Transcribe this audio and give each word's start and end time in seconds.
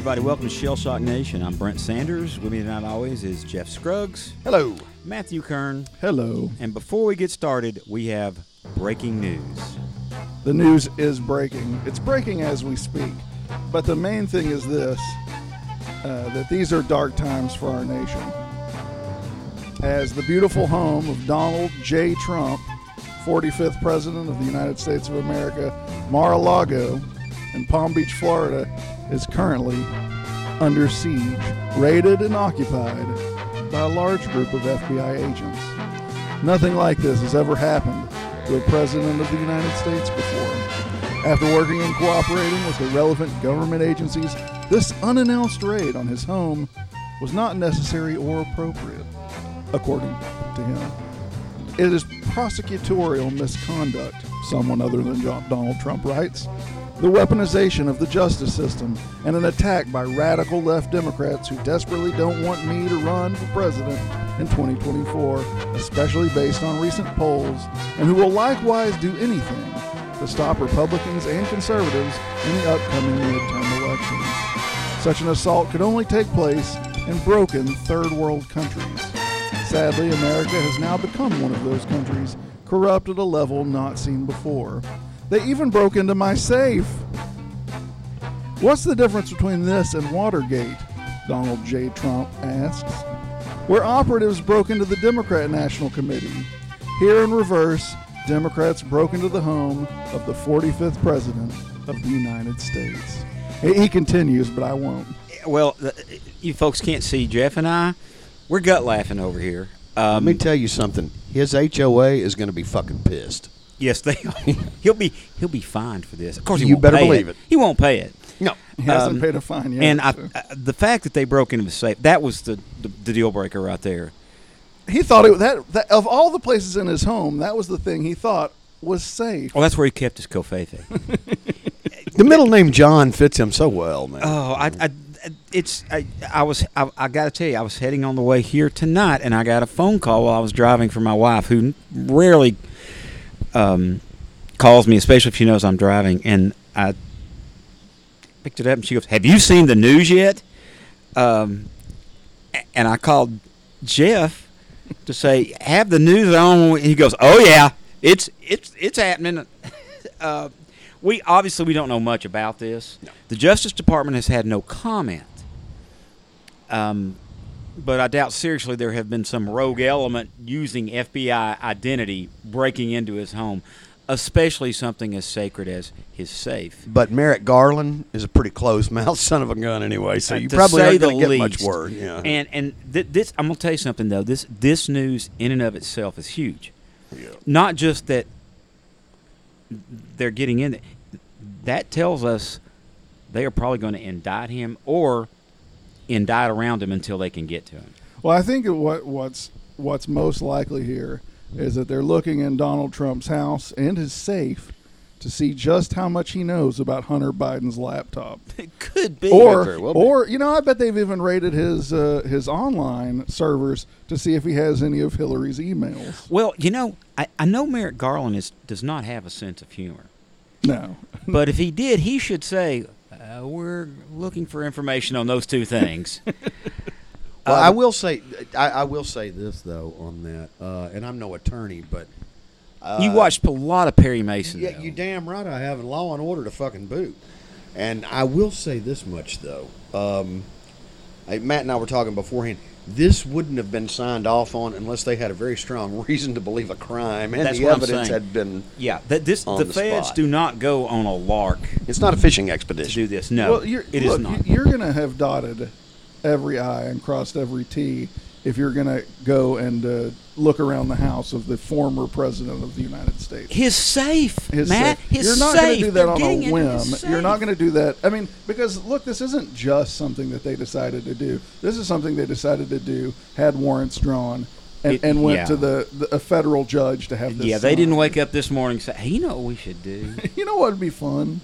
Hey, 0.00 0.04
everybody, 0.04 0.22
welcome 0.22 0.48
to 0.48 0.54
Shell 0.54 0.76
Shock 0.76 1.02
Nation. 1.02 1.42
I'm 1.42 1.54
Brent 1.56 1.78
Sanders. 1.78 2.40
With 2.40 2.52
me 2.52 2.60
tonight, 2.60 2.84
always, 2.84 3.22
is 3.22 3.44
Jeff 3.44 3.68
Scruggs, 3.68 4.32
Hello. 4.44 4.74
Matthew 5.04 5.42
Kern. 5.42 5.86
Hello. 6.00 6.50
And 6.58 6.72
before 6.72 7.04
we 7.04 7.16
get 7.16 7.30
started, 7.30 7.82
we 7.86 8.06
have 8.06 8.38
breaking 8.78 9.20
news. 9.20 9.76
The 10.44 10.54
news 10.54 10.88
is 10.96 11.20
breaking. 11.20 11.82
It's 11.84 11.98
breaking 11.98 12.40
as 12.40 12.64
we 12.64 12.76
speak. 12.76 13.12
But 13.70 13.84
the 13.84 13.94
main 13.94 14.26
thing 14.26 14.46
is 14.46 14.66
this 14.66 14.98
uh, 16.02 16.32
that 16.32 16.48
these 16.48 16.72
are 16.72 16.82
dark 16.82 17.14
times 17.14 17.54
for 17.54 17.68
our 17.68 17.84
nation. 17.84 18.22
As 19.82 20.14
the 20.14 20.22
beautiful 20.22 20.66
home 20.66 21.10
of 21.10 21.26
Donald 21.26 21.72
J. 21.82 22.14
Trump, 22.14 22.58
45th 23.26 23.82
President 23.82 24.30
of 24.30 24.38
the 24.38 24.46
United 24.46 24.78
States 24.78 25.10
of 25.10 25.16
America, 25.16 26.08
Mar 26.10 26.32
a 26.32 26.38
Lago 26.38 26.98
in 27.52 27.66
Palm 27.66 27.92
Beach, 27.92 28.14
Florida, 28.14 28.64
is 29.12 29.26
currently 29.26 29.82
under 30.60 30.88
siege, 30.88 31.38
raided, 31.76 32.20
and 32.20 32.34
occupied 32.34 33.06
by 33.70 33.80
a 33.80 33.88
large 33.88 34.28
group 34.30 34.52
of 34.52 34.60
FBI 34.62 35.16
agents. 35.16 36.44
Nothing 36.44 36.74
like 36.74 36.98
this 36.98 37.20
has 37.20 37.34
ever 37.34 37.54
happened 37.56 38.08
to 38.46 38.56
a 38.56 38.60
president 38.68 39.20
of 39.20 39.30
the 39.30 39.38
United 39.38 39.70
States 39.76 40.10
before. 40.10 41.26
After 41.26 41.46
working 41.54 41.80
and 41.82 41.94
cooperating 41.96 42.66
with 42.66 42.78
the 42.78 42.86
relevant 42.86 43.42
government 43.42 43.82
agencies, 43.82 44.34
this 44.70 44.92
unannounced 45.02 45.62
raid 45.62 45.96
on 45.96 46.06
his 46.06 46.24
home 46.24 46.68
was 47.20 47.32
not 47.32 47.56
necessary 47.56 48.16
or 48.16 48.40
appropriate, 48.40 49.04
according 49.72 50.14
to 50.56 50.62
him. 50.62 50.92
It 51.78 51.92
is 51.92 52.04
prosecutorial 52.04 53.32
misconduct, 53.32 54.16
someone 54.48 54.80
other 54.80 55.02
than 55.02 55.20
Donald 55.22 55.78
Trump 55.80 56.04
writes, 56.04 56.48
the 57.00 57.08
weaponization 57.08 57.88
of 57.88 57.98
the 57.98 58.06
justice 58.06 58.54
system, 58.54 58.94
and 59.24 59.34
an 59.34 59.46
attack 59.46 59.90
by 59.90 60.02
radical 60.02 60.60
left 60.60 60.92
Democrats 60.92 61.48
who 61.48 61.56
desperately 61.64 62.12
don't 62.12 62.42
want 62.42 62.62
me 62.66 62.86
to 62.90 62.96
run 62.98 63.34
for 63.34 63.46
president 63.54 63.98
in 64.38 64.46
2024, 64.48 65.38
especially 65.74 66.28
based 66.30 66.62
on 66.62 66.78
recent 66.78 67.08
polls, 67.16 67.62
and 67.96 68.06
who 68.06 68.14
will 68.14 68.28
likewise 68.28 68.94
do 68.98 69.16
anything 69.16 69.72
to 70.18 70.28
stop 70.28 70.60
Republicans 70.60 71.24
and 71.24 71.46
conservatives 71.46 72.18
in 72.44 72.54
the 72.56 72.70
upcoming 72.70 73.16
midterm 73.16 73.82
elections. 73.82 75.02
Such 75.02 75.22
an 75.22 75.28
assault 75.28 75.70
could 75.70 75.80
only 75.80 76.04
take 76.04 76.26
place 76.28 76.76
in 77.08 77.18
broken 77.20 77.66
third 77.66 78.12
world 78.12 78.46
countries. 78.50 79.00
Sadly, 79.68 80.10
America 80.10 80.50
has 80.50 80.78
now 80.78 80.98
become 80.98 81.40
one 81.40 81.52
of 81.52 81.64
those 81.64 81.86
countries, 81.86 82.36
corrupt 82.66 83.08
at 83.08 83.16
a 83.16 83.24
level 83.24 83.64
not 83.64 83.98
seen 83.98 84.26
before. 84.26 84.82
They 85.30 85.42
even 85.44 85.70
broke 85.70 85.96
into 85.96 86.14
my 86.14 86.34
safe. 86.34 86.86
What's 88.60 88.84
the 88.84 88.94
difference 88.96 89.32
between 89.32 89.64
this 89.64 89.94
and 89.94 90.10
Watergate? 90.10 90.76
Donald 91.28 91.64
J. 91.64 91.88
Trump 91.90 92.28
asks. 92.42 92.92
Where 93.68 93.84
operatives 93.84 94.40
broke 94.40 94.70
into 94.70 94.84
the 94.84 94.96
Democrat 94.96 95.48
National 95.48 95.90
Committee. 95.90 96.44
Here 96.98 97.22
in 97.22 97.30
reverse, 97.30 97.94
Democrats 98.26 98.82
broke 98.82 99.14
into 99.14 99.28
the 99.28 99.40
home 99.40 99.86
of 100.12 100.26
the 100.26 100.32
45th 100.32 101.00
President 101.02 101.52
of 101.88 102.02
the 102.02 102.08
United 102.08 102.60
States. 102.60 103.24
He 103.60 103.74
he 103.74 103.88
continues, 103.88 104.50
but 104.50 104.64
I 104.64 104.72
won't. 104.72 105.06
Well, 105.46 105.76
you 106.40 106.52
folks 106.52 106.80
can't 106.80 107.02
see 107.02 107.26
Jeff 107.26 107.56
and 107.56 107.66
I. 107.68 107.94
We're 108.48 108.60
gut 108.60 108.84
laughing 108.84 109.20
over 109.20 109.38
here. 109.38 109.68
Let 109.96 110.04
Um, 110.04 110.24
me 110.24 110.34
tell 110.34 110.54
you 110.54 110.68
something. 110.68 111.10
His 111.32 111.52
HOA 111.52 112.10
is 112.14 112.34
going 112.34 112.48
to 112.48 112.52
be 112.54 112.62
fucking 112.62 113.04
pissed. 113.04 113.48
Yes, 113.80 114.00
they. 114.02 114.14
he'll 114.82 114.94
be 114.94 115.08
he'll 115.40 115.48
be 115.48 115.60
fined 115.60 116.06
for 116.06 116.14
this. 116.16 116.36
Of 116.38 116.44
course, 116.44 116.60
he 116.60 116.68
You 116.68 116.74
won't 116.76 116.82
better 116.82 116.96
pay 116.98 117.04
believe 117.06 117.28
it. 117.28 117.36
He 117.48 117.56
won't 117.56 117.78
pay 117.78 117.98
it. 117.98 118.14
No. 118.38 118.54
He 118.76 118.84
hasn't 118.84 119.16
Um, 119.16 119.20
paid 119.20 119.34
a 119.34 119.40
fine 119.40 119.72
yet. 119.72 119.82
and 119.82 120.00
I, 120.00 120.12
so. 120.12 120.28
uh, 120.34 120.42
the 120.54 120.72
fact 120.72 121.02
that 121.04 121.12
they 121.14 121.24
broke 121.24 121.52
into 121.52 121.64
the 121.64 121.70
safe, 121.70 121.98
that 122.02 122.22
was 122.22 122.42
the, 122.42 122.58
the, 122.80 122.88
the 123.04 123.12
deal 123.12 123.30
breaker 123.32 123.60
right 123.60 123.80
there. 123.82 124.12
he 124.88 125.02
thought 125.02 125.26
it 125.26 125.38
that, 125.40 125.66
that 125.72 125.90
of 125.90 126.06
all 126.06 126.30
the 126.30 126.38
places 126.38 126.76
in 126.76 126.86
his 126.86 127.02
home, 127.02 127.38
that 127.38 127.56
was 127.56 127.68
the 127.68 127.76
thing 127.78 128.02
he 128.04 128.14
thought 128.14 128.52
was 128.80 129.02
safe. 129.02 129.54
Well, 129.54 129.60
that's 129.62 129.76
where 129.76 129.84
he 129.84 129.90
kept 129.90 130.16
his 130.18 130.26
covfefe. 130.26 130.78
The 132.12 132.24
middle 132.24 132.46
name 132.48 132.70
John 132.72 133.12
fits 133.12 133.38
him 133.38 133.52
so 133.52 133.68
well, 133.68 134.06
man. 134.08 134.20
oh, 134.24 134.52
I, 134.52 134.66
I, 134.80 134.90
it's 135.52 135.84
I, 135.90 136.06
I 136.32 136.42
was 136.42 136.66
I, 136.76 136.90
I 136.98 137.08
got 137.08 137.24
to 137.26 137.30
tell 137.30 137.46
you, 137.46 137.56
I 137.56 137.60
was 137.62 137.78
heading 137.78 138.04
on 138.04 138.14
the 138.16 138.20
way 138.22 138.42
here 138.42 138.68
tonight, 138.68 139.20
and 139.22 139.34
I 139.34 139.44
got 139.44 139.62
a 139.62 139.66
phone 139.66 140.00
call 140.00 140.24
while 140.24 140.34
I 140.34 140.40
was 140.40 140.52
driving 140.52 140.90
for 140.90 141.00
my 141.00 141.14
wife, 141.14 141.46
who 141.46 141.72
rarely 141.94 142.56
um, 143.54 144.00
calls 144.58 144.86
me, 144.86 144.96
especially 144.96 145.30
if 145.30 145.36
she 145.36 145.44
knows 145.44 145.64
I'm 145.64 145.76
driving, 145.76 146.20
and 146.24 146.52
I 146.74 146.94
picked 148.42 148.60
it 148.60 148.66
up, 148.66 148.74
and 148.74 148.86
she 148.86 148.94
goes, 148.94 149.06
"Have 149.06 149.24
you 149.24 149.38
seen 149.38 149.66
the 149.66 149.74
news 149.74 150.10
yet?" 150.10 150.42
Um, 151.16 151.66
and 152.74 152.88
I 152.88 152.96
called 152.96 153.38
Jeff 153.82 154.48
to 155.06 155.12
say, 155.12 155.54
"Have 155.60 155.90
the 155.90 155.98
news 155.98 156.34
on?" 156.34 156.58
And 156.76 156.78
He 156.80 156.94
goes, 156.94 157.14
"Oh 157.20 157.38
yeah, 157.38 157.70
it's 158.02 158.30
it's 158.42 158.72
it's 158.78 158.98
happening." 158.98 159.46
uh, 160.20 160.48
we 161.02 161.22
obviously 161.22 161.64
we 161.64 161.72
don't 161.72 161.88
know 161.88 162.00
much 162.00 162.24
about 162.24 162.58
this. 162.58 162.98
The 163.28 163.36
Justice 163.36 163.72
Department 163.72 164.16
has 164.16 164.26
had 164.26 164.46
no 164.46 164.60
comment. 164.60 165.24
Um, 166.68 167.16
but 167.76 168.00
I 168.00 168.08
doubt 168.08 168.32
seriously 168.32 168.76
there 168.76 168.92
have 168.92 169.08
been 169.10 169.24
some 169.24 169.48
rogue 169.48 169.80
element 169.80 170.30
using 170.44 170.88
FBI 170.88 171.60
identity 171.62 172.28
breaking 172.44 172.90
into 172.92 173.14
his 173.14 173.32
home, 173.32 173.62
especially 174.08 174.72
something 174.72 175.14
as 175.14 175.24
sacred 175.24 175.68
as 175.68 175.92
his 176.12 176.30
safe. 176.30 176.84
But 176.86 177.10
Merrick 177.10 177.44
Garland 177.44 178.04
is 178.12 178.24
a 178.24 178.28
pretty 178.28 178.50
close 178.50 178.90
mouthed 178.90 179.18
son 179.20 179.42
of 179.42 179.50
a 179.50 179.54
gun 179.54 179.82
anyway, 179.82 180.18
so 180.18 180.34
Uh, 180.34 180.38
you 180.38 180.48
to 180.48 180.56
probably 180.56 180.80
say 180.80 180.86
aren't 180.88 181.00
the 181.00 181.06
going 181.06 181.16
to 181.18 181.20
get 181.22 181.30
least. 181.30 181.40
much 181.40 181.62
word. 181.62 181.92
Yeah. 181.92 182.20
And 182.24 182.48
and 182.52 182.74
th- 182.92 183.06
this 183.10 183.32
I'm 183.38 183.46
gonna 183.46 183.56
tell 183.56 183.72
you 183.72 183.78
something 183.78 184.08
though. 184.08 184.22
This 184.22 184.46
this 184.48 184.88
news 184.88 185.30
in 185.38 185.52
and 185.52 185.62
of 185.62 185.74
itself 185.76 186.18
is 186.18 186.28
huge. 186.28 186.72
Yeah. 187.16 187.28
Not 187.46 187.74
just 187.76 188.06
that 188.08 188.26
they're 190.16 190.30
getting 190.30 190.58
in. 190.58 190.80
That 191.64 191.90
tells 191.90 192.24
us 192.24 192.58
they 193.32 193.44
are 193.44 193.50
probably 193.50 193.78
going 193.78 193.92
to 193.94 194.02
indict 194.02 194.50
him 194.50 194.76
or 194.84 195.28
indict 196.10 196.50
around 196.50 196.82
him 196.82 196.92
until 196.92 197.18
they 197.18 197.30
can 197.30 197.46
get 197.46 197.66
to 197.66 197.76
him. 197.76 197.94
Well, 198.22 198.36
I 198.36 198.42
think 198.42 198.66
what 198.66 199.06
what's 199.06 199.50
what's 199.76 200.06
most 200.08 200.42
likely 200.42 200.84
here 200.84 201.22
is 201.56 201.74
that 201.74 201.88
they're 201.88 202.02
looking 202.02 202.40
in 202.40 202.56
Donald 202.56 202.92
Trump's 202.92 203.26
house 203.28 203.72
and 203.72 203.96
his 203.96 204.12
safe 204.12 204.72
to 205.20 205.30
see 205.30 205.52
just 205.52 205.94
how 205.94 206.08
much 206.08 206.30
he 206.32 206.42
knows 206.42 206.80
about 206.80 207.04
Hunter 207.04 207.32
Biden's 207.32 207.78
laptop. 207.78 208.40
It 208.58 208.78
could 208.78 209.20
be. 209.20 209.30
or 209.30 209.80
well 209.80 209.96
or 209.96 210.26
you 210.26 210.36
know, 210.38 210.54
I 210.54 210.60
bet 210.60 210.78
they've 210.78 210.96
even 210.96 211.22
raided 211.22 211.54
his 211.54 211.92
uh, 211.94 212.22
his 212.26 212.46
online 212.46 213.26
servers 213.26 213.86
to 214.08 214.18
see 214.18 214.34
if 214.34 214.44
he 214.44 214.52
has 214.54 214.82
any 214.82 215.00
of 215.00 215.14
Hillary's 215.14 215.58
emails. 215.58 216.30
well, 216.30 216.52
you 216.58 216.70
know, 216.70 216.96
I, 217.16 217.28
I 217.38 217.46
know 217.46 217.64
Merrick 217.66 217.96
Garland 217.96 218.36
is 218.36 218.52
does 218.66 218.82
not 218.82 219.04
have 219.04 219.24
a 219.24 219.30
sense 219.30 219.62
of 219.62 219.72
humor. 219.72 220.06
No. 220.62 220.96
But 221.26 221.48
if 221.48 221.56
he 221.56 221.70
did, 221.70 222.00
he 222.00 222.18
should 222.18 222.44
say, 222.44 222.84
uh, 223.30 223.46
"We're 223.46 223.88
looking 224.12 224.46
for 224.46 224.64
information 224.64 225.16
on 225.16 225.26
those 225.26 225.46
two 225.46 225.64
things." 225.64 226.20
Well, 227.46 227.56
Um, 227.56 227.64
I 227.64 227.70
will 227.70 227.90
say, 227.90 228.20
I, 228.56 228.68
I 228.68 228.84
will 228.84 229.02
say 229.02 229.30
this 229.30 229.62
though 229.62 229.94
on 229.98 230.22
that, 230.24 230.50
uh, 230.60 230.90
and 230.92 231.06
I'm 231.06 231.18
no 231.18 231.32
attorney, 231.34 231.80
but 231.90 232.06
uh, 232.82 232.98
you 233.00 233.12
watched 233.12 233.44
a 233.46 233.50
lot 233.50 233.88
of 233.88 233.96
Perry 233.96 234.22
Mason. 234.22 234.60
Yeah, 234.60 234.72
though. 234.72 234.80
you 234.80 234.90
damn 234.90 235.26
right. 235.26 235.46
I 235.46 235.58
have 235.60 235.82
Law 235.82 236.12
and 236.12 236.22
Order 236.22 236.44
to 236.44 236.50
fucking 236.50 236.86
boot. 236.86 237.16
And 237.74 238.04
I 238.04 238.24
will 238.24 238.50
say 238.50 238.78
this 238.78 239.06
much 239.06 239.38
though, 239.38 239.68
um, 239.94 240.44
Matt 241.26 241.62
and 241.62 241.72
I 241.72 241.76
were 241.76 241.86
talking 241.86 242.14
beforehand. 242.14 242.58
This 242.86 243.24
wouldn't 243.24 243.56
have 243.58 243.70
been 243.70 243.88
signed 243.88 244.26
off 244.26 244.54
on 244.54 244.74
unless 244.74 245.04
they 245.04 245.16
had 245.16 245.30
a 245.30 245.34
very 245.34 245.56
strong 245.56 246.04
reason 246.08 246.34
to 246.34 246.40
believe 246.40 246.70
a 246.70 246.74
crime, 246.74 247.34
and 247.34 247.44
That's 247.46 247.58
the 247.58 247.64
what 247.64 247.74
I'm 247.74 247.82
evidence 247.82 248.08
saying. 248.08 248.22
had 248.22 248.32
been. 248.32 248.62
Yeah, 248.78 249.00
that 249.08 249.24
this 249.24 249.46
On 249.46 249.58
the, 249.58 249.64
the 249.64 249.72
feds 249.72 250.08
spot. 250.08 250.16
do 250.16 250.26
not 250.26 250.58
go 250.58 250.86
on 250.86 251.06
a 251.06 251.14
lark 251.14 251.58
It's 251.86 252.00
not 252.00 252.14
a 252.14 252.16
fishing 252.16 252.46
to 252.46 252.52
expedition. 252.52 253.02
do 253.02 253.06
this. 253.06 253.30
No, 253.30 253.52
well, 253.52 253.64
you're, 253.64 253.84
it 253.92 254.02
is 254.02 254.10
look, 254.12 254.20
not. 254.20 254.46
You're 254.46 254.64
going 254.64 254.80
to 254.80 254.92
have 254.92 255.18
dotted 255.18 255.68
every 256.24 256.58
I 256.58 256.84
and 256.84 257.02
crossed 257.02 257.36
every 257.36 257.64
T 257.64 258.08
if 258.44 258.56
you're 258.56 258.70
going 258.72 258.86
to 258.86 259.04
go 259.24 259.56
and 259.58 259.84
uh, 259.84 260.10
look 260.36 260.60
around 260.60 260.88
the 260.88 260.96
house 260.96 261.32
of 261.32 261.46
the 261.46 261.56
former 261.58 262.06
president 262.06 262.62
of 262.62 262.74
the 262.74 262.82
United 262.82 263.20
States. 263.20 263.52
His 263.52 263.76
safe, 263.76 264.36
His 264.48 264.68
Matt. 264.68 264.98
safe. 264.98 265.08
His 265.10 265.26
You're 265.26 265.36
not 265.38 265.56
going 265.56 265.74
to 265.74 265.80
do 265.80 265.90
that 265.90 265.92
They're 265.92 266.08
on 266.08 266.22
a 266.22 266.50
whim. 266.50 266.80
You're 267.10 267.22
not 267.22 267.40
going 267.40 267.48
to 267.54 267.58
do 267.58 267.70
that. 267.72 267.96
I 268.02 268.08
mean, 268.08 268.28
because 268.46 268.82
look, 268.84 269.04
this 269.04 269.20
isn't 269.20 269.54
just 269.54 269.96
something 269.96 270.30
that 270.30 270.42
they 270.42 270.56
decided 270.56 271.04
to 271.04 271.14
do. 271.14 271.40
This 271.60 271.76
is 271.76 271.86
something 271.86 272.16
they 272.16 272.26
decided 272.26 272.70
to 272.70 272.78
do, 272.78 273.12
had 273.36 273.56
warrants 273.56 273.98
drawn, 273.98 274.46
and, 274.84 274.94
It- 274.94 275.04
and 275.04 275.22
went 275.22 275.36
yeah. 275.40 275.44
to 275.46 275.56
the, 275.56 275.88
the 275.92 276.14
a 276.14 276.18
federal 276.18 276.64
judge 276.64 277.08
to 277.08 277.16
have 277.16 277.36
this. 277.36 277.46
Yeah, 277.46 277.58
they 277.58 277.74
didn't 277.74 277.96
wake 277.96 278.16
up 278.16 278.32
this 278.32 278.50
morning 278.50 278.76
and 278.76 278.82
say, 278.82 278.92
"Hey, 278.94 279.10
you 279.10 279.20
know 279.20 279.28
what 279.36 279.44
we 279.44 279.56
should 279.56 279.82
do?" 279.82 280.14
You 280.36 280.46
know 280.46 280.56
what 280.56 280.70
would 280.72 280.80
be 280.80 280.88
fun? 280.90 281.42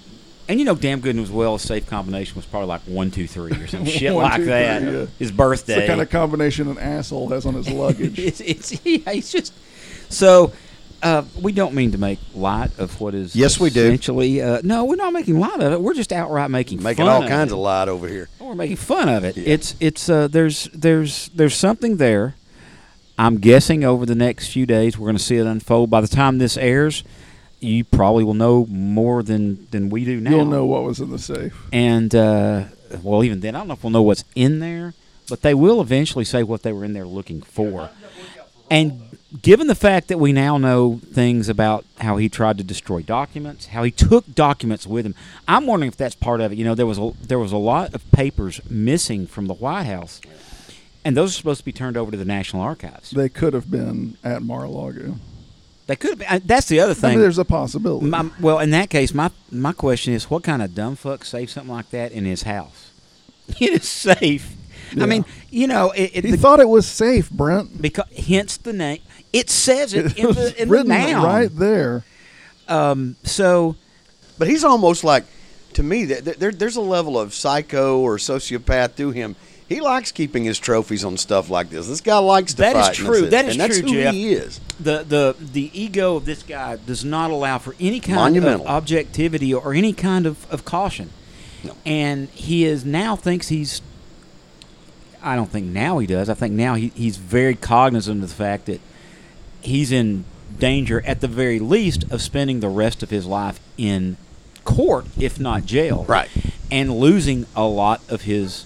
And 0.49 0.59
you 0.59 0.65
know, 0.65 0.75
damn 0.75 0.99
good 1.01 1.15
and 1.15 1.23
as 1.23 1.31
well. 1.31 1.55
A 1.55 1.59
safe 1.59 1.87
combination 1.87 2.35
was 2.35 2.45
probably 2.45 2.67
like 2.67 2.81
one, 2.81 3.11
two, 3.11 3.27
three, 3.27 3.51
or 3.51 3.67
some 3.67 3.85
shit 3.85 4.13
One, 4.13 4.23
like 4.23 4.35
two, 4.37 4.45
that. 4.45 4.81
three, 4.81 4.91
yeah. 4.99 5.05
His 5.19 5.31
birthday. 5.31 5.33
It's 5.33 5.33
birthday. 5.33 5.81
the 5.81 5.87
kind 5.87 6.01
of 6.01 6.09
combination 6.09 6.67
an 6.69 6.77
asshole 6.77 7.29
has 7.29 7.45
on 7.45 7.53
his 7.55 7.69
luggage. 7.69 8.17
it's, 8.19 8.41
it's 8.41 8.85
yeah, 8.85 9.11
he's 9.11 9.31
just 9.31 9.53
so 10.09 10.51
Uh, 11.03 11.23
we 11.41 11.51
don't 11.51 11.75
mean 11.75 11.91
to 11.91 11.97
make 11.99 12.17
light 12.33 12.71
of 12.79 12.99
what 12.99 13.13
is. 13.13 13.35
Yes, 13.35 13.59
we 13.59 13.69
do. 13.69 13.85
Essentially, 13.85 14.41
uh, 14.41 14.61
no, 14.63 14.83
we're 14.85 14.95
not 14.95 15.13
making 15.13 15.39
light 15.39 15.59
of 15.59 15.71
it. 15.73 15.79
We're 15.79 15.93
just 15.93 16.11
outright 16.11 16.49
making 16.49 16.81
Making 16.81 17.05
fun 17.05 17.13
all 17.13 17.23
of 17.23 17.29
kinds 17.29 17.51
it. 17.51 17.55
of 17.55 17.59
light 17.59 17.87
over 17.87 18.07
here. 18.07 18.29
We're 18.39 18.55
making 18.55 18.77
fun 18.77 19.07
of 19.07 19.23
it. 19.23 19.37
It's 19.37 19.75
it's 19.79 20.09
uh, 20.09 20.27
there's 20.27 20.69
there's 20.73 21.29
there's 21.35 21.53
something 21.55 21.97
there. 21.97 22.33
I'm 23.19 23.37
guessing 23.37 23.83
over 23.83 24.05
the 24.07 24.15
next 24.15 24.47
few 24.49 24.65
days 24.65 24.97
we're 24.97 25.05
going 25.07 25.17
to 25.17 25.23
see 25.23 25.37
it 25.37 25.45
unfold. 25.45 25.89
By 25.91 26.01
the 26.01 26.07
time 26.07 26.37
this 26.39 26.57
airs, 26.57 27.03
you 27.59 27.83
probably 27.83 28.23
will 28.23 28.33
know 28.33 28.65
more 28.67 29.23
than 29.23 29.67
than 29.71 29.89
we 29.89 30.05
do 30.05 30.19
now. 30.19 30.31
You'll 30.31 30.45
know 30.45 30.65
what 30.65 30.83
was 30.83 30.99
in 30.99 31.09
the 31.09 31.19
safe. 31.19 31.57
And 31.71 32.13
uh, 32.13 32.65
well, 33.01 33.23
even 33.23 33.39
then, 33.39 33.55
I 33.55 33.59
don't 33.59 33.67
know 33.67 33.73
if 33.73 33.83
we'll 33.83 33.91
know 33.91 34.03
what's 34.03 34.23
in 34.35 34.59
there, 34.59 34.93
but 35.29 35.41
they 35.41 35.53
will 35.53 35.81
eventually 35.81 36.25
say 36.25 36.43
what 36.43 36.63
they 36.63 36.71
were 36.71 36.85
in 36.85 36.93
there 36.93 37.05
looking 37.05 37.41
for. 37.41 37.89
And 38.69 39.17
given 39.41 39.67
the 39.67 39.75
fact 39.75 40.07
that 40.09 40.17
we 40.19 40.33
now 40.33 40.57
know 40.57 40.99
things 41.13 41.47
about 41.49 41.85
how 41.99 42.17
he 42.17 42.29
tried 42.29 42.57
to 42.57 42.63
destroy 42.63 43.01
documents, 43.01 43.67
how 43.67 43.83
he 43.83 43.91
took 43.91 44.33
documents 44.33 44.85
with 44.85 45.05
him, 45.05 45.15
I'm 45.47 45.65
wondering 45.65 45.89
if 45.89 45.97
that's 45.97 46.15
part 46.15 46.41
of 46.41 46.51
it. 46.51 46.57
You 46.57 46.65
know, 46.65 46.75
there 46.75 46.85
was 46.85 46.99
a, 46.99 47.11
there 47.21 47.39
was 47.39 47.51
a 47.51 47.57
lot 47.57 47.93
of 47.93 48.09
papers 48.11 48.59
missing 48.69 49.25
from 49.25 49.47
the 49.47 49.53
White 49.53 49.85
House, 49.85 50.21
and 51.05 51.15
those 51.15 51.31
are 51.31 51.37
supposed 51.37 51.59
to 51.59 51.65
be 51.65 51.71
turned 51.71 51.97
over 51.97 52.11
to 52.11 52.17
the 52.17 52.25
National 52.25 52.61
Archives. 52.61 53.11
They 53.11 53.29
could 53.29 53.53
have 53.53 53.71
been 53.71 54.17
at 54.23 54.41
Mar-a-Lago. 54.41 55.15
They 55.87 55.95
could 55.95 56.11
have. 56.11 56.19
Been, 56.19 56.27
uh, 56.27 56.39
that's 56.45 56.67
the 56.67 56.79
other 56.81 56.91
I 56.91 56.95
thing. 56.95 57.09
mean, 57.11 57.19
there's 57.21 57.37
a 57.37 57.45
possibility. 57.45 58.05
My, 58.07 58.29
well, 58.39 58.59
in 58.59 58.71
that 58.71 58.89
case, 58.89 59.13
my 59.13 59.31
my 59.51 59.71
question 59.73 60.13
is, 60.13 60.29
what 60.29 60.43
kind 60.43 60.61
of 60.61 60.75
dumb 60.75 60.95
fuck 60.95 61.23
saved 61.25 61.49
something 61.49 61.73
like 61.73 61.89
that 61.91 62.11
in 62.11 62.25
his 62.25 62.43
house? 62.43 62.91
It 63.59 63.71
is 63.81 63.87
safe. 63.87 64.53
Yeah. 64.93 65.03
I 65.03 65.05
mean, 65.07 65.25
you 65.49 65.67
know, 65.67 65.91
it, 65.91 66.11
it, 66.13 66.25
he 66.25 66.31
the- 66.31 66.37
thought 66.37 66.59
it 66.59 66.67
was 66.69 66.85
safe, 66.85 67.29
Brent. 67.31 67.81
because 67.81 68.05
hence 68.27 68.57
the 68.57 68.73
name. 68.73 68.99
It 69.33 69.49
says 69.49 69.93
it, 69.93 70.17
in 70.19 70.27
was 70.27 70.35
the 70.35 70.61
in 70.61 70.67
the 70.67 70.71
written 70.73 70.89
noun. 70.89 71.23
right 71.25 71.49
there. 71.55 72.03
Um. 72.67 73.15
So 73.23 73.75
But 74.37 74.47
he's 74.49 74.63
almost 74.65 75.03
like, 75.05 75.23
to 75.73 75.83
me, 75.83 76.05
th- 76.05 76.23
th- 76.25 76.37
there, 76.37 76.51
there's 76.51 76.75
a 76.75 76.81
level 76.81 77.17
of 77.19 77.33
psycho 77.33 77.99
or 77.99 78.17
sociopath 78.17 78.95
to 78.97 79.11
him. 79.11 79.35
He 79.69 79.81
likes 79.81 80.11
keeping 80.13 80.45
his 80.45 80.59
trophies 80.59 81.03
on 81.03 81.17
stuff 81.17 81.49
like 81.49 81.69
this. 81.69 81.87
This 81.87 81.99
guy 81.99 82.17
likes 82.19 82.53
to 82.53 82.61
That 82.61 82.75
is 82.77 82.87
fight. 82.87 82.99
and 82.99 83.07
true. 83.07 83.21
that's 83.21 83.23
it. 83.27 83.31
That 83.31 83.45
is 83.45 83.51
and 83.51 83.61
that's 83.61 83.79
true, 83.79 83.87
who 83.89 83.93
Jeff. 83.95 84.13
he 84.13 84.33
is. 84.33 84.59
the 84.79 85.03
the 85.03 85.35
the 85.39 85.69
ego 85.73 86.15
of 86.15 86.25
this 86.25 86.41
guy 86.43 86.77
does 86.77 87.03
not 87.03 87.31
allow 87.31 87.57
for 87.57 87.75
any 87.79 87.99
kind 87.99 88.37
of 88.37 88.45
objectivity 88.65 89.53
or 89.53 89.73
any 89.73 89.91
kind 89.91 90.25
of, 90.25 90.49
of 90.51 90.63
caution. 90.63 91.09
No. 91.63 91.75
And 91.85 92.29
he 92.29 92.63
is 92.65 92.85
now 92.85 93.15
thinks 93.17 93.49
he's. 93.49 93.81
I 95.21 95.35
don't 95.35 95.49
think 95.49 95.65
now 95.65 95.97
he 95.99 96.07
does. 96.07 96.29
I 96.29 96.33
think 96.35 96.53
now 96.53 96.75
he, 96.75 96.89
he's 96.95 97.17
very 97.17 97.55
cognizant 97.55 98.23
of 98.23 98.29
the 98.29 98.35
fact 98.35 98.67
that 98.67 98.79
he's 99.61 99.91
in 99.91 100.23
danger, 100.59 101.03
at 101.05 101.19
the 101.19 101.27
very 101.27 101.59
least, 101.59 102.09
of 102.11 102.21
spending 102.21 102.59
the 102.61 102.69
rest 102.69 103.03
of 103.03 103.09
his 103.09 103.25
life 103.25 103.59
in 103.77 104.15
court, 104.63 105.07
if 105.19 105.39
not 105.39 105.65
jail. 105.65 106.05
Right. 106.07 106.29
And 106.71 106.97
losing 106.99 107.47
a 107.55 107.65
lot 107.65 108.01
of 108.07 108.21
his 108.21 108.65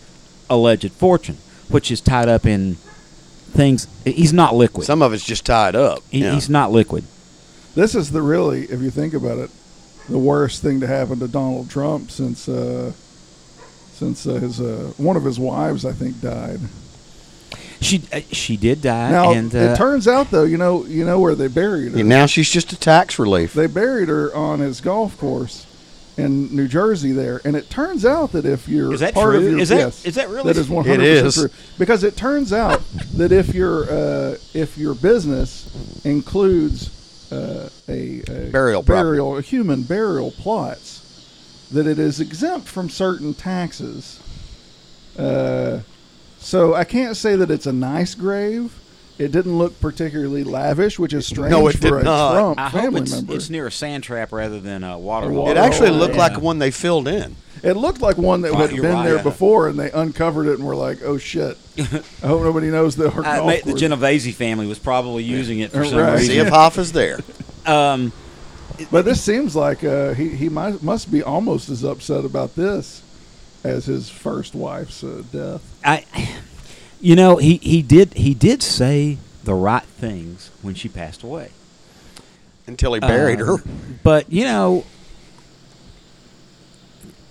alleged 0.52 0.92
fortune, 0.92 1.38
which 1.70 1.90
is 1.90 2.02
tied 2.02 2.28
up 2.30 2.46
in 2.46 2.76
things. 2.76 3.88
He's 4.06 4.34
not 4.34 4.54
liquid. 4.54 4.86
Some 4.86 5.02
of 5.02 5.14
it's 5.14 5.26
just 5.26 5.46
tied 5.46 5.76
up. 5.76 6.04
He, 6.12 6.22
Yeah. 6.22 6.34
He's 6.34 6.50
not 6.50 6.72
liquid. 6.72 7.06
This 7.74 7.96
is 7.96 8.12
the 8.12 8.22
really, 8.22 8.64
if 8.64 8.82
you 8.82 8.92
think 8.92 9.14
about 9.14 9.38
it, 9.38 9.50
the 10.10 10.20
worst 10.20 10.62
thing 10.62 10.82
to 10.82 10.88
happen 10.88 11.20
to 11.20 11.28
Donald 11.28 11.70
Trump 11.70 12.12
since 12.12 12.50
uh, 12.50 12.92
since 13.94 14.28
uh, 14.28 14.34
his 14.34 14.60
uh, 14.60 14.92
one 14.98 15.16
of 15.16 15.24
his 15.24 15.40
wives, 15.40 15.86
I 15.86 15.94
think, 15.94 16.20
died. 16.20 16.60
She 17.80 18.02
uh, 18.12 18.20
she 18.32 18.58
did 18.58 18.82
die, 18.82 19.12
Now 19.12 19.32
and 19.32 19.56
uh, 19.56 19.58
it 19.60 19.78
turns 19.78 20.08
out, 20.08 20.32
though, 20.32 20.44
you 20.44 20.58
know, 20.58 20.86
you 20.86 21.06
know 21.06 21.20
where 21.20 21.34
they 21.36 21.48
buried 21.48 21.94
her. 21.94 22.00
And 22.00 22.10
now 22.10 22.26
she's 22.26 22.50
just 22.50 22.74
a 22.74 22.80
tax 22.80 23.18
relief. 23.18 23.54
they 23.54 23.68
buried 23.68 24.10
her 24.10 24.36
on 24.36 24.60
his 24.60 24.82
golf 24.82 25.18
course 25.18 25.66
in 26.18 26.54
New 26.56 26.68
Jersey 26.68 27.12
there, 27.14 27.42
and 27.46 27.56
it 27.56 27.70
turns 27.70 28.06
out 28.06 28.34
that 28.34 28.46
if 28.46 28.68
you're 28.68 28.94
Is 28.94 29.00
that 29.00 29.14
part 29.14 29.36
of 29.36 29.44
your 29.44 29.60
Is 29.60 29.70
that- 29.70 29.78
yes, 29.78 30.06
is 30.06 30.16
that 30.16 30.30
really- 30.30 30.44
that 30.52 30.58
is 30.58 30.70
one 30.70 30.86
hundred 30.86 31.24
percent 31.24 31.52
true 31.52 31.60
because 31.80 32.04
it 32.04 32.16
turns 32.18 32.52
out 32.52 32.82
that 33.16 33.32
if 33.32 33.54
your 33.56 33.84
uh, 33.90 34.36
if 34.54 34.78
your 34.78 34.94
business 34.94 35.70
includes 36.06 37.32
uh, 37.32 37.70
a, 37.88 38.22
a 38.30 38.50
Burial 38.52 38.82
burial 38.82 39.38
a 39.38 39.42
human 39.42 39.84
burial 39.84 40.32
plots, 40.32 41.68
that 41.72 41.88
it 41.88 41.98
is 41.98 42.20
exempt 42.20 42.68
from 42.68 42.90
certain 42.90 43.34
taxes. 43.34 44.20
Uh, 45.18 45.80
so 46.40 46.74
I 46.74 46.84
can't 46.84 47.16
say 47.16 47.36
that 47.36 47.50
it's 47.52 47.66
a 47.68 47.74
nice 47.74 48.16
grave. 48.16 48.78
It 49.22 49.32
didn't 49.32 49.58
look 49.58 49.80
particularly 49.80 50.44
lavish, 50.44 50.98
which 51.00 51.14
is 51.14 51.28
strange 51.28 51.52
No, 51.52 51.68
it 51.68 51.74
for 51.74 51.80
did 51.82 51.94
a 51.94 52.04
not. 52.04 52.34
Trump 52.34 52.60
I 52.60 52.70
hope 52.70 52.82
family 52.82 53.02
it's, 53.02 53.12
member. 53.12 53.34
it's 53.36 53.50
near 53.50 53.68
a 53.68 53.72
sand 53.72 54.04
trap 54.04 54.32
rather 54.32 54.60
than 54.60 54.84
a 54.84 54.98
water. 54.98 55.30
A 55.30 55.34
hole. 55.34 55.50
It 55.50 55.58
actually 55.58 55.92
looked 55.92 56.16
yeah. 56.16 56.22
like 56.28 56.42
one 56.42 56.60
they 56.60 56.72
filled 56.72 57.08
in. 57.08 57.36
It 57.64 57.74
looked 57.74 58.02
like 58.02 58.18
one 58.18 58.42
that 58.42 58.54
Right, 58.54 58.62
had 58.62 58.72
you're 58.72 58.82
been 58.82 58.94
right. 58.96 59.06
there 59.06 59.18
Yeah. 59.18 59.22
before, 59.24 59.68
and 59.68 59.78
they 59.80 59.92
uncovered 59.92 60.48
it 60.48 60.58
and 60.58 60.64
were 60.68 60.76
like, 60.76 61.04
"Oh 61.04 61.20
shit! 61.20 61.56
I 61.78 62.28
hope 62.28 62.42
nobody 62.42 62.68
knows 62.72 62.96
that 62.96 63.14
our 63.16 63.22
golf 63.22 63.46
ma- 63.46 63.52
the 63.58 63.62
course- 63.62 63.80
Genovese 63.80 64.36
family 64.36 64.66
was 64.66 64.80
probably 64.80 65.24
using 65.24 65.60
it 65.60 65.72
for 65.72 65.86
some 65.86 66.00
Right. 66.00 66.20
See 66.20 66.30
reason. 66.30 66.48
if 66.48 66.54
Hoffa's 66.54 66.92
there. 66.92 67.20
Um, 67.68 68.12
But 68.90 69.06
this 69.06 69.22
seems 69.22 69.56
like 69.56 69.84
uh, 69.84 70.16
he 70.16 70.30
he 70.30 70.50
might, 70.50 70.82
must 70.82 71.12
be 71.12 71.22
almost 71.22 71.70
as 71.70 71.84
upset 71.84 72.26
about 72.26 72.56
this 72.56 73.04
as 73.64 73.86
his 73.86 74.10
first 74.10 74.56
wife's 74.56 75.04
uh, 75.04 75.22
death. 75.32 75.62
I, 75.86 76.04
you 77.02 77.16
know, 77.16 77.38
he, 77.38 77.58
he 77.58 77.82
did 77.82 78.14
he 78.14 78.34
did 78.34 78.62
say 78.64 79.18
the 79.44 79.54
right 79.54 79.84
things 79.84 80.52
when 80.62 80.76
she 80.76 80.88
passed 80.88 81.24
away. 81.24 81.50
Until 82.68 82.94
he 82.94 83.00
buried 83.00 83.42
Um, 83.42 83.48
her. 83.48 83.64
But 84.04 84.32
you 84.32 84.44
know, 84.46 84.86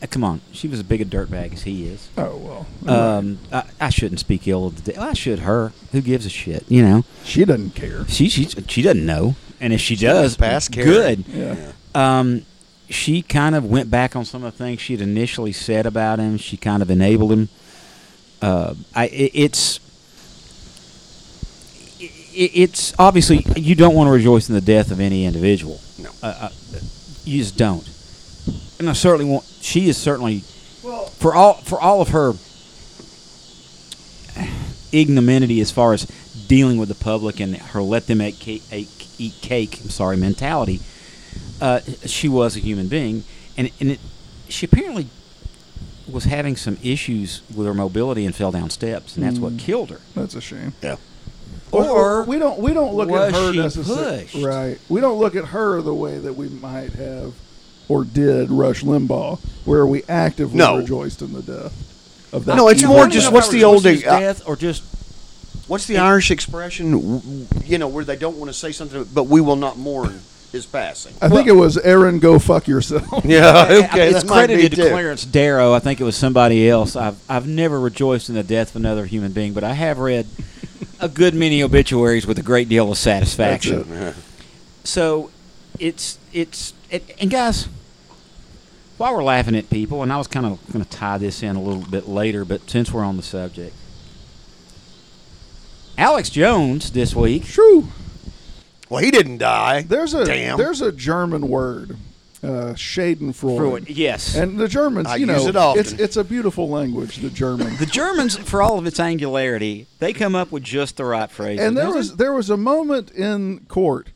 uh, 0.03 0.07
come 0.11 0.25
on, 0.25 0.41
she 0.53 0.67
was 0.67 0.79
as 0.81 0.83
big 0.83 1.01
a 1.01 1.05
dirtbag 1.05 1.53
as 1.53 1.63
he 1.63 1.87
is. 1.87 2.09
Oh 2.17 2.67
well, 2.83 2.93
Um, 3.19 3.39
I, 3.53 3.65
I 3.81 3.91
shouldn't 3.91 4.21
speak 4.21 4.49
ill 4.49 4.67
of 4.67 4.83
the. 4.83 4.93
day. 4.93 4.99
I 4.99 5.13
should 5.13 5.41
her. 5.41 5.73
Who 5.93 6.01
gives 6.01 6.25
a 6.27 6.31
shit? 6.31 6.65
You 6.69 6.83
know, 6.83 7.05
she 7.25 7.45
doesn't 7.45 7.75
care. 7.75 8.07
she 8.09 8.29
she 8.29 8.45
she 8.47 8.83
doesn't 8.83 9.05
know, 9.05 9.37
and 9.61 9.73
if 9.73 9.81
she 9.81 9.97
does, 9.97 10.37
past 10.37 10.73
caring. 10.73 10.89
good. 10.91 11.25
Yeah. 11.29 11.73
Um, 11.95 12.43
she 12.89 13.23
kind 13.23 13.55
of 13.55 13.65
went 13.65 13.91
back 13.91 14.17
on 14.17 14.25
some 14.25 14.43
of 14.43 14.53
the 14.53 14.59
things 14.59 14.81
she 14.81 14.95
had 14.95 15.01
initially 15.03 15.53
said 15.53 15.87
about 15.87 16.19
him. 16.19 16.39
She 16.39 16.57
kind 16.57 16.83
of 16.83 16.91
enabled 16.91 17.31
him. 17.33 17.49
Uh, 18.43 18.75
I 18.95 19.07
it, 19.07 19.31
it's 19.35 19.81
it, 22.01 22.51
it's 22.55 22.95
obviously 22.99 23.45
you 23.57 23.75
don't 23.75 23.95
want 23.95 24.09
to 24.09 24.13
rejoice 24.13 24.49
in 24.49 24.55
the 24.55 24.61
death 24.61 24.91
of 24.91 25.01
any 25.01 25.25
individual. 25.25 25.81
No. 25.99 26.11
uh, 26.23 26.27
uh, 26.27 26.49
you 27.25 27.39
just 27.39 27.57
don't. 27.57 27.89
And 28.79 28.89
I 28.89 28.95
certainly 28.95 29.31
want. 29.31 29.45
She 29.61 29.89
is 29.89 29.97
certainly 29.99 30.43
Well, 30.83 31.07
for 31.07 31.35
all 31.35 31.55
for 31.55 31.79
all 31.81 32.01
of 32.01 32.09
her 32.09 32.33
ignominy 34.93 35.61
as 35.61 35.71
far 35.71 35.93
as 35.93 36.05
dealing 36.49 36.79
with 36.79 36.89
the 36.89 36.95
public 36.95 37.41
and 37.41 37.57
her 37.57 37.83
let 37.83 38.07
them 38.07 38.21
eat 38.23 38.39
cake, 38.41 38.63
eat 39.19 39.35
cake 39.41 39.81
I'm 39.83 39.91
sorry 39.91 40.17
mentality. 40.17 40.81
Uh, 41.61 41.81
she 42.07 42.29
was 42.29 42.57
a 42.57 42.61
human 42.61 42.89
being, 42.89 43.25
and 43.57 43.71
and 43.81 43.93
it, 43.93 44.01
she 44.49 44.67
apparently 44.67 45.09
was 46.13 46.25
having 46.25 46.57
some 46.57 46.79
issues 46.83 47.43
with 47.55 47.67
her 47.67 47.75
mobility 47.75 48.25
and 48.27 48.35
fell 48.35 48.51
down 48.53 48.71
steps, 48.71 49.17
and 49.17 49.25
that's 49.25 49.39
what 49.39 49.55
Mm. 49.57 49.59
killed 49.59 49.91
her. 49.91 50.01
that's 50.15 50.35
a 50.35 50.41
shame. 50.41 50.73
Yeah. 50.83 50.97
Or 51.73 52.25
we 52.25 52.39
don't 52.39 52.59
we 52.59 52.73
don't 52.73 52.95
look 52.95 53.09
at 53.11 53.33
was 53.33 53.35
her 53.35 53.53
she 53.53 53.59
necessarily 53.59 54.23
pushed? 54.23 54.45
right. 54.45 54.79
We 54.89 55.01
don't 55.01 55.19
look 55.19 55.37
at 55.37 55.47
her 55.47 55.81
the 55.81 55.95
way 55.95 56.19
that 56.19 56.33
we 56.37 56.49
might 56.49 56.93
have 56.95 57.33
or 57.89 58.05
did 58.05 58.51
Rush 58.51 58.83
Limbaugh, 58.83 59.39
where 59.65 59.87
we 59.87 60.03
actively 60.09 60.59
No. 60.59 60.79
rejoiced 60.79 61.23
in 61.23 61.33
the 61.33 61.43
death 61.43 61.73
of 62.33 62.45
that. 62.47 62.57
No, 62.57 62.69
it's 62.69 62.81
You 62.83 62.89
know, 62.89 62.95
more 62.95 63.01
I 63.01 63.03
don't 63.05 63.11
just 63.13 63.25
know 63.25 63.29
if 63.29 63.35
what's 63.35 63.49
I 63.49 63.53
the 63.53 63.57
was 63.59 63.65
old 63.65 63.85
his 63.85 64.05
uh, 64.05 64.19
death 64.21 64.43
or 64.47 64.57
just 64.57 64.83
What's 65.69 65.87
the 65.87 65.99
Irish 65.99 66.33
expression? 66.33 66.91
W- 66.91 67.19
w- 67.21 67.47
You 67.65 67.79
know, 67.79 67.87
where 67.87 68.05
they 68.05 68.17
don't 68.17 68.37
want 68.39 68.51
to 68.51 68.59
say 68.59 68.73
something, 68.73 69.07
but 69.15 69.29
we 69.29 69.41
will 69.41 69.55
not 69.55 69.79
mourn 69.79 70.21
his 70.53 70.67
passing. 70.67 71.15
I 71.21 71.29
think 71.29 71.47
it 71.47 71.53
was 71.53 71.77
Aaron. 71.79 72.19
Go 72.19 72.39
fuck 72.39 72.67
yourself. 72.67 73.07
Yeah, 73.25 73.67
okay, 73.85 74.11
it's 74.11 74.23
that 74.23 74.29
might 74.29 74.47
be 74.49 74.55
credited 74.55 74.71
to 74.73 74.77
too. 74.85 74.89
Clarence 74.91 75.25
Darrow. 75.25 75.73
I 75.73 75.79
think 75.79 76.01
it 76.01 76.05
was 76.05 76.17
somebody 76.17 76.69
else. 76.69 76.97
I've 76.97 77.19
I've 77.29 77.47
never 77.47 77.79
rejoiced 77.81 78.29
in 78.29 78.35
the 78.35 78.43
death 78.43 78.71
of 78.71 78.77
another 78.77 79.07
human 79.07 79.33
being, 79.33 79.53
but 79.53 79.63
I 79.65 79.75
have 79.75 79.99
read 79.99 80.27
a 81.01 81.09
good 81.09 81.35
many 81.35 81.63
obituaries 81.63 82.27
with 82.27 82.39
a 82.39 82.43
great 82.43 82.69
deal 82.69 82.91
of 82.91 82.99
satisfaction. 82.99 83.85
That's 83.89 84.19
So 84.85 85.31
it's 85.79 86.19
it's 86.33 86.75
it, 86.91 87.15
and 87.21 87.31
guys, 87.31 87.69
while 88.99 89.15
we're 89.15 89.23
laughing 89.23 89.55
at 89.57 89.71
people, 89.71 90.03
and 90.03 90.13
I 90.13 90.19
was 90.19 90.27
kind 90.27 90.47
of 90.47 90.59
going 90.73 90.85
to 90.85 90.91
tie 90.91 91.19
this 91.19 91.43
in 91.43 91.57
a 91.57 91.63
little 91.63 91.89
bit 91.89 92.09
later, 92.09 92.45
but 92.45 92.69
since 92.69 92.93
we're 92.93 93.05
on 93.05 93.17
the 93.17 93.23
subject, 93.23 93.75
Alex 95.97 96.31
Jones 96.31 96.91
this 96.93 97.15
week. 97.15 97.45
True. 97.45 97.89
Well, 98.91 99.03
he 99.03 99.11
didn't 99.11 99.39
die. 99.39 99.83
There's 99.83 100.13
a 100.15 100.25
Damn. 100.25 100.59
there's 100.59 100.81
a 100.83 100.91
German 100.93 101.49
word, 101.49 101.97
uh, 102.43 102.75
Schadenfreude. 102.75 103.57
Freud, 103.57 103.89
yes, 103.89 104.35
And 104.35 104.59
the 104.59 104.67
Germans, 104.69 105.07
I 105.07 105.17
you 105.17 105.27
use 105.27 105.45
know, 105.45 105.49
it 105.49 105.57
often. 105.57 105.81
it's 105.81 105.93
it's 105.93 106.17
a 106.17 106.25
beautiful 106.25 106.69
language, 106.69 107.17
the 107.19 107.31
German. 107.31 107.77
the 107.77 107.87
Germans, 107.87 108.37
for 108.37 108.61
all 108.61 108.79
of 108.79 108.87
its 108.87 108.99
angularity, 109.01 109.87
they 110.01 110.13
come 110.13 110.35
up 110.35 110.51
with 110.51 110.65
just 110.65 110.97
the 110.97 111.05
right 111.05 111.31
phrase. 111.31 111.61
and 111.61 111.77
there 111.77 111.93
was 111.95 112.17
there 112.17 112.33
was 112.33 112.51
a 112.51 112.57
moment 112.57 113.11
in 113.13 113.61
court 113.69 114.09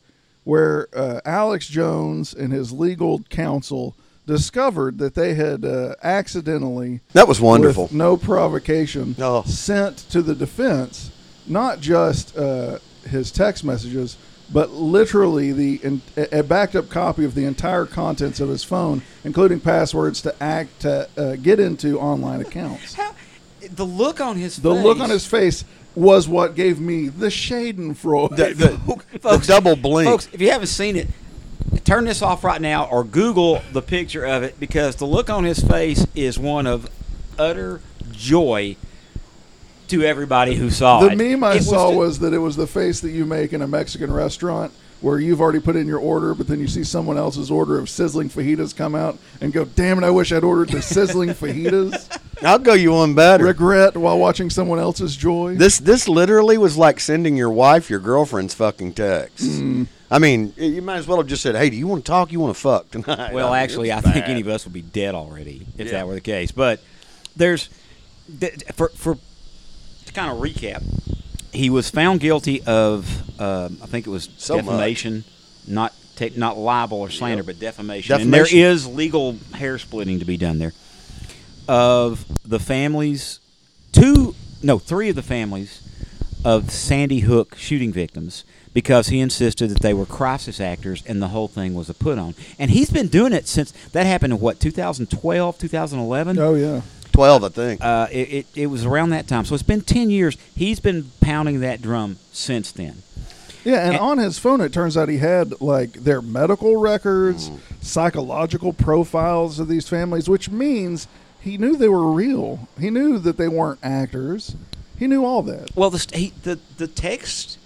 where 0.43 0.87
uh, 0.93 1.21
Alex 1.25 1.67
Jones 1.67 2.33
and 2.33 2.51
his 2.53 2.71
legal 2.71 3.21
counsel 3.29 3.95
discovered 4.27 4.97
that 4.99 5.15
they 5.15 5.35
had 5.35 5.63
uh, 5.63 5.95
accidentally 6.03 6.99
That 7.13 7.27
was 7.27 7.39
wonderful. 7.39 7.83
with 7.83 7.93
no 7.93 8.17
provocation, 8.17 9.15
Oh. 9.19 9.43
sent 9.43 9.97
to 10.09 10.21
the 10.21 10.35
defense 10.35 11.11
not 11.47 11.79
just 11.79 12.35
uh, 12.37 12.79
his 13.07 13.31
text 13.31 13.63
messages, 13.63 14.17
but 14.51 14.71
literally 14.71 15.51
the 15.51 15.79
in, 15.83 16.01
a 16.17 16.39
a 16.39 16.43
backed 16.43 16.75
up 16.75 16.89
copy 16.89 17.25
of 17.25 17.35
the 17.35 17.45
entire 17.45 17.85
contents 17.85 18.39
of 18.39 18.49
his 18.49 18.63
phone, 18.63 19.01
including 19.23 19.59
passwords 19.59 20.21
to 20.21 20.35
act 20.43 20.81
to 20.81 21.07
uh, 21.17 21.35
get 21.37 21.59
into 21.59 21.99
online 21.99 22.41
accounts. 22.41 22.93
How, 22.93 23.13
the 23.71 23.85
look 23.85 24.21
on 24.21 24.37
his 24.37 24.57
The 24.57 24.73
face. 24.73 24.83
look 24.83 24.99
on 24.99 25.09
his 25.09 25.25
face 25.25 25.65
was 25.95 26.27
what 26.27 26.55
gave 26.55 26.79
me 26.79 27.07
the 27.07 27.27
Schadenfreude. 27.27 28.35
The- 28.35 28.53
the- 28.53 29.19
the 29.19 29.45
double 29.47 29.75
blink. 29.75 30.09
Folks, 30.09 30.29
if 30.33 30.41
you 30.41 30.51
haven't 30.51 30.67
seen 30.67 30.95
it, 30.95 31.07
turn 31.83 32.05
this 32.05 32.21
off 32.21 32.43
right 32.43 32.61
now 32.61 32.85
or 32.85 33.03
Google 33.03 33.61
the 33.73 33.81
picture 33.81 34.25
of 34.25 34.43
it 34.43 34.59
because 34.59 34.97
the 34.97 35.05
look 35.05 35.29
on 35.29 35.43
his 35.43 35.59
face 35.59 36.05
is 36.15 36.37
one 36.37 36.67
of 36.67 36.89
utter 37.39 37.81
joy 38.11 38.75
to 39.89 40.03
everybody 40.03 40.55
who 40.55 40.69
saw 40.69 40.99
The 41.01 41.11
it. 41.11 41.17
meme 41.17 41.43
I 41.43 41.55
It 41.55 41.63
saw 41.63 41.91
the- 41.91 41.97
was 41.97 42.19
that 42.19 42.33
it 42.33 42.39
was 42.39 42.55
the 42.55 42.67
face 42.67 42.99
that 43.01 43.11
you 43.11 43.25
make 43.25 43.53
in 43.53 43.61
a 43.61 43.67
Mexican 43.67 44.11
restaurant 44.11 44.71
where 45.01 45.19
you've 45.19 45.41
already 45.41 45.59
put 45.59 45.75
in 45.75 45.87
your 45.87 45.99
order, 45.99 46.33
but 46.33 46.47
then 46.47 46.59
you 46.59 46.67
see 46.67 46.83
someone 46.83 47.17
else's 47.17 47.51
order 47.51 47.77
of 47.77 47.89
sizzling 47.89 48.29
fajitas 48.29 48.75
come 48.75 48.95
out 48.95 49.17
and 49.41 49.53
go, 49.53 49.65
"Damn 49.65 49.97
it! 50.01 50.05
I 50.05 50.09
wish 50.09 50.31
I'd 50.31 50.43
ordered 50.43 50.69
the 50.69 50.81
sizzling 50.81 51.29
fajitas." 51.41 52.07
I'll 52.41 52.59
go 52.59 52.73
you 52.73 52.91
one 52.93 53.13
better. 53.13 53.43
Regret 53.45 53.95
while 53.97 54.17
watching 54.17 54.49
someone 54.49 54.79
else's 54.79 55.15
joy. 55.15 55.55
This 55.55 55.77
this 55.79 56.07
literally 56.07 56.57
was 56.57 56.75
like 56.77 56.99
sending 56.99 57.35
your 57.37 57.49
wife 57.51 57.89
your 57.89 57.99
girlfriend's 57.99 58.53
fucking 58.53 58.93
text. 58.93 59.45
Mm. 59.45 59.87
I 60.11 60.19
mean, 60.19 60.53
you 60.57 60.81
might 60.81 60.97
as 60.97 61.07
well 61.07 61.17
have 61.17 61.27
just 61.27 61.43
said, 61.43 61.55
"Hey, 61.55 61.69
do 61.69 61.75
you 61.77 61.87
want 61.87 62.05
to 62.05 62.09
talk? 62.09 62.31
You 62.31 62.39
want 62.39 62.55
to 62.55 62.59
fuck 62.61 62.89
tonight?" 62.91 63.33
Well, 63.33 63.47
I 63.53 63.57
mean, 63.57 63.63
actually, 63.63 63.91
I 63.91 63.99
it's 63.99 64.09
think 64.11 64.27
any 64.29 64.41
of 64.41 64.47
us 64.47 64.63
would 64.65 64.73
be 64.73 64.81
dead 64.81 65.13
already 65.13 65.65
if 65.77 65.87
Yeah. 65.87 65.93
that 65.93 66.07
were 66.07 66.13
the 66.15 66.21
case. 66.21 66.51
But 66.51 66.79
there's 67.35 67.69
for 68.73 68.89
for 68.95 69.15
to 69.15 69.19
kind 70.15 70.31
of 70.31 70.37
recap, 70.39 70.83
he 71.53 71.69
was 71.69 71.89
found 71.89 72.19
guilty 72.19 72.61
of 72.63 73.39
um, 73.39 73.77
I 73.83 73.85
think 73.85 74.07
it 74.07 74.09
was 74.09 74.29
So 74.37 74.55
much. 74.55 74.65
defamation, 74.65 75.23
not 75.67 75.93
ta- 76.15 76.29
not 76.35 76.57
libel 76.57 76.99
or 76.99 77.09
slander, 77.09 77.37
Yep. 77.43 77.45
but 77.45 77.59
defamation. 77.59 78.21
And 78.21 78.33
there 78.33 78.47
is 78.49 78.87
legal 78.87 79.37
hair 79.53 79.77
splitting 79.77 80.19
to 80.19 80.25
be 80.25 80.37
done 80.37 80.57
there. 80.59 80.73
Of 81.67 82.25
the 82.45 82.59
families, 82.59 83.39
two 83.91 84.35
no 84.61 84.77
three 84.79 85.09
of 85.09 85.15
the 85.15 85.23
families 85.23 85.81
of 86.43 86.69
Sandy 86.71 87.21
Hook 87.21 87.55
shooting 87.57 87.91
victims 87.91 88.43
because 88.71 89.07
he 89.07 89.19
insisted 89.19 89.69
that 89.71 89.81
they 89.81 89.93
were 89.93 90.05
crisis 90.05 90.59
actors 90.59 91.01
and 91.07 91.21
the 91.21 91.29
whole 91.29 91.47
thing 91.47 91.73
was 91.73 91.89
a 91.89 91.93
put 91.95 92.19
on. 92.19 92.35
And 92.59 92.69
he's 92.69 92.91
been 92.91 93.07
doing 93.07 93.33
it 93.33 93.47
since 93.47 93.71
that 93.93 94.05
happened 94.05 94.33
in 94.33 94.39
what 94.39 94.59
2012, 94.59 95.57
2011. 95.57 96.37
oh 96.37 96.53
yeah, 96.53 96.81
twelve, 97.15 97.43
I 97.43 97.49
think. 97.49 97.81
Uh, 97.83 98.07
it, 98.11 98.15
it, 98.33 98.47
it 98.55 98.65
was 98.67 98.85
around 98.85 99.09
that 99.09 99.27
time. 99.27 99.45
So 99.45 99.53
it's 99.55 99.63
been 99.63 99.81
10 99.81 100.09
years. 100.09 100.37
He's 100.55 100.79
been 100.79 101.11
pounding 101.21 101.61
that 101.61 101.81
drum 101.81 102.17
since 102.31 102.71
then. 102.71 102.97
yeah. 103.63 103.79
And 103.85 103.93
And- 103.93 103.97
on 103.99 104.17
his 104.19 104.37
phone, 104.37 104.61
it 104.61 104.71
turns 104.73 104.95
out 104.97 105.09
he 105.09 105.17
had 105.17 105.59
like 105.61 105.93
their 105.93 106.21
medical 106.21 106.77
records, 106.77 107.49
Mm. 107.49 107.59
psychological 107.81 108.73
profiles 108.73 109.59
of 109.59 109.67
these 109.67 109.87
families, 109.87 110.27
which 110.29 110.49
means 110.49 111.07
he 111.39 111.57
knew 111.57 111.75
they 111.77 111.89
were 111.89 112.11
real. 112.11 112.67
He 112.79 112.89
knew 112.89 113.17
that 113.19 113.37
they 113.37 113.47
weren't 113.47 113.79
actors. 113.83 114.55
He 114.97 115.07
knew 115.07 115.23
all 115.25 115.41
that. 115.43 115.75
Well, 115.75 115.89
the, 115.89 115.99
st- 115.99 116.15
he, 116.19 116.33
the, 116.43 116.59
the 116.77 116.87
text 116.87 117.57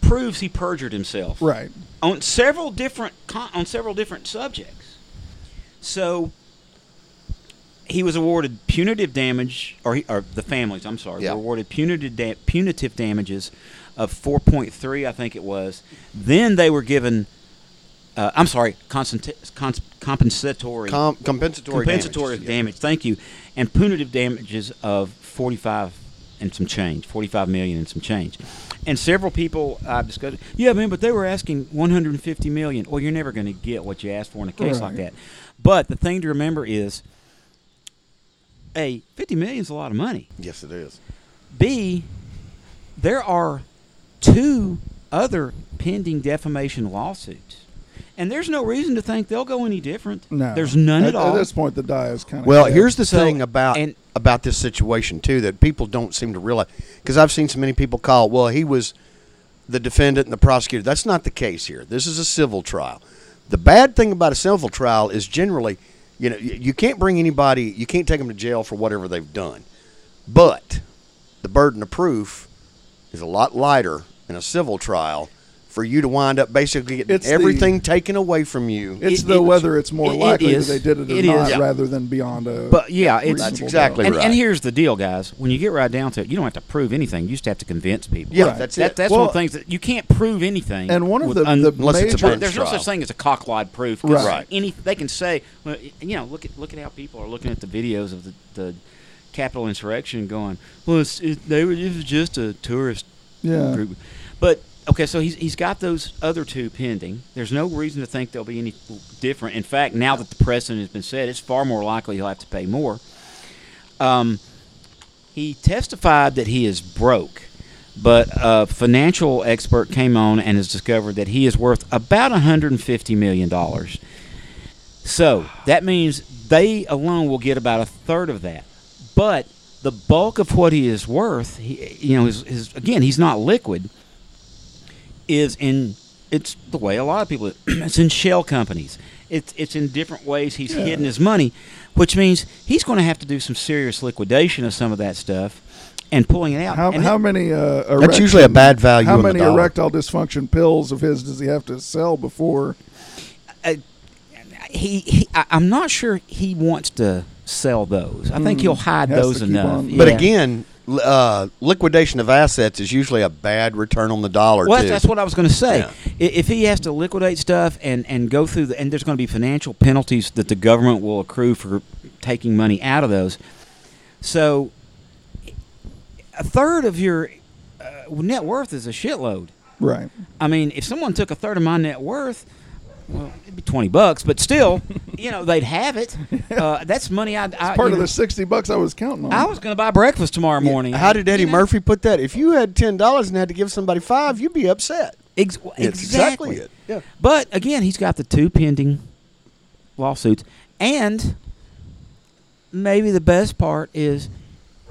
proves 0.00 0.40
he 0.40 0.48
perjured 0.48 0.92
himself. 0.92 1.40
Right. 1.42 1.70
on 2.02 2.20
several 2.20 2.70
different 2.70 3.14
con- 3.26 3.50
on 3.54 3.66
several 3.66 3.94
different 3.94 4.26
subjects. 4.26 4.96
So 5.80 6.32
he 7.88 8.02
was 8.02 8.16
awarded 8.16 8.58
punitive 8.66 9.12
damage, 9.14 9.76
or, 9.84 9.94
he, 9.96 10.04
or 10.08 10.22
the 10.34 10.42
families. 10.42 10.84
I'm 10.84 10.98
sorry, 10.98 11.22
Yeah. 11.24 11.32
were 11.32 11.38
awarded 11.38 11.68
punitive 11.68 12.16
da- 12.16 12.34
punitive 12.46 12.94
damages 12.96 13.50
of 13.96 14.12
4.3, 14.12 15.06
I 15.06 15.12
think 15.12 15.34
it 15.34 15.42
was. 15.42 15.82
Then 16.14 16.56
they 16.56 16.70
were 16.70 16.82
given. 16.82 17.26
Uh, 18.16 18.30
I'm 18.34 18.46
sorry, 18.48 18.74
constant, 18.88 19.28
cons- 19.54 19.80
compensatory 20.00 20.90
Com- 20.90 21.16
compensatory, 21.22 21.84
compensatory 21.84 22.36
damages. 22.36 22.46
damage. 22.48 22.74
Thank 22.76 23.04
you, 23.04 23.16
and 23.56 23.72
punitive 23.72 24.10
damages 24.10 24.72
of 24.82 25.10
45 25.10 25.92
and 26.40 26.52
some 26.54 26.66
change, 26.66 27.06
45 27.06 27.48
million 27.48 27.78
and 27.78 27.88
some 27.88 28.00
change. 28.00 28.36
And 28.86 28.98
several 28.98 29.30
people 29.30 29.80
I've 29.86 30.06
discussed, 30.06 30.36
yeah, 30.56 30.72
man, 30.72 30.88
but 30.88 31.00
they 31.00 31.12
were 31.12 31.24
asking 31.26 31.66
150 31.70 32.50
million. 32.50 32.86
Well, 32.88 33.00
you're 33.00 33.12
never 33.12 33.32
going 33.32 33.46
to 33.46 33.52
get 33.52 33.84
what 33.84 34.02
you 34.02 34.10
asked 34.10 34.32
for 34.32 34.42
in 34.42 34.48
a 34.48 34.52
case 34.52 34.80
like 34.80 34.96
that. 34.96 35.12
But 35.62 35.88
the 35.88 35.96
thing 35.96 36.20
to 36.22 36.28
remember 36.28 36.64
is, 36.66 37.02
a 38.76 39.00
50 39.16 39.34
million 39.34 39.58
is 39.58 39.70
a 39.70 39.74
lot 39.74 39.90
of 39.90 39.96
money. 39.96 40.28
Yes, 40.38 40.62
it 40.62 40.70
is. 40.72 41.00
B, 41.56 42.04
there 42.96 43.22
are 43.22 43.62
two 44.20 44.78
other 45.10 45.54
pending 45.78 46.20
defamation 46.20 46.90
lawsuits. 46.90 47.64
And 48.16 48.32
there's 48.32 48.48
no 48.48 48.64
reason 48.64 48.96
to 48.96 49.02
think 49.02 49.28
they'll 49.28 49.44
go 49.44 49.64
any 49.64 49.80
different. 49.80 50.30
No, 50.30 50.52
There's 50.54 50.74
none 50.74 51.04
at, 51.04 51.14
all. 51.14 51.34
At 51.34 51.38
this 51.38 51.52
point, 51.52 51.76
the 51.76 51.84
die 51.84 52.08
is 52.08 52.24
kind 52.24 52.40
of 52.40 52.46
Well, 52.46 52.64
here's 52.64 52.96
the 52.96 53.06
So, 53.06 53.16
thing 53.18 53.40
about 53.40 53.76
and- 53.76 53.94
about 54.16 54.42
this 54.42 54.56
situation 54.56 55.20
too 55.20 55.40
that 55.42 55.60
people 55.60 55.86
don't 55.86 56.12
seem 56.12 56.32
to 56.32 56.40
realize 56.40 56.66
because 57.00 57.16
I've 57.16 57.30
seen 57.30 57.48
so 57.48 57.60
many 57.60 57.72
people 57.72 58.00
call. 58.00 58.28
Well, 58.28 58.48
he 58.48 58.64
was 58.64 58.92
the 59.68 59.78
defendant 59.78 60.26
and 60.26 60.32
the 60.32 60.36
prosecutor. 60.38 60.82
That's 60.82 61.06
not 61.06 61.22
the 61.22 61.30
case 61.30 61.66
here. 61.66 61.84
This 61.84 62.06
is 62.08 62.18
a 62.18 62.24
civil 62.24 62.62
trial. 62.62 63.00
The 63.50 63.58
bad 63.58 63.94
thing 63.94 64.10
about 64.10 64.32
a 64.32 64.34
civil 64.34 64.68
trial 64.68 65.08
is 65.10 65.28
generally, 65.28 65.78
you 66.18 66.30
know, 66.30 66.36
you 66.36 66.74
can't 66.74 66.98
bring 66.98 67.18
anybody, 67.18 67.64
you 67.64 67.86
can't 67.86 68.06
take 68.06 68.18
them 68.18 68.28
to 68.28 68.34
jail 68.34 68.64
for 68.64 68.74
whatever 68.74 69.08
they've 69.08 69.32
done. 69.32 69.64
But 70.26 70.80
the 71.42 71.48
burden 71.48 71.82
of 71.82 71.90
proof 71.90 72.48
is 73.12 73.20
a 73.20 73.26
lot 73.26 73.56
lighter 73.56 74.02
in 74.28 74.36
a 74.36 74.42
civil 74.42 74.78
trial 74.78 75.30
for 75.78 75.84
you 75.84 76.00
to 76.00 76.08
wind 76.08 76.40
up 76.40 76.52
basically 76.52 76.96
getting 76.96 77.14
It's 77.14 77.26
the- 77.28 77.32
everything 77.32 77.80
taken 77.80 78.16
away 78.16 78.42
from 78.42 78.68
you. 78.68 78.98
It's 79.00 79.22
It- 79.22 79.26
the 79.28 79.34
it- 79.36 79.44
whether 79.44 79.78
it's 79.78 79.92
more 79.92 80.10
it- 80.10 80.16
it 80.16 80.18
likely 80.18 80.54
is. 80.54 80.66
that 80.66 80.72
they 80.72 80.78
did 80.80 80.98
it 81.08 81.12
or 81.12 81.16
It 81.16 81.24
not, 81.24 81.44
is. 81.44 81.50
Yeah. 81.50 81.58
rather 81.58 81.86
than 81.86 82.06
beyond 82.06 82.48
a. 82.48 82.68
But 82.68 82.90
yeah, 82.90 83.20
it's 83.20 83.40
That's 83.40 83.60
exactly 83.60 84.02
doubt. 84.02 84.06
and, 84.08 84.16
right. 84.16 84.24
and 84.24 84.34
here's 84.34 84.62
the 84.62 84.72
deal, 84.72 84.96
guys. 84.96 85.32
When 85.38 85.52
you 85.52 85.58
get 85.58 85.70
right 85.70 85.88
down 85.88 86.10
to 86.12 86.22
it, 86.22 86.26
you 86.26 86.34
don't 86.34 86.42
have 86.46 86.52
to 86.54 86.60
prove 86.62 86.92
anything. 86.92 87.26
You 87.28 87.30
just 87.30 87.44
have 87.44 87.58
to 87.58 87.64
convince 87.64 88.08
people. 88.08 88.34
yeah, 88.34 88.46
Right. 88.46 88.58
that's 88.58 88.74
That, 88.74 88.90
it. 88.90 88.96
that's 88.96 89.10
Well- 89.12 89.20
one 89.20 89.28
of 89.28 89.34
the 89.34 89.38
things 89.38 89.52
that 89.52 89.70
you 89.70 89.78
can't 89.78 90.08
prove 90.08 90.42
anything. 90.42 90.90
And 90.90 91.06
one 91.06 91.22
of 91.22 91.32
the- 91.36 91.44
un- 91.46 91.62
the 91.62 91.70
Unless 91.70 91.94
it's 92.02 92.14
a 92.14 92.16
major- 92.16 92.26
bench 92.30 92.40
there's 92.40 92.56
no 92.56 92.64
such 92.64 92.84
thing 92.84 93.00
as 93.04 93.10
a 93.10 93.14
cocklied 93.14 93.72
proof. 93.72 94.02
'cause 94.02 94.26
Right. 94.26 94.48
Any 94.50 94.74
they 94.82 94.96
can 94.96 95.06
say, 95.08 95.42
well, 95.64 95.76
you 96.00 96.16
know, 96.16 96.24
look 96.24 96.44
at 96.44 96.50
look 96.58 96.72
at 96.72 96.80
how 96.80 96.88
people 96.88 97.20
are 97.22 97.28
looking 97.28 97.52
at 97.52 97.60
the 97.60 97.68
videos 97.68 98.12
of 98.12 98.24
the, 98.24 98.32
the 98.54 98.74
Capitol 99.32 99.68
insurrection, 99.68 100.26
going, 100.26 100.58
well, 100.84 100.98
it's, 100.98 101.20
it, 101.20 101.48
they 101.48 101.64
were 101.64 101.70
it 101.70 101.94
was 101.94 102.02
just 102.02 102.36
a 102.36 102.54
tourist 102.54 103.04
yeah. 103.44 103.72
group. 103.72 103.90
But 104.40 104.62
okay, 104.88 105.06
so 105.06 105.20
he's 105.20 105.34
he's 105.36 105.56
got 105.56 105.80
those 105.80 106.12
other 106.22 106.44
two 106.44 106.70
pending. 106.70 107.22
There's 107.34 107.52
no 107.52 107.66
reason 107.66 108.00
to 108.00 108.06
think 108.06 108.32
they'll 108.32 108.44
be 108.44 108.58
any 108.58 108.74
different. 109.20 109.56
In 109.56 109.62
fact, 109.62 109.94
now 109.94 110.16
that 110.16 110.30
the 110.30 110.44
precedent 110.44 110.80
has 110.80 110.88
been 110.88 111.02
set, 111.02 111.28
it's 111.28 111.38
far 111.38 111.64
more 111.64 111.84
likely 111.84 112.16
he'll 112.16 112.28
have 112.28 112.38
to 112.38 112.46
pay 112.46 112.66
more. 112.66 113.00
Um, 114.00 114.38
he 115.34 115.54
testified 115.54 116.34
that 116.36 116.46
he 116.46 116.66
is 116.66 116.80
broke, 116.80 117.42
but 118.00 118.28
a 118.34 118.66
financial 118.66 119.44
expert 119.44 119.90
came 119.90 120.16
on 120.16 120.40
and 120.40 120.56
has 120.56 120.68
discovered 120.70 121.14
that 121.16 121.28
he 121.28 121.46
is 121.46 121.56
worth 121.56 121.90
about 121.92 122.30
150 122.30 123.14
million 123.14 123.48
dollars. 123.48 123.98
So 125.04 125.46
that 125.66 125.84
means 125.84 126.48
they 126.48 126.84
alone 126.86 127.28
will 127.28 127.38
get 127.38 127.56
about 127.56 127.80
a 127.80 127.86
third 127.86 128.30
of 128.30 128.42
that. 128.42 128.64
But 129.14 129.46
the 129.82 129.90
bulk 129.90 130.38
of 130.38 130.56
what 130.56 130.72
he 130.72 130.88
is 130.88 131.06
worth, 131.06 131.58
he, 131.58 131.96
you 132.00 132.16
know, 132.18 132.26
his, 132.26 132.42
his 132.42 132.74
again, 132.74 133.02
he's 133.02 133.18
not 133.18 133.38
liquid. 133.38 133.90
Is 135.28 135.56
in 135.60 135.94
it's 136.30 136.56
the 136.70 136.78
way 136.78 136.96
a 136.96 137.04
lot 137.04 137.22
of 137.22 137.28
people. 137.28 137.52
it's 137.66 137.98
in 137.98 138.08
shell 138.08 138.42
companies. 138.42 138.98
It's 139.30 139.52
it's 139.56 139.76
in 139.76 139.88
different 139.88 140.24
ways 140.24 140.56
he's 140.56 140.74
Yeah. 140.74 140.84
hidden 140.84 141.04
his 141.04 141.20
money, 141.20 141.52
which 141.94 142.16
means 142.16 142.46
he's 142.66 142.82
going 142.82 142.96
to 142.98 143.02
have 143.04 143.18
to 143.18 143.26
do 143.26 143.38
some 143.40 143.54
serious 143.54 144.02
liquidation 144.02 144.64
of 144.64 144.72
some 144.72 144.90
of 144.90 144.98
that 144.98 145.16
stuff 145.16 145.60
and 146.10 146.26
pulling 146.26 146.54
it 146.54 146.64
out. 146.64 146.76
How, 146.76 146.90
And 146.92 147.02
how 147.04 147.16
it- 147.16 147.18
many? 147.18 147.52
Uh, 147.52 147.98
That's 147.98 148.18
usually 148.18 148.42
a 148.42 148.48
bad 148.48 148.80
value 148.80 149.06
How 149.06 149.18
many 149.20 149.40
erectile 149.40 149.90
dysfunction 149.90 150.50
pills 150.50 150.90
of 150.92 151.02
his 151.02 151.22
does 151.22 151.38
he 151.40 151.46
have 151.48 151.66
to 151.66 151.78
sell 151.80 152.16
before? 152.16 152.76
he, 154.70 155.00
he 155.00 155.28
I, 155.34 155.44
I'm 155.50 155.68
not 155.68 155.90
sure 155.90 156.20
he 156.26 156.54
wants 156.54 156.90
to 156.90 157.24
sell 157.44 157.86
those. 157.86 158.30
I 158.30 158.38
think 158.40 158.58
Mm, 158.58 158.62
he'll 158.62 158.74
hide 158.74 159.08
those 159.08 159.40
enough. 159.42 159.66
on- 159.66 159.96
But 159.96 160.08
again, 160.08 160.64
l- 160.68 160.77
uh, 160.88 161.48
liquidation 161.60 162.20
of 162.20 162.28
assets 162.28 162.80
is 162.80 162.90
usually 162.92 163.22
a 163.22 163.28
bad 163.28 163.76
return 163.76 164.10
on 164.10 164.22
the 164.22 164.28
dollar 164.28 164.66
Well, 164.66 164.80
too. 164.80 164.88
that's, 164.88 165.02
that's 165.02 165.08
what 165.08 165.18
I 165.18 165.24
was 165.24 165.34
going 165.34 165.48
to 165.48 165.54
say. 165.54 165.78
Yeah. 165.80 165.92
If 166.18 166.48
he 166.48 166.64
has 166.64 166.80
to 166.80 166.92
liquidate 166.92 167.38
stuff 167.38 167.78
and, 167.82 168.06
and 168.06 168.30
go 168.30 168.46
through 168.46 168.66
the, 168.66 168.80
and 168.80 168.90
there's 168.90 169.04
going 169.04 169.16
to 169.16 169.20
be 169.20 169.26
financial 169.26 169.74
penalties 169.74 170.30
that 170.32 170.48
the 170.48 170.54
government 170.54 171.02
will 171.02 171.20
accrue 171.20 171.54
for 171.54 171.82
taking 172.20 172.56
money 172.56 172.82
out 172.82 173.04
of 173.04 173.10
those. 173.10 173.38
So, 174.20 174.70
a 176.38 176.44
third 176.44 176.84
of 176.84 176.98
your 176.98 177.30
uh, 177.80 178.04
net 178.10 178.44
worth 178.44 178.72
is 178.72 178.86
a 178.86 178.90
shitload. 178.90 179.48
Right. 179.80 180.10
I 180.40 180.48
mean, 180.48 180.72
if 180.74 180.84
someone 180.84 181.12
took 181.14 181.30
a 181.30 181.34
third 181.34 181.56
of 181.56 181.62
my 181.62 181.76
net 181.76 182.00
worth, 182.00 182.46
well, 183.08 183.32
it'd 183.44 183.56
be 183.56 183.62
twenty 183.62 183.88
bucks, 183.88 184.22
but 184.22 184.38
still, 184.40 184.82
you 185.18 185.30
know, 185.30 185.44
they'd 185.44 185.62
have 185.62 185.96
it. 185.96 186.16
Uh, 186.50 186.84
that's 186.84 187.10
money 187.10 187.36
I. 187.36 187.44
I 187.44 187.74
Part 187.74 187.92
of 187.92 187.92
know, 187.92 188.00
the 188.02 188.08
sixty 188.08 188.44
bucks 188.44 188.70
I 188.70 188.76
was 188.76 188.94
counting 188.94 189.24
on. 189.24 189.32
I 189.32 189.46
was 189.46 189.58
going 189.58 189.72
to 189.72 189.76
buy 189.76 189.90
breakfast 189.90 190.34
tomorrow 190.34 190.60
morning. 190.60 190.92
How 190.92 191.12
did 191.12 191.28
Eddie 191.28 191.42
You 191.42 191.46
know? 191.46 191.52
Murphy 191.52 191.80
put 191.80 192.02
that? 192.02 192.20
If 192.20 192.36
you 192.36 192.52
had 192.52 192.76
ten 192.76 192.96
dollars 192.96 193.28
and 193.28 193.36
had 193.36 193.48
to 193.48 193.54
give 193.54 193.72
somebody 193.72 194.00
five, 194.00 194.38
you'd 194.40 194.52
be 194.52 194.68
upset. 194.68 195.16
Ex- 195.36 195.56
exactly. 195.56 195.86
exactly 195.86 196.56
it. 196.56 196.70
Yeah. 196.88 197.00
But 197.20 197.48
again, 197.52 197.82
he's 197.82 197.96
got 197.96 198.16
the 198.16 198.24
two 198.24 198.50
pending 198.50 198.98
lawsuits, 199.96 200.44
and 200.80 201.36
maybe 202.72 203.10
the 203.10 203.20
best 203.20 203.56
part 203.56 203.88
is 203.94 204.28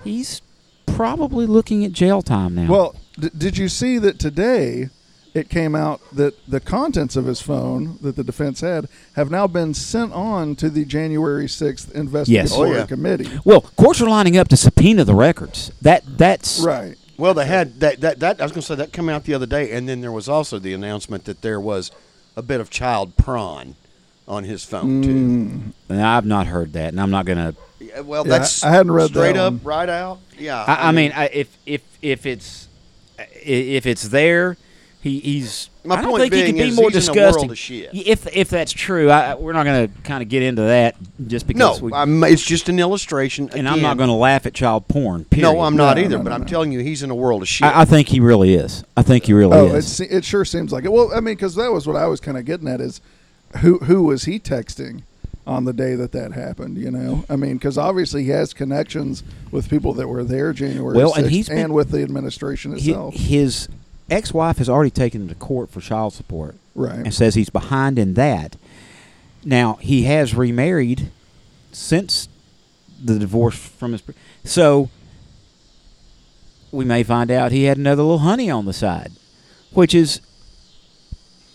he's 0.03 0.41
probably 0.85 1.45
looking 1.45 1.83
at 1.85 1.91
jail 1.91 2.21
time 2.21 2.55
now. 2.55 2.71
Well, 2.71 2.95
d- 3.19 3.29
did 3.37 3.57
you 3.57 3.67
see 3.69 3.97
that 3.99 4.19
today? 4.19 4.89
It 5.37 5.49
came 5.49 5.75
out 5.75 6.01
that 6.13 6.33
the 6.47 6.59
contents 6.59 7.15
of 7.15 7.25
his 7.25 7.41
phone 7.41 7.97
that 8.01 8.15
the 8.15 8.23
defense 8.23 8.61
had 8.61 8.87
have 9.15 9.29
now 9.29 9.45
been 9.47 9.73
sent 9.73 10.11
on 10.13 10.55
to 10.55 10.69
the 10.69 10.83
January 10.83 11.45
6th 11.45 11.91
investigatory 11.93 12.71
Oh, 12.71 12.73
yeah. 12.73 12.85
committee. 12.85 13.29
well, 13.45 13.61
courts 13.61 14.01
are 14.01 14.09
lining 14.09 14.35
up 14.35 14.47
to 14.49 14.57
subpoena 14.57 15.03
the 15.03 15.13
records. 15.15 15.71
That 15.81 16.03
that's 16.17 16.59
Right. 16.59 16.95
Well, 17.17 17.33
they 17.33 17.45
had 17.45 17.79
that, 17.79 18.01
that, 18.01 18.19
that 18.19 18.39
I 18.41 18.43
was 18.43 18.51
going 18.51 18.61
to 18.61 18.67
say 18.67 18.75
that 18.75 18.91
came 18.93 19.09
out 19.09 19.23
the 19.25 19.33
other 19.33 19.45
day, 19.47 19.71
and 19.71 19.87
then 19.89 20.01
there 20.01 20.11
was 20.11 20.27
also 20.29 20.59
the 20.59 20.73
announcement 20.73 21.25
that 21.25 21.41
there 21.41 21.59
was 21.59 21.91
a 22.35 22.41
bit 22.41 22.59
of 22.61 22.69
child 22.69 23.15
prawn 23.17 23.75
on 24.27 24.43
his 24.43 24.63
phone 24.63 25.01
too. 25.01 25.09
Mm. 25.09 25.73
and 25.89 26.01
I've 26.01 26.25
not 26.25 26.47
heard 26.47 26.73
that, 26.73 26.89
and 26.89 26.99
I'm 27.01 27.09
not 27.11 27.25
going 27.25 27.37
to. 27.39 27.55
Yeah, 27.79 28.01
well, 28.01 28.25
Yeah, 28.25 28.37
that's 28.39 28.63
I 28.63 28.69
hadn't 28.71 28.91
read 28.91 29.03
that. 29.09 29.19
straight 29.19 29.33
that 29.33 29.39
up, 29.45 29.53
one. 29.53 29.61
right 29.63 29.89
out. 29.89 30.19
Yeah, 30.37 30.63
I, 30.63 30.89
I 30.89 30.91
mean, 30.91 31.11
I, 31.11 31.25
if 31.27 31.57
if 31.65 31.81
if 32.01 32.25
it's 32.25 32.67
if 33.43 33.85
it's 33.87 34.03
there, 34.09 34.57
he, 35.07 35.19
he's. 35.19 35.69
My 35.83 35.95
I 35.95 36.01
don't 36.01 36.11
point 36.11 36.21
think 36.23 36.33
he 36.33 36.41
being 36.51 36.55
could 36.57 36.75
be 36.75 36.75
more 36.81 36.89
he's 36.91 37.07
in 37.07 37.17
a 37.17 37.21
world 37.21 37.33
disgusting. 37.49 37.51
of 37.51 37.57
shit. 37.57 37.89
If 37.93 38.27
if 38.35 38.49
that's 38.49 38.71
true, 38.73 39.09
I, 39.09 39.31
I- 39.31 39.35
we're 39.35 39.53
not 39.53 39.63
going 39.63 39.87
to 39.87 40.01
kind 40.01 40.21
of 40.21 40.29
get 40.29 40.43
into 40.43 40.63
that 40.63 40.95
just 41.27 41.45
no, 41.47 41.53
because. 41.53 41.81
we, 41.81 41.93
I'm, 41.93 42.23
it's 42.25 42.43
just 42.43 42.67
an 42.69 42.77
illustration. 42.79 43.49
and 43.55 43.67
I'm 43.69 43.81
not 43.81 43.97
going 43.97 44.09
to 44.09 44.13
laugh 44.15 44.45
at 44.45 44.53
child 44.53 44.87
porn. 44.87 45.25
Period. 45.25 45.43
No, 45.53 45.61
I'm 45.61 45.75
not 45.77 45.95
No, 45.97 46.03
either. 46.03 46.17
no, 46.17 46.23
but 46.23 46.29
no, 46.29 46.35
I'm 46.35 46.41
no. 46.41 46.47
telling 46.47 46.71
you, 46.71 46.79
he's 46.79 47.03
in 47.03 47.09
a 47.09 47.15
world 47.15 47.41
of 47.41 47.47
shit. 47.47 47.67
I, 47.67 47.81
I 47.81 47.85
think 47.85 48.09
he 48.09 48.19
really 48.19 48.53
is. 48.53 48.83
I 48.97 49.01
think 49.01 49.25
he 49.25 49.33
really 49.33 49.57
oh, 49.57 49.65
is. 49.65 49.71
Oh, 49.71 49.75
it, 49.75 49.79
is. 49.79 49.91
se- 49.95 50.07
it 50.09 50.25
sure 50.25 50.43
seems 50.45 50.71
like 50.73 50.83
it. 50.83 50.91
Well, 50.91 51.11
I 51.13 51.21
mean, 51.21 51.35
because 51.35 51.55
that 51.55 51.71
was 51.71 51.87
what 51.87 51.95
I 51.95 52.05
was 52.07 52.19
kind 52.19 52.37
of 52.37 52.45
getting 52.45 52.67
at 52.67 52.81
is 52.81 52.99
who 53.59 53.77
who 53.79 54.03
was 54.03 54.25
he 54.25 54.39
texting 54.39 55.03
on 55.45 55.63
the 55.63 55.71
day 55.71 55.95
that 55.95 56.11
that 56.11 56.33
happened? 56.33 56.77
You 56.77 56.91
know, 56.91 57.23
I 57.29 57.37
mean, 57.37 57.53
because 57.53 57.77
obviously 57.77 58.23
he 58.25 58.29
has 58.31 58.53
connections 58.53 59.23
with 59.51 59.69
people 59.69 59.93
that 59.93 60.09
were 60.09 60.25
there 60.25 60.51
January 60.51 60.97
Well, 60.97 61.13
6th 61.13 61.17
and 61.19 61.31
he's 61.31 61.47
been- 61.47 61.73
with 61.73 61.91
the 61.91 62.03
administration 62.03 62.75
He- 62.75 62.89
itself. 62.91 63.13
his 63.15 63.69
ex-wife 64.09 64.57
has 64.57 64.69
already 64.69 64.89
taken 64.89 65.21
him 65.21 65.27
to 65.29 65.35
court 65.35 65.69
for 65.69 65.81
child 65.81 66.13
support 66.13 66.55
right. 66.75 66.99
and 66.99 67.13
says 67.13 67.35
he's 67.35 67.49
behind 67.49 67.99
in 67.99 68.13
that. 68.15 68.55
Now 69.43 69.75
he 69.75 70.03
has 70.03 70.33
remarried 70.33 71.11
since 71.71 72.29
the 73.03 73.19
divorce 73.19 73.55
from 73.55 73.91
his. 73.91 74.03
So 74.43 74.89
we 76.71 76.85
may 76.85 77.03
find 77.03 77.31
out 77.31 77.51
he 77.51 77.63
had 77.63 77.77
another 77.77 78.03
little 78.03 78.19
honey 78.19 78.49
on 78.49 78.65
the 78.65 78.73
side, 78.73 79.11
which 79.71 79.93
is 79.93 80.21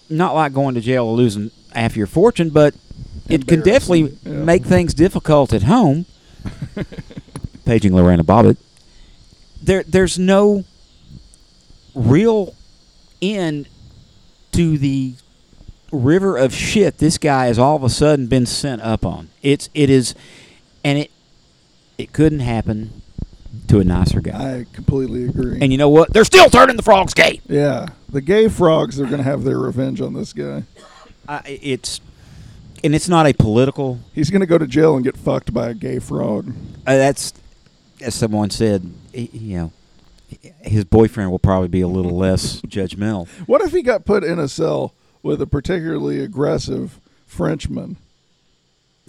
not 0.09 0.35
like 0.35 0.53
going 0.53 0.75
to 0.75 0.81
jail 0.81 1.07
or 1.07 1.17
losing 1.17 1.51
half 1.73 1.97
your 1.97 2.07
fortune, 2.07 2.51
but 2.51 2.75
it 3.29 3.47
can 3.47 3.61
definitely 3.61 4.17
yeah. 4.25 4.33
make 4.33 4.65
things 4.65 4.95
difficult 4.95 5.53
at 5.53 5.63
home. 5.65 6.07
Paging 7.65 7.95
Lorena 7.95 8.25
Bobbitt. 8.25 8.57
There, 9.63 9.85
there's 9.85 10.19
no 10.19 10.65
real 11.95 12.55
end 13.21 13.69
to 14.53 14.79
the 14.79 15.15
river 15.93 16.37
of 16.39 16.55
shit 16.55 16.99
this 16.99 17.19
guy 17.19 17.47
has 17.47 17.59
all 17.59 17.77
of 17.77 17.85
a 17.85 17.91
sudden 17.91 18.27
been 18.27 18.47
sent 18.47 18.83
up 18.83 19.05
on. 19.05 19.29
It's 19.43 19.69
it 19.75 19.91
is, 19.91 20.15
and 20.85 20.99
it 20.99 21.11
it 21.99 22.13
couldn't 22.13 22.41
happen 22.41 23.03
to 23.69 23.81
a 23.81 23.85
nicer 23.85 24.21
guy. 24.21 24.61
I 24.61 24.67
completely 24.73 25.25
agree. 25.25 25.59
And 25.61 25.71
you 25.73 25.79
know 25.79 25.89
what? 25.89 26.13
They're 26.13 26.25
still 26.25 26.49
turning 26.49 26.77
the 26.77 26.83
frogs 26.83 27.15
gay. 27.15 27.41
yeah, 27.49 27.89
the 28.09 28.21
gay 28.21 28.49
frogs 28.49 28.99
are 28.99 29.05
going 29.05 29.19
to 29.19 29.23
have 29.25 29.45
their 29.45 29.59
revenge 29.59 30.01
on 30.01 30.15
this 30.15 30.33
guy. 30.33 30.65
I 31.29 31.59
it's 31.63 32.01
and 32.83 32.95
it's 32.95 33.09
not 33.09 33.27
a 33.27 33.33
political. 33.33 34.01
He's 34.13 34.31
going 34.31 34.41
to 34.41 34.47
go 34.47 34.59
to 34.59 34.67
jail 34.67 34.95
and 34.97 35.05
get 35.05 35.17
fucked 35.17 35.53
by 35.55 35.71
a 35.71 35.75
gay 35.75 35.99
frog. 35.99 36.53
Uh, 36.87 36.97
that's 36.97 37.33
as 38.01 38.15
someone 38.15 38.51
said. 38.51 38.91
You 39.13 39.57
know, 39.57 39.73
his 40.63 40.85
boyfriend 40.85 41.31
will 41.31 41.39
probably 41.39 41.69
be 41.69 41.81
a 41.81 41.89
little 41.89 42.17
less 42.17 42.61
judgmental. 42.63 43.29
What 43.47 43.61
if 43.63 43.73
he 43.73 43.83
got 43.83 44.05
put 44.05 44.25
in 44.25 44.39
a 44.39 44.49
cell 44.49 44.95
with 45.23 45.41
a 45.43 45.47
particularly 45.47 46.21
aggressive 46.21 46.99
Frenchman? 47.27 47.97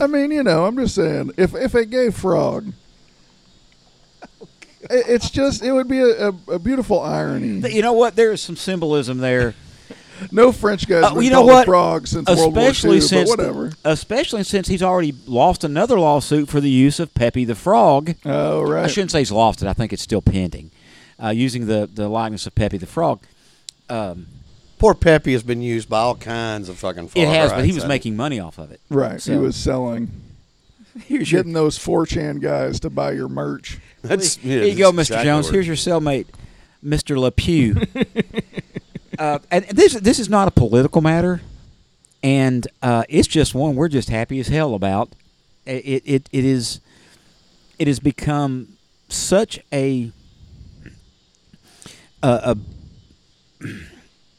I 0.00 0.06
mean, 0.06 0.30
you 0.30 0.42
know, 0.42 0.64
I'm 0.66 0.76
just 0.76 0.94
saying, 0.94 1.32
if 1.36 1.54
if 1.54 1.74
a 1.74 1.84
gay 1.84 2.10
frog, 2.10 2.72
oh, 4.40 4.48
it- 4.82 5.06
it's 5.08 5.30
just 5.30 5.62
it 5.62 5.72
would 5.72 5.88
be 5.88 6.00
a, 6.00 6.28
a, 6.28 6.32
a 6.52 6.58
beautiful 6.58 7.00
irony. 7.00 7.68
You 7.70 7.82
know 7.82 7.92
what? 7.92 8.16
There 8.16 8.32
is 8.32 8.40
some 8.40 8.56
symbolism 8.56 9.18
there. 9.18 9.54
No 10.32 10.52
French 10.52 10.86
guys 10.86 11.04
Uh, 11.04 11.14
been 11.14 11.22
you 11.24 11.30
know 11.30 11.36
called 11.38 11.48
what? 11.50 11.66
frog 11.66 12.06
since 12.06 12.28
World 12.28 12.54
War 12.56 12.64
especially 12.68 12.96
II, 12.96 13.00
since 13.00 13.30
but 13.30 13.38
whatever. 13.38 13.72
especially 13.84 14.42
since 14.44 14.68
he's 14.68 14.82
already 14.82 15.14
lost 15.26 15.64
another 15.64 15.98
lawsuit 15.98 16.48
for 16.48 16.60
the 16.60 16.70
use 16.70 17.00
of 17.00 17.12
Pepe 17.14 17.44
the 17.44 17.54
Frog. 17.54 18.14
oh 18.24 18.62
right. 18.62 18.84
I 18.84 18.86
shouldn't 18.86 19.10
say 19.10 19.20
he's 19.20 19.32
lost 19.32 19.62
it. 19.62 19.68
I 19.68 19.72
think 19.72 19.92
it's 19.92 20.02
still 20.02 20.22
pending. 20.22 20.70
Uh, 21.22 21.28
using 21.30 21.66
the 21.66 21.88
the 21.92 22.08
likeness 22.08 22.46
of 22.46 22.54
Pepe 22.54 22.78
the 22.78 22.86
Frog. 22.86 23.20
Um, 23.88 24.26
Poor 24.78 24.94
Pepe 24.94 25.32
has 25.32 25.42
been 25.42 25.60
used 25.60 25.88
by 25.90 25.98
all 25.98 26.14
kinds 26.14 26.68
of 26.70 26.78
fucking. 26.78 27.04
it 27.04 27.10
far 27.10 27.26
has, 27.26 27.52
but 27.52 27.64
he 27.64 27.68
was 27.72 27.76
hasn't 27.82 27.88
making 27.88 28.16
money 28.16 28.40
off 28.40 28.58
of 28.58 28.70
it. 28.72 28.80
Right. 28.88 29.20
So. 29.20 29.32
he 29.32 29.38
was 29.38 29.54
selling, 29.54 30.10
Here's 31.04 31.30
your, 31.30 31.40
getting 31.42 31.52
those 31.52 31.78
4chan 31.78 32.40
guys 32.40 32.80
to 32.80 32.88
buy 32.88 33.12
your 33.12 33.28
merch. 33.28 33.78
That's, 34.00 34.36
here 34.36 34.60
yeah, 34.62 34.72
you 34.72 34.78
go, 34.78 34.90
Mr. 34.92 35.00
exactly 35.00 35.24
Jones. 35.26 35.46
where- 35.46 35.52
Here's 35.62 35.66
your 35.66 35.76
cellmate, 35.76 36.26
Mr. 36.82 37.16
LePew. 37.18 37.86
uh, 39.20 39.38
and 39.52 39.64
this 39.66 39.94
this 39.94 40.18
is 40.18 40.28
not 40.28 40.48
a 40.48 40.50
political 40.50 41.00
matter, 41.00 41.40
and 42.22 42.66
uh, 42.82 43.04
it's 43.08 43.28
just 43.28 43.54
one 43.54 43.76
we're 43.76 43.88
just 43.88 44.08
happy 44.08 44.40
as 44.40 44.48
hell 44.48 44.74
about. 44.74 45.10
It 45.66 46.02
it 46.06 46.28
it 46.32 46.44
is 46.44 46.80
it 47.78 47.86
has 47.86 48.00
become 48.00 48.76
such 49.08 49.60
a 49.72 50.10
a, 52.22 52.56
a 53.62 53.66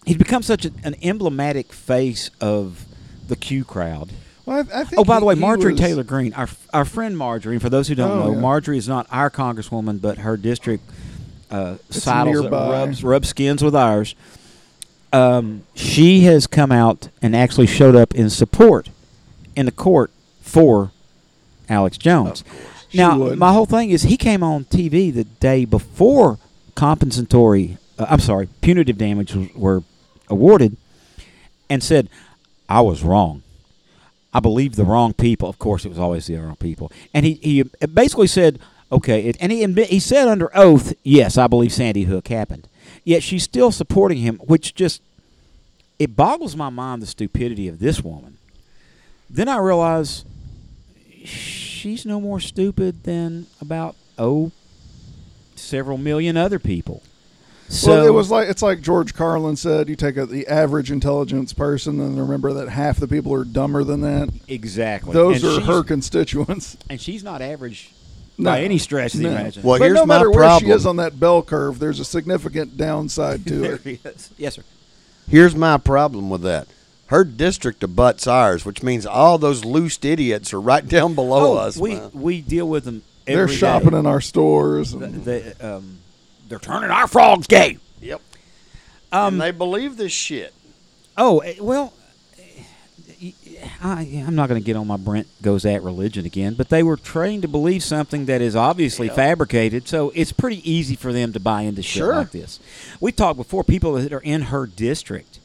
he's 0.05 0.17
become 0.17 0.41
such 0.43 0.65
a, 0.65 0.71
an 0.83 0.95
emblematic 1.01 1.71
face 1.73 2.29
of 2.39 2.85
the 3.27 3.35
Q 3.35 3.63
crowd. 3.63 4.11
Well, 4.45 4.57
I, 4.73 4.81
I 4.81 4.83
think 4.83 4.99
Oh, 4.99 5.03
by 5.03 5.19
the 5.19 5.25
way, 5.25 5.35
Marjorie 5.35 5.73
was- 5.73 5.79
Taylor 5.81 6.03
Greene, 6.03 6.33
our 6.33 6.49
our 6.73 6.85
friend 6.85 7.17
Marjorie. 7.17 7.59
For 7.59 7.69
those 7.69 7.87
who 7.87 7.95
don't 7.95 8.11
Oh, 8.11 8.25
know, 8.25 8.33
yeah. 8.33 8.39
Marjorie 8.39 8.77
is 8.77 8.87
not 8.87 9.07
our 9.11 9.29
congresswoman, 9.29 10.01
but 10.01 10.19
her 10.19 10.37
district 10.37 10.83
uh, 11.51 11.75
sidles 11.89 12.47
rubs 12.47 13.03
rub 13.03 13.25
skins 13.25 13.63
with 13.63 13.75
ours. 13.75 14.15
Um, 15.13 15.63
she 15.75 16.21
has 16.21 16.47
come 16.47 16.71
out 16.71 17.09
and 17.21 17.35
actually 17.35 17.67
showed 17.67 17.95
up 17.95 18.15
in 18.15 18.29
support 18.29 18.89
in 19.55 19.65
the 19.65 19.71
court 19.71 20.11
for 20.41 20.91
Alex 21.69 21.97
Jones. 21.97 22.43
Now, 22.93 23.17
would. 23.17 23.37
my 23.39 23.53
whole 23.53 23.65
thing 23.65 23.89
is 23.89 24.03
he 24.03 24.17
came 24.17 24.43
on 24.43 24.65
TV 24.65 25.13
the 25.13 25.23
day 25.23 25.65
before 25.65 26.39
compensatory, 26.75 27.77
uh, 27.97 28.07
I'm 28.09 28.19
sorry, 28.19 28.47
punitive 28.61 28.97
damages 28.97 29.53
were 29.55 29.83
awarded 30.29 30.77
and 31.69 31.83
said, 31.83 32.09
I 32.67 32.81
was 32.81 33.03
wrong. 33.03 33.43
I 34.33 34.39
believed 34.39 34.75
the 34.75 34.85
wrong 34.85 35.13
people. 35.13 35.49
Of 35.49 35.59
course, 35.59 35.85
it 35.85 35.89
was 35.89 35.99
always 35.99 36.27
the 36.27 36.37
wrong 36.37 36.55
people. 36.55 36.91
And 37.13 37.25
he, 37.25 37.33
he 37.35 37.63
basically 37.63 38.27
said, 38.27 38.59
okay, 38.91 39.25
it, 39.25 39.37
and 39.39 39.51
he, 39.51 39.65
he 39.85 39.99
said 39.99 40.27
under 40.27 40.49
oath, 40.55 40.93
yes, 41.03 41.37
I 41.37 41.47
believe 41.47 41.73
Sandy 41.73 42.03
Hook 42.03 42.27
happened. 42.29 42.67
Yet 43.03 43.23
she's 43.23 43.43
still 43.43 43.71
supporting 43.71 44.19
him, 44.19 44.37
which 44.37 44.75
just, 44.75 45.01
it 45.97 46.15
boggles 46.15 46.55
my 46.55 46.69
mind 46.69 47.01
the 47.01 47.07
stupidity 47.07 47.67
of 47.67 47.79
this 47.79 48.01
woman. 48.03 48.37
Then 49.29 49.47
I 49.49 49.57
realize 49.57 50.23
she's 51.23 52.05
no 52.05 52.21
more 52.21 52.39
stupid 52.39 53.03
than 53.03 53.47
about, 53.59 53.95
oh, 54.17 54.51
several 55.55 55.97
million 55.97 56.37
other 56.37 56.59
people. 56.59 57.01
So 57.69 57.91
well, 57.91 58.05
it 58.07 58.09
was 58.09 58.29
like 58.29 58.49
it's 58.49 58.61
like 58.61 58.81
George 58.81 59.13
Carlin 59.13 59.55
said: 59.55 59.87
you 59.87 59.95
take 59.95 60.17
a, 60.17 60.25
the 60.25 60.45
average 60.47 60.91
intelligence 60.91 61.53
person, 61.53 62.01
and 62.01 62.19
remember 62.19 62.51
that 62.51 62.67
half 62.67 62.97
the 62.97 63.07
people 63.07 63.33
are 63.33 63.45
dumber 63.45 63.85
than 63.85 64.01
that. 64.01 64.27
exactly 64.49 65.13
Those 65.13 65.41
And 65.41 65.63
are 65.63 65.65
her 65.65 65.81
constituents. 65.83 66.75
and 66.89 66.99
she's 66.99 67.23
not 67.23 67.41
average 67.41 67.91
No. 68.41 68.51
by 68.51 68.61
any 68.61 68.77
stretch 68.77 69.13
of 69.13 69.19
the 69.19 69.25
No. 69.25 69.31
imagination. 69.31 69.63
Well, 69.63 69.79
but 69.79 69.85
here's 69.85 69.95
no 69.95 70.05
my 70.05 70.15
matter 70.17 70.29
where 70.31 70.43
she 70.43 70.65
problem. 70.65 70.71
is 70.71 70.85
on 70.85 70.95
that 70.97 71.19
bell 71.19 71.41
curve, 71.43 71.79
there's 71.79 71.99
a 71.99 72.05
significant 72.05 72.77
downside 72.77 73.45
to 73.47 73.55
there 73.59 73.75
it. 73.75 73.81
he 73.83 73.99
is. 74.03 74.29
Yes, 74.37 74.55
sir. 74.55 74.63
Here's 75.29 75.55
my 75.55 75.77
problem 75.77 76.29
with 76.29 76.41
that. 76.41 76.67
Her 77.07 77.23
district 77.23 77.83
abuts 77.83 78.25
ours, 78.27 78.65
which 78.65 78.83
means 78.83 79.05
all 79.05 79.37
those 79.37 79.65
loose 79.65 79.99
idiots 80.01 80.53
are 80.53 80.61
right 80.61 80.87
down 80.87 81.13
below 81.13 81.57
us. 81.57 81.77
Oh, 81.77 81.81
we 81.81 81.95
man. 81.95 82.09
we 82.13 82.41
deal 82.41 82.67
with 82.67 82.85
them. 82.85 83.03
They're 83.25 83.43
every 83.43 83.55
shopping 83.55 83.91
day. 83.91 83.99
in 83.99 84.05
our 84.05 84.21
stores. 84.21 84.91
The- 84.93 85.05
and- 85.05 85.25
the, 85.25 85.55
um, 85.75 85.99
they're 86.49 86.59
turning 86.59 86.89
our 86.89 87.07
frogs 87.07 87.47
gay. 87.47 87.77
Yep. 88.01 88.21
Um, 89.13 89.33
and 89.35 89.41
they 89.41 89.51
believe 89.51 89.97
this 89.97 90.11
shit. 90.13 90.53
Oh 91.17 91.39
eh, 91.39 91.55
well, 91.59 91.93
I, 93.81 94.23
I'm 94.25 94.35
not 94.35 94.49
going 94.49 94.61
to 94.61 94.65
get 94.65 94.75
on 94.75 94.87
my 94.87 94.97
Brent 94.97 95.27
goes 95.41 95.65
at 95.65 95.83
religion 95.83 96.25
again, 96.25 96.53
but 96.55 96.69
they 96.69 96.83
were 96.83 96.97
trained 96.97 97.41
to 97.43 97.47
believe 97.47 97.83
something 97.83 98.25
that 98.25 98.41
is 98.41 98.55
obviously 98.55 99.09
fabricated, 99.09 99.87
so 99.87 100.11
it's 100.15 100.31
pretty 100.31 100.69
easy 100.69 100.95
for 100.95 101.11
them 101.13 101.33
to 101.33 101.39
buy 101.39 101.61
into 101.61 101.81
shit 101.81 101.99
Sure. 102.01 102.15
like 102.15 102.31
this. 102.31 102.59
We 102.99 103.11
talked 103.11 103.37
before 103.37 103.63
people 103.63 103.93
that 103.93 104.11
are 104.13 104.19
in 104.21 104.43
her 104.43 104.65
district. 104.65 105.39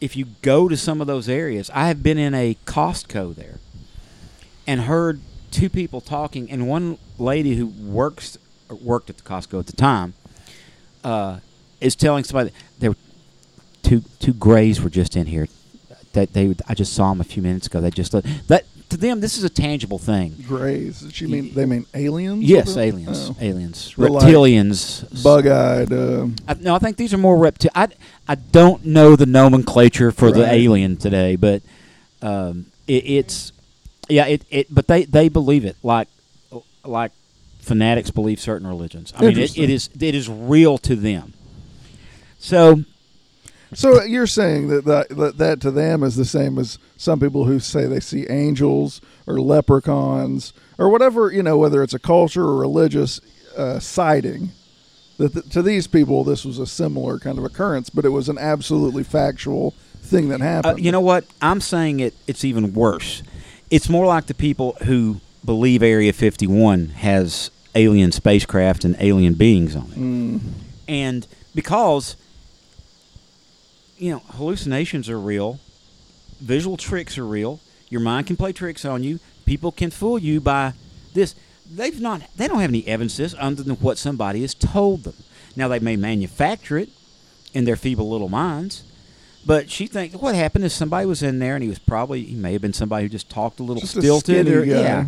If 0.00 0.16
you 0.16 0.26
go 0.42 0.68
to 0.68 0.76
some 0.76 1.00
of 1.00 1.06
those 1.06 1.28
areas, 1.28 1.70
I 1.72 1.88
have 1.88 2.02
been 2.02 2.18
in 2.18 2.34
a 2.34 2.56
Costco 2.66 3.34
there 3.34 3.58
and 4.66 4.82
heard 4.82 5.20
two 5.50 5.68
people 5.70 6.00
talking, 6.00 6.50
and 6.50 6.68
one 6.68 6.98
lady 7.18 7.54
who 7.56 7.66
works 7.66 8.36
or 8.68 8.76
worked 8.76 9.08
at 9.10 9.16
the 9.18 9.22
Costco 9.22 9.60
at 9.60 9.66
the 9.66 9.76
time 9.76 10.14
uh, 11.04 11.38
is 11.80 11.94
telling 11.94 12.24
somebody 12.24 12.50
there 12.78 12.90
were 12.90 12.96
two 13.82 14.02
two 14.18 14.32
grays 14.32 14.80
were 14.80 14.90
just 14.90 15.16
in 15.16 15.26
here. 15.26 15.46
That 16.14 16.32
they 16.32 16.54
I 16.68 16.74
just 16.74 16.94
saw 16.94 17.10
them 17.10 17.20
a 17.20 17.24
few 17.24 17.42
minutes 17.42 17.66
ago. 17.66 17.80
They 17.80 17.90
just 17.90 18.12
that 18.12 18.64
to 18.90 18.96
them 18.96 19.20
this 19.20 19.36
is 19.36 19.44
a 19.44 19.48
tangible 19.48 19.98
thing. 19.98 20.36
Grays. 20.46 21.06
She 21.12 21.26
mean 21.26 21.52
they 21.54 21.66
mean 21.66 21.86
aliens? 21.94 22.44
Yes, 22.44 22.76
aliens, 22.76 23.30
oh. 23.30 23.36
aliens, 23.40 23.94
They're 23.96 24.08
like 24.08 24.24
reptilians, 24.24 25.22
Bug-eyed. 25.22 25.92
Uh, 25.92 26.28
I, 26.46 26.54
no, 26.54 26.74
I 26.74 26.78
think 26.78 26.96
these 26.96 27.12
are 27.12 27.18
more 27.18 27.36
repti- 27.36 27.68
I 27.74 27.88
I 28.28 28.36
don't 28.36 28.84
know 28.84 29.16
the 29.16 29.26
nomenclature 29.26 30.12
for 30.12 30.30
the 30.30 30.50
alien 30.50 30.96
today, 30.96 31.36
but 31.36 31.62
um, 32.22 32.66
it, 32.86 33.04
it's 33.06 33.52
yeah, 34.08 34.26
it, 34.26 34.44
it 34.50 34.72
but 34.72 34.86
they 34.86 35.04
they 35.04 35.28
believe 35.28 35.64
it 35.64 35.76
like 35.82 36.08
like 36.84 37.12
fanatics 37.60 38.10
believe 38.10 38.38
certain 38.40 38.66
religions. 38.66 39.12
I 39.16 39.22
mean, 39.22 39.38
it, 39.38 39.58
it 39.58 39.70
is 39.70 39.90
it 39.98 40.14
is 40.14 40.28
real 40.28 40.78
to 40.78 40.94
them. 40.94 41.34
So 42.38 42.84
so 43.74 44.02
you're 44.04 44.26
saying 44.26 44.68
that, 44.68 44.84
that 44.84 45.08
that 45.10 45.38
that 45.38 45.60
to 45.62 45.70
them 45.70 46.02
is 46.02 46.16
the 46.16 46.24
same 46.24 46.58
as 46.58 46.78
some 46.96 47.20
people 47.20 47.44
who 47.44 47.58
say 47.60 47.86
they 47.86 48.00
see 48.00 48.26
angels 48.28 49.00
or 49.26 49.40
leprechauns 49.40 50.52
or 50.78 50.88
whatever 50.88 51.30
you 51.32 51.42
know, 51.42 51.56
whether 51.58 51.82
it's 51.82 51.94
a 51.94 51.98
culture 51.98 52.42
or 52.44 52.56
religious 52.56 53.20
uh, 53.56 53.78
sighting. 53.78 54.50
That 55.18 55.32
th- 55.32 55.48
to 55.50 55.62
these 55.62 55.86
people, 55.86 56.24
this 56.24 56.44
was 56.44 56.58
a 56.58 56.66
similar 56.66 57.18
kind 57.20 57.38
of 57.38 57.44
occurrence, 57.44 57.88
but 57.88 58.04
it 58.04 58.08
was 58.08 58.28
an 58.28 58.36
absolutely 58.38 59.04
factual 59.04 59.70
thing 60.02 60.28
that 60.30 60.40
Uh, 60.40 60.44
happened. 60.44 60.84
you 60.84 60.90
know 60.90 61.00
what? 61.00 61.24
I'm 61.40 61.60
saying 61.60 62.00
it. 62.00 62.14
It's 62.26 62.44
even 62.44 62.74
worse. 62.74 63.22
It's 63.70 63.88
more 63.88 64.06
like 64.06 64.26
the 64.26 64.34
people 64.34 64.76
who 64.84 65.20
believe 65.44 65.82
Area 65.84 66.12
51 66.12 66.88
has 66.96 67.50
alien 67.76 68.10
spacecraft 68.10 68.84
and 68.84 68.96
alien 68.98 69.34
beings 69.34 69.76
on 69.76 69.84
it, 69.92 69.98
Mm, 69.98 70.40
and 70.88 71.26
because 71.54 72.16
you 74.04 74.10
know 74.10 74.18
hallucinations 74.32 75.08
are 75.08 75.18
real, 75.18 75.60
visual 76.38 76.76
tricks 76.76 77.16
are 77.16 77.26
real. 77.26 77.60
Your 77.88 78.02
mind 78.02 78.26
can 78.26 78.36
play 78.36 78.52
tricks 78.52 78.84
on 78.84 79.02
you. 79.02 79.18
People 79.46 79.72
can 79.72 79.90
fool 79.90 80.18
you 80.18 80.40
by 80.42 80.74
this. 81.14 81.34
They've 81.70 81.98
not. 81.98 82.20
They 82.36 82.46
don't 82.46 82.60
have 82.60 82.68
any 82.70 82.86
evidences 82.86 83.34
other 83.38 83.62
than 83.62 83.76
what 83.76 83.96
somebody 83.96 84.42
has 84.42 84.52
told 84.52 85.04
them. 85.04 85.14
Now 85.56 85.68
they 85.68 85.78
may 85.78 85.96
manufacture 85.96 86.76
it 86.76 86.90
in 87.54 87.64
their 87.64 87.76
feeble 87.76 88.10
little 88.10 88.28
minds. 88.28 88.82
But 89.46 89.70
she 89.70 89.86
thinks 89.86 90.16
what 90.16 90.34
happened 90.34 90.64
is 90.66 90.74
somebody 90.74 91.06
was 91.06 91.22
in 91.22 91.38
there 91.38 91.54
and 91.54 91.62
he 91.62 91.68
was 91.68 91.78
probably 91.78 92.24
he 92.24 92.34
may 92.34 92.52
have 92.52 92.62
been 92.62 92.72
somebody 92.74 93.04
who 93.04 93.08
just 93.08 93.30
talked 93.30 93.58
a 93.58 93.62
little 93.62 93.80
Just 93.80 93.96
stilted 93.98 94.46
skinny 94.46 94.50
or 94.50 94.66
guy. 94.66 94.72
yeah. 94.82 95.06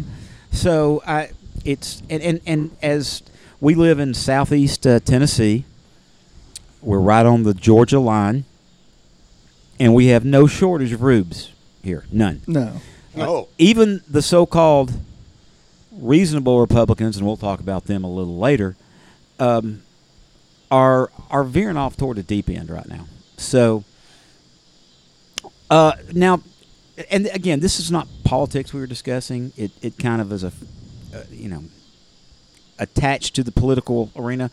So 0.52 1.02
I 1.06 1.30
it's 1.66 2.02
and, 2.08 2.22
and 2.22 2.40
and 2.46 2.76
as 2.82 3.22
we 3.60 3.74
live 3.74 3.98
in 3.98 4.14
southeast 4.14 4.86
uh, 4.86 5.00
Tennessee, 5.00 5.64
we're 6.80 7.00
right 7.00 7.26
on 7.26 7.42
the 7.42 7.52
Georgia 7.54 7.98
line, 7.98 8.44
and 9.78 9.94
we 9.94 10.06
have 10.06 10.24
no 10.24 10.46
shortage 10.46 10.92
of 10.92 11.02
rubes 11.02 11.52
here, 11.82 12.04
none. 12.10 12.42
no. 12.46 12.80
Oh, 13.18 13.48
Even 13.56 14.02
the 14.08 14.20
so-called 14.20 14.92
reasonable 15.90 16.60
Republicans, 16.60 17.16
and 17.16 17.26
we'll 17.26 17.38
talk 17.38 17.60
about 17.60 17.84
them 17.84 18.04
a 18.04 18.10
little 18.10 18.38
later, 18.38 18.76
um, 19.38 19.82
are 20.70 21.10
are 21.30 21.44
veering 21.44 21.76
off 21.76 21.96
toward 21.96 22.16
the 22.18 22.22
deep 22.22 22.50
end 22.50 22.68
right 22.68 22.88
now. 22.88 23.06
So 23.38 23.84
uh, 25.70 25.92
now, 26.12 26.42
and 27.10 27.26
again, 27.32 27.60
this 27.60 27.78
is 27.80 27.90
not 27.90 28.08
politics 28.24 28.72
we 28.74 28.80
were 28.80 28.86
discussing. 28.86 29.52
It 29.56 29.70
it 29.82 29.98
kind 29.98 30.20
of 30.20 30.32
is 30.32 30.44
a, 30.44 30.52
uh, 31.14 31.22
you 31.30 31.48
know, 31.48 31.64
attached 32.78 33.34
to 33.36 33.42
the 33.42 33.52
political 33.52 34.10
arena. 34.16 34.50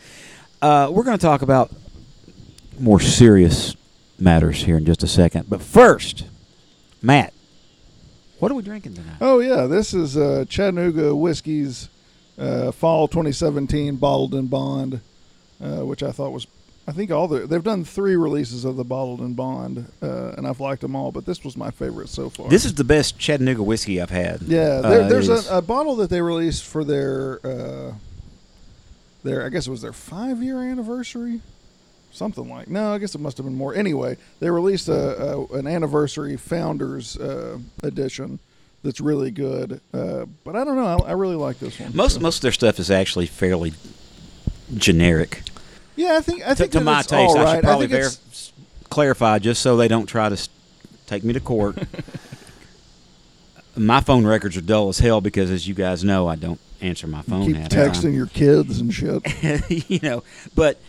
Uh, 0.62 0.90
we're 0.92 1.04
going 1.04 1.18
to 1.18 1.22
talk 1.22 1.42
about 1.42 1.72
more 2.80 3.00
serious 3.00 3.76
matters 4.24 4.64
here 4.64 4.78
in 4.78 4.86
just 4.86 5.04
a 5.04 5.08
second. 5.08 5.50
But 5.50 5.62
first, 5.62 6.26
Matt, 7.02 7.34
what 8.40 8.52
are 8.52 8.56
we 8.56 8.64
drinking 8.64 8.96
tonight? 8.96 9.18
Oh 9.22 9.40
yeah, 9.40 9.66
this 9.68 9.94
is 9.94 10.18
uh, 10.18 10.46
Chattanooga 10.50 11.16
Whiskey's 11.16 11.90
uh, 12.38 12.72
Fall 12.72 13.08
2017 13.08 13.98
bottled 13.98 14.34
in 14.34 14.48
bond, 14.48 15.02
uh, 15.64 15.86
which 15.86 16.02
I 16.04 16.12
thought 16.12 16.32
was. 16.32 16.48
I 16.86 16.92
think 16.92 17.12
all 17.12 17.30
the 17.30 17.48
they've 17.48 17.64
done 17.64 17.86
three 17.86 18.18
releases 18.18 18.66
of 18.66 18.76
the 18.76 18.84
bottled 18.84 19.22
in 19.22 19.36
bond, 19.36 19.86
uh, 20.02 20.34
and 20.38 20.46
I've 20.46 20.60
liked 20.60 20.82
them 20.82 20.96
all. 20.98 21.14
But 21.14 21.26
this 21.26 21.44
was 21.46 21.56
my 21.56 21.72
favorite 21.72 22.10
so 22.10 22.30
far. 22.30 22.50
This 22.50 22.66
is 22.66 22.74
the 22.74 22.84
best 22.84 23.18
Chattanooga 23.18 23.64
whiskey 23.64 24.02
I've 24.02 24.10
had. 24.10 24.42
yeah, 24.42 24.82
Uh, 24.84 24.90
there, 24.90 25.02
it 25.02 25.10
there's 25.10 25.30
a, 25.30 25.58
a 25.58 25.62
bottle 25.62 25.96
that 25.98 26.10
they 26.10 26.22
released 26.22 26.66
for 26.66 26.84
their 26.84 27.40
uh, 27.46 27.94
their 29.24 29.46
I 29.46 29.50
guess 29.50 29.66
it 29.68 29.72
was 29.72 29.82
their 29.82 29.94
five 29.94 30.44
year 30.44 30.58
anniversary, 30.62 31.40
something 32.14 32.48
like. 32.50 32.70
No, 32.70 32.94
I 32.94 32.98
guess 33.00 33.14
it 33.16 33.20
must 33.22 33.36
have 33.38 33.46
been 33.46 33.56
more. 33.56 33.76
Anyway, 33.76 34.18
they 34.40 34.50
released 34.50 34.88
a, 34.88 35.34
a 35.34 35.46
an 35.54 35.68
anniversary 35.68 36.38
founders 36.38 37.18
uh, 37.18 37.58
edition 37.84 38.40
that's 38.84 39.00
really 39.02 39.32
good. 39.32 39.82
Uh, 39.94 40.26
but 40.44 40.56
I 40.56 40.64
don't 40.64 40.76
know. 40.76 40.86
I, 41.06 41.10
I 41.10 41.12
really 41.14 41.36
like 41.36 41.60
this 41.60 41.80
one. 41.80 41.96
Most 41.96 42.16
So- 42.16 42.20
most 42.22 42.38
of 42.38 42.42
their 42.44 42.52
stuff 42.52 42.80
is 42.80 42.90
actually 42.92 43.26
fairly 43.26 43.74
generic. 44.76 45.42
yeah, 45.96 46.16
I 46.18 46.22
think 46.22 46.44
I 46.46 46.50
to, 46.50 46.56
think 46.56 46.72
to 46.72 46.80
that 46.80 46.84
my 46.86 47.02
taste, 47.02 47.14
all 47.14 47.38
I 47.38 47.56
should 47.56 47.64
probably 47.64 47.88
think 47.88 48.00
it's- 48.00 48.52
ver- 48.56 48.90
clarify 48.90 49.40
just 49.40 49.62
so 49.62 49.76
they 49.78 49.88
don't 49.88 50.06
try 50.08 50.30
to 50.30 50.34
s- 50.34 50.50
take 51.08 51.24
me 51.24 51.34
to 51.34 51.40
court. 51.40 51.78
my 53.76 54.02
phone 54.02 54.26
records 54.26 54.56
are 54.58 54.62
dull 54.62 54.90
as 54.90 55.00
hell 55.00 55.20
because, 55.22 55.50
as 55.52 55.68
you 55.68 55.74
guys 55.74 56.04
know, 56.04 56.28
I 56.28 56.36
don't 56.36 56.60
answer 56.82 57.08
my 57.08 57.22
phone. 57.24 57.46
keep 57.48 57.56
half 57.56 57.70
the 57.70 57.76
time. 57.76 57.92
texting 57.92 58.14
your 58.16 58.28
kids 58.28 58.80
and 58.80 58.94
shit. 58.94 59.22
you 59.90 60.00
know, 60.04 60.24
but 60.56 60.80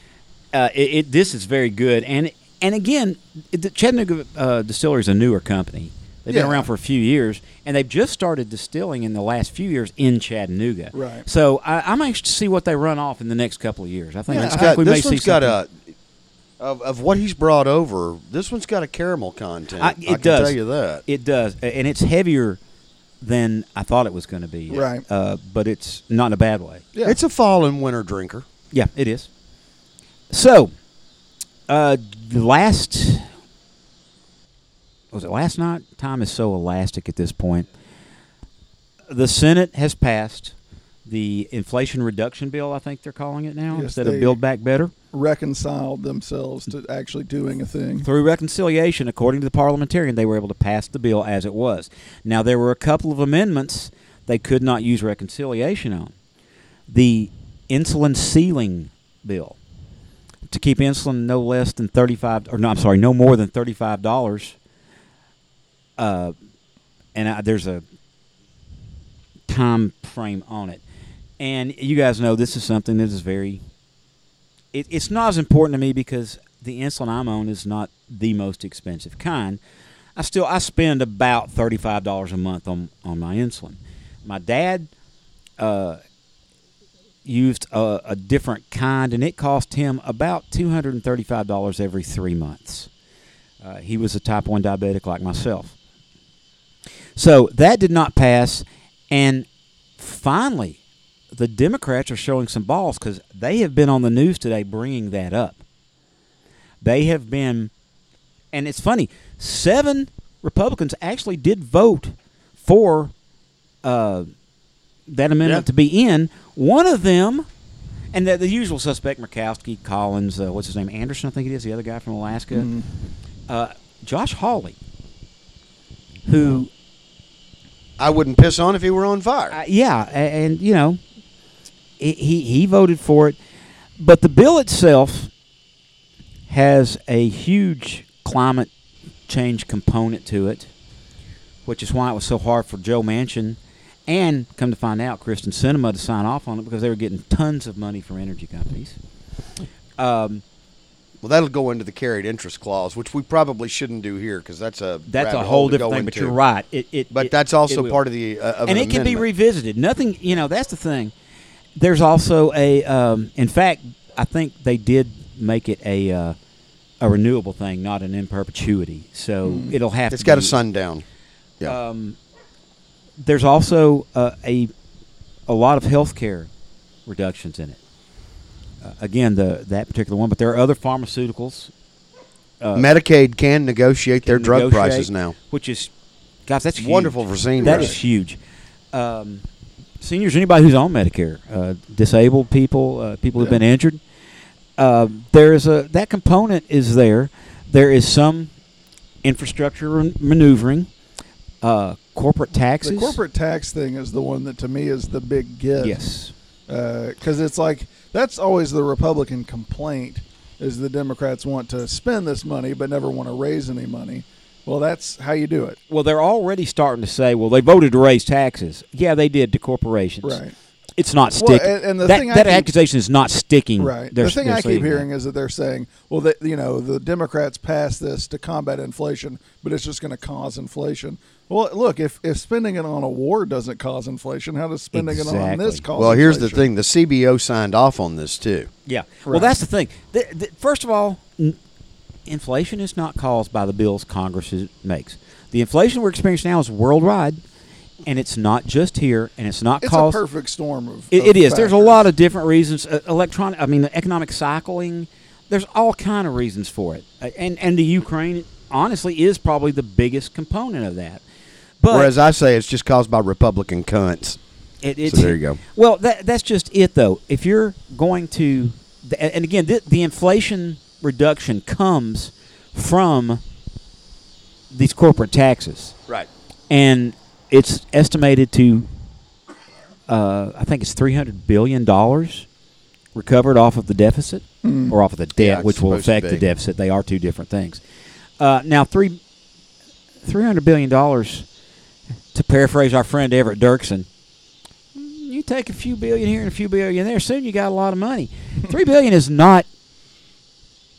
uh, 0.54 0.68
it, 0.74 0.80
it 0.94 1.12
this 1.12 1.34
is 1.34 1.44
very 1.44 1.68
good, 1.70 2.04
and 2.04 2.30
and 2.62 2.74
again, 2.74 3.16
the 3.50 3.68
Chattanooga 3.70 4.24
uh, 4.36 4.62
Distillery 4.62 5.00
is 5.00 5.08
a 5.08 5.14
newer 5.14 5.40
company. 5.40 5.90
They've 6.24 6.32
been 6.32 6.46
around 6.46 6.64
for 6.64 6.72
a 6.72 6.78
few 6.78 6.98
years, 6.98 7.42
and 7.66 7.76
they've 7.76 7.86
just 7.86 8.10
started 8.14 8.48
distilling 8.48 9.02
in 9.02 9.12
the 9.12 9.20
last 9.20 9.50
few 9.50 9.68
years 9.68 9.92
in 9.98 10.20
Chattanooga. 10.20 10.88
Right. 10.94 11.28
So 11.28 11.60
I, 11.62 11.80
I'm 11.92 12.00
anxious 12.00 12.22
to 12.22 12.32
see 12.32 12.48
what 12.48 12.64
they 12.64 12.74
run 12.74 12.98
off 12.98 13.20
in 13.20 13.28
the 13.28 13.34
next 13.34 13.58
couple 13.58 13.84
of 13.84 13.90
years. 13.90 14.16
I 14.16 14.22
think, 14.22 14.36
Yeah, 14.40 14.46
I 14.46 14.48
think 14.48 14.60
got, 14.62 14.76
we 14.78 14.84
may 14.86 14.92
this 14.92 15.02
see 15.02 15.08
one's 15.10 15.24
got 15.26 15.42
something. 15.42 15.94
a 16.60 16.64
of, 16.64 16.80
of 16.80 17.00
what 17.02 17.18
he's 17.18 17.34
brought 17.34 17.66
over. 17.66 18.16
This 18.30 18.50
one's 18.50 18.64
got 18.64 18.82
a 18.82 18.86
caramel 18.86 19.32
content. 19.32 19.82
I- 19.82 19.88
I, 19.88 19.90
it 19.90 19.96
can 20.06 20.20
does. 20.22 20.40
tell 20.48 20.50
you 20.56 20.64
that. 20.64 21.02
It 21.06 21.24
does, 21.24 21.56
and 21.60 21.86
it's 21.86 22.00
heavier 22.00 22.58
than 23.20 23.66
I 23.76 23.82
thought 23.82 24.06
it 24.06 24.14
was 24.14 24.24
going 24.24 24.42
to 24.42 24.48
be. 24.48 24.70
Right. 24.70 25.04
Uh, 25.10 25.36
but 25.52 25.66
it's 25.68 26.02
not 26.08 26.28
in 26.28 26.32
a 26.32 26.36
bad 26.38 26.62
way. 26.62 26.80
Yeah. 26.94 27.10
It's 27.10 27.22
a 27.22 27.28
fall 27.28 27.66
and 27.66 27.82
winter 27.82 28.02
drinker. 28.02 28.44
Yeah, 28.72 28.86
it 28.96 29.08
is. 29.08 29.28
So, 30.30 30.70
uh, 31.68 31.96
last 32.32 33.20
was 35.10 35.22
it 35.22 35.30
last 35.30 35.58
night? 35.58 35.82
Time 35.96 36.22
is 36.22 36.30
so 36.30 36.54
elastic 36.54 37.08
at 37.08 37.14
this 37.16 37.30
point. 37.30 37.68
The 39.08 39.28
Senate 39.28 39.74
has 39.76 39.94
passed 39.94 40.54
the 41.06 41.48
Inflation 41.52 42.02
Reduction 42.02 42.48
Bill. 42.48 42.72
I 42.72 42.80
think 42.80 43.02
they're 43.02 43.12
calling 43.12 43.44
it 43.44 43.54
now 43.54 43.74
Yes, 43.74 43.84
instead 43.84 44.08
of 44.08 44.18
Build 44.18 44.40
Back 44.40 44.62
Better. 44.64 44.90
reconciled 45.12 46.02
themselves 46.02 46.66
to 46.66 46.84
actually 46.88 47.22
doing 47.24 47.60
a 47.62 47.66
thing. 47.66 48.02
Through 48.02 48.24
reconciliation, 48.24 49.06
according 49.06 49.42
to 49.42 49.44
the 49.44 49.50
parliamentarian, 49.52 50.16
they 50.16 50.26
were 50.26 50.37
able 50.37 50.48
to 50.48 50.54
pass 50.54 50.88
the 50.88 50.98
bill 50.98 51.22
as 51.22 51.44
it 51.44 51.54
was. 51.54 51.90
Now, 52.24 52.42
there 52.42 52.58
were 52.58 52.72
a 52.72 52.76
couple 52.76 53.12
of 53.12 53.20
amendments 53.20 53.92
they 54.26 54.38
could 54.38 54.62
not 54.62 54.82
use 54.82 55.02
reconciliation 55.02 55.92
on. 55.92 56.12
The 56.88 57.30
insulin 57.70 58.16
ceiling 58.16 58.90
bill 59.24 59.56
to 60.54 60.58
keep 60.58 60.78
insulin 60.78 61.26
no 61.26 61.40
less 61.40 61.72
than 61.72 61.88
35 61.88 62.52
or 62.52 62.58
no, 62.58 62.70
I'm 62.70 62.76
sorry, 62.76 62.98
no 62.98 63.12
more 63.12 63.36
than 63.36 63.48
$35. 63.48 64.54
Uh, 65.96 66.32
and 67.14 67.28
I, 67.28 67.40
there's 67.42 67.66
a 67.66 67.82
time 69.46 69.92
frame 70.02 70.42
on 70.48 70.70
it. 70.70 70.80
And 71.38 71.76
you 71.76 71.96
guys 71.96 72.20
know 72.20 72.34
this 72.34 72.56
is 72.56 72.64
something 72.64 72.96
that 72.96 73.04
is 73.04 73.20
very 73.20 73.60
it, 74.72 74.86
it's 74.90 75.10
not 75.10 75.28
as 75.28 75.38
important 75.38 75.74
to 75.74 75.78
me 75.78 75.92
because 75.92 76.38
the 76.60 76.82
insulin 76.82 77.08
I'm 77.08 77.28
on 77.28 77.48
is 77.48 77.64
not 77.64 77.90
the 78.10 78.34
most 78.34 78.64
expensive 78.64 79.18
kind. 79.18 79.58
I 80.16 80.22
still 80.22 80.44
I 80.44 80.58
spend 80.58 81.00
about 81.00 81.50
thirty 81.50 81.76
five 81.76 82.02
dollars 82.02 82.32
a 82.32 82.36
month 82.36 82.68
on 82.68 82.90
on 83.04 83.18
my 83.18 83.36
insulin. 83.36 83.74
My 84.26 84.38
dad, 84.38 84.88
uh, 85.58 85.98
used 87.24 87.66
a, 87.72 88.00
a 88.04 88.16
different 88.16 88.70
kind, 88.70 89.12
and 89.14 89.24
it 89.24 89.37
cost 89.37 89.74
him 89.74 90.00
about 90.04 90.50
two 90.50 90.70
hundred 90.70 90.94
and 90.94 91.02
thirty-five 91.02 91.46
dollars 91.46 91.80
every 91.80 92.02
three 92.02 92.34
months. 92.34 92.88
Uh, 93.64 93.76
he 93.76 93.96
was 93.96 94.14
a 94.14 94.20
type 94.20 94.46
one 94.46 94.62
diabetic 94.62 95.06
like 95.06 95.22
myself. 95.22 95.74
So 97.16 97.48
that 97.54 97.80
did 97.80 97.90
not 97.90 98.14
pass, 98.14 98.64
and 99.10 99.46
finally, 99.96 100.80
the 101.32 101.48
Democrats 101.48 102.10
are 102.10 102.16
showing 102.16 102.46
some 102.48 102.64
balls 102.64 102.98
because 102.98 103.20
they 103.34 103.58
have 103.58 103.74
been 103.74 103.88
on 103.88 104.02
the 104.02 104.10
news 104.10 104.38
today 104.38 104.62
bringing 104.62 105.10
that 105.10 105.32
up. 105.32 105.56
They 106.82 107.04
have 107.04 107.30
been, 107.30 107.70
and 108.52 108.68
it's 108.68 108.80
funny. 108.80 109.08
Seven 109.38 110.10
Republicans 110.42 110.94
actually 111.00 111.37
did 111.38 111.64
vote 111.64 112.10
for 112.54 113.10
uh, 113.82 114.24
that 115.08 115.30
amendment 115.32 115.62
Yeah. 115.64 115.66
to 115.66 115.72
be 115.72 115.86
in. 116.06 116.30
One 116.54 116.86
of 116.86 117.02
them, 117.02 117.46
and 118.12 118.26
the, 118.26 118.36
the 118.36 118.48
usual 118.48 118.78
suspect: 118.78 119.20
Murkowski, 119.20 119.82
Collins, 119.82 120.40
uh, 120.40 120.52
what's 120.52 120.66
his 120.66 120.76
name, 120.76 120.88
Anderson, 120.90 121.28
I 121.28 121.30
think 121.30 121.48
it 121.48 121.52
is, 121.54 121.62
the 121.64 121.72
other 121.72 121.82
guy 121.82 121.98
from 121.98 122.14
Alaska, 122.14 122.54
Mhm. 122.54 122.82
uh, 123.48 123.68
Josh 124.04 124.34
Hawley, 124.34 124.74
who 126.30 126.68
I 127.98 128.10
wouldn't 128.10 128.38
piss 128.38 128.58
on 128.58 128.74
if 128.74 128.82
he 128.82 128.90
were 128.90 129.04
on 129.04 129.20
fire. 129.20 129.52
uh, 129.52 129.64
yeah, 129.66 130.04
and, 130.12 130.60
you 130.60 130.74
know, 130.74 130.98
he, 131.98 132.12
he 132.12 132.40
he 132.42 132.66
voted 132.66 132.98
for 133.00 133.28
it, 133.28 133.36
but 134.00 134.20
the 134.20 134.28
bill 134.28 134.58
itself 134.58 135.28
has 136.48 136.96
a 137.08 137.28
huge 137.28 138.04
climate 138.24 138.70
change 139.28 139.66
component 139.68 140.24
to 140.26 140.48
it, 140.48 140.66
which 141.64 141.82
is 141.82 141.92
why 141.92 142.10
it 142.10 142.14
was 142.14 142.24
so 142.24 142.38
hard 142.38 142.66
for 142.66 142.76
Joe 142.78 143.02
Manchin 143.02 143.56
and 144.06 144.46
come 144.56 144.70
to 144.70 144.76
find 144.76 145.00
out 145.00 145.20
Kyrsten 145.20 145.48
Sinema 145.52 145.92
to 145.92 145.98
sign 145.98 146.26
off 146.26 146.46
on 146.48 146.58
it 146.58 146.64
because 146.64 146.82
they 146.82 146.88
were 146.88 146.94
getting 146.94 147.22
tons 147.30 147.66
of 147.66 147.76
money 147.78 148.00
from 148.00 148.18
energy 148.18 148.46
companies. 148.46 148.94
Um, 149.98 150.42
well, 151.22 151.30
that'll 151.30 151.48
go 151.48 151.70
into 151.70 151.84
the 151.84 151.92
carried 151.92 152.26
interest 152.26 152.60
clause, 152.60 152.94
which 152.96 153.14
we 153.14 153.22
probably 153.22 153.68
shouldn't 153.68 154.02
do 154.02 154.16
here 154.16 154.40
because 154.40 154.58
that's 154.58 154.82
a 154.82 155.00
that's 155.08 155.32
a 155.32 155.42
whole 155.42 155.68
different 155.70 155.94
thing, 155.94 156.04
but 156.04 156.16
you're 156.16 156.30
right. 156.30 156.66
It, 156.70 156.86
it 156.92 157.14
But 157.14 157.26
it- 157.26 157.32
that's 157.32 157.54
also 157.54 157.88
part 157.88 158.06
of 158.06 158.12
the 158.12 158.40
uh, 158.40 158.52
of 158.52 158.68
and 158.68 158.78
an 158.78 158.84
it 158.84 158.90
can 158.90 159.04
be 159.04 159.16
revisited. 159.16 159.78
Nothing, 159.78 160.18
you 160.20 160.36
know, 160.36 160.48
that's 160.48 160.68
the 160.68 160.76
thing. 160.76 161.12
There's 161.76 162.00
also 162.02 162.52
a, 162.52 162.84
um, 162.84 163.30
in 163.36 163.48
fact, 163.48 163.82
I 164.16 164.24
think 164.24 164.62
they 164.64 164.76
did 164.76 165.10
make 165.38 165.68
it 165.68 165.80
a 165.84 166.12
uh, 166.12 166.34
a 167.00 167.08
renewable 167.08 167.52
thing, 167.54 167.82
not 167.82 168.02
an 168.02 168.14
in 168.14 168.26
perpetuity. 168.26 169.04
So 169.14 169.60
it'll 169.72 169.90
have. 169.90 170.12
It's 170.12 170.22
to 170.22 170.26
got 170.26 170.36
a 170.38 170.42
sundown. 170.42 171.04
Yeah. 171.58 171.88
Um, 171.88 172.16
there's 173.18 173.44
also 173.44 174.07
uh, 174.14 174.33
a 174.44 174.68
a 175.46 175.53
lot 175.53 175.77
of 175.77 175.85
health 175.85 176.14
care 176.14 176.46
reductions 177.07 177.59
in 177.59 177.70
it. 177.70 177.79
Uh, 178.85 178.92
again, 179.00 179.35
the 179.35 179.64
that 179.68 179.88
particular 179.88 180.16
one, 180.18 180.29
but 180.29 180.38
there 180.38 180.50
are 180.50 180.57
other 180.57 180.74
pharmaceuticals. 180.74 181.70
Uh, 182.61 182.77
Medicaid 182.77 183.37
can 183.37 183.64
negotiate 183.64 184.24
their 184.24 184.38
drug 184.38 184.64
negotiate, 184.64 184.90
prices 184.90 185.11
now. 185.11 185.35
which 185.50 185.68
is, 185.68 185.90
guys, 186.46 186.62
that's 186.62 186.79
huge. 186.79 186.88
Wonderful 186.88 187.27
for 187.27 187.37
seniors. 187.37 187.64
That 187.66 187.83
is 187.83 187.92
huge. 187.92 188.38
Um, 188.92 189.40
seniors, 190.00 190.35
anybody 190.37 190.64
who's 190.64 190.74
on 190.74 190.92
Medicare, 190.92 191.40
uh, 191.50 191.74
disabled 191.94 192.50
people, 192.50 193.00
uh, 193.00 193.16
people 193.16 193.40
who've 193.40 193.48
Yeah. 193.53 193.59
been 193.59 193.62
injured. 193.68 194.00
Uh, 194.79 195.09
there 195.33 195.53
is 195.53 195.66
a 195.66 195.83
that 195.92 196.09
component 196.09 196.64
is 196.68 196.94
there. 196.94 197.29
There 197.70 197.90
is 197.90 198.09
some 198.09 198.50
infrastructure 199.24 200.12
maneuvering, 200.20 200.87
uh, 201.62 201.96
corporate 202.14 202.53
taxes. 202.53 202.92
The 202.92 202.98
corporate 202.98 203.35
tax 203.35 203.72
thing 203.72 203.94
is 203.94 204.12
the 204.12 204.22
one 204.22 204.44
that 204.44 204.59
to 204.59 204.68
me 204.68 204.88
is 204.88 205.09
the 205.09 205.20
big 205.20 205.59
gift. 205.59 205.87
yes, 205.87 206.33
uh, 206.68 207.09
because 207.09 207.40
it's 207.40 207.59
like 207.59 207.87
that's 208.12 208.38
always 208.38 208.70
the 208.70 208.83
Republican 208.83 209.44
complaint 209.44 210.20
is 210.61 210.79
the 210.79 210.88
Democrats 210.88 211.44
want 211.44 211.68
to 211.70 211.87
spend 211.88 212.27
this 212.27 212.44
money 212.44 212.72
but 212.72 212.88
never 212.90 213.11
want 213.11 213.29
to 213.29 213.35
raise 213.35 213.68
any 213.68 213.87
money. 213.87 214.24
Well, 214.66 214.79
that's 214.81 215.16
how 215.16 215.33
you 215.33 215.46
do 215.46 215.64
it, 215.64 215.79
well, 215.90 216.03
they're 216.03 216.22
already 216.22 216.64
starting 216.64 217.03
to 217.05 217.11
say, 217.11 217.35
well, 217.35 217.50
they 217.50 217.61
voted 217.61 217.92
to 217.92 217.98
raise 217.98 218.24
taxes. 218.24 218.83
Yeah, 218.92 219.14
they 219.14 219.29
did 219.29 219.53
to 219.53 219.59
corporations. 219.59 220.24
right? 220.40 220.55
It's 220.96 221.12
not 221.12 221.33
Well, 221.42 221.59
sticking. 221.59 221.68
and- 221.74 221.85
and 221.85 222.00
the 222.00 222.07
that 222.07 222.20
thing 222.20 222.29
that 222.29 222.46
keep- 222.46 222.53
accusation 222.55 222.98
is 222.98 223.11
not 223.11 223.31
sticking. 223.31 223.83
Right. 223.83 224.14
They're- 224.14 224.24
the 224.27 224.31
thing 224.31 224.48
I 224.48 224.62
keep 224.62 224.83
hearing 224.83 225.11
is 225.11 225.24
that 225.24 225.33
they're 225.33 225.48
saying, 225.50 225.87
well, 226.09 226.20
that 226.22 226.37
you 226.40 226.55
know, 226.57 226.81
the 226.81 226.98
Democrats 227.00 227.59
passed 227.59 228.00
this 228.00 228.27
to 228.29 228.38
combat 228.38 228.79
inflation, 228.79 229.38
but 229.62 229.72
it's 229.72 229.83
just 229.85 230.00
going 230.00 230.12
to 230.12 230.16
cause 230.16 230.57
inflation. 230.57 231.18
Well, 231.48 231.68
look, 231.72 232.00
if 232.00 232.20
if 232.22 232.38
spending 232.38 232.76
it 232.76 232.85
on 232.87 233.02
a 233.02 233.09
war 233.09 233.44
doesn't 233.44 233.78
cause 233.78 234.09
inflation, 234.09 234.54
how 234.54 234.68
does 234.68 234.83
spending 234.83 235.18
it 235.18 235.26
on 235.26 235.59
this 235.59 235.78
cause? 235.78 236.00
Well, 236.00 236.12
here's 236.12 236.38
the 236.38 236.48
thing: 236.48 236.74
the 236.74 236.83
CBO 236.83 237.40
signed 237.40 237.74
off 237.74 238.00
on 238.00 238.16
this 238.16 238.38
too. 238.38 238.68
Yeah. 238.87 239.02
Well, 239.26 239.40
that's 239.40 239.61
the 239.61 239.66
thing. 239.66 239.88
The, 240.12 240.26
the, 240.33 240.46
first 240.57 240.85
of 240.85 240.90
all, 240.90 241.18
n- 241.38 241.59
inflation 242.24 242.80
is 242.80 242.96
not 242.96 243.16
caused 243.16 243.52
by 243.52 243.66
the 243.66 243.72
bills 243.72 244.04
Congress 244.04 244.52
is, 244.52 244.70
makes. 244.83 245.18
The 245.50 245.61
inflation 245.61 246.02
we're 246.02 246.11
experiencing 246.11 246.50
now 246.50 246.61
is 246.61 246.70
worldwide, 246.70 247.37
and 248.07 248.18
it's 248.18 248.37
not 248.37 248.66
just 248.66 248.98
here, 248.98 249.30
and 249.37 249.46
it's 249.46 249.62
not 249.62 249.83
It's 249.83 249.90
caused. 249.90 250.16
a 250.16 250.20
perfect 250.20 250.48
storm 250.48 250.88
of. 250.88 251.09
It, 251.12 251.20
of 251.20 251.26
it 251.26 251.37
is. 251.37 251.54
There's 251.54 251.72
a 251.72 251.76
lot 251.76 252.07
of 252.07 252.16
different 252.16 252.48
reasons. 252.48 252.87
Uh, 252.87 253.00
electronic. 253.07 253.61
I 253.61 253.66
mean, 253.66 253.83
the 253.83 253.94
economic 253.94 254.33
cycling. 254.33 255.09
There's 255.50 255.66
all 255.74 255.92
kind 255.92 256.26
of 256.26 256.35
reasons 256.35 256.70
for 256.70 256.96
it, 256.96 257.04
uh, 257.20 257.28
and 257.37 257.59
and 257.59 257.78
the 257.78 257.85
Ukraine 257.85 258.46
honestly 258.70 259.22
is 259.22 259.37
probably 259.37 259.72
the 259.72 259.83
biggest 259.83 260.35
component 260.35 260.87
of 260.87 260.94
that. 260.96 261.20
But 261.85 261.97
Whereas 261.97 262.16
I 262.16 262.31
say 262.31 262.57
it's 262.57 262.66
just 262.66 262.87
caused 262.87 263.11
by 263.11 263.18
Republican 263.20 263.85
cunts. 263.85 264.38
it, 264.83 264.99
it's, 264.99 265.16
So 265.16 265.23
there 265.23 265.35
you 265.35 265.40
go. 265.40 265.59
Well, 265.77 265.99
that 265.99 266.25
that's 266.25 266.42
just 266.42 266.75
it, 266.75 266.94
though. 266.94 267.20
If 267.29 267.44
you're 267.44 267.75
going 267.97 268.29
to, 268.29 268.70
and 269.18 269.44
again, 269.44 269.66
the, 269.66 269.83
the 269.87 270.03
inflation 270.03 270.79
reduction 271.03 271.61
comes 271.61 272.33
from 272.73 273.38
these 274.75 274.92
corporate 274.94 275.31
taxes, 275.31 275.92
Right. 276.09 276.27
and 276.70 277.14
it's 277.51 277.85
estimated 277.92 278.51
to, 278.53 278.88
uh, 280.09 280.53
I 280.57 280.64
think 280.64 280.83
it's 280.83 280.94
three 280.94 281.14
hundred 281.14 281.47
billion 281.47 281.85
dollars 281.85 282.47
recovered 283.14 283.57
off 283.57 283.77
of 283.77 283.87
the 283.87 283.94
deficit 283.94 284.42
Hmm. 284.62 284.90
or 284.92 285.03
off 285.03 285.12
of 285.12 285.18
the 285.18 285.27
debt, 285.27 285.59
Yeah, 285.59 285.61
which 285.61 285.83
will 285.83 285.92
affect 285.94 286.29
the 286.31 286.38
deficit. 286.38 286.77
They 286.79 286.88
are 286.90 287.03
two 287.03 287.18
different 287.18 287.51
things. 287.51 287.81
Uh, 288.40 288.62
now, 288.64 288.85
three 288.85 289.20
three 290.23 290.44
hundred 290.44 290.64
billion 290.64 290.88
dollars. 290.88 291.44
To 292.34 292.44
paraphrase 292.44 292.92
our 292.94 293.04
friend 293.04 293.32
Everett 293.32 293.60
Dirksen, 293.60 294.06
you 294.94 295.42
take 295.42 295.70
a 295.70 295.72
few 295.72 295.96
billion 295.96 296.28
here 296.28 296.40
and 296.40 296.48
a 296.48 296.54
few 296.54 296.68
billion 296.68 297.06
there. 297.06 297.20
Soon 297.20 297.44
you 297.44 297.52
got 297.52 297.68
a 297.68 297.74
lot 297.74 297.92
of 297.92 297.98
money. 297.98 298.26
Three 298.68 298.84
billion 298.84 299.12
is 299.12 299.30
not. 299.30 299.66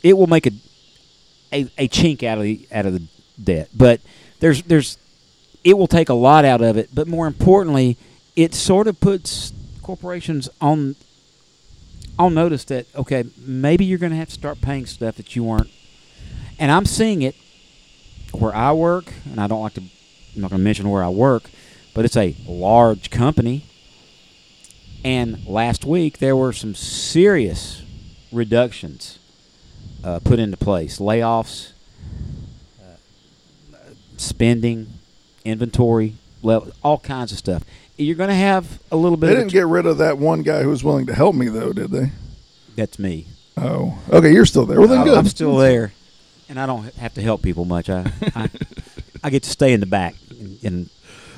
It 0.02 0.14
will 0.18 0.28
make 0.28 0.48
a, 0.48 0.52
a 1.52 1.62
a 1.78 1.88
chink 1.88 2.24
out 2.24 2.38
of 2.38 2.44
the 2.44 2.68
out 2.72 2.86
of 2.86 2.94
the 2.94 3.04
debt, 3.42 3.70
but 3.76 4.02
there's 4.40 4.64
there's, 4.64 4.98
it 5.64 5.78
will 5.78 5.88
take 5.88 6.10
a 6.10 6.14
lot 6.14 6.46
out 6.46 6.62
of 6.62 6.78
it. 6.78 6.90
But 6.94 7.08
more 7.08 7.28
importantly, 7.28 7.98
it 8.36 8.54
sort 8.54 8.88
of 8.88 9.00
puts 9.00 9.54
corporations 9.82 10.50
on 10.62 10.96
on 12.18 12.34
notice 12.34 12.64
that 12.66 12.88
okay, 12.96 13.26
maybe 13.38 13.86
you're 13.86 14.00
going 14.00 14.12
to 14.12 14.18
have 14.18 14.30
to 14.30 14.34
start 14.34 14.62
paying 14.62 14.86
stuff 14.86 15.16
that 15.16 15.36
you 15.36 15.44
weren't. 15.44 15.70
And 16.60 16.72
I'm 16.72 16.86
seeing 16.86 17.22
it 17.22 17.36
where 18.32 18.56
I 18.56 18.72
work, 18.74 19.12
and 19.26 19.40
I 19.40 19.48
don't 19.48 19.62
like 19.62 19.74
to. 19.76 19.84
I'm 20.36 20.42
not 20.42 20.52
going 20.52 20.60
to 20.60 20.64
mention 20.64 20.90
where 20.90 21.04
I 21.04 21.10
work, 21.10 21.50
but 21.94 22.06
it's 22.06 22.18
a 22.18 22.36
large 22.48 23.10
company. 23.10 23.66
And 25.04 25.46
last 25.46 25.86
week 25.86 26.18
there 26.18 26.36
were 26.36 26.52
some 26.52 26.76
serious 26.76 27.84
reductions 28.32 29.20
uh, 30.04 30.20
put 30.20 30.40
into 30.40 30.58
place, 30.58 31.00
layoffs, 31.00 31.72
uh, 32.84 32.98
spending, 34.18 34.88
inventory, 35.46 36.16
level, 36.42 36.72
all 36.84 36.98
kinds 37.00 37.32
of 37.32 37.38
stuff. 37.38 37.64
You're 37.98 38.16
going 38.16 38.30
to 38.30 38.36
have 38.36 38.82
a 38.92 38.98
little 38.98 39.18
bit. 39.18 39.28
They 39.28 39.36
didn't 39.36 39.52
get 39.52 39.68
rid 39.68 39.86
of 39.86 40.00
that 40.00 40.18
one 40.18 40.42
guy 40.42 40.64
who 40.64 40.70
was 40.70 40.84
willing 40.84 41.06
to 41.06 41.14
help 41.14 41.34
me, 41.34 41.48
though, 41.48 41.72
did 41.72 41.92
they? 41.92 42.12
That's 42.76 43.00
me. 43.00 43.28
Oh, 43.56 43.98
okay. 44.12 44.34
You're 44.34 44.46
still 44.46 44.66
there. 44.66 44.80
Well, 44.80 44.90
then 44.90 45.06
good. 45.06 45.18
I'm 45.18 45.28
still 45.28 45.56
there, 45.56 45.94
and 46.50 46.60
I 46.60 46.66
don't 46.66 46.94
have 46.96 47.14
to 47.16 47.22
help 47.22 47.42
people 47.42 47.66
much. 47.66 47.90
I 47.90 48.12
I, 48.36 48.50
I 49.24 49.30
get 49.30 49.44
to 49.44 49.50
stay 49.50 49.74
in 49.74 49.80
the 49.80 49.86
back, 49.86 50.16
and, 50.30 50.60
and 50.64 50.90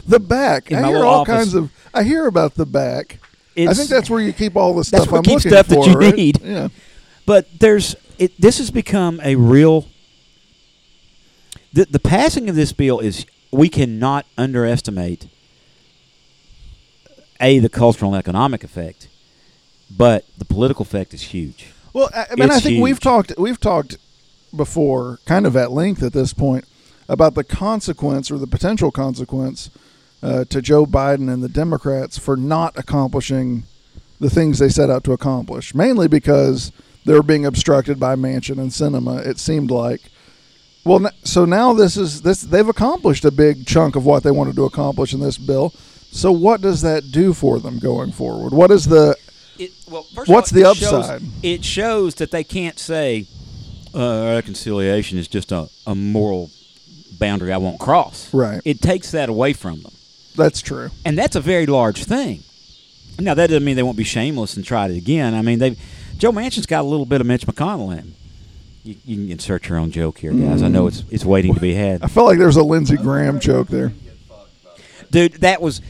The 0.08 0.20
back. 0.20 0.72
In 0.72 0.78
I 0.84 0.88
hear 0.88 1.04
all 1.04 1.22
office. 1.22 1.36
kinds 1.36 1.54
of. 1.54 1.72
I 1.93 2.04
hear 2.04 2.28
about 2.28 2.56
the 2.56 2.65
back. 2.65 3.20
I 3.58 3.74
think 3.74 3.89
that's 3.89 4.10
where 4.10 4.22
you 4.22 4.34
keep 4.34 4.56
all 4.56 4.76
the 4.76 4.84
stuff. 4.84 5.00
That's 5.02 5.12
where 5.12 5.20
I'm 5.20 5.26
you 5.26 5.39
keep 5.39 5.52
stuff 5.52 5.67
that 5.67 5.86
you 5.88 5.93
right? 5.93 6.15
need. 6.15 6.41
Yeah. 6.41 6.67
But 7.26 7.48
there's 7.60 7.96
it. 8.20 8.39
This 8.39 8.60
has 8.60 8.70
become 8.72 9.20
a 9.24 9.36
real. 9.36 9.88
The 11.74 11.86
the 11.86 12.00
passing 12.00 12.50
of 12.50 12.56
this 12.56 12.72
bill 12.72 13.00
is 13.00 13.26
we 13.52 13.70
cannot 13.70 14.26
underestimate. 14.38 15.28
A 17.39 17.60
the 17.60 17.70
cultural 17.70 18.13
and 18.13 18.20
economic 18.20 18.63
effect, 18.63 19.08
but 19.96 20.26
the 20.38 20.46
political 20.46 20.82
effect 20.84 21.13
is 21.13 21.22
huge. 21.22 21.67
Well, 21.93 22.10
I, 22.15 22.26
I 22.32 22.36
mean, 22.36 22.50
I 22.50 22.56
It's 22.56 22.63
think 22.63 22.82
we've 22.84 23.00
talked 23.00 23.34
we've 23.38 23.60
talked 23.60 23.98
before, 24.56 25.20
kind 25.26 25.46
of 25.46 25.56
at 25.56 25.72
length 25.72 26.02
at 26.04 26.14
this 26.14 26.34
point, 26.34 26.66
about 27.10 27.36
the 27.36 27.44
consequence 27.44 28.30
or 28.32 28.38
the 28.38 28.48
potential 28.48 28.92
consequence 28.92 29.70
uh, 30.24 30.44
to 30.46 30.62
Joe 30.62 30.86
Biden 30.86 31.32
and 31.32 31.44
the 31.44 31.50
Democrats 31.50 32.18
for 32.18 32.36
not 32.36 32.78
accomplishing 32.78 33.64
the 34.20 34.30
things 34.30 34.60
they 34.60 34.70
set 34.70 34.90
out 34.90 35.04
to 35.06 35.14
accomplish. 35.14 35.76
Mainly 35.76 36.08
because 36.08 36.72
they're 37.06 37.24
being 37.24 37.46
obstructed 37.46 38.00
by 38.00 38.16
Manchin 38.16 38.58
and 38.58 38.72
Sinema. 38.72 39.26
It 39.26 39.40
seemed 39.40 39.72
like. 39.72 40.02
Well, 40.84 41.10
so 41.24 41.44
now 41.46 41.74
this 41.74 41.98
is 41.98 42.22
this 42.22 42.42
they've 42.42 42.68
accomplished 42.68 43.26
a 43.26 43.32
big 43.32 43.66
chunk 43.66 43.96
of 43.96 44.06
what 44.06 44.24
they 44.24 44.32
wanted 44.32 44.56
to 44.56 44.64
accomplish 44.66 45.14
in 45.14 45.20
this 45.20 45.38
bill. 45.38 45.70
So 46.12 46.32
what 46.32 46.62
does 46.62 46.82
that 46.82 47.12
do 47.12 47.34
for 47.34 47.60
them 47.60 47.78
going 47.80 48.12
forward? 48.14 48.54
What 48.54 48.72
is 48.72 48.86
the 48.86 49.16
It, 49.60 49.72
well, 49.90 50.04
first 50.16 50.30
What's 50.30 50.52
all, 50.54 50.62
the 50.64 50.70
it 50.72 50.78
shows- 50.78 50.94
upside? 50.94 51.22
it 51.44 51.66
shows 51.66 52.16
that 52.16 52.32
they 52.32 52.44
can't 52.46 52.80
say 52.80 53.28
uh, 53.93 54.34
reconciliation 54.36 55.17
is 55.17 55.28
just 55.28 55.52
a, 55.52 55.69
a 55.86 55.95
moral 55.95 56.50
boundary 57.19 57.52
I 57.54 57.58
won't 57.58 57.80
cross. 57.80 58.34
Right. 58.34 58.62
It 58.65 58.82
takes 58.82 59.12
that 59.12 59.30
away 59.30 59.54
from 59.54 59.82
them, 59.82 59.91
that's 60.36 60.62
true. 60.62 60.89
and 61.06 61.17
that's 61.17 61.36
a 61.36 61.41
very 61.41 61.65
large 61.65 62.04
thing. 62.04 62.43
Now 63.19 63.34
that 63.34 63.47
doesn't 63.47 63.63
mean 63.63 63.76
they 63.76 63.84
won't 63.84 63.97
be 63.97 64.04
shameless 64.04 64.56
and 64.56 64.63
try 64.65 64.88
it 64.88 64.95
again. 64.95 65.34
I 65.34 65.41
mean, 65.41 65.60
they 65.60 65.76
Joe 66.17 66.32
Manchin's 66.32 66.65
got 66.67 66.82
a 66.82 66.88
little 66.88 67.06
bit 67.06 67.21
of 67.21 67.28
Mitch 67.28 67.45
McConnell 67.47 67.91
in 67.93 67.97
him. 68.00 68.13
You, 68.84 68.95
you 69.06 69.15
can 69.17 69.32
insert 69.32 69.67
your 69.67 69.78
own 69.80 69.91
joke 69.91 70.19
here, 70.19 70.32
guys. 70.34 70.62
I 70.63 70.67
know 70.67 70.88
it's 70.88 71.04
it's 71.10 71.26
waiting 71.26 71.54
to 71.56 71.60
be 71.60 71.73
had. 71.73 72.04
I 72.04 72.08
felt 72.08 72.28
like 72.28 72.38
there 72.38 72.47
was 72.47 72.58
a 72.58 72.63
Lindsey 72.63 72.95
Graham 72.97 73.39
joke 73.39 73.67
there. 73.69 73.91
dude 75.12 75.34
that 75.41 75.62
was 75.62 75.82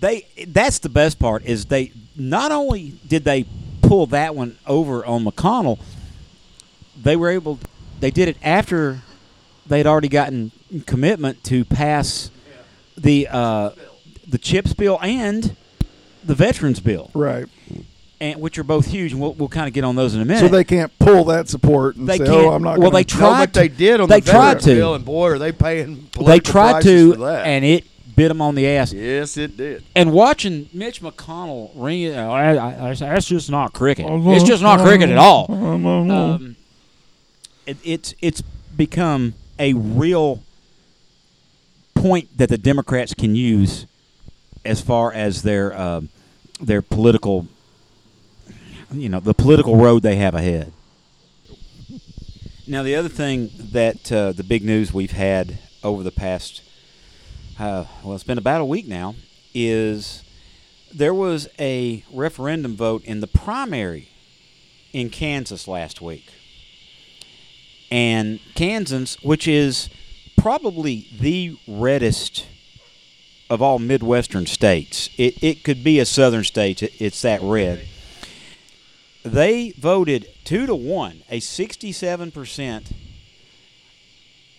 they 0.00 0.26
that's 0.48 0.78
the 0.80 0.88
best 0.88 1.18
part 1.18 1.44
is 1.44 1.66
they 1.66 1.92
not 2.16 2.52
only 2.52 2.92
did 3.08 3.24
they 3.24 3.44
pull 3.82 4.06
that 4.06 4.34
one 4.34 4.56
over 4.66 5.04
on 5.04 5.24
mcconnell 5.24 5.78
they 7.00 7.16
were 7.16 7.30
able 7.30 7.58
they 8.00 8.10
did 8.10 8.28
it 8.28 8.36
after 8.42 9.00
they'd 9.66 9.86
already 9.86 10.08
gotten 10.08 10.50
commitment 10.86 11.42
to 11.44 11.64
pass 11.64 12.30
the 12.96 13.28
uh, 13.30 13.70
the 14.26 14.38
chips 14.38 14.72
bill 14.72 14.98
and 15.02 15.56
the 16.24 16.34
veterans 16.34 16.80
bill 16.80 17.10
Right. 17.14 17.46
and 18.20 18.40
which 18.40 18.58
are 18.58 18.64
both 18.64 18.86
huge 18.86 19.12
and 19.12 19.20
we'll, 19.20 19.34
we'll 19.34 19.48
kind 19.48 19.66
of 19.68 19.74
get 19.74 19.84
on 19.84 19.96
those 19.96 20.14
in 20.14 20.20
a 20.20 20.24
minute 20.24 20.40
So 20.40 20.48
they 20.48 20.64
can't 20.64 20.96
pull 20.98 21.24
that 21.24 21.48
support 21.48 21.96
and 21.96 22.08
They 22.08 22.18
say, 22.18 22.26
"Oh, 22.28 22.50
I'm 22.52 22.62
not." 22.62 22.78
well, 22.78 22.90
they 22.90 23.04
tried 23.04 23.54
No, 23.54 23.60
they 23.60 23.68
did 23.68 24.00
on 24.00 24.08
they 24.08 24.20
the 24.20 24.30
tried 24.30 24.60
to. 24.60 24.74
bill, 24.74 24.94
and 24.94 25.04
boy, 25.04 25.30
are 25.30 25.38
they 25.38 25.52
paying 25.52 26.08
they 26.24 26.38
tried 26.40 26.82
to 26.82 27.24
and 27.24 27.64
it 27.64 27.84
bit 28.14 28.28
them 28.28 28.42
on 28.42 28.54
the 28.54 28.66
ass 28.68 28.92
yes, 28.92 29.38
it 29.38 29.56
did. 29.56 29.82
and 29.96 30.12
watching 30.12 30.68
Mitch 30.74 31.00
McConnell 31.00 31.70
ring 31.74 32.02
it, 32.02 32.14
I, 32.14 32.54
I, 32.56 32.90
I, 32.90 32.94
that's 32.94 33.26
just 33.26 33.50
not 33.50 33.72
cricket. 33.72 34.04
It's 34.06 34.44
just 34.44 34.62
not 34.62 34.80
cricket 34.80 35.08
at 35.08 35.16
all. 35.16 35.46
Um, 35.50 36.56
it, 37.66 37.76
it's 37.84 38.14
it's 38.20 38.42
become 38.76 39.34
a 39.58 39.74
real 39.74 40.42
point 41.94 42.36
that 42.36 42.48
the 42.48 42.58
Democrats 42.58 43.14
can 43.14 43.34
use 43.34 43.86
as 44.64 44.80
far 44.80 45.12
as 45.12 45.42
their 45.42 45.78
um 45.78 46.08
their 46.60 46.82
political, 46.82 47.46
you 48.92 49.08
know, 49.08 49.20
the 49.20 49.34
political 49.34 49.76
road 49.76 50.02
they 50.02 50.16
have 50.16 50.34
ahead. 50.34 50.72
Now, 52.66 52.84
the 52.84 52.94
other 52.94 53.08
thing 53.08 53.50
that 53.58 54.12
uh, 54.12 54.32
the 54.32 54.44
big 54.44 54.64
news 54.64 54.94
we've 54.94 55.10
had 55.10 55.58
over 55.82 56.04
the 56.04 56.12
past, 56.12 56.62
uh, 57.58 57.84
well, 58.04 58.14
it's 58.14 58.22
been 58.22 58.38
about 58.38 58.60
a 58.60 58.64
week 58.64 58.86
now, 58.86 59.16
is 59.52 60.22
there 60.94 61.12
was 61.12 61.48
a 61.58 62.04
referendum 62.12 62.76
vote 62.76 63.02
in 63.04 63.20
the 63.20 63.26
primary 63.26 64.10
in 64.92 65.10
Kansas 65.10 65.66
last 65.66 66.00
week. 66.00 66.30
And 67.92 68.40
Kansas, 68.54 69.22
which 69.22 69.46
is 69.46 69.90
probably 70.38 71.06
the 71.20 71.58
reddest 71.68 72.46
of 73.50 73.60
all 73.60 73.78
Midwestern 73.78 74.46
states, 74.46 75.10
it, 75.18 75.44
it 75.44 75.62
could 75.62 75.84
be 75.84 75.98
a 76.00 76.06
southern 76.06 76.42
state, 76.42 76.82
it- 76.82 76.94
it's 76.98 77.20
that 77.20 77.42
red. 77.42 77.86
They 79.24 79.72
voted 79.78 80.26
two 80.42 80.64
to 80.66 80.74
one, 80.74 81.22
a 81.30 81.38
67% 81.38 82.92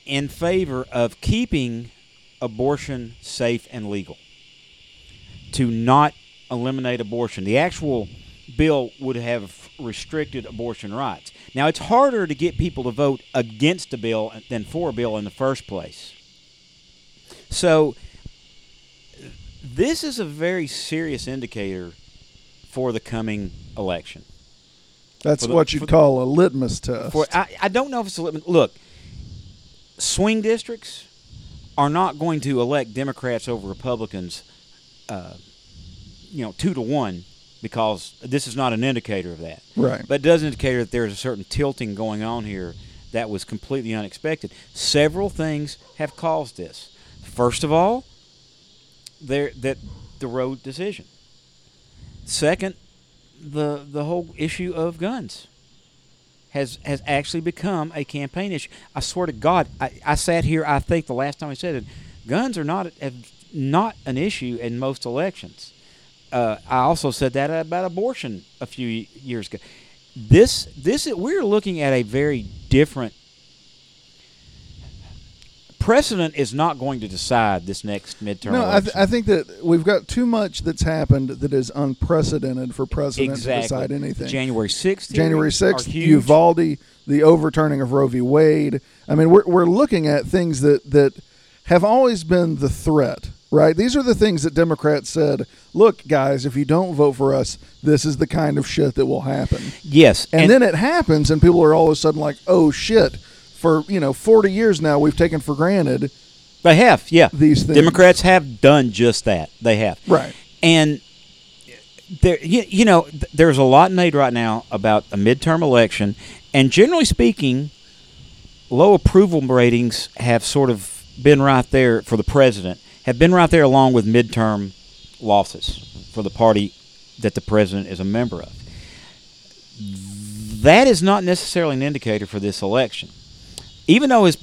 in 0.06 0.28
favor 0.28 0.86
of 0.92 1.20
keeping 1.20 1.90
abortion 2.40 3.16
safe 3.20 3.68
and 3.72 3.90
legal 3.90 4.18
to 5.54 5.72
not 5.72 6.14
eliminate 6.52 7.02
abortion. 7.02 7.46
The 7.46 7.58
actual 7.58 8.08
bill 8.58 8.92
would 9.00 9.16
have 9.16 9.70
restricted 9.80 10.46
abortion 10.46 10.94
rights. 10.94 11.32
Now, 11.56 11.68
it's 11.68 11.80
harder 11.80 12.26
to 12.26 12.34
get 12.36 12.58
people 12.58 12.84
to 12.86 12.92
vote 12.92 13.22
against 13.34 13.94
a 13.94 13.98
bill 13.98 14.32
than 14.50 14.64
for 14.64 14.90
a 14.90 14.94
bill 14.94 15.18
in 15.18 15.24
the 15.24 15.30
first 15.30 15.68
place. 15.68 16.14
So, 17.50 17.96
this 19.64 20.04
is 20.04 20.20
a 20.20 20.26
very 20.26 20.66
serious 20.68 21.28
indicator 21.28 21.92
for 22.70 22.92
the 22.92 23.00
coming 23.00 23.52
election. 23.78 24.24
That's 25.24 25.46
the- 25.46 25.54
what 25.54 25.72
you'd 25.74 25.84
the- 25.84 25.88
call 25.88 26.22
a 26.22 26.26
litmus 26.26 26.80
test. 26.80 27.12
For 27.14 27.28
I, 27.32 27.48
I 27.62 27.68
don't 27.70 27.92
know 27.92 28.02
if 28.02 28.08
it's 28.08 28.18
a 28.18 28.24
litmus. 28.24 28.44
Look, 28.48 28.74
swing 30.00 30.42
districts 30.42 31.06
are 31.78 31.90
not 31.90 32.18
going 32.20 32.42
to 32.42 32.62
elect 32.62 32.94
Democrats 32.94 33.48
over 33.48 33.68
Republicans, 33.68 34.44
uh, 35.08 35.34
you 36.32 36.44
know, 36.44 36.54
two 36.58 36.74
to 36.74 36.82
one, 36.82 37.24
because 37.64 38.14
this 38.22 38.46
is 38.46 38.56
not 38.56 38.74
an 38.74 38.84
indicator 38.84 39.32
of 39.32 39.40
that. 39.40 39.64
right. 39.76 40.06
But 40.08 40.16
it 40.16 40.24
does 40.24 40.44
indicate 40.44 40.76
that 40.76 40.92
there's 40.92 41.14
a 41.14 41.16
certain 41.16 41.46
tilting 41.46 41.96
going 41.96 42.22
on 42.22 42.44
here 42.44 42.76
that 43.14 43.30
was 43.30 43.46
completely 43.46 43.94
unexpected. 43.94 44.52
Several 44.74 45.30
things 45.30 45.78
have 45.98 46.16
caused 46.16 46.58
this. 46.58 46.96
First 47.24 47.64
of 47.64 47.72
all, 47.72 48.04
there 49.22 49.52
that 49.62 49.78
the 50.20 50.28
Roe 50.28 50.56
decision. 50.56 51.06
Second, 52.26 52.76
the 53.42 53.86
the 53.90 54.04
whole 54.04 54.36
issue 54.38 54.74
of 54.76 54.98
guns 54.98 55.48
has 56.50 56.80
has 56.84 57.02
actually 57.08 57.42
become 57.42 57.92
a 57.96 58.04
campaign 58.04 58.52
issue. 58.52 58.70
I 58.94 59.00
swear 59.00 59.26
to 59.26 59.32
God, 59.34 59.68
I, 59.80 60.00
I 60.06 60.16
sat 60.16 60.44
here. 60.44 60.66
I 60.66 60.80
think 60.80 61.08
the 61.08 61.14
last 61.14 61.40
time 61.40 61.50
I 61.50 61.56
said 61.56 61.76
it, 61.76 61.86
guns 62.28 62.58
are 62.58 62.64
not 62.64 62.92
have 63.02 63.16
not 63.54 63.96
an 64.06 64.18
issue 64.18 64.58
in 64.62 64.80
most 64.80 65.06
elections. 65.06 65.73
Uh, 66.34 66.58
I 66.68 66.80
also 66.80 67.12
said 67.12 67.34
that 67.34 67.50
about 67.52 67.86
abortion 67.86 68.44
a 68.60 68.66
few 68.66 68.88
years 68.88 69.48
ago. 69.48 69.60
This 70.16 70.66
this 70.78 71.06
we're 71.08 71.44
looking 71.44 71.80
at 71.82 71.94
a 71.94 72.04
very 72.04 72.46
different 72.70 73.14
precedent 75.84 76.34
is 76.36 76.54
not 76.54 76.80
going 76.80 77.02
to 77.02 77.10
decide 77.10 77.66
this 77.66 77.84
next 77.84 78.24
midterm 78.24 78.54
No, 78.54 78.70
I, 78.70 78.80
th- 78.80 78.96
I 78.96 79.06
think 79.06 79.26
that 79.26 79.60
we've 79.62 79.84
got 79.84 80.08
too 80.08 80.26
much 80.26 80.62
that's 80.62 80.82
happened 80.82 81.30
that 81.30 81.54
is 81.54 81.72
unprecedented 81.76 82.74
for 82.74 82.86
president 82.86 83.42
to 83.42 83.62
decide 83.62 83.92
anything. 83.92 84.28
January 84.28 84.70
sixth. 84.70 85.14
January 85.14 85.50
6th, 85.50 85.94
Uvalde, 85.94 86.78
the 87.06 87.24
overturning 87.24 87.82
of 87.82 87.92
Roe 87.92 88.08
v. 88.08 88.22
Wade. 88.22 88.80
I 89.10 89.16
mean, 89.16 89.30
we're, 89.30 89.44
we're 89.46 89.66
looking 89.66 90.08
at 90.08 90.26
things 90.26 90.62
that, 90.62 90.90
that 90.90 91.20
have 91.66 91.84
always 91.84 92.24
been 92.24 92.58
the 92.58 92.70
threat, 92.70 93.30
right? 93.54 93.78
These 93.78 93.96
are 93.96 94.02
the 94.04 94.16
things 94.16 94.44
that 94.44 94.56
Democrats 94.56 95.10
said, 95.10 95.46
look, 95.74 96.06
guys, 96.08 96.46
if 96.46 96.56
you 96.56 96.66
don't 96.66 96.96
vote 96.96 97.14
for 97.14 97.36
us, 97.36 97.60
this 97.84 98.04
is 98.04 98.18
the 98.18 98.28
kind 98.28 98.58
of 98.58 98.68
shit 98.68 98.96
that 98.96 99.06
will 99.06 99.22
happen. 99.22 99.62
Yes, 99.84 100.28
And, 100.34 100.50
then 100.50 100.64
it 100.64 100.76
happens, 100.76 101.30
and 101.30 101.42
people 101.42 101.64
are 101.64 101.74
all 101.74 101.86
of 101.86 101.92
a 101.92 101.96
sudden 101.96 102.20
like, 102.20 102.38
oh, 102.48 102.72
shit. 102.72 103.18
For, 103.18 103.84
you 103.88 104.00
know, 104.00 104.12
40 104.12 104.52
years 104.52 104.82
now, 104.82 105.00
we've 105.00 105.16
taken 105.16 105.40
for 105.40 105.56
granted. 105.56 106.12
they 106.64 106.76
have. 106.76 107.10
Yeah, 107.12 107.30
these 107.32 107.64
things. 107.64 107.78
Democrats 107.78 108.22
have 108.22 108.60
done 108.60 108.92
just 108.92 109.26
that. 109.26 109.52
They 109.62 109.78
have. 109.78 110.00
Right. 110.08 110.36
And 110.62 111.00
there, 112.22 112.40
you, 112.44 112.64
you 112.68 112.86
know, 112.86 113.08
there's 113.34 113.58
a 113.58 113.64
lot 113.64 113.92
made 113.92 114.16
right 114.16 114.34
now 114.34 114.66
about 114.72 115.06
a 115.12 115.16
midterm 115.16 115.62
election, 115.62 116.16
and 116.54 116.72
generally 116.72 117.06
speaking, 117.06 117.70
low 118.70 118.96
approval 118.96 119.42
ratings 119.42 120.10
have 120.18 120.44
sort 120.44 120.70
of 120.70 121.04
been 121.22 121.42
right 121.42 121.70
there 121.70 122.02
for 122.02 122.18
the 122.18 122.24
president, 122.24 122.80
have 123.06 123.20
been 123.20 123.34
right 123.34 123.50
there 123.50 123.64
along 123.64 123.94
with 123.94 124.06
midterm 124.06 124.72
losses 125.22 126.10
for 126.14 126.24
the 126.24 126.30
party 126.30 126.74
that 127.20 127.36
the 127.36 127.42
president 127.42 127.88
is 127.88 128.00
a 128.00 128.06
member 128.06 128.42
of. 128.42 128.54
That 130.62 130.88
is 130.88 131.04
not 131.04 131.24
necessarily 131.24 131.76
an 131.76 131.82
indicator 131.82 132.26
for 132.26 132.40
this 132.40 132.62
election. 132.62 133.10
Even 133.88 134.10
though 134.10 134.26
his 134.26 134.38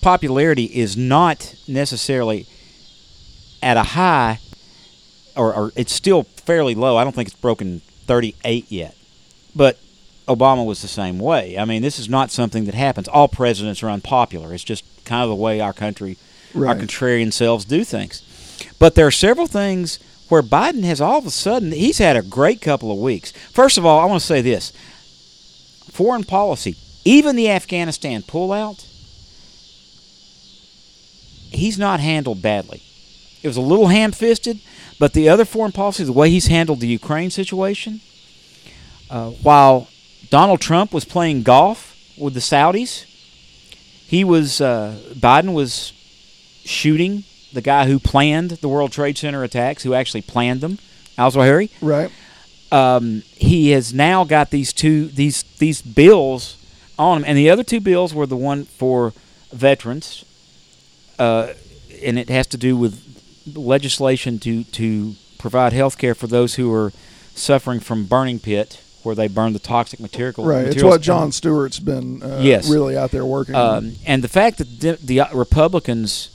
popularity 0.00 0.64
is 0.64 0.96
not 0.96 1.54
necessarily 1.66 2.46
at 3.62 3.76
a 3.76 3.82
high, 3.82 4.38
or, 5.34 5.52
or 5.52 5.72
it's 5.74 5.92
still 5.92 6.22
fairly 6.22 6.76
low. 6.76 6.96
I 6.96 7.02
don't 7.02 7.12
think 7.14 7.28
it's 7.28 7.36
broken 7.36 7.80
38 8.06 8.70
yet. 8.70 8.94
But 9.54 9.78
Obama 10.28 10.64
was 10.64 10.82
the 10.82 10.88
same 10.88 11.18
way. 11.18 11.58
I 11.58 11.64
mean, 11.64 11.82
this 11.82 11.98
is 11.98 12.08
not 12.08 12.30
something 12.30 12.66
that 12.66 12.74
happens. 12.74 13.08
All 13.08 13.26
presidents 13.26 13.82
are 13.82 13.90
unpopular. 13.90 14.54
It's 14.54 14.62
just 14.62 14.84
kind 15.04 15.24
of 15.24 15.28
the 15.28 15.34
way 15.34 15.60
our 15.60 15.72
country, 15.72 16.16
our 16.56 16.74
contrarian 16.74 17.32
selves 17.32 17.64
do 17.64 17.84
things. 17.84 18.22
But 18.78 18.94
there 18.94 19.06
are 19.06 19.10
several 19.10 19.46
things 19.46 19.98
where 20.28 20.42
Biden 20.42 20.84
has 20.84 21.00
all 21.00 21.18
of 21.18 21.26
a 21.26 21.30
sudden, 21.30 21.72
he's 21.72 21.98
had 21.98 22.16
a 22.16 22.22
great 22.22 22.60
couple 22.60 22.90
of 22.90 22.98
weeks. 22.98 23.32
First 23.52 23.78
of 23.78 23.86
all, 23.86 24.00
I 24.00 24.04
want 24.06 24.20
to 24.20 24.26
say 24.26 24.40
this 24.42 24.72
foreign 25.90 26.24
policy, 26.24 26.76
even 27.04 27.36
the 27.36 27.48
Afghanistan 27.50 28.22
pullout, 28.22 28.84
he's 31.50 31.78
not 31.78 32.00
handled 32.00 32.42
badly. 32.42 32.82
it 33.42 33.48
was 33.48 33.56
a 33.56 33.62
little 33.62 33.88
ham-fisted, 33.88 34.60
but 34.98 35.12
the 35.12 35.28
other 35.28 35.44
foreign 35.44 35.72
policy, 35.72 36.04
the 36.04 36.12
way 36.12 36.30
he's 36.30 36.46
handled 36.48 36.80
the 36.80 36.88
Ukraine 36.88 37.30
situation, 37.30 38.00
uh, 39.08 39.30
while 39.30 39.88
Donald 40.30 40.60
Trump 40.60 40.92
was 40.92 41.04
playing 41.04 41.42
golf 41.42 41.94
with 42.18 42.34
the 42.34 42.40
Saudis, 42.40 43.04
he 44.06 44.24
was 44.24 44.60
uh, 44.60 44.98
Biden 45.14 45.52
was 45.52 45.92
shooting 46.66 47.24
the 47.52 47.60
guy 47.62 47.86
who 47.86 47.98
planned 47.98 48.50
the 48.50 48.68
World 48.68 48.92
Trade 48.92 49.16
Center 49.16 49.42
attacks, 49.42 49.82
who 49.82 49.94
actually 49.94 50.22
planned 50.22 50.60
them, 50.60 50.78
Al 51.16 51.30
Zawahiri. 51.30 51.70
Right. 51.80 52.10
Um, 52.72 53.22
he 53.34 53.70
has 53.70 53.94
now 53.94 54.24
got 54.24 54.50
these 54.50 54.72
two 54.72 55.06
these 55.06 55.42
these 55.58 55.80
bills 55.80 56.56
on 56.98 57.18
him, 57.18 57.24
and 57.26 57.38
the 57.38 57.48
other 57.48 57.62
two 57.62 57.80
bills 57.80 58.12
were 58.12 58.26
the 58.26 58.36
one 58.36 58.64
for 58.64 59.12
veterans, 59.52 60.24
uh, 61.18 61.52
and 62.02 62.18
it 62.18 62.28
has 62.28 62.46
to 62.48 62.56
do 62.56 62.76
with 62.76 63.02
legislation 63.54 64.38
to 64.40 64.64
to 64.64 65.14
provide 65.38 65.72
health 65.72 65.96
care 65.96 66.14
for 66.14 66.26
those 66.26 66.56
who 66.56 66.72
are 66.74 66.92
suffering 67.34 67.78
from 67.80 68.04
burning 68.04 68.40
pit, 68.40 68.82
where 69.04 69.14
they 69.14 69.28
burn 69.28 69.52
the 69.52 69.58
toxic 69.60 70.00
material. 70.00 70.44
Right. 70.44 70.66
It's 70.66 70.82
what 70.82 71.00
Jon 71.02 71.30
Stewart's 71.30 71.78
been 71.78 72.22
uh, 72.22 72.40
Yes. 72.42 72.68
really 72.68 72.96
out 72.96 73.12
there 73.12 73.24
working 73.24 73.54
on. 73.54 73.76
Um, 73.78 73.92
and 74.04 74.24
the 74.24 74.28
fact 74.28 74.58
that 74.58 74.80
the, 74.80 74.98
the 75.02 75.28
Republicans 75.32 76.30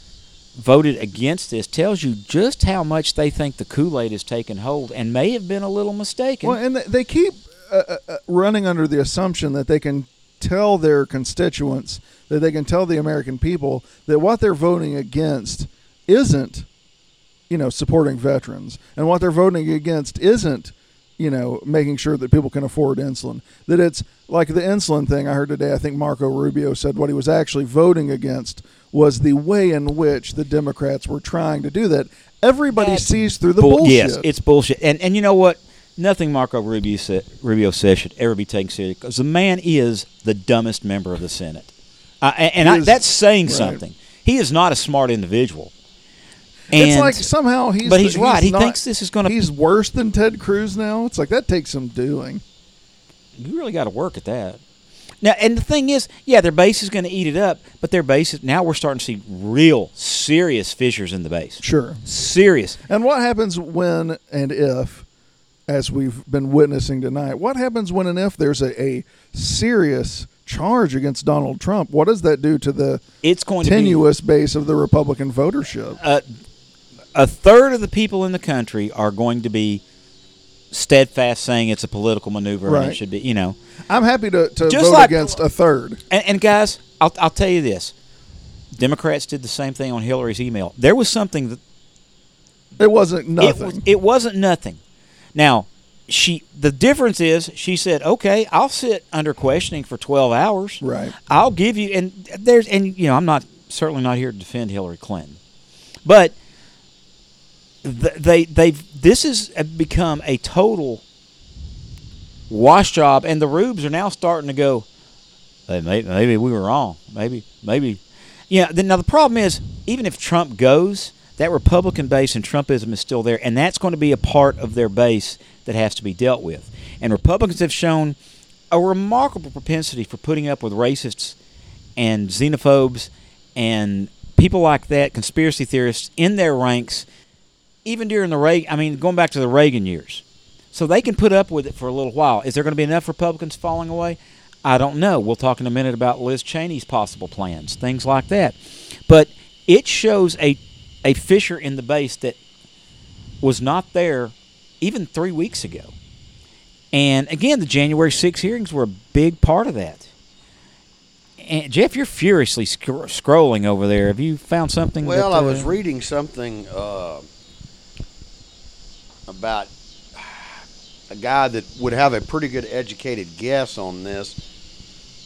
voted 0.62 0.98
against 0.98 1.50
this 1.52 1.68
tells 1.68 2.04
you 2.04 2.14
just 2.14 2.64
how 2.64 2.84
much 2.84 3.16
they 3.16 3.30
think 3.30 3.58
the 3.58 3.66
Kool 3.66 4.00
Aid 4.00 4.12
has 4.12 4.24
taken 4.24 4.58
hold, 4.58 4.92
and 4.92 5.12
may 5.12 5.32
have 5.32 5.48
been 5.48 5.64
a 5.64 5.70
little 5.70 5.94
mistaken. 5.94 6.48
Well, 6.50 6.58
and 6.64 6.76
they- 6.76 7.04
keep 7.04 7.34
uh, 7.72 7.84
uh, 7.88 7.98
uh, 8.08 8.18
running 8.28 8.66
under 8.66 8.88
the 8.88 9.00
assumption 9.00 9.54
that 9.54 9.68
they 9.68 9.80
can 9.80 10.06
tell 10.40 10.78
their 10.78 11.06
constituents, 11.06 12.00
that 12.30 12.40
they 12.40 12.52
can 12.52 12.66
tell 12.66 12.86
the 12.86 12.98
American 12.98 13.38
people 13.38 13.84
that 14.08 14.20
what 14.20 14.40
they're 14.40 14.54
voting 14.54 14.96
against 14.96 15.68
isn't, 16.08 16.66
you 17.50 17.58
know, 17.58 17.70
supporting 17.70 18.18
veterans, 18.18 18.78
and 18.98 19.08
what 19.08 19.22
they're 19.22 19.32
voting 19.32 19.70
against 19.72 20.20
isn't, 20.20 20.72
you 21.18 21.30
know, 21.30 21.62
making 21.66 21.96
sure 21.98 22.18
that 22.18 22.32
people 22.32 22.50
can 22.50 22.64
afford 22.64 22.98
insulin. 22.98 23.42
That 23.68 23.80
it's 23.80 24.04
like 24.28 24.48
the 24.50 24.62
insulin 24.62 25.08
thing 25.08 25.28
I 25.28 25.34
heard 25.34 25.50
today. 25.50 25.74
I 25.74 25.78
think 25.78 25.96
Marco 25.96 26.28
Rubio 26.28 26.74
said 26.74 26.98
what 26.98 27.10
he 27.10 27.14
was 27.14 27.30
actually 27.30 27.66
voting 27.66 28.10
against 28.12 28.66
was 28.92 29.20
the 29.22 29.34
way 29.34 29.72
in 29.72 29.96
which 29.96 30.34
the 30.34 30.44
Democrats 30.46 31.08
were 31.08 31.20
trying 31.20 31.62
to 31.64 31.72
do 31.72 31.88
that. 31.90 32.08
Everybody 32.44 32.92
That's 32.92 33.04
sees 33.04 33.38
through 33.38 33.54
the 33.54 33.62
Bull- 33.62 33.78
bullshit. 33.80 33.94
Yes, 33.94 34.18
it's 34.24 34.40
bullshit. 34.40 34.80
And 34.82 35.00
and 35.02 35.16
you 35.16 35.22
know 35.22 35.34
what? 35.36 35.60
Nothing 35.98 36.32
Marco 36.32 36.62
Rubio 36.62 36.98
said, 36.98 37.26
Rubio 37.44 37.70
says 37.72 38.00
should 38.00 38.14
ever 38.18 38.34
be 38.34 38.46
taken 38.46 38.70
seriously 38.70 39.00
because 39.00 39.18
the 39.18 39.24
man 39.24 39.60
is 39.62 40.06
the 40.24 40.34
dumbest 40.34 40.84
member 40.86 41.14
of 41.14 41.20
the 41.20 41.30
Senate, 41.30 41.72
uh, 42.22 42.32
and, 42.38 42.52
and 42.56 42.70
I, 42.70 42.78
is- 42.78 42.86
that's 42.86 43.06
saying 43.06 43.48
right. 43.48 43.56
something. 43.56 43.94
He 44.24 44.38
is 44.38 44.52
not 44.52 44.72
a 44.72 44.76
smart 44.76 45.12
individual. 45.12 45.72
And 46.74 46.90
it's 46.90 47.00
like 47.00 47.14
somehow 47.16 47.72
he's. 47.72 47.90
but 47.90 48.00
he's 48.00 48.14
the- 48.14 48.22
right. 48.22 48.42
He 48.42 48.50
not- 48.52 48.62
thinks 48.62 48.84
this 48.86 49.02
is 49.02 49.10
gonna- 49.10 49.30
He's 49.30 49.52
worse 49.52 49.90
than 49.90 50.12
Ted 50.12 50.40
Cruz 50.40 50.78
now. 50.78 51.06
It's 51.06 51.18
like 51.18 51.30
that 51.30 51.48
takes 51.48 51.70
some 51.72 51.88
doing. 51.90 52.40
you 53.38 53.58
really 53.58 53.72
got 53.74 53.84
to 53.86 53.90
work 53.90 54.16
at 54.18 54.24
that. 54.26 54.60
Now, 55.22 55.34
and 55.40 55.58
the 55.58 55.62
thing 55.62 55.90
is, 55.90 56.08
yeah, 56.26 56.42
their 56.42 56.52
base 56.52 56.82
is 56.82 56.90
going 56.90 57.06
to 57.06 57.10
eat 57.10 57.28
it 57.28 57.38
up, 57.38 57.60
but 57.80 57.92
their 57.92 58.04
base 58.04 58.34
is 58.34 58.44
now 58.44 58.64
we're 58.64 58.74
starting 58.74 59.00
to 59.00 59.06
see 59.06 59.22
real 59.30 59.92
serious 59.94 60.74
fissures 60.74 61.14
in 61.14 61.24
the 61.24 61.30
base. 61.30 61.62
Sure. 61.62 61.96
Serious. 62.06 62.78
And 62.90 63.04
what 63.04 63.22
happens 63.22 63.60
when 63.60 64.18
and 64.32 64.52
if, 64.52 65.06
as 65.68 65.92
we've 65.92 66.26
been 66.30 66.52
witnessing 66.52 67.02
tonight, 67.02 67.36
what 67.36 67.56
happens 67.56 67.92
when 67.92 68.08
and 68.08 68.18
if 68.18 68.36
there's 68.36 68.62
a, 68.62 68.82
a 68.82 69.04
serious 69.32 70.26
charge 70.46 70.96
against 70.96 71.26
Donald 71.26 71.62
Trump? 71.62 71.92
What 71.92 72.08
does 72.08 72.24
that 72.24 72.42
do 72.42 72.58
to 72.58 72.72
the 72.72 73.00
It's 73.22 73.44
going 73.44 73.68
tenuous 73.68 74.22
base 74.22 74.56
of 74.56 74.66
the 74.66 74.76
Republican 74.76 75.32
votership? 75.32 76.02
to 76.02 76.24
be 76.28 76.48
a 77.14 77.28
third 77.28 77.74
of 77.74 77.82
the 77.82 77.88
people 77.88 78.26
in 78.26 78.32
the 78.32 78.40
country 78.40 78.92
are 78.92 79.12
going 79.12 79.42
to 79.42 79.50
be 79.50 79.82
steadfast 80.72 81.44
saying 81.44 81.70
it's 81.70 81.84
a 81.84 81.88
political 81.88 82.32
maneuver 82.32 82.76
and 82.76 82.92
it 82.92 82.96
should 82.96 83.12
be, 83.12 83.20
you 83.20 83.34
know. 83.34 83.56
I'm 83.90 84.04
happy 84.04 84.30
to, 84.32 84.50
to 84.50 84.70
Just 84.70 84.86
vote 84.86 84.94
like- 84.94 85.10
against 85.10 85.40
a 85.40 85.50
third. 85.50 86.04
And, 86.12 86.24
and 86.26 86.42
guys, 86.42 86.80
I'll, 87.00 87.14
I'll 87.20 87.30
tell 87.30 87.50
you 87.50 87.62
this: 87.62 87.94
Democrats 88.78 89.26
did 89.26 89.42
the 89.44 89.48
same 89.48 89.74
thing 89.74 89.92
on 89.92 90.02
Hillary's 90.02 90.40
email. 90.40 90.74
There 90.78 90.96
was 90.96 91.10
something 91.10 91.50
that 91.50 91.60
It 92.80 92.92
wasn't 92.92 93.28
it 93.28 93.30
nothing. 93.30 93.66
was 93.66 93.80
it 93.86 94.02
wasn't 94.02 94.36
nothing. 94.38 94.78
Now, 95.34 95.66
she 96.08 96.44
the 96.58 96.72
difference 96.72 97.20
is 97.20 97.52
she 97.56 97.76
said, 97.76 98.02
"Okay, 98.04 98.46
I'll 98.52 98.70
sit 98.70 99.06
under 99.12 99.34
questioning 99.34 99.84
for 99.84 99.98
12 99.98 100.32
hours. 100.34 100.82
Right. 100.82 101.14
I'll 101.30 101.52
give 101.52 101.78
you 101.78 101.90
and 101.94 102.12
there's 102.40 102.68
and 102.68 102.98
you 102.98 103.08
know, 103.08 103.16
I'm 103.16 103.26
not 103.26 103.46
certainly 103.70 104.04
not 104.04 104.18
here 104.18 104.32
to 104.32 104.38
defend 104.38 104.72
Hillary 104.72 104.98
Clinton. 104.98 105.38
But 106.06 106.34
they 107.84 108.46
they've 108.46 109.02
this 109.02 109.24
has 109.24 109.50
become 109.78 110.22
a 110.26 110.38
total 110.38 111.04
wash 112.50 112.92
job 112.92 113.26
and 113.26 113.42
the 113.42 113.48
rubes 113.48 113.84
are 113.84 113.90
now 113.90 114.10
starting 114.10 114.48
to 114.48 114.54
go 114.54 114.86
hey, 115.68 115.82
maybe, 115.82 116.08
maybe 116.08 116.38
we 116.38 116.52
were 116.52 116.62
wrong. 116.62 116.98
Maybe 117.14 117.44
maybe 117.64 118.00
yeah, 118.50 118.72
then 118.72 118.88
now 118.88 118.98
the 118.98 119.04
problem 119.04 119.38
is 119.38 119.62
even 119.88 120.06
if 120.06 120.20
Trump 120.20 120.58
goes, 120.58 121.14
that 121.38 121.50
Republican 121.52 122.08
base 122.08 122.36
and 122.36 122.44
Trumpism 122.44 122.92
is 122.92 123.00
still 123.00 123.24
there, 123.24 123.40
and 123.44 123.58
that's 123.58 123.78
going 123.78 123.94
to 123.94 123.98
be 123.98 124.12
a 124.12 124.18
part 124.18 124.60
of 124.60 124.76
their 124.76 124.90
base 124.90 125.38
that 125.66 125.76
has 125.76 125.96
to 125.96 126.04
be 126.04 126.14
dealt 126.14 126.44
with. 126.44 126.70
And 127.00 127.14
Republicans 127.14 127.62
have 127.62 127.72
shown 127.72 128.16
a 128.72 128.80
remarkable 128.80 129.52
propensity 129.52 130.04
for 130.04 130.18
putting 130.18 130.48
up 130.48 130.62
with 130.62 130.74
racists 130.74 131.36
and 131.98 132.30
xenophobes 132.30 133.10
and 133.56 134.10
people 134.38 134.62
like 134.62 134.88
that, 134.88 135.14
conspiracy 135.14 135.66
theorists 135.66 136.10
in 136.18 136.36
their 136.36 136.56
ranks, 136.56 137.06
even 137.86 138.08
during 138.08 138.30
the 138.30 138.38
Reagan. 138.38 138.72
I 138.72 138.76
mean, 138.76 138.98
going 138.98 139.16
back 139.16 139.32
to 139.32 139.40
the 139.40 139.48
Reagan 139.48 139.86
years, 139.86 140.24
so 140.72 140.88
they 140.88 141.02
can 141.02 141.16
put 141.16 141.34
up 141.34 141.52
with 141.52 141.68
it 141.68 141.76
for 141.76 141.88
a 141.88 141.92
little 141.92 142.14
while. 142.14 142.42
Is 142.42 142.54
there 142.54 142.64
going 142.64 142.72
to 142.72 142.78
be 142.78 142.84
enough 142.84 143.08
Republicans 143.08 143.56
falling 143.56 143.90
away? 143.90 144.18
I 144.64 144.78
don't 144.78 144.98
know. 144.98 145.20
We'll 145.20 145.36
talk 145.36 145.60
in 145.60 145.68
a 145.68 145.72
minute 145.72 145.94
about 145.94 146.22
Liz 146.22 146.44
Cheney's 146.44 146.86
possible 146.86 147.28
plans, 147.28 147.76
things 147.76 148.06
like 148.06 148.28
that. 148.28 148.56
But 149.08 149.28
it 149.68 149.88
shows 149.88 150.38
a 150.40 150.58
a 151.04 151.14
fissure 151.14 151.58
in 151.58 151.76
the 151.76 151.82
base 151.82 152.16
that 152.18 152.36
was 153.42 153.60
not 153.60 153.94
there 153.94 154.32
even 154.80 155.06
three 155.06 155.32
weeks 155.32 155.64
ago. 155.64 155.94
And 156.94 157.28
again, 157.32 157.60
the 157.60 157.66
January 157.66 158.12
6 158.12 158.42
hearings 158.42 158.72
were 158.74 158.84
a 158.84 158.88
big 158.88 159.42
part 159.42 159.68
of 159.68 159.74
that. 159.76 160.10
And 161.40 161.72
Jeff, 161.72 161.96
you're 161.96 162.06
furiously 162.06 162.66
sc- 162.66 162.84
scrolling 162.86 163.66
over 163.66 163.88
there. 163.88 164.08
Have 164.08 164.20
you 164.20 164.38
found 164.38 164.72
something? 164.72 165.06
Well, 165.06 165.32
that, 165.32 165.38
I 165.38 165.42
was 165.42 165.64
uh, 165.64 165.68
reading 165.68 166.02
something 166.02 166.68
uh, 166.68 167.22
about 169.32 169.68
a 171.10 171.16
guy 171.16 171.48
that 171.48 171.66
would 171.80 171.94
have 171.94 172.14
a 172.14 172.22
pretty 172.22 172.48
good 172.48 172.68
educated 172.70 173.28
guess 173.38 173.78
on 173.78 174.04
this. 174.04 174.50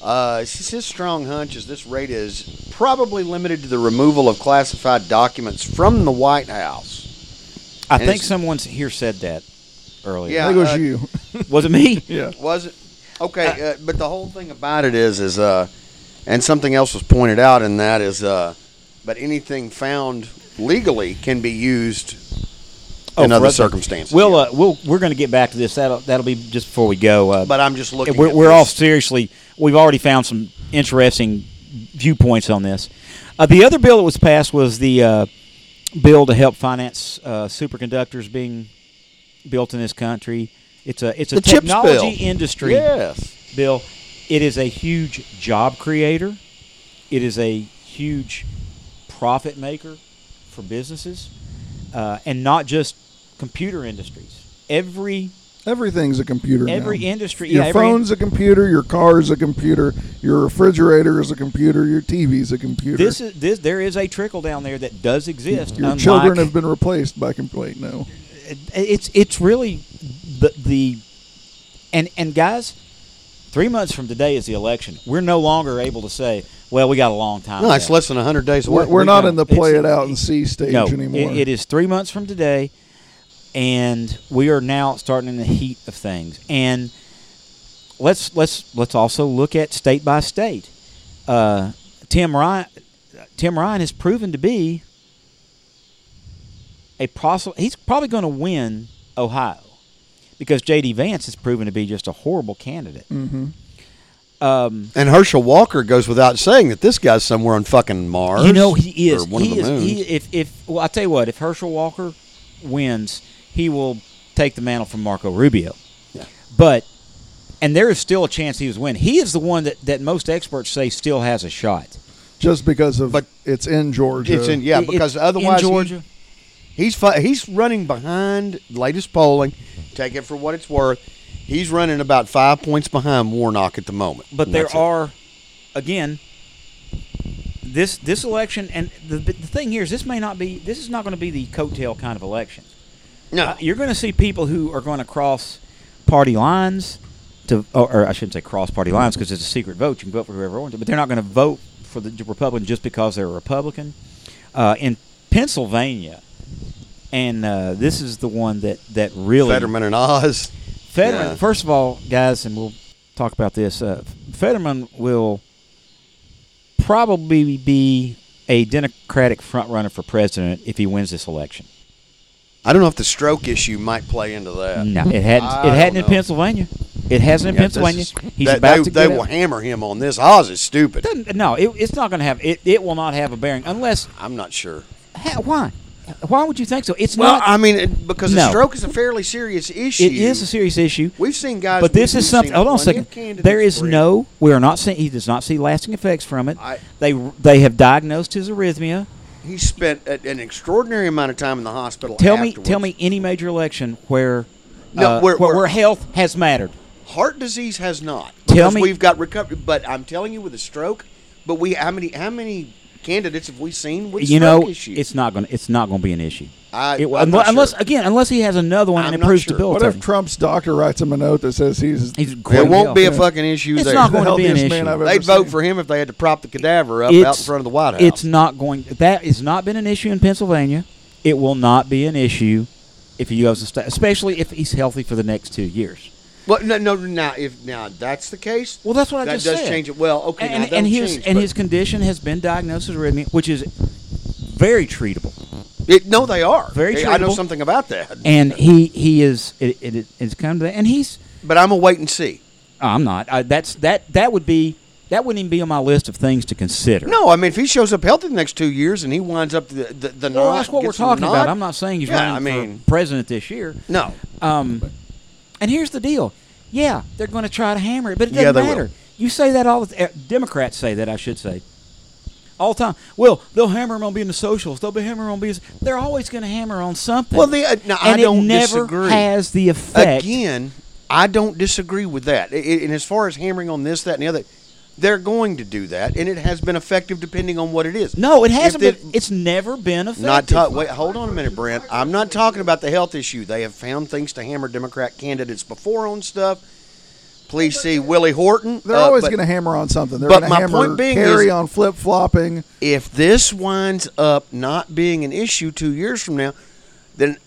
Uh, 0.01 0.39
his 0.39 0.69
his 0.69 0.85
strong 0.85 1.25
hunch 1.25 1.55
is 1.55 1.67
this 1.67 1.85
rate 1.85 2.09
is 2.09 2.69
probably 2.71 3.23
limited 3.23 3.61
to 3.61 3.67
the 3.67 3.77
removal 3.77 4.29
of 4.29 4.39
classified 4.39 5.07
documents 5.09 5.63
from 5.63 6.05
the 6.05 6.11
White 6.11 6.47
House. 6.47 7.85
I 7.89 7.97
and 7.97 8.05
think 8.05 8.21
someone 8.21 8.57
here 8.57 8.89
said 8.89 9.15
that 9.15 9.43
earlier. 10.05 10.35
Yeah. 10.35 10.45
I 10.45 10.47
think 10.47 10.57
it 10.57 10.59
was 10.59 10.73
uh, 10.73 10.75
you. 10.75 10.99
Was 11.49 11.65
it 11.65 11.71
me? 11.71 12.03
yeah. 12.07 12.31
Was 12.39 12.67
it? 12.67 12.75
Okay, 13.19 13.71
uh, 13.71 13.77
but 13.83 13.97
the 13.97 14.07
whole 14.07 14.27
thing 14.27 14.51
about 14.51 14.85
it 14.85 14.93
is, 14.93 15.19
is 15.19 15.39
uh, 15.39 15.67
and 16.25 16.43
something 16.43 16.75
else 16.75 16.93
was 16.93 17.03
pointed 17.03 17.39
out 17.39 17.61
in 17.61 17.77
that 17.77 18.01
is, 18.01 18.23
uh, 18.23 18.53
but 19.05 19.17
anything 19.17 19.69
found 19.69 20.29
legally 20.57 21.15
can 21.15 21.41
be 21.41 21.51
used 21.51 22.24
in 23.23 23.29
for 23.29 23.35
other 23.35 23.49
circumstances. 23.51 24.13
We'll, 24.13 24.35
uh, 24.35 24.49
we'll, 24.51 24.77
we're 24.85 24.99
going 24.99 25.11
to 25.11 25.17
get 25.17 25.31
back 25.31 25.51
to 25.51 25.57
this. 25.57 25.75
That'll, 25.75 25.99
that'll 25.99 26.25
be 26.25 26.35
just 26.35 26.67
before 26.67 26.87
we 26.87 26.95
go. 26.95 27.31
Uh, 27.31 27.45
but 27.45 27.59
I'm 27.59 27.75
just 27.75 27.93
looking. 27.93 28.17
we're, 28.17 28.29
at 28.29 28.35
we're 28.35 28.51
all 28.51 28.65
seriously. 28.65 29.29
We've 29.57 29.75
already 29.75 29.97
found 29.97 30.25
some 30.25 30.49
interesting 30.71 31.43
viewpoints 31.93 32.49
on 32.49 32.63
this. 32.63 32.89
Uh, 33.37 33.45
the 33.45 33.63
other 33.63 33.79
bill 33.79 33.97
that 33.97 34.03
was 34.03 34.17
passed 34.17 34.53
was 34.53 34.79
the 34.79 35.03
uh, 35.03 35.25
bill 36.01 36.25
to 36.25 36.33
help 36.33 36.55
finance 36.55 37.19
uh, 37.23 37.45
superconductors 37.45 38.31
being 38.31 38.67
built 39.49 39.73
in 39.73 39.79
this 39.79 39.93
country. 39.93 40.51
It's 40.85 41.03
a 41.03 41.19
it's 41.19 41.31
a 41.31 41.35
The 41.35 41.41
technology 41.41 42.13
industry 42.13 42.73
Yes. 42.73 43.53
bill. 43.55 43.81
It 44.29 44.41
is 44.41 44.57
a 44.57 44.67
huge 44.67 45.39
job 45.39 45.77
creator. 45.77 46.35
It 47.11 47.23
is 47.23 47.37
a 47.37 47.59
huge 47.59 48.45
profit 49.07 49.57
maker 49.57 49.97
for 50.49 50.61
businesses, 50.61 51.29
uh, 51.93 52.19
and 52.25 52.43
not 52.43 52.65
just 52.65 52.95
computer 53.37 53.83
industries. 53.85 54.41
Every 54.69 55.29
Everything's 55.67 56.19
a 56.19 56.25
computer. 56.25 56.69
every 56.69 56.99
now. 56.99 57.05
industry, 57.07 57.49
Your 57.49 57.63
yeah, 57.63 57.69
every 57.69 57.87
in- 57.87 57.93
phone's 57.93 58.11
a 58.11 58.15
computer. 58.15 58.69
Your 58.69 58.83
car 58.83 59.19
is 59.19 59.31
a 59.31 59.35
computer. 59.35 59.93
Your 60.21 60.41
refrigerator 60.43 61.19
is 61.19 61.31
a 61.31 61.35
computer. 61.35 61.85
Your 61.87 62.01
TV's 62.01 62.51
a 62.51 62.57
computer. 62.59 62.97
This 62.97 63.19
is 63.19 63.33
this. 63.39 63.57
There 63.59 63.81
is 63.81 63.97
a 63.97 64.07
trickle 64.07 64.41
down 64.43 64.61
there 64.61 64.77
that 64.77 65.01
does 65.01 65.27
exist. 65.27 65.75
Your 65.77 65.85
unlike- 65.87 65.99
children 65.99 66.37
have 66.37 66.53
been 66.53 66.67
replaced 66.67 67.19
by 67.19 67.33
complete 67.33 67.79
no. 67.79 68.05
It's 68.75 69.09
it's 69.15 69.41
really 69.41 69.77
the 70.39 70.53
the 70.55 70.99
and 71.93 72.09
and 72.15 72.35
guys, 72.35 72.73
three 73.49 73.67
months 73.67 73.91
from 73.91 74.07
today 74.07 74.35
is 74.35 74.45
the 74.45 74.53
election. 74.53 74.99
We're 75.07 75.21
no 75.21 75.39
longer 75.39 75.79
able 75.79 76.03
to 76.03 76.09
say, 76.11 76.43
Well, 76.69 76.87
we 76.89 76.95
got 76.95 77.09
a 77.09 77.15
long 77.15 77.41
time. 77.41 77.63
No, 77.63 77.71
it's 77.71 77.89
less 77.89 78.07
than 78.07 78.17
hundred 78.17 78.45
days 78.45 78.67
away. 78.67 78.85
We're, 78.85 78.91
we're 78.91 79.03
not 79.03 79.23
no, 79.23 79.29
in 79.29 79.35
the 79.35 79.47
play 79.47 79.71
it's- 79.71 79.79
it 79.79 79.85
out 79.87 80.05
and 80.07 80.15
see 80.15 80.45
stage 80.45 80.73
no, 80.73 80.85
anymore. 80.85 81.31
it- 81.31 81.37
it 81.39 81.47
is 81.47 81.65
three 81.65 81.87
months 81.87 82.11
from 82.11 82.27
today, 82.27 82.69
and 83.55 84.15
we 84.29 84.49
are 84.49 84.61
now 84.61 84.95
starting 84.97 85.29
in 85.29 85.37
the 85.37 85.45
heat 85.45 85.79
of 85.87 85.95
things. 85.95 86.39
And 86.49 86.91
let's 87.97 88.35
let's 88.35 88.75
let's 88.75 88.93
also 88.93 89.25
look 89.25 89.55
at 89.55 89.73
state 89.73 90.03
by 90.05 90.19
state. 90.19 90.69
Uh, 91.27 91.71
Tim 92.09 92.35
Ryan, 92.35 92.65
Tim 93.37 93.57
Ryan 93.57 93.79
has 93.79 93.91
proven 93.91 94.31
to 94.33 94.37
be 94.37 94.83
a 96.99 97.07
possible. 97.07 97.55
He's 97.57 97.75
probably 97.75 98.07
going 98.09 98.23
to 98.23 98.27
win 98.27 98.87
Ohio 99.17 99.59
because 100.37 100.61
J.D. 100.61 100.93
Vance 100.93 101.25
has 101.25 101.35
proven 101.35 101.65
to 101.65 101.71
be 101.71 101.85
just 101.85 102.07
a 102.07 102.11
horrible 102.11 102.55
candidate. 102.55 103.05
hmm 103.07 103.47
Um, 104.41 104.91
And 104.95 105.09
Herschel 105.09 105.41
Walker 105.43 105.83
goes 105.83 106.07
without 106.07 106.37
saying 106.39 106.69
that 106.69 106.81
this 106.81 106.99
guy's 106.99 107.23
somewhere 107.23 107.55
on 107.55 107.63
fucking 107.63 108.07
Mars. 108.09 108.45
You 108.45 108.53
know 108.53 108.73
he 108.73 109.09
is. 109.09 109.23
Or 109.23 109.27
one 109.29 109.43
he 109.43 109.51
of 109.51 109.55
the 109.55 109.61
is. 109.61 109.69
moons. 109.69 109.83
He, 109.83 110.01
if 110.01 110.33
if 110.33 110.67
well, 110.67 110.79
I 110.79 110.87
tell 110.87 111.03
you 111.03 111.09
what, 111.09 111.27
if 111.29 111.37
Herschel 111.37 111.71
Walker 111.71 112.13
wins, 112.63 113.21
he 113.55 113.69
will 113.69 113.97
take 114.35 114.53
the 114.55 114.61
mantle 114.61 114.85
from 114.85 115.01
Marco 115.01 115.31
Rubio. 115.31 115.73
Yeah. 116.13 116.25
But 116.57 116.85
and 117.61 117.75
there 117.75 117.89
is 117.89 117.97
still 117.99 118.23
a 118.25 118.29
chance 118.29 118.59
he 118.59 118.67
was 118.67 118.77
win. 118.77 118.95
He 118.95 119.17
is 119.19 119.31
the 119.31 119.39
one 119.39 119.63
that, 119.63 119.79
that 119.81 120.01
most 120.01 120.29
experts 120.29 120.69
say 120.69 120.89
still 120.89 121.21
has 121.21 121.43
a 121.43 121.49
shot. 121.49 121.97
Just 122.37 122.65
because 122.65 122.99
of 122.99 123.11
But- 123.13 123.25
it's 123.45 123.65
in 123.65 123.93
Georgia. 123.93 124.33
It's 124.33 124.47
in 124.49 124.61
yeah 124.61 124.81
because 124.81 125.15
it's 125.15 125.23
otherwise 125.23 125.61
in 125.61 125.67
he- 125.67 125.71
Georgia. 125.71 126.03
he's 126.75 126.95
fi- 126.95 127.19
he's 127.21 127.47
running 127.47 127.85
behind 127.87 128.59
latest 128.69 129.13
polling. 129.13 129.53
Take 129.93 130.15
it 130.15 130.23
for 130.23 130.35
what 130.35 130.53
it's 130.53 130.69
worth. 130.69 130.99
He's 130.99 131.69
running 131.69 132.01
about 132.01 132.27
five 132.27 132.61
points 132.61 132.87
behind 132.89 133.31
Warnock 133.31 133.77
at 133.77 133.85
the 133.85 133.93
moment. 133.93 134.27
But 134.33 134.51
there 134.51 134.63
that's 134.63 134.73
it. 134.73 134.77
are, 134.77 135.11
again, 135.75 136.19
this 137.63 137.97
this 137.97 138.23
election, 138.23 138.69
and 138.73 138.89
the, 139.07 139.17
the 139.17 139.33
thing 139.33 139.71
here 139.71 139.83
is 139.83 139.89
this 139.89 140.05
may 140.05 140.19
not 140.19 140.37
be. 140.37 140.57
This 140.59 140.79
is 140.79 140.89
not 140.89 141.03
going 141.03 141.13
to 141.13 141.19
be 141.19 141.29
the 141.31 141.45
coattail 141.47 141.97
kind 141.97 142.15
of 142.15 142.21
election. 142.23 142.63
No. 143.31 143.45
Uh, 143.45 143.57
you're 143.59 143.75
going 143.75 143.89
to 143.89 143.95
see 143.95 144.11
people 144.11 144.45
who 144.47 144.71
are 144.71 144.81
going 144.81 144.99
to 144.99 145.05
cross 145.05 145.59
party 146.05 146.35
lines 146.35 146.99
to, 147.47 147.65
or, 147.73 147.91
or 147.91 148.07
I 148.07 148.13
shouldn't 148.13 148.33
say 148.33 148.41
cross 148.41 148.69
party 148.69 148.91
lines 148.91 149.15
because 149.15 149.31
it's 149.31 149.41
a 149.41 149.45
secret 149.45 149.77
vote. 149.77 149.97
You 150.01 150.05
can 150.05 150.11
vote 150.11 150.25
for 150.25 150.33
whoever 150.33 150.55
you 150.55 150.61
want 150.61 150.71
to, 150.73 150.77
but 150.77 150.87
they're 150.87 150.95
not 150.95 151.07
going 151.07 151.17
to 151.17 151.21
vote 151.21 151.59
for 151.83 151.99
the 151.99 152.23
Republican 152.23 152.65
just 152.65 152.83
because 152.83 153.15
they're 153.15 153.25
a 153.25 153.31
Republican. 153.31 153.93
Uh, 154.53 154.75
in 154.79 154.97
Pennsylvania, 155.29 156.21
and 157.11 157.43
uh, 157.43 157.73
this 157.73 158.01
is 158.01 158.19
the 158.19 158.27
one 158.27 158.61
that 158.61 158.79
that 158.87 159.11
really 159.15 159.49
Fetterman 159.49 159.83
and 159.83 159.95
Oz. 159.95 160.47
Fetterman. 160.89 161.27
Yeah. 161.27 161.35
First 161.35 161.63
of 161.63 161.69
all, 161.69 161.99
guys, 162.09 162.45
and 162.45 162.55
we'll 162.55 162.73
talk 163.15 163.33
about 163.33 163.53
this. 163.53 163.81
Uh, 163.81 164.03
Fetterman 164.31 164.87
will 164.97 165.41
probably 166.83 167.57
be 167.57 168.17
a 168.47 168.65
Democratic 168.65 169.41
frontrunner 169.41 169.91
for 169.91 170.03
president 170.03 170.61
if 170.65 170.77
he 170.77 170.85
wins 170.85 171.11
this 171.11 171.27
election. 171.27 171.65
I 172.65 172.73
don't 172.73 172.81
know 172.81 172.87
if 172.87 172.95
the 172.95 173.03
stroke 173.03 173.47
issue 173.47 173.77
might 173.77 174.07
play 174.07 174.33
into 174.33 174.51
that. 174.51 174.85
No, 174.85 175.01
it 175.01 175.21
hadn't. 175.23 175.47
I 175.49 175.67
It 175.67 175.73
hadn't 175.75 175.97
in 175.97 176.01
know. 176.01 176.07
Pennsylvania. 176.07 176.67
It 177.09 177.21
hasn't 177.21 177.49
in 177.49 177.55
Yeah, 177.55 177.61
Pennsylvania. 177.61 178.01
is- 178.01 178.13
He's 178.35 178.47
that- 178.47 178.57
about 178.57 178.77
they, 178.77 178.83
to 178.85 178.89
they 178.89 179.07
will 179.07 179.21
out. 179.21 179.29
hammer 179.29 179.61
him 179.61 179.83
on 179.83 179.99
this. 179.99 180.17
Oz 180.17 180.49
is 180.49 180.59
stupid. 180.59 181.03
Doesn't- 181.03 181.35
No, 181.35 181.53
it, 181.53 181.69
it's 181.77 181.93
not 181.93 182.09
going 182.09 182.19
to 182.19 182.25
have 182.25 182.43
it. 182.43 182.59
It 182.65 182.81
will 182.81 182.95
not 182.95 183.13
have 183.13 183.31
a 183.31 183.37
bearing 183.37 183.61
unless. 183.67 184.07
I'm 184.19 184.35
not 184.35 184.51
sure. 184.53 184.81
Ha, 185.15 185.39
why? 185.43 185.71
Why 186.27 186.43
would 186.43 186.59
you 186.59 186.65
think 186.67 186.85
so? 186.85 186.95
It's 186.99 187.17
Well, 187.17 187.33
not. 187.39 187.43
I 187.47 187.57
mean, 187.57 187.75
it, 187.77 188.07
because 188.07 188.31
a 188.33 188.49
stroke 188.49 188.75
is 188.75 188.83
a 188.83 188.89
fairly 188.89 189.23
serious 189.23 189.71
issue. 189.71 190.03
it 190.03 190.13
is 190.13 190.39
a 190.41 190.45
serious 190.47 190.77
issue. 190.77 191.09
We've 191.17 191.35
seen 191.35 191.59
guys, 191.59 191.81
But 191.81 191.93
this 191.93 192.13
is 192.13 192.29
something. 192.29 192.53
Hold 192.53 192.67
on 192.67 192.75
a 192.75 192.79
second. 192.79 193.07
There 193.39 193.59
is 193.59 193.81
no. 193.81 194.27
We 194.39 194.53
are 194.53 194.59
not 194.59 194.77
seeing. 194.77 194.97
he 194.97 195.09
does 195.09 195.27
not 195.27 195.43
see 195.43 195.57
lasting 195.57 195.93
effects 195.95 196.23
from 196.23 196.47
it. 196.49 196.57
I- 196.61 196.77
they 196.99 197.13
they 197.13 197.59
have 197.61 197.75
diagnosed 197.77 198.33
his 198.35 198.49
arrhythmia. 198.49 199.07
He 199.45 199.57
spent 199.57 200.07
a, 200.07 200.13
an 200.27 200.39
extraordinary 200.39 201.07
amount 201.07 201.31
of 201.31 201.37
time 201.37 201.57
in 201.57 201.63
the 201.63 201.71
hospital. 201.71 202.15
Tell 202.17 202.37
me, 202.37 202.53
tell 202.53 202.79
me 202.79 202.95
any 202.99 203.19
major 203.19 203.47
election 203.47 203.97
where 204.07 204.45
No, 204.93 205.17
uh, 205.17 205.21
where- 205.21 205.37
where, 205.37 205.55
where- 205.55 205.67
health 205.67 206.13
has 206.15 206.35
mattered. 206.35 206.71
Heart 207.07 207.39
disease 207.39 207.77
has 207.77 208.01
not. 208.01 208.33
Tell 208.47 208.71
me- 208.71 208.81
we've 208.81 208.97
got 208.99 209.17
recovery. 209.19 209.57
But 209.57 209.87
I'm 209.87 210.03
telling 210.05 210.33
you, 210.33 210.41
with 210.41 210.53
a 210.53 210.57
stroke, 210.57 211.05
but 211.45 211.55
we 211.55 211.73
how 211.75 211.91
many 211.91 212.09
how 212.09 212.29
many 212.31 212.73
candidates 213.03 213.47
have 213.47 213.59
we 213.59 213.71
seen 213.71 214.11
with 214.11 214.27
you 214.29 214.37
stroke 214.39 214.63
know, 214.63 214.69
issues? 214.69 214.97
it's 214.97 215.13
not 215.13 215.33
going. 215.33 215.45
to 215.45 215.53
It's 215.53 215.69
not 215.69 215.89
going 215.89 215.99
to 216.01 216.03
be 216.03 216.13
an 216.13 216.21
issue. 216.21 216.47
I, 216.75 216.97
It- 216.97 217.05
I'm 217.05 217.13
unless, 217.13 217.31
not 217.31 217.47
unless 217.49 217.69
sure. 217.71 217.79
again, 217.79 218.05
unless 218.05 218.29
he 218.29 218.41
has 218.41 218.55
another 218.55 218.91
one 218.91 219.05
and 219.05 219.07
I'm 219.09 219.13
it 219.15 219.19
not 219.21 219.27
proves 219.27 219.43
sure. 219.43 219.57
What 219.69 219.81
if 219.81 219.99
Trump's 219.99 220.35
doctor 220.35 220.75
writes 220.75 221.01
him 221.01 221.13
a 221.13 221.17
note 221.17 221.41
that 221.41 221.53
says 221.53 221.77
he's 221.79 222.13
He's 222.15 222.29
there 222.35 222.35
great 222.43 222.67
won't 222.67 222.93
be 222.95 223.05
a 223.05 223.11
fucking 223.11 223.45
issue 223.45 223.75
It's 223.75 223.85
there. 223.85 223.93
not 223.93 224.11
going 224.11 224.25
to 224.25 224.35
be 224.35 224.45
an 224.47 224.57
issue. 224.57 225.05
They'd 225.05 225.23
vote 225.23 225.43
seen. 225.43 225.51
for 225.51 225.61
him 225.63 225.79
if 225.79 225.87
they 225.87 225.99
had 225.99 226.07
to 226.09 226.13
prop 226.13 226.41
the 226.41 226.47
cadaver 226.49 227.03
up 227.03 227.13
out 227.13 227.37
in 227.37 227.43
front 227.43 227.59
of 227.61 227.63
the 227.63 227.69
White 227.69 227.93
House. 227.93 228.01
It's 228.01 228.23
not 228.23 228.57
going. 228.57 228.83
That 228.83 229.23
has 229.23 229.41
not 229.41 229.63
been 229.65 229.77
an 229.77 229.87
issue 229.87 230.11
in 230.11 230.19
Pennsylvania. 230.19 230.83
It 231.23 231.37
will 231.37 231.55
not 231.55 231.89
be 231.89 232.05
an 232.05 232.15
issue 232.15 232.65
if 233.17 233.29
he 233.29 233.41
goes 233.41 233.61
to 233.61 233.65
stay, 233.65 233.83
especially 233.85 234.39
if 234.39 234.51
he's 234.51 234.73
healthy 234.73 235.01
for 235.03 235.15
the 235.15 235.23
next 235.23 235.51
two 235.53 235.63
years. 235.63 236.11
Well, 236.45 236.61
no, 236.63 236.77
no. 236.77 236.95
Now, 236.95 237.33
if 237.37 237.63
now 237.65 237.89
that's 237.89 238.29
the 238.29 238.37
case, 238.37 238.77
Well, 238.83 238.93
that's 238.93 239.11
what 239.11 239.21
I 239.21 239.25
said 239.25 239.29
that 239.31 239.33
just 239.33 239.45
does 239.45 239.59
said. 239.61 239.69
change 239.69 239.89
it. 239.89 239.97
Well, 239.97 240.21
okay, 240.23 240.45
and, 240.47 240.53
now 240.53 240.77
and 240.77 240.85
that'll 240.85 240.89
his 240.89 241.13
change, 241.15 241.25
and 241.27 241.35
but 241.37 241.41
his 241.41 241.53
condition 241.53 242.01
has 242.01 242.19
been 242.19 242.39
diagnosed 242.41 242.89
as 242.89 242.95
arrhythmia, 242.95 243.33
which 243.33 243.49
is 243.49 243.63
very 243.63 244.85
treatable. 244.85 245.31
It, 245.87 246.05
no, 246.05 246.25
they 246.25 246.41
are. 246.43 246.71
Very 246.71 246.95
Hey, 246.95 247.05
I 247.05 247.17
know 247.17 247.29
something 247.29 247.61
about 247.61 247.87
that, 247.89 248.17
And 248.25 248.53
he 248.53 248.87
he 248.87 249.21
is 249.21 249.53
it, 249.59 249.77
it, 249.81 250.05
it's 250.19 250.33
come 250.35 250.59
to 250.59 250.65
that, 250.65 250.75
and 250.75 250.87
he's 250.87 251.19
but 251.43 251.57
I'm 251.57 251.71
a 251.71 251.75
wait 251.75 251.99
and 251.99 252.09
see. 252.09 252.41
I'm 252.81 253.03
not. 253.03 253.31
I, 253.31 253.43
that's 253.43 253.75
that 253.75 254.11
that 254.13 254.31
would 254.33 254.45
be 254.45 254.75
that 255.09 255.23
wouldn't 255.23 255.39
even 255.39 255.49
be 255.49 255.61
on 255.61 255.67
my 255.67 255.77
list 255.79 256.09
of 256.09 256.15
things 256.15 256.45
to 256.45 256.55
consider. 256.55 257.07
No, 257.07 257.29
I 257.29 257.35
mean 257.35 257.49
if 257.49 257.55
he 257.55 257.67
shows 257.67 257.93
up 257.93 258.03
healthy 258.03 258.27
the 258.27 258.33
next 258.33 258.53
two 258.53 258.65
years 258.71 259.03
and 259.03 259.13
he 259.13 259.19
winds 259.19 259.53
up 259.53 259.67
the 259.69 259.83
the, 259.93 260.09
the 260.09 260.29
well, 260.31 260.51
nod, 260.51 260.57
that's 260.57 260.69
what 260.69 260.83
we're 260.83 260.91
talking 260.91 261.21
nod, 261.21 261.31
about. 261.33 261.49
I'm 261.49 261.59
not 261.59 261.75
saying 261.75 261.99
he's 261.99 262.09
Yeah, 262.09 262.31
running 262.33 262.35
I 262.35 262.39
mean- 262.65 262.79
for 262.79 262.85
president 262.85 263.27
this 263.27 263.49
year. 263.49 263.75
No, 263.87 264.13
Um, 264.41 264.81
and 265.61 265.69
here's 265.71 265.91
the 265.91 265.99
deal. 265.99 266.33
Yeah, 266.71 267.03
they're 267.17 267.27
going 267.27 267.43
to 267.43 267.49
try 267.49 267.73
to 267.73 267.79
hammer 267.79 268.11
it, 268.11 268.17
but 268.17 268.29
it 268.29 268.33
doesn't 268.33 268.53
they 268.55 268.61
will. 268.61 268.67
matter. 268.67 268.89
You 269.17 269.29
say 269.29 269.51
that 269.51 269.65
all 269.65 269.85
the 269.85 270.05
uh, 270.05 270.07
Democrats 270.27 270.75
say 270.75 270.93
that. 270.95 271.07
I 271.07 271.15
should 271.15 271.37
say 271.37 271.61
all 272.59 272.73
the 272.73 272.83
time. 272.83 272.95
Well, 273.17 273.41
they'll 273.53 273.67
hammer 273.67 274.03
on 274.03 274.13
being 274.13 274.27
the 274.27 274.33
socialist. 274.33 274.81
They'll 274.81 274.91
be 274.91 275.01
hammering 275.01 275.29
on 275.29 275.39
being. 275.39 275.55
They're 275.81 275.97
always 275.97 276.29
going 276.29 276.41
to 276.43 276.47
hammer 276.47 276.81
on 276.81 276.95
something. 276.95 277.37
well, 277.37 277.47
the, 277.47 277.65
uh, 277.65 277.75
no, 277.85 277.97
I 278.01 278.17
don't 278.17 278.47
never 278.47 278.65
disagree. 278.85 279.09
has 279.09 279.51
the 279.51 279.69
effect. 279.69 280.23
Again, 280.23 280.71
I 281.09 281.27
don't 281.27 281.57
disagree 281.57 282.05
with 282.05 282.23
that. 282.25 282.49
I- 282.51 282.55
I- 282.57 282.59
and 282.83 282.93
as 282.93 283.03
far 283.03 283.27
as 283.27 283.35
hammering 283.35 283.69
on 283.69 283.83
this, 283.83 284.03
that, 284.03 284.15
and 284.15 284.23
the 284.23 284.27
other, 284.27 284.43
they're 284.97 285.17
going 285.17 285.57
to 285.57 285.65
do 285.65 285.87
that, 285.87 286.15
and 286.15 286.29
it 286.29 286.37
has 286.37 286.61
been 286.61 286.77
effective 286.77 287.19
depending 287.19 287.59
on 287.59 287.73
what 287.73 287.85
it 287.85 287.97
is. 287.97 288.17
No, 288.17 288.45
it 288.45 288.51
hasn't 288.51 288.81
If 288.81 289.01
been. 289.01 289.11
It's 289.13 289.29
never 289.29 289.75
been 289.75 290.07
effective. 290.07 290.23
Not 290.25 290.47
ta- 290.47 290.69
wait. 290.69 290.87
Hold 290.89 291.17
on 291.17 291.27
a 291.27 291.33
minute, 291.33 291.53
Brent. 291.53 291.83
I'm 291.91 292.11
not 292.11 292.31
talking 292.31 292.61
about 292.61 292.79
the 292.79 292.89
health 292.89 293.13
issue. 293.13 293.43
They 293.43 293.63
have 293.63 293.75
found 293.75 294.09
things 294.09 294.31
to 294.33 294.43
hammer 294.43 294.69
Democrat 294.69 295.17
candidates 295.17 295.63
before 295.63 296.07
on 296.07 296.21
stuff. 296.21 296.59
Please 297.47 297.79
see 297.79 297.99
Willie 297.99 298.31
Horton. 298.31 298.81
They're 298.85 298.95
Uh, 298.95 299.01
always 299.01 299.23
going 299.23 299.37
to 299.37 299.45
hammer 299.45 299.75
on 299.75 299.87
something. 299.89 300.19
They're 300.19 300.29
but 300.29 300.39
going 300.41 300.49
to 300.51 300.55
my 300.55 300.59
hammer 300.61 300.87
point 300.87 300.97
being 300.97 301.15
carry 301.15 301.45
is- 301.47 301.51
on 301.51 301.67
flip 301.67 301.95
flopping. 301.95 302.63
If 302.81 303.11
this 303.13 303.53
winds 303.53 304.07
up 304.17 304.45
not 304.51 304.93
being 304.95 305.23
an 305.23 305.31
issue 305.31 305.71
two 305.71 305.93
years 305.93 306.21
from 306.21 306.35
now, 306.37 306.53
then 307.17 307.37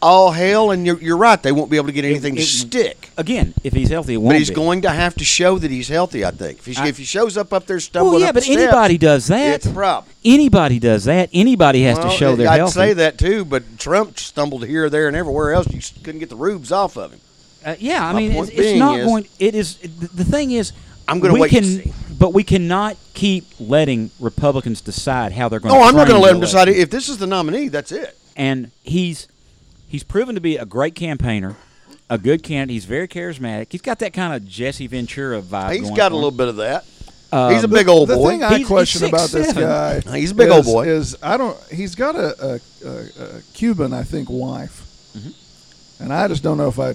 all 0.00 0.32
hell. 0.32 0.70
And 0.70 0.84
you're, 0.86 1.00
you're 1.00 1.16
right. 1.16 1.42
They 1.42 1.50
won't 1.52 1.70
be 1.70 1.76
able 1.76 1.86
to 1.88 1.92
get 1.92 2.04
anything 2.04 2.34
to 2.36 2.42
it- 2.42 2.46
stick. 2.46 3.10
Again, 3.16 3.54
if 3.64 3.72
he's 3.72 3.88
healthy, 3.88 4.14
it 4.14 4.18
won't 4.18 4.34
But 4.34 4.38
he's 4.38 4.48
be. 4.50 4.54
going 4.54 4.82
to 4.82 4.90
have 4.90 5.14
to 5.16 5.24
show 5.24 5.58
that 5.58 5.70
he's 5.70 5.88
healthy. 5.88 6.24
I 6.24 6.30
think 6.30 6.58
if 6.60 6.66
he, 6.66 6.76
I- 6.76 6.86
if 6.88 6.98
he 6.98 7.04
shows 7.04 7.36
up 7.36 7.52
up 7.52 7.66
there 7.66 7.80
stumbling, 7.80 8.12
Well, 8.12 8.20
yeah, 8.20 8.28
up 8.28 8.34
but 8.34 8.44
the 8.44 8.52
steps, 8.52 8.62
anybody 8.62 8.98
does 8.98 9.26
that. 9.28 9.54
It's 9.54 9.66
a 9.66 9.70
problem. 9.70 10.12
Anybody 10.24 10.78
does 10.78 11.04
that. 11.04 11.30
Anybody 11.32 11.82
has 11.82 11.96
Well, 11.98 12.10
to 12.10 12.16
show 12.16 12.36
they're 12.36 12.48
I'd 12.48 12.58
healthy. 12.58 12.72
say 12.74 12.92
that 12.92 13.18
too, 13.18 13.44
but 13.44 13.78
Trump 13.78 14.18
stumbled 14.20 14.66
here, 14.66 14.88
there, 14.90 15.08
and 15.08 15.16
everywhere 15.16 15.52
else. 15.52 15.66
You 15.72 15.80
couldn't 16.04 16.20
get 16.20 16.28
the 16.28 16.36
rubes 16.36 16.70
off 16.70 16.96
of 16.96 17.12
him. 17.12 17.20
Uh, 17.64 17.74
yeah, 17.78 18.06
I 18.06 18.12
My 18.12 18.18
mean, 18.20 18.32
it's, 18.32 18.50
it's 18.50 18.78
not 18.78 18.98
is- 19.00 19.06
going. 19.06 19.26
It 19.38 19.54
is. 19.54 19.76
The, 19.78 20.08
the 20.08 20.24
thing 20.24 20.52
is, 20.52 20.72
I'm 21.06 21.20
gonna 21.20 21.38
wait 21.38 21.50
can, 21.50 21.64
and 21.64 21.82
see. 21.84 21.92
but 22.18 22.32
we 22.32 22.44
cannot 22.44 22.96
keep 23.14 23.46
letting 23.58 24.10
Republicans 24.20 24.80
decide 24.80 25.32
how 25.32 25.48
they're 25.48 25.60
going. 25.60 25.74
No, 25.74 25.80
to 25.80 25.86
I'm 25.86 25.94
not 25.96 26.06
going 26.06 26.20
to 26.20 26.24
let 26.24 26.32
them 26.32 26.40
decide. 26.40 26.68
If 26.68 26.90
this 26.90 27.08
is 27.08 27.18
the 27.18 27.26
nominee, 27.26 27.68
that's 27.68 27.90
it. 27.92 28.16
And 28.36 28.70
he's 28.84 29.26
he's 29.88 30.04
proven 30.04 30.34
to 30.36 30.40
be 30.40 30.56
a 30.56 30.64
great 30.66 30.94
campaigner, 30.94 31.56
a 32.08 32.18
good 32.18 32.42
candidate. 32.42 32.74
He's 32.74 32.84
very 32.84 33.08
charismatic. 33.08 33.68
He's 33.72 33.80
got 33.82 33.98
that 34.00 34.12
kind 34.12 34.34
of 34.34 34.46
Jesse 34.48 34.86
Ventura 34.86 35.40
vibe. 35.42 35.72
He's 35.72 35.82
going 35.82 35.96
got 35.96 36.12
a 36.12 36.14
little 36.14 36.30
bit 36.30 36.48
of 36.48 36.56
that. 36.56 36.84
Um, 37.30 37.52
he's 37.52 37.64
a 37.64 37.68
big 37.68 37.88
old 37.88 38.08
the 38.08 38.14
boy. 38.16 38.30
thing 38.30 38.42
I 38.42 38.48
He's- 38.48 38.58
he's 38.60 38.66
question 38.68 39.04
about 39.08 39.28
this 39.30 39.52
guy, 39.52 40.00
He's 40.18 40.30
a 40.30 40.34
big 40.34 40.48
is, 40.48 40.54
old 40.54 40.64
boy. 40.64 40.86
Is 40.88 41.16
I 41.22 41.36
don't. 41.36 41.58
He's 41.70 41.94
got 41.94 42.14
a, 42.14 42.60
a, 42.84 42.88
a, 42.88 42.98
a 43.38 43.42
Cuban, 43.54 43.92
I 43.92 44.02
think, 44.04 44.28
wife, 44.30 44.84
Mm-hmm. 45.16 46.02
and 46.04 46.12
I 46.12 46.28
just 46.28 46.42
don't 46.42 46.56
know 46.58 46.68
if 46.68 46.78
I 46.78 46.94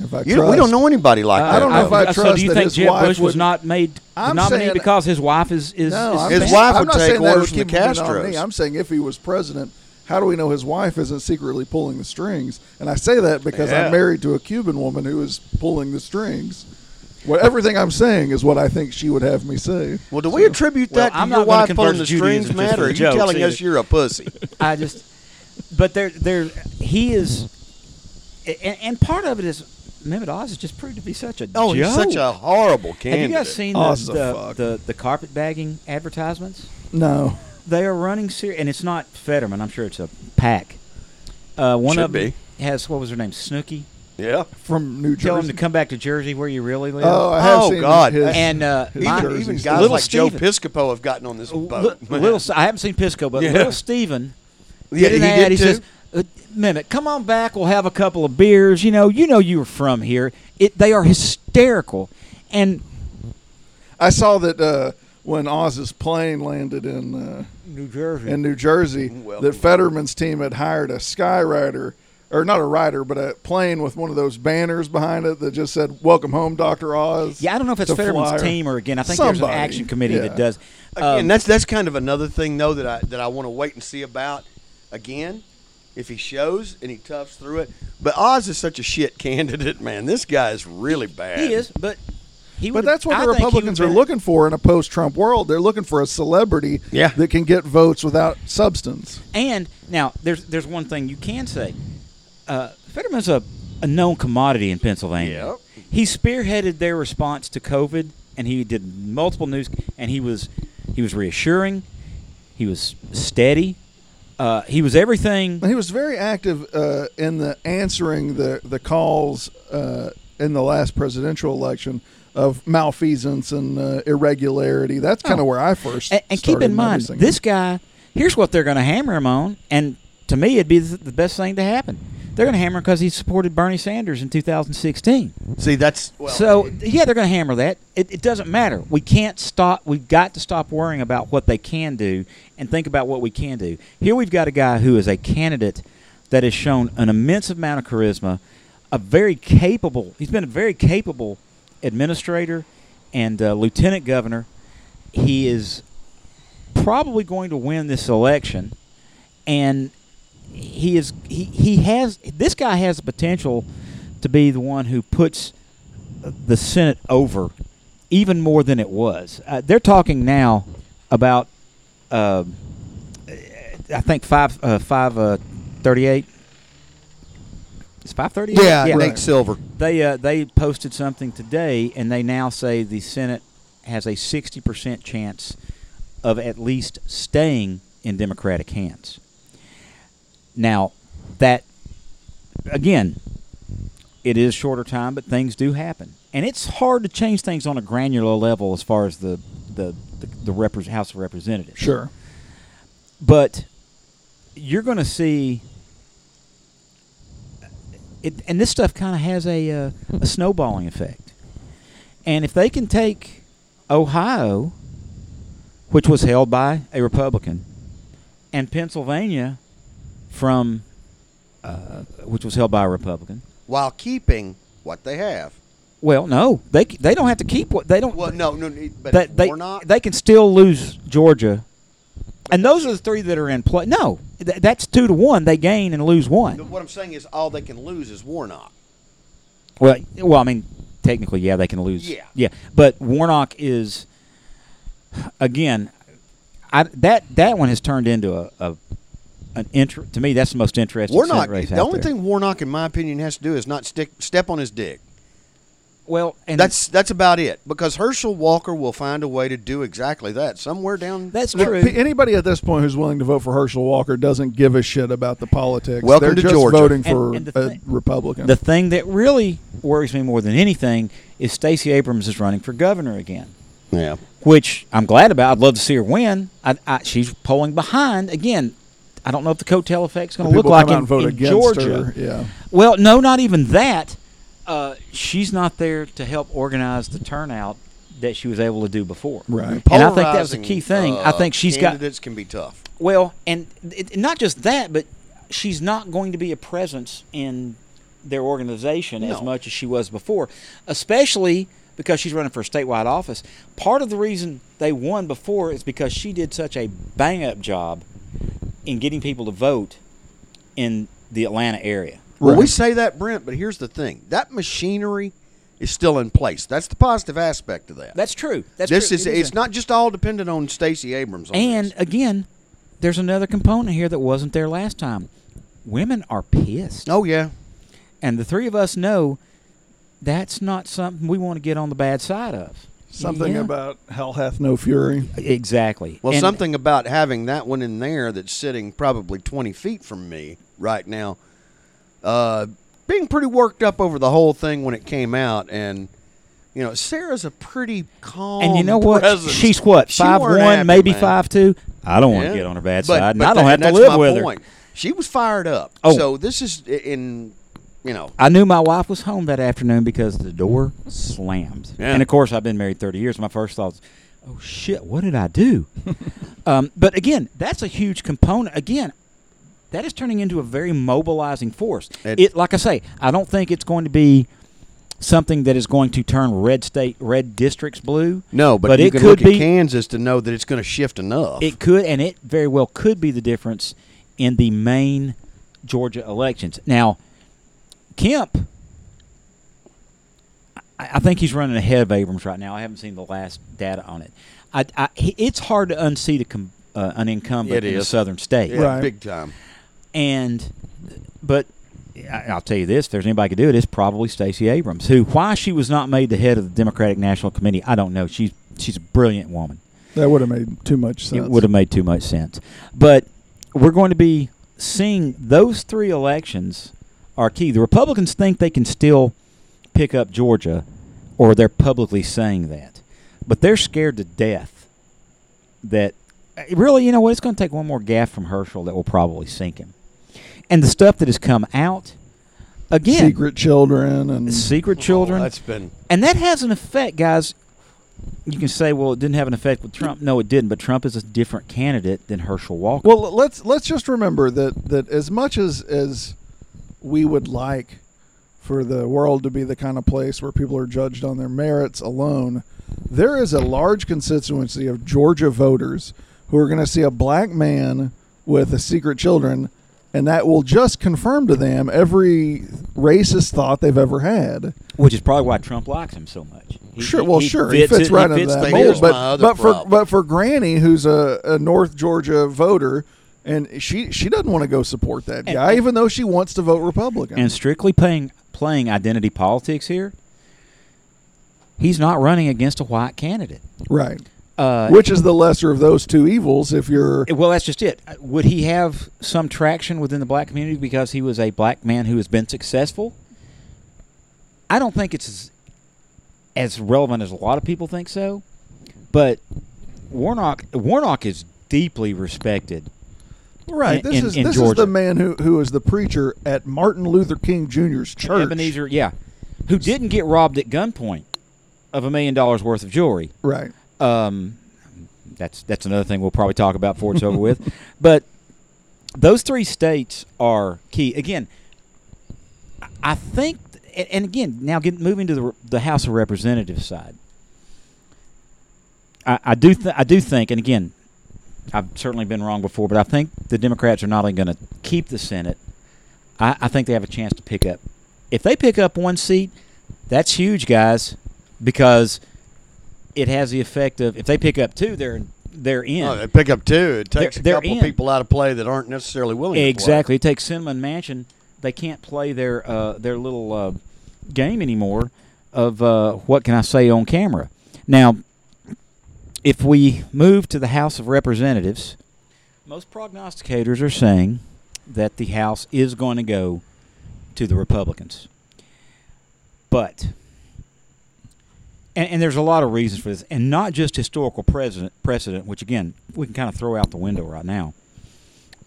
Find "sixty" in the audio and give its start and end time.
184.14-184.60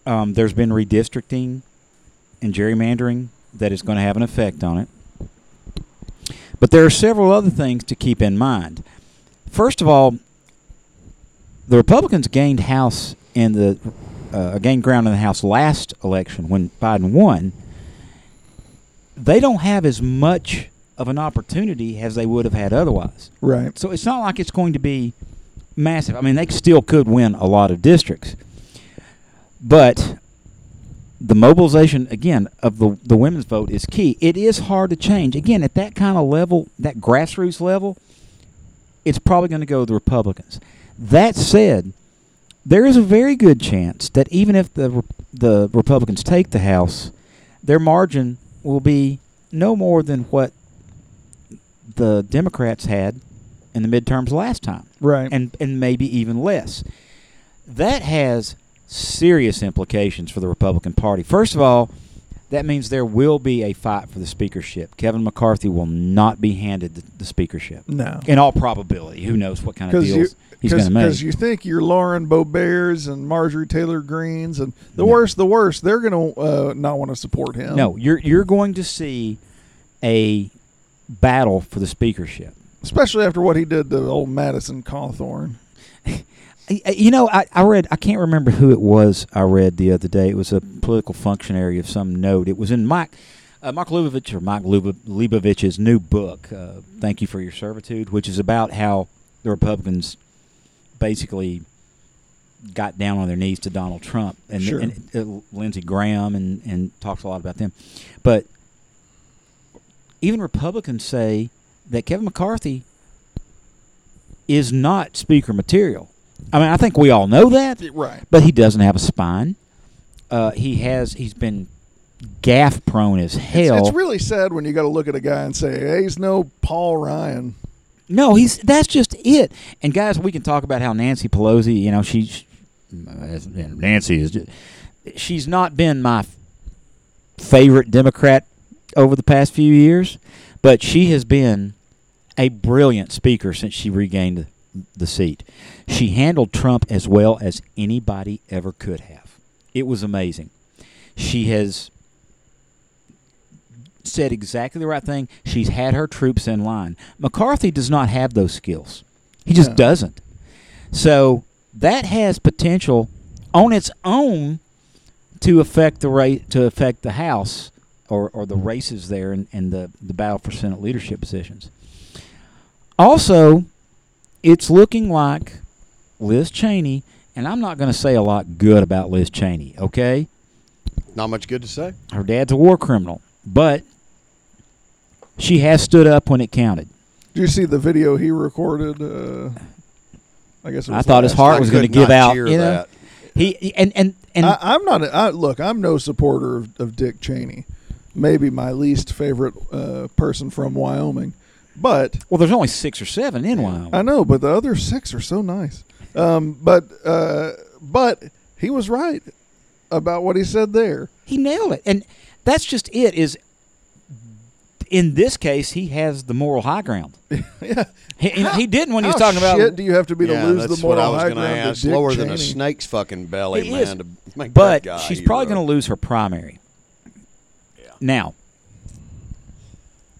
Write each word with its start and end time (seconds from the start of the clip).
Um, 0.05 0.33
there's 0.35 0.53
been 0.53 0.69
redistricting 0.69 1.61
and 2.41 2.53
gerrymandering 2.53 3.27
that 3.53 3.73
is 3.73 3.81
going 3.81 3.97
to 3.97 4.01
have 4.01 4.15
an 4.15 4.23
effect 4.23 4.63
on 4.63 4.77
it. 4.77 4.87
But 6.61 6.71
there 6.71 6.85
are 6.85 6.89
several 6.89 7.33
other 7.33 7.49
things 7.49 7.83
to 7.83 7.97
keep 7.97 8.21
in 8.21 8.37
mind. 8.37 8.81
First 9.49 9.81
of 9.81 9.89
all, 9.89 10.19
the 11.69 11.77
Republicans 11.77 12.27
gained 12.27 12.61
House 12.61 13.15
in 13.35 13.53
the 13.53 13.77
uh, 14.33 14.57
gained 14.57 14.83
ground 14.83 15.07
in 15.07 15.13
the 15.13 15.19
House 15.19 15.43
last 15.43 15.93
election 16.03 16.49
when 16.49 16.71
Biden 16.81 17.11
won. 17.11 17.53
They 19.15 19.39
don't 19.39 19.61
have 19.61 19.85
as 19.85 20.01
much 20.01 20.69
of 20.97 21.07
an 21.07 21.19
opportunity 21.19 21.99
as 21.99 22.15
they 22.15 22.25
would 22.25 22.45
have 22.45 22.53
had 22.53 22.73
otherwise. 22.73 23.29
Right. 23.39 23.77
So 23.77 23.91
it's 23.91 24.05
not 24.05 24.19
like 24.19 24.39
it's 24.39 24.51
going 24.51 24.73
to 24.73 24.79
be 24.79 25.13
massive. 25.75 26.15
I 26.15 26.21
mean, 26.21 26.35
they 26.35 26.47
still 26.47 26.81
could 26.81 27.07
win 27.07 27.35
a 27.35 27.45
lot 27.45 27.69
of 27.69 27.81
districts. 27.81 28.35
But 29.61 30.17
the 31.21 31.35
mobilization 31.35 32.07
again 32.09 32.47
of 32.63 32.79
the 32.79 32.97
the 33.03 33.17
women's 33.17 33.45
vote 33.45 33.69
is 33.69 33.85
key. 33.85 34.17
It 34.19 34.37
is 34.37 34.59
hard 34.59 34.89
to 34.89 34.95
change. 34.95 35.35
Again, 35.35 35.61
at 35.61 35.75
that 35.75 35.93
kind 35.93 36.17
of 36.17 36.27
level, 36.27 36.67
that 36.79 36.95
grassroots 36.95 37.61
level, 37.61 37.97
it's 39.05 39.19
probably 39.19 39.49
going 39.49 39.61
to 39.61 39.67
go 39.67 39.81
to 39.81 39.85
the 39.85 39.93
Republicans. 39.93 40.59
That 41.01 41.35
said, 41.35 41.93
there 42.65 42.85
is 42.85 42.97
a 42.97 43.01
very 43.01 43.35
good 43.35 43.61
chance 43.61 44.09
that 44.09 44.27
even 44.31 44.55
if 44.55 44.73
the 44.73 45.03
the 45.33 45.69
Republicans 45.73 46.23
take 46.23 46.49
the 46.49 46.59
House, 46.59 47.11
their 47.63 47.79
margin 47.79 48.37
will 48.63 48.79
be 48.81 49.19
no 49.51 49.75
more 49.75 50.03
than 50.03 50.21
what 50.25 50.51
the 51.95 52.23
Democrats 52.29 52.85
had 52.85 53.21
in 53.73 53.83
the 53.83 54.01
midterms 54.01 54.31
last 54.31 54.61
time 54.63 54.85
Right. 54.99 55.29
and 55.31 55.55
and 55.59 55.79
maybe 55.79 56.05
even 56.17 56.41
less. 56.41 56.83
That 57.67 58.01
has 58.01 58.55
serious 58.87 59.61
implications 59.63 60.31
for 60.31 60.39
the 60.39 60.47
Republican 60.47 60.93
Party. 60.93 61.23
First 61.23 61.55
of 61.55 61.61
all, 61.61 61.89
that 62.49 62.65
means 62.65 62.89
there 62.89 63.05
will 63.05 63.37
be 63.39 63.63
a 63.63 63.73
fight 63.73 64.09
for 64.09 64.17
the 64.19 64.25
speakership. 64.25 64.97
Kevin 64.97 65.23
McCarthy 65.23 65.69
will 65.69 65.85
not 65.85 66.41
be 66.41 66.53
handed 66.55 66.95
the, 66.95 67.03
the 67.19 67.25
speakership. 67.25 67.83
no. 67.87 68.19
In 68.27 68.39
all 68.39 68.51
probability, 68.51 69.23
who 69.23 69.37
knows 69.37 69.61
what 69.61 69.75
kind 69.75 69.93
of 69.93 70.03
you, 70.03 70.13
deals 70.15 70.35
he's 70.61 70.71
going 70.71 70.83
to 70.85 70.89
make. 70.91 71.03
because 71.03 71.21
you 71.21 71.31
think 71.31 71.65
you're 71.65 71.81
Lauren 71.81 72.27
Boeberts 72.27 73.07
and 73.11 73.27
Marjorie 73.27 73.67
Taylor 73.67 74.01
Greenes 74.01 74.59
and 74.59 74.73
the 74.95 75.03
No. 75.03 75.07
worst, 75.07 75.37
the 75.37 75.45
worst, 75.45 75.83
they're 75.83 75.99
going 75.99 76.33
to 76.33 76.39
uh, 76.41 76.73
not 76.75 76.97
want 76.99 77.09
to 77.09 77.15
support 77.15 77.55
him. 77.55 77.75
no, 77.75 77.95
you're 77.95 78.19
you're 78.19 78.43
going 78.45 78.73
to 78.75 78.83
see 78.83 79.37
a 80.03 80.49
battle 81.09 81.61
for 81.61 81.79
the 81.79 81.87
speakership. 81.87 82.53
especially 82.83 83.25
after 83.25 83.41
what 83.41 83.55
he 83.55 83.65
did 83.65 83.89
to 83.89 83.97
old 84.07 84.29
Madison 84.29 84.83
Cawthorn. 84.83 85.55
You 86.85 87.09
know, 87.09 87.27
I, 87.27 87.45
I 87.51 87.63
read, 87.63 87.87
I 87.89 87.95
can't 87.95 88.19
remember 88.19 88.51
who 88.51 88.69
it 88.71 88.79
was 88.79 89.25
I 89.33 89.41
read 89.41 89.77
the 89.77 89.91
other 89.91 90.07
day. 90.07 90.29
It 90.29 90.37
was 90.37 90.53
a 90.53 90.61
political 90.61 91.15
functionary 91.15 91.79
of 91.79 91.89
some 91.89 92.13
note. 92.21 92.47
It 92.47 92.59
was 92.59 92.69
in 92.69 92.85
Mike, 92.85 93.09
uh, 93.63 93.71
Mark 93.71 93.87
Leibovich 93.87 94.31
or 94.35 94.39
Mike 94.39 94.61
Leibovich's 94.61 95.79
new 95.79 95.99
book, 95.99 96.53
uh, 96.53 96.81
Thank 96.99 97.21
You 97.21 97.27
for 97.27 97.41
Your 97.41 97.51
Servitude, 97.51 98.11
which 98.11 98.27
is 98.29 98.37
about 98.37 98.73
how 98.73 99.07
the 99.41 99.49
Republicans 99.49 100.15
basically 100.99 101.61
got 102.73 102.97
down 102.97 103.17
on 103.17 103.27
their 103.27 103.37
knees 103.37 103.59
to 103.59 103.69
Donald 103.69 104.01
Trump 104.01 104.37
and, 104.49 104.61
Sure. 104.61 104.79
and 104.81 105.09
uh, 105.15 105.23
Lindsey 105.57 105.81
Graham 105.81 106.35
and, 106.35 106.61
and 106.65 106.91
talks 106.99 107.23
a 107.23 107.27
lot 107.27 107.39
about 107.39 107.55
them. 107.55 107.71
But 108.21 108.45
even 110.21 110.41
Republicans 110.41 111.03
say 111.05 111.49
that 111.89 112.05
Kevin 112.05 112.25
McCarthy 112.25 112.83
is 114.47 114.73
not 114.73 115.15
speaker 115.15 115.53
material. 115.53 116.09
I 116.51 116.59
mean, 116.59 116.69
I 116.69 116.77
think 116.77 116.97
we 116.97 117.09
all 117.11 117.27
know 117.27 117.49
that, 117.49 117.81
Right. 117.93 118.23
but 118.31 118.43
he 118.43 118.51
doesn't 118.51 118.81
have 118.81 118.95
a 118.95 118.99
spine. 118.99 119.55
Uh, 120.31 120.51
he 120.51 120.75
has. 120.77 121.13
He's 121.13 121.33
been 121.33 121.67
gaff 122.41 122.83
prone 122.85 123.19
as 123.19 123.35
hell. 123.35 123.77
It's, 123.77 123.87
it's 123.89 123.95
really 123.97 124.19
sad 124.19 124.53
when 124.53 124.65
you 124.65 124.73
got 124.73 124.83
to 124.83 124.87
look 124.89 125.07
at 125.07 125.15
a 125.15 125.19
guy 125.19 125.43
and 125.43 125.55
say, 125.55 125.79
hey, 125.79 126.03
he's 126.03 126.19
no 126.19 126.49
Paul 126.61 126.97
Ryan. 126.97 127.55
No, 128.09 128.33
he's 128.33 128.57
that's 128.57 128.87
just 128.87 129.15
it. 129.23 129.51
And 129.83 129.93
guys, 129.93 130.17
we 130.17 130.31
can 130.31 130.41
talk 130.41 130.63
about 130.63 130.81
how 130.81 130.93
Nancy 130.93 131.29
Pelosi, 131.29 131.79
you 131.79 131.91
know, 131.91 132.01
she's 132.01 132.43
Nancy 132.91 134.19
is 134.19 134.31
just, 134.31 134.47
she's 135.15 135.47
not 135.47 135.77
been 135.77 136.01
my 136.01 136.25
favorite 137.37 137.91
Democrat 137.91 138.47
over 138.97 139.15
the 139.15 139.23
past 139.23 139.53
few 139.53 139.73
years, 139.73 140.17
but 140.61 140.81
she 140.81 141.11
has 141.11 141.23
been 141.23 141.73
a 142.37 142.49
brilliant 142.49 143.11
speaker 143.11 143.53
since 143.53 143.73
she 143.73 143.89
regained 143.89 144.37
the, 144.37 144.47
the 144.97 145.07
seat. 145.07 145.43
She 145.87 146.09
handled 146.09 146.51
Trump 146.51 146.85
as 146.89 147.07
well 147.07 147.37
as 147.41 147.61
anybody 147.77 148.41
ever 148.49 148.71
could 148.71 149.01
have. 149.01 149.35
It 149.73 149.85
was 149.85 150.01
amazing. 150.01 150.49
She 151.15 151.45
has 151.45 151.91
said 154.09 154.31
exactly 154.31 154.79
the 154.79 154.87
right 154.87 155.03
thing. 155.03 155.27
She's 155.45 155.69
had 155.69 155.93
her 155.93 156.07
troops 156.07 156.47
in 156.47 156.63
line. 156.63 156.97
McCarthy 157.17 157.71
does 157.71 157.89
not 157.89 158.09
have 158.09 158.33
those 158.33 158.53
skills. 158.53 159.03
He 159.45 159.53
just 159.53 159.71
No. 159.71 159.75
doesn't. 159.75 160.21
So 160.91 161.43
that 161.73 162.05
has 162.05 162.39
potential 162.39 163.09
on 163.53 163.71
its 163.73 163.89
own 164.03 164.59
to 165.41 165.59
affect 165.59 166.01
the 166.01 166.09
ra- 166.09 166.35
to 166.49 166.63
affect 166.63 167.01
the 167.03 167.13
House 167.13 167.71
or, 168.09 168.29
or 168.31 168.45
the 168.45 168.55
races 168.57 169.07
there 169.09 169.31
and, 169.31 169.47
and 169.53 169.71
the, 169.71 169.91
the 170.01 170.13
battle 170.13 170.39
for 170.39 170.51
Senate 170.51 170.81
leadership 170.81 171.19
positions. 171.21 171.69
Also, 172.97 173.63
it's 174.43 174.69
looking 174.69 175.09
like 175.09 175.53
Liz 176.19 176.51
Cheney, 176.51 177.03
and 177.35 177.47
I'm 177.47 177.61
not 177.61 177.77
going 177.77 177.89
to 177.91 177.97
say 177.97 178.15
a 178.15 178.21
lot 178.21 178.57
good 178.57 178.83
about 178.83 179.09
Liz 179.09 179.29
Cheney, 179.29 179.75
okay? 179.77 180.27
Not 181.15 181.27
much 181.29 181.47
good 181.47 181.61
to 181.61 181.67
say. 181.67 181.93
Her 182.11 182.23
dad's 182.23 182.51
a 182.51 182.55
war 182.55 182.77
criminal, 182.77 183.21
but 183.45 183.83
she 185.39 185.59
has 185.59 185.81
stood 185.81 186.07
up 186.07 186.29
when 186.29 186.41
it 186.41 186.51
counted. 186.51 186.89
Did 187.33 187.41
you 187.41 187.47
see 187.47 187.65
the 187.65 187.79
video 187.79 188.17
he 188.17 188.31
recorded? 188.31 189.01
Uh, 189.01 189.51
I 190.63 190.71
guess 190.71 190.87
it 190.87 190.93
I 190.93 191.01
thought 191.01 191.23
his 191.23 191.33
heart 191.33 191.57
I 191.57 191.59
was 191.59 191.71
going 191.71 191.83
to 191.83 191.87
give 191.87 192.09
out. 192.09 192.35
You 192.35 192.45
know, 192.45 192.57
that. 192.57 192.89
he 193.35 193.73
and 193.75 193.95
and 193.95 194.15
and 194.35 194.45
I, 194.45 194.57
I'm 194.61 194.83
not. 194.85 195.03
A, 195.03 195.13
I, 195.13 195.29
look, 195.29 195.59
I'm 195.59 195.81
no 195.81 195.97
supporter 195.97 196.57
of, 196.57 196.79
of 196.79 196.95
Dick 196.95 197.21
Cheney. 197.21 197.65
Maybe 198.15 198.49
my 198.49 198.71
least 198.71 199.13
favorite 199.13 199.53
uh, 199.71 200.07
person 200.17 200.49
from 200.49 200.73
Wyoming, 200.73 201.33
but 201.75 202.17
well, 202.29 202.37
there's 202.37 202.51
only 202.51 202.67
six 202.67 203.01
or 203.01 203.05
seven 203.05 203.45
in 203.45 203.61
Wyoming. 203.61 203.95
I 203.95 204.01
know. 204.01 204.25
But 204.25 204.41
the 204.41 204.49
other 204.49 204.75
six 204.75 205.13
are 205.13 205.21
so 205.21 205.41
nice. 205.41 205.83
Um, 206.15 206.57
but 206.61 206.85
uh, 207.05 207.51
but 207.81 208.23
he 208.57 208.69
was 208.69 208.89
right 208.89 209.23
about 209.91 210.23
what 210.23 210.35
he 210.35 210.43
said 210.43 210.73
there. 210.73 211.09
He 211.25 211.37
nailed 211.37 211.73
it, 211.73 211.83
and 211.85 212.03
that's 212.43 212.65
just 212.65 212.89
it. 212.91 213.13
Is 213.13 213.37
in 214.89 215.13
this 215.15 215.37
case, 215.37 215.71
he 215.71 215.87
has 215.89 216.23
the 216.23 216.33
moral 216.33 216.61
high 216.63 216.81
ground. 216.81 217.13
yeah, 217.61 217.85
He, 218.17 218.37
you 218.37 218.43
know, 218.43 218.49
he 218.51 218.67
didn't 218.67 218.93
when 218.95 219.03
he 219.03 219.07
was 219.09 219.15
How 219.19 219.31
talking 219.31 219.37
about. 219.37 219.57
shit 219.57 219.75
do 219.75 219.83
you 219.83 219.93
have 219.93 220.07
to 220.07 220.15
be 220.15 220.25
to 220.27 220.33
lose 220.45 220.67
that's 220.67 220.79
the 220.81 220.87
what 220.87 220.97
moral 220.97 221.11
I 221.11 221.13
was 221.13 221.21
high 221.23 221.29
ground 221.33 221.47
ask. 221.59 221.81
Dick 221.83 221.91
Lower 221.91 222.13
than 222.13 222.29
a 222.31 222.37
snake's 222.37 222.85
fucking 222.85 223.27
belly, 223.27 223.63
He 223.65 223.71
man. 223.71 223.81
is. 223.81 223.93
To 223.95 224.05
make 224.35 224.53
but 224.53 224.83
guy 224.83 224.97
she's 224.99 225.21
probably 225.21 225.45
going 225.45 225.57
to 225.57 225.61
lose 225.61 225.87
her 225.87 225.95
primary. 225.95 226.59
Yeah. 227.77 227.91
Now 228.01 228.33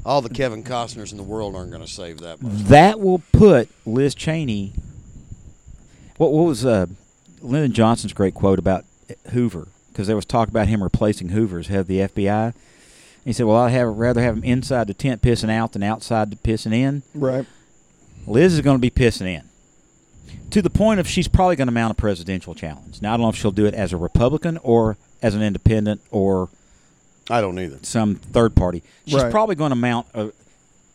All 0.05 0.22
the 0.22 0.30
Kevin 0.30 0.63
Costners 0.63 1.11
in 1.11 1.17
the 1.17 1.24
world 1.24 1.55
aren't 1.55 1.72
going 1.72 1.84
to 1.86 1.91
save 1.91 2.20
that 2.20 2.41
much. 2.41 2.53
that 2.70 2.99
will 2.99 3.22
put 3.32 3.70
Liz 3.86 4.15
Cheney. 4.15 4.74
What, 6.17 6.32
what 6.32 6.43
was 6.45 6.65
uh, 6.65 6.86
Lyndon 7.41 7.74
Johnson's 7.74 8.13
great 8.13 8.34
quote 8.34 8.59
about 8.59 8.86
Hoover? 9.32 9.67
Because 9.91 10.07
there 10.07 10.15
was 10.15 10.26
talk 10.26 10.47
about 10.49 10.67
him 10.67 10.82
replacing 10.84 11.30
Hoover 11.30 11.59
as 11.59 11.67
head 11.67 11.80
of 11.82 11.88
the 11.88 11.99
FBI. 11.99 12.53
He 13.30 13.34
said, 13.34 13.45
"Well, 13.45 13.57
I'd 13.57 13.69
have 13.73 13.95
rather 13.95 14.23
have 14.23 14.38
him 14.38 14.43
inside 14.43 14.88
the 14.88 14.95
tent 14.95 15.21
pissing 15.21 15.51
out 15.51 15.73
than 15.73 15.84
outside 15.84 16.32
the 16.32 16.36
pissing 16.36 16.73
in." 16.73 17.03
Right. 17.13 17.45
Liz 18.25 18.55
is 18.55 18.61
going 18.61 18.75
to 18.77 18.82
be 18.82 18.89
pissing 18.89 19.27
in 19.27 19.43
to 20.49 20.63
the 20.63 20.69
point 20.71 20.99
of 20.99 21.07
she's 21.07 21.27
probably 21.27 21.55
going 21.55 21.67
to 21.67 21.71
mount 21.71 21.91
a 21.91 21.93
presidential 21.93 22.55
challenge. 22.55 23.03
Now 23.03 23.13
I 23.13 23.17
don't 23.17 23.25
know 23.25 23.30
if 23.30 23.36
she'll 23.36 23.51
do 23.51 23.67
it 23.67 23.75
as 23.75 23.93
a 23.93 23.97
Republican 23.97 24.57
or 24.63 24.97
as 25.21 25.36
an 25.36 25.43
independent 25.43 26.01
or 26.09 26.49
I 27.30 27.39
don't 27.39 27.59
either. 27.59 27.77
some 27.84 28.15
third 28.15 28.55
party. 28.55 28.82
She's 29.05 29.21
Right. 29.21 29.30
probably 29.30 29.53
going 29.53 29.69
to 29.69 29.75
mount 29.75 30.07
a, 30.15 30.32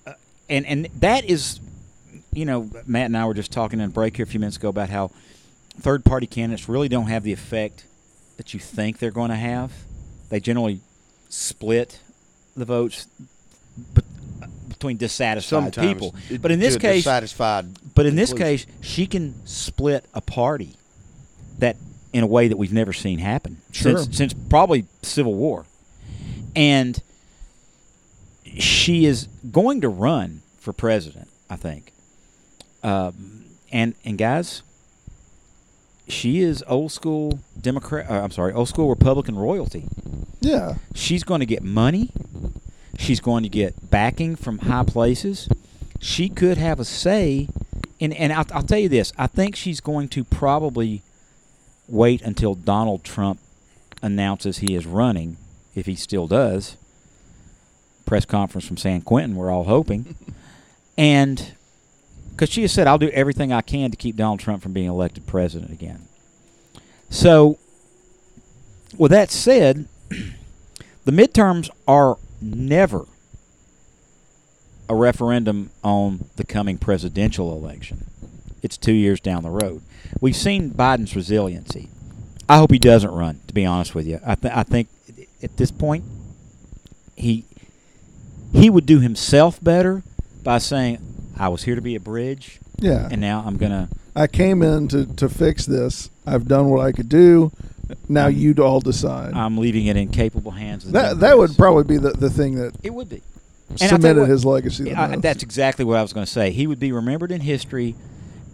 a, 0.04 0.14
and 0.50 0.66
and 0.66 0.88
that 0.98 1.24
is, 1.26 1.60
you 2.32 2.46
know, 2.46 2.68
Matt 2.84 3.06
and 3.06 3.16
I 3.16 3.26
were 3.26 3.34
just 3.34 3.52
talking 3.52 3.78
in 3.78 3.86
a 3.86 3.92
break 3.92 4.16
here 4.16 4.24
a 4.24 4.26
few 4.26 4.40
minutes 4.40 4.56
ago 4.56 4.70
about 4.70 4.90
how 4.90 5.12
third 5.78 6.04
party 6.04 6.26
candidates 6.26 6.68
really 6.68 6.88
don't 6.88 7.06
have 7.06 7.22
the 7.22 7.32
effect 7.32 7.84
that 8.38 8.54
you 8.54 8.58
think 8.58 8.98
they're 8.98 9.12
going 9.12 9.30
to 9.30 9.36
have. 9.36 9.70
They 10.30 10.40
generally 10.40 10.80
split 11.28 12.00
the 12.56 12.64
votes 12.64 13.06
bet- 13.94 14.04
between 14.68 14.96
dissatisfied 14.96 15.74
Sometimes, 15.74 15.92
people. 15.92 16.14
it- 16.30 16.42
But 16.42 16.50
in 16.50 16.58
this 16.60 16.76
case, 16.76 17.04
dissatisfied. 17.04 17.66
but 17.94 18.06
in 18.06 18.16
this 18.16 18.30
conclusion. 18.30 18.68
case, 18.80 18.86
she 18.88 19.06
can 19.06 19.34
split 19.46 20.04
a 20.14 20.20
party 20.20 20.74
that 21.58 21.76
in 22.12 22.22
a 22.22 22.26
way 22.26 22.48
that 22.48 22.56
we've 22.56 22.72
never 22.72 22.92
seen 22.92 23.18
happen 23.18 23.58
Sure. 23.72 23.98
since 23.98 24.16
since 24.16 24.34
probably 24.48 24.86
Civil 25.02 25.34
War, 25.34 25.64
and 26.54 27.00
she 28.58 29.04
is 29.06 29.28
going 29.50 29.80
to 29.80 29.88
run 29.88 30.42
for 30.60 30.72
president. 30.72 31.28
I 31.50 31.56
think, 31.56 31.92
um, 32.82 33.44
and 33.72 33.94
and 34.04 34.16
guys, 34.18 34.62
she 36.08 36.40
is 36.40 36.62
old 36.66 36.92
school 36.92 37.38
Democrat. 37.60 38.10
Uh, 38.10 38.22
I'm 38.22 38.30
sorry, 38.30 38.52
old 38.52 38.68
school 38.68 38.88
Republican 38.88 39.36
royalty. 39.36 39.84
Yeah. 40.40 40.74
She's 40.94 41.24
going 41.24 41.40
to 41.40 41.46
get 41.46 41.62
money. 41.62 42.10
She's 42.98 43.20
going 43.20 43.42
to 43.42 43.48
get 43.48 43.90
backing 43.90 44.36
from 44.36 44.58
high 44.58 44.84
places. 44.84 45.48
She 46.00 46.28
could 46.28 46.58
have 46.58 46.78
a 46.78 46.84
say. 46.84 47.48
And, 48.00 48.12
and 48.14 48.32
I'll, 48.32 48.44
I'll 48.52 48.62
tell 48.62 48.78
you 48.78 48.88
this 48.88 49.12
I 49.16 49.26
think 49.26 49.56
she's 49.56 49.80
going 49.80 50.08
to 50.08 50.24
probably 50.24 51.02
wait 51.88 52.22
until 52.22 52.54
Donald 52.54 53.04
Trump 53.04 53.40
announces 54.02 54.58
he 54.58 54.74
is 54.74 54.86
running, 54.86 55.36
if 55.74 55.86
he 55.86 55.94
still 55.94 56.26
does. 56.26 56.76
Press 58.04 58.26
conference 58.26 58.66
from 58.66 58.76
San 58.76 59.00
Quentin, 59.00 59.34
we're 59.34 59.50
all 59.50 59.64
hoping. 59.64 60.14
and 60.98 61.53
because 62.34 62.50
she 62.50 62.62
has 62.62 62.72
said, 62.72 62.86
I'll 62.86 62.98
do 62.98 63.10
everything 63.10 63.52
I 63.52 63.60
can 63.60 63.90
to 63.90 63.96
keep 63.96 64.16
Donald 64.16 64.40
Trump 64.40 64.62
from 64.62 64.72
being 64.72 64.88
elected 64.88 65.26
president 65.26 65.70
again. 65.70 66.08
So, 67.08 67.58
with 68.98 69.12
that 69.12 69.30
said, 69.30 69.86
the 71.04 71.12
midterms 71.12 71.70
are 71.86 72.18
never 72.40 73.06
a 74.88 74.94
referendum 74.94 75.70
on 75.82 76.26
the 76.36 76.44
coming 76.44 76.76
presidential 76.76 77.52
election. 77.52 78.06
It's 78.62 78.76
two 78.76 78.92
years 78.92 79.20
down 79.20 79.42
the 79.42 79.50
road. 79.50 79.82
We've 80.20 80.36
seen 80.36 80.70
Biden's 80.70 81.14
resiliency. 81.14 81.88
I 82.48 82.58
hope 82.58 82.72
he 82.72 82.78
doesn't 82.78 83.10
run. 83.10 83.40
To 83.46 83.54
be 83.54 83.64
honest 83.64 83.94
with 83.94 84.06
you, 84.06 84.20
I, 84.26 84.34
th- 84.34 84.52
I 84.54 84.62
think 84.62 84.88
at 85.42 85.56
this 85.56 85.70
point 85.70 86.04
he 87.16 87.44
he 88.52 88.70
would 88.70 88.86
do 88.86 89.00
himself 89.00 89.62
better 89.62 90.02
by 90.42 90.58
saying, 90.58 91.13
"I 91.38 91.48
was 91.48 91.62
here 91.64 91.74
to 91.74 91.80
be 91.82 91.94
a 91.94 92.00
bridge, 92.00 92.60
Yeah. 92.78 93.08
and 93.10 93.20
now 93.20 93.42
I'm 93.46 93.56
gonna." 93.56 93.88
I 94.16 94.26
came 94.28 94.62
in 94.62 94.86
to, 94.88 95.06
to 95.16 95.28
fix 95.28 95.66
this. 95.66 96.08
I've 96.26 96.46
done 96.46 96.68
what 96.70 96.80
I 96.86 96.92
could 96.92 97.08
do. 97.08 97.50
Now 98.08 98.28
you'd 98.28 98.60
all 98.60 98.80
decide. 98.80 99.34
I'm 99.34 99.58
leaving 99.58 99.86
it 99.86 99.96
in 99.96 100.08
capable 100.08 100.52
hands. 100.52 100.84
That 100.90 101.20
that 101.20 101.36
would 101.36 101.56
probably 101.56 101.84
be 101.84 101.96
the, 101.98 102.10
the 102.10 102.30
thing 102.30 102.54
that 102.56 102.74
it 102.82 102.94
would 102.94 103.08
be. 103.08 103.22
And 103.70 103.82
I'll 103.82 103.88
tell 103.88 103.88
you 103.88 104.02
cemented 104.02 104.20
what, 104.20 104.28
his 104.30 104.44
legacy. 104.44 104.94
I, 104.94 105.16
that's 105.16 105.42
exactly 105.42 105.84
what 105.84 105.96
I 105.98 106.02
was 106.02 106.12
going 106.12 106.26
to 106.26 106.30
say. 106.30 106.50
He 106.52 106.66
would 106.66 106.78
be 106.78 106.92
remembered 106.92 107.32
in 107.32 107.40
history 107.40 107.94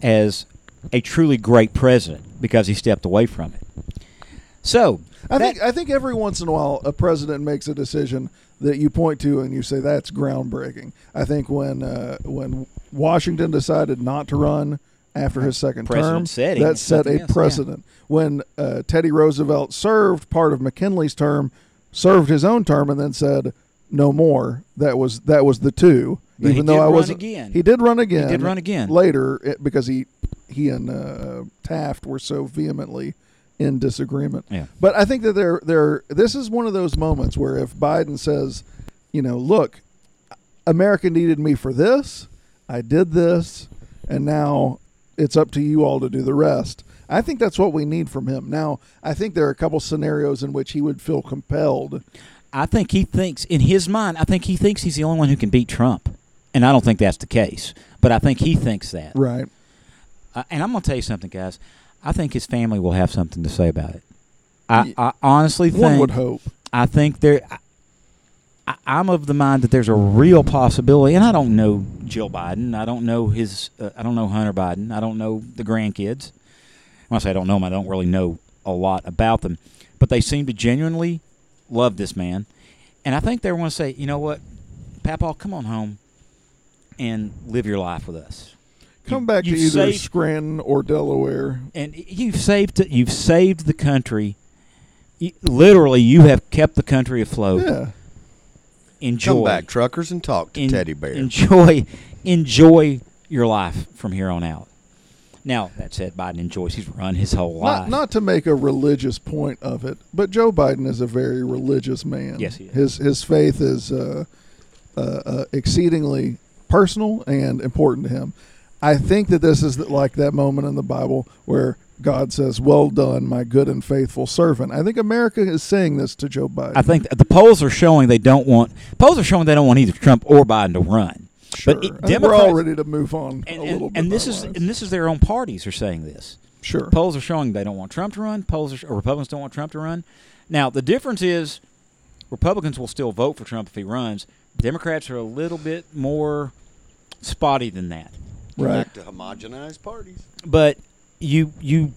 as 0.03 0.47
a 0.93 1.01
truly 1.01 1.37
great 1.37 1.75
president 1.75 2.25
because 2.41 2.67
he 2.69 2.75
stepped 2.75 3.05
away 3.05 3.27
from 3.27 3.53
it. 3.53 4.03
So 4.63 5.01
I 5.29 5.39
that- 5.39 5.45
think 5.55 5.63
I 5.63 5.73
think 5.73 5.91
every 5.91 6.15
once 6.15 6.41
in 6.41 6.49
a 6.49 6.53
while 6.53 6.81
a 6.85 6.93
president 6.93 7.45
makes 7.45 7.69
a 7.69 7.75
decision 7.75 8.31
that 8.61 8.79
you 8.79 8.91
point 8.91 9.21
to 9.21 9.41
and 9.41 9.53
you 9.53 9.63
say 9.63 9.81
that's 9.81 10.11
groundbreaking. 10.11 10.93
I 11.15 11.25
think 11.25 11.49
when 11.49 11.83
uh, 11.83 12.19
when 12.25 12.67
Washington 12.93 13.51
decided 13.51 14.01
not 14.01 14.29
to 14.29 14.37
run 14.37 14.79
after 15.15 15.41
his 15.41 15.57
second 15.57 15.87
term, 15.87 16.27
setting, 16.27 16.63
that 16.63 16.79
set 16.79 17.07
a 17.07 17.13
else, 17.13 17.21
yeah. 17.21 17.27
precedent. 17.27 17.85
When 18.07 18.43
uh, 18.59 18.83
Teddy 18.87 19.11
Roosevelt 19.11 19.73
served 19.73 20.31
part 20.31 20.53
of 20.53 20.61
McKinley's 20.61 21.15
term, 21.15 21.53
served 21.93 22.29
his 22.29 22.45
own 22.45 22.65
term, 22.65 22.91
and 22.91 23.01
then 23.01 23.13
said 23.13 23.53
no 23.91 24.13
more. 24.13 24.63
That 24.77 24.99
was 24.99 25.21
that 25.21 25.45
was 25.45 25.61
the 25.61 25.73
two. 25.73 26.19
But 26.39 26.49
he 26.49 26.55
even 26.55 26.67
though 26.67 26.75
did 26.75 26.83
I 26.83 26.89
was 26.89 27.11
again. 27.11 27.53
he 27.53 27.63
did 27.63 27.83
run 27.83 27.99
again. 27.99 28.29
He 28.29 28.37
did 28.37 28.43
run 28.43 28.59
again. 28.59 28.89
later 28.89 29.57
because 29.63 29.87
he 29.87 30.07
he 30.49 30.69
and 30.69 30.91
uh, 30.91 31.45
Taft 31.63 32.07
were 32.07 32.19
so 32.19 32.45
vehemently 32.45 33.15
in 33.61 33.79
disagreement. 33.79 34.47
Yeah. 34.51 34.67
But 34.81 34.97
I 34.97 35.05
think 35.05 35.23
that 35.23 35.35
there 35.35 35.61
there 35.63 36.03
this 36.09 36.35
is 36.35 36.51
one 36.51 36.67
of 36.67 36.73
those 36.73 36.97
moments 36.97 37.37
where 37.37 37.59
if 37.59 37.75
Biden 37.75 38.19
says, 38.19 38.65
you 39.13 39.21
know, 39.23 39.37
look, 39.37 39.83
America 40.67 41.11
needed 41.11 41.39
me 41.39 41.55
for 41.55 41.73
this, 41.73 42.27
I 42.69 42.81
did 42.81 43.13
this, 43.13 43.69
and 44.09 44.25
now 44.25 44.81
it's 45.19 45.37
up 45.37 45.51
to 45.53 45.61
you 45.61 45.85
all 45.85 46.01
to 46.01 46.09
do 46.09 46.23
the 46.23 46.35
rest. 46.35 46.83
I 47.09 47.21
think 47.21 47.39
that's 47.39 47.59
what 47.59 47.73
we 47.73 47.85
need 47.85 48.09
from 48.09 48.29
him. 48.29 48.49
Now, 48.49 48.81
I 49.03 49.15
think 49.15 49.35
there 49.35 49.47
are 49.47 49.51
a 49.51 49.55
couple 49.55 49.79
scenarios 49.81 50.43
in 50.43 50.53
which 50.53 50.73
he 50.73 50.81
would 50.81 51.03
feel 51.03 51.21
compelled. 51.21 52.03
I 52.53 52.67
think 52.67 52.93
he 52.93 53.05
thinks, 53.05 53.45
in 53.45 53.61
his 53.61 53.89
mind, 53.89 54.17
I 54.17 54.25
think 54.25 54.45
he 54.45 54.57
thinks 54.57 54.83
he's 54.83 54.97
the 54.97 55.05
only 55.05 55.19
one 55.19 55.29
who 55.29 55.37
can 55.37 55.51
beat 55.51 55.69
Trump, 55.69 56.09
and 56.55 56.65
I 56.65 56.73
don't 56.73 56.85
think 56.85 56.99
that's 56.99 57.19
the 57.19 57.27
case. 57.27 57.75
But 58.01 58.11
I 58.11 58.21
think 58.21 58.39
he 58.39 58.55
thinks 58.55 58.93
that. 58.93 59.13
Right. 59.15 59.47
Uh, 60.35 60.45
and 60.51 60.63
I'm 60.63 60.71
going 60.71 60.83
to 60.83 60.87
tell 60.87 60.97
you 60.97 61.03
something, 61.03 61.29
guys. 61.29 61.59
I 62.03 62.13
think 62.13 62.33
his 62.33 62.47
family 62.47 62.79
will 62.79 62.93
have 62.93 63.11
something 63.11 63.43
to 63.43 63.49
say 63.49 63.69
about 63.69 63.95
it. 63.95 64.03
I, 64.69 64.95
I 64.97 65.13
honestly 65.23 65.71
think. 65.71 65.83
One 65.83 65.99
would 65.99 66.13
hope. 66.13 66.43
I 66.73 66.87
think 66.87 67.21
there. 67.21 67.43
I, 67.51 67.59
I'm 68.87 69.11
of 69.11 69.27
the 69.27 69.35
mind 69.35 69.63
that 69.63 69.71
there's 69.71 69.89
a 69.89 69.95
real 69.95 70.45
possibility, 70.45 71.15
and 71.15 71.25
I 71.25 71.33
don't 71.33 71.57
know 71.57 71.85
Jill 72.05 72.31
Biden. 72.31 72.75
I 72.75 72.85
don't 72.85 73.05
know 73.05 73.29
his. 73.29 73.71
Uh, 73.81 73.91
I 73.97 74.03
don't 74.03 74.15
know 74.15 74.29
Hunter 74.29 74.53
Biden. 74.53 74.93
I 74.93 75.01
don't 75.01 75.19
know 75.19 75.43
the 75.57 75.65
grandkids. 75.65 76.31
When 77.09 77.17
I 77.17 77.19
say 77.21 77.31
I 77.31 77.33
don't 77.33 77.49
know 77.49 77.55
them, 77.55 77.65
I 77.65 77.71
don't 77.71 77.89
really 77.89 78.07
know 78.07 78.39
a 78.65 78.71
lot 78.71 79.03
about 79.05 79.41
them, 79.41 79.59
but 79.99 80.09
they 80.09 80.21
seem 80.21 80.47
to 80.47 80.53
genuinely 80.53 81.21
love 81.69 81.97
this 81.97 82.15
man, 82.15 82.47
and 83.05 83.15
I 83.15 83.21
think 83.21 83.43
they 83.43 83.51
want 83.51 83.71
to 83.71 83.75
say, 83.75 83.91
you 83.91 84.07
know 84.07 84.19
what, 84.19 84.41
Papa, 85.03 85.35
come 85.35 85.53
on 85.53 85.65
home 85.65 85.99
and 86.99 87.33
live 87.47 87.67
your 87.67 87.79
life 87.79 88.07
with 88.07 88.17
us. 88.17 88.55
Come 89.11 89.27
back 89.27 89.45
to 89.45 89.51
you've 89.51 89.59
either 89.61 89.91
saved- 89.93 90.01
Scranton 90.01 90.61
or 90.61 90.83
Delaware. 90.83 91.61
and 91.75 91.95
you've 91.95 92.37
saved 92.37 92.79
you've 92.89 93.13
saved 93.13 93.67
the 93.67 93.75
country. 93.75 94.37
Literally, 95.43 96.01
you 96.01 96.23
have 96.23 96.49
kept 96.51 96.77
the 96.77 96.83
country 96.83 97.21
afloat. 97.21 97.63
Yeah. 97.65 97.87
Enjoy, 99.03 99.33
Come 99.35 99.45
back, 99.45 99.67
truckers, 99.67 100.11
and 100.11 100.23
talk 100.23 100.53
to 100.55 100.61
en- 100.63 100.69
Teddy 100.71 100.93
Bear. 100.93 101.13
Enjoy, 101.13 101.85
enjoy 102.25 103.01
your 103.29 103.47
life 103.47 103.87
from 103.95 104.13
here 104.13 104.29
on 104.31 104.43
out. 104.45 104.67
Now 105.43 105.71
that 105.79 105.95
said, 105.95 106.15
Biden 106.15 106.39
enjoys. 106.39 106.75
He's 106.75 106.89
run 106.89 107.15
his 107.15 107.33
whole 107.33 107.59
life. 107.59 107.81
Not, 107.83 107.89
not 107.89 108.11
to 108.13 108.21
make 108.21 108.47
a 108.47 108.55
religious 108.55 109.19
point 109.19 109.59
of 109.63 109.85
it, 109.87 109.97
but 110.13 110.31
Joe 110.31 110.53
Biden 110.53 110.87
is 110.87 111.01
a 111.01 111.07
very 111.07 111.43
religious 111.43 112.05
man. 112.05 112.39
Yes, 112.41 112.57
he 112.57 112.65
is. 112.67 112.75
His 112.75 112.97
his 112.99 113.23
faith 113.25 113.61
is 113.63 113.91
uh, 113.91 114.25
uh, 114.99 115.01
uh, 115.01 115.45
exceedingly 115.53 116.37
personal 116.69 117.25
and 117.27 117.63
important 117.63 118.09
to 118.09 118.13
him. 118.13 118.33
I 118.83 118.97
think 118.97 119.29
that 119.29 119.43
this 119.43 119.63
is 119.63 119.79
like 119.79 120.13
that 120.13 120.33
moment 120.33 120.67
in 120.69 120.75
the 120.75 120.83
Bible 120.83 121.29
where 121.45 121.77
God 122.01 122.33
says, 122.33 122.61
"Well 122.61 122.89
done, 122.89 123.27
my 123.27 123.45
good 123.45 123.69
and 123.69 123.85
faithful 123.85 124.27
servant." 124.27 124.73
I 124.73 124.83
think 124.83 124.97
America 124.97 125.43
is 125.43 125.63
saying 125.63 125.99
this 125.99 126.15
to 126.17 126.29
Joe 126.31 126.49
Biden. 126.49 126.73
I 126.77 126.83
think 126.83 127.07
the 127.11 127.25
polls 127.27 127.63
are 127.63 127.69
showing 127.71 128.09
they 128.09 128.17
don't 128.19 128.47
want. 128.47 128.73
Polls 128.99 129.19
are 129.19 129.25
showing 129.25 129.45
they 129.45 129.55
don't 129.55 129.67
want 129.67 129.79
either 129.81 129.93
Trump 129.93 130.23
or 130.27 130.45
Biden 130.45 130.73
to 130.75 130.81
run. 130.81 131.29
sure. 131.55 131.75
But 131.75 131.85
it, 131.85 131.93
think 132.07 132.23
we're 132.23 132.35
all 132.35 132.55
ready 132.55 132.75
to 132.75 132.85
move 132.85 133.15
on 133.15 133.45
and, 133.47 133.63
a 133.63 133.67
and- 133.67 133.79
bit. 133.81 133.91
and 133.97 134.11
this 134.13 134.27
is 134.27 134.45
lives. 134.45 134.57
and 134.59 134.69
this 134.69 134.81
is 134.83 134.89
their 134.91 135.09
own 135.09 135.19
parties 135.19 135.67
are 135.67 135.73
saying 135.73 136.05
this. 136.05 136.39
sure. 136.63 136.89
Polls 136.91 137.17
are 137.17 137.21
showing 137.21 137.53
they 137.53 137.65
don't 137.65 137.77
want 137.77 137.93
Trump 137.93 138.15
to 138.15 138.23
run. 138.23 138.45
Polls 138.45 138.83
are, 138.83 138.87
or 138.89 138.97
Republicans 138.97 139.29
don't 139.29 139.41
want 139.41 139.53
Trump 139.53 139.73
to 139.73 139.79
run. 139.79 140.05
Now 140.49 140.71
the 140.71 140.81
difference 140.83 141.21
is, 141.21 141.61
Republicans 142.31 142.79
will 142.79 142.87
still 142.89 143.13
vote 143.13 143.37
for 143.37 143.45
Trump 143.45 143.69
if 143.69 143.75
he 143.75 143.83
runs. 143.85 144.27
Democrats 144.57 145.11
are 145.11 145.17
a 145.17 145.23
little 145.23 145.59
bit 145.59 145.85
more 145.95 146.53
spotty 147.21 147.69
than 147.69 147.89
that. 147.91 148.11
Right. 148.57 148.85
Back 148.85 148.93
to 148.95 149.01
homogenized 149.03 149.83
parties. 149.83 150.23
But 150.45 150.79
you 151.19 151.53
you, 151.61 151.93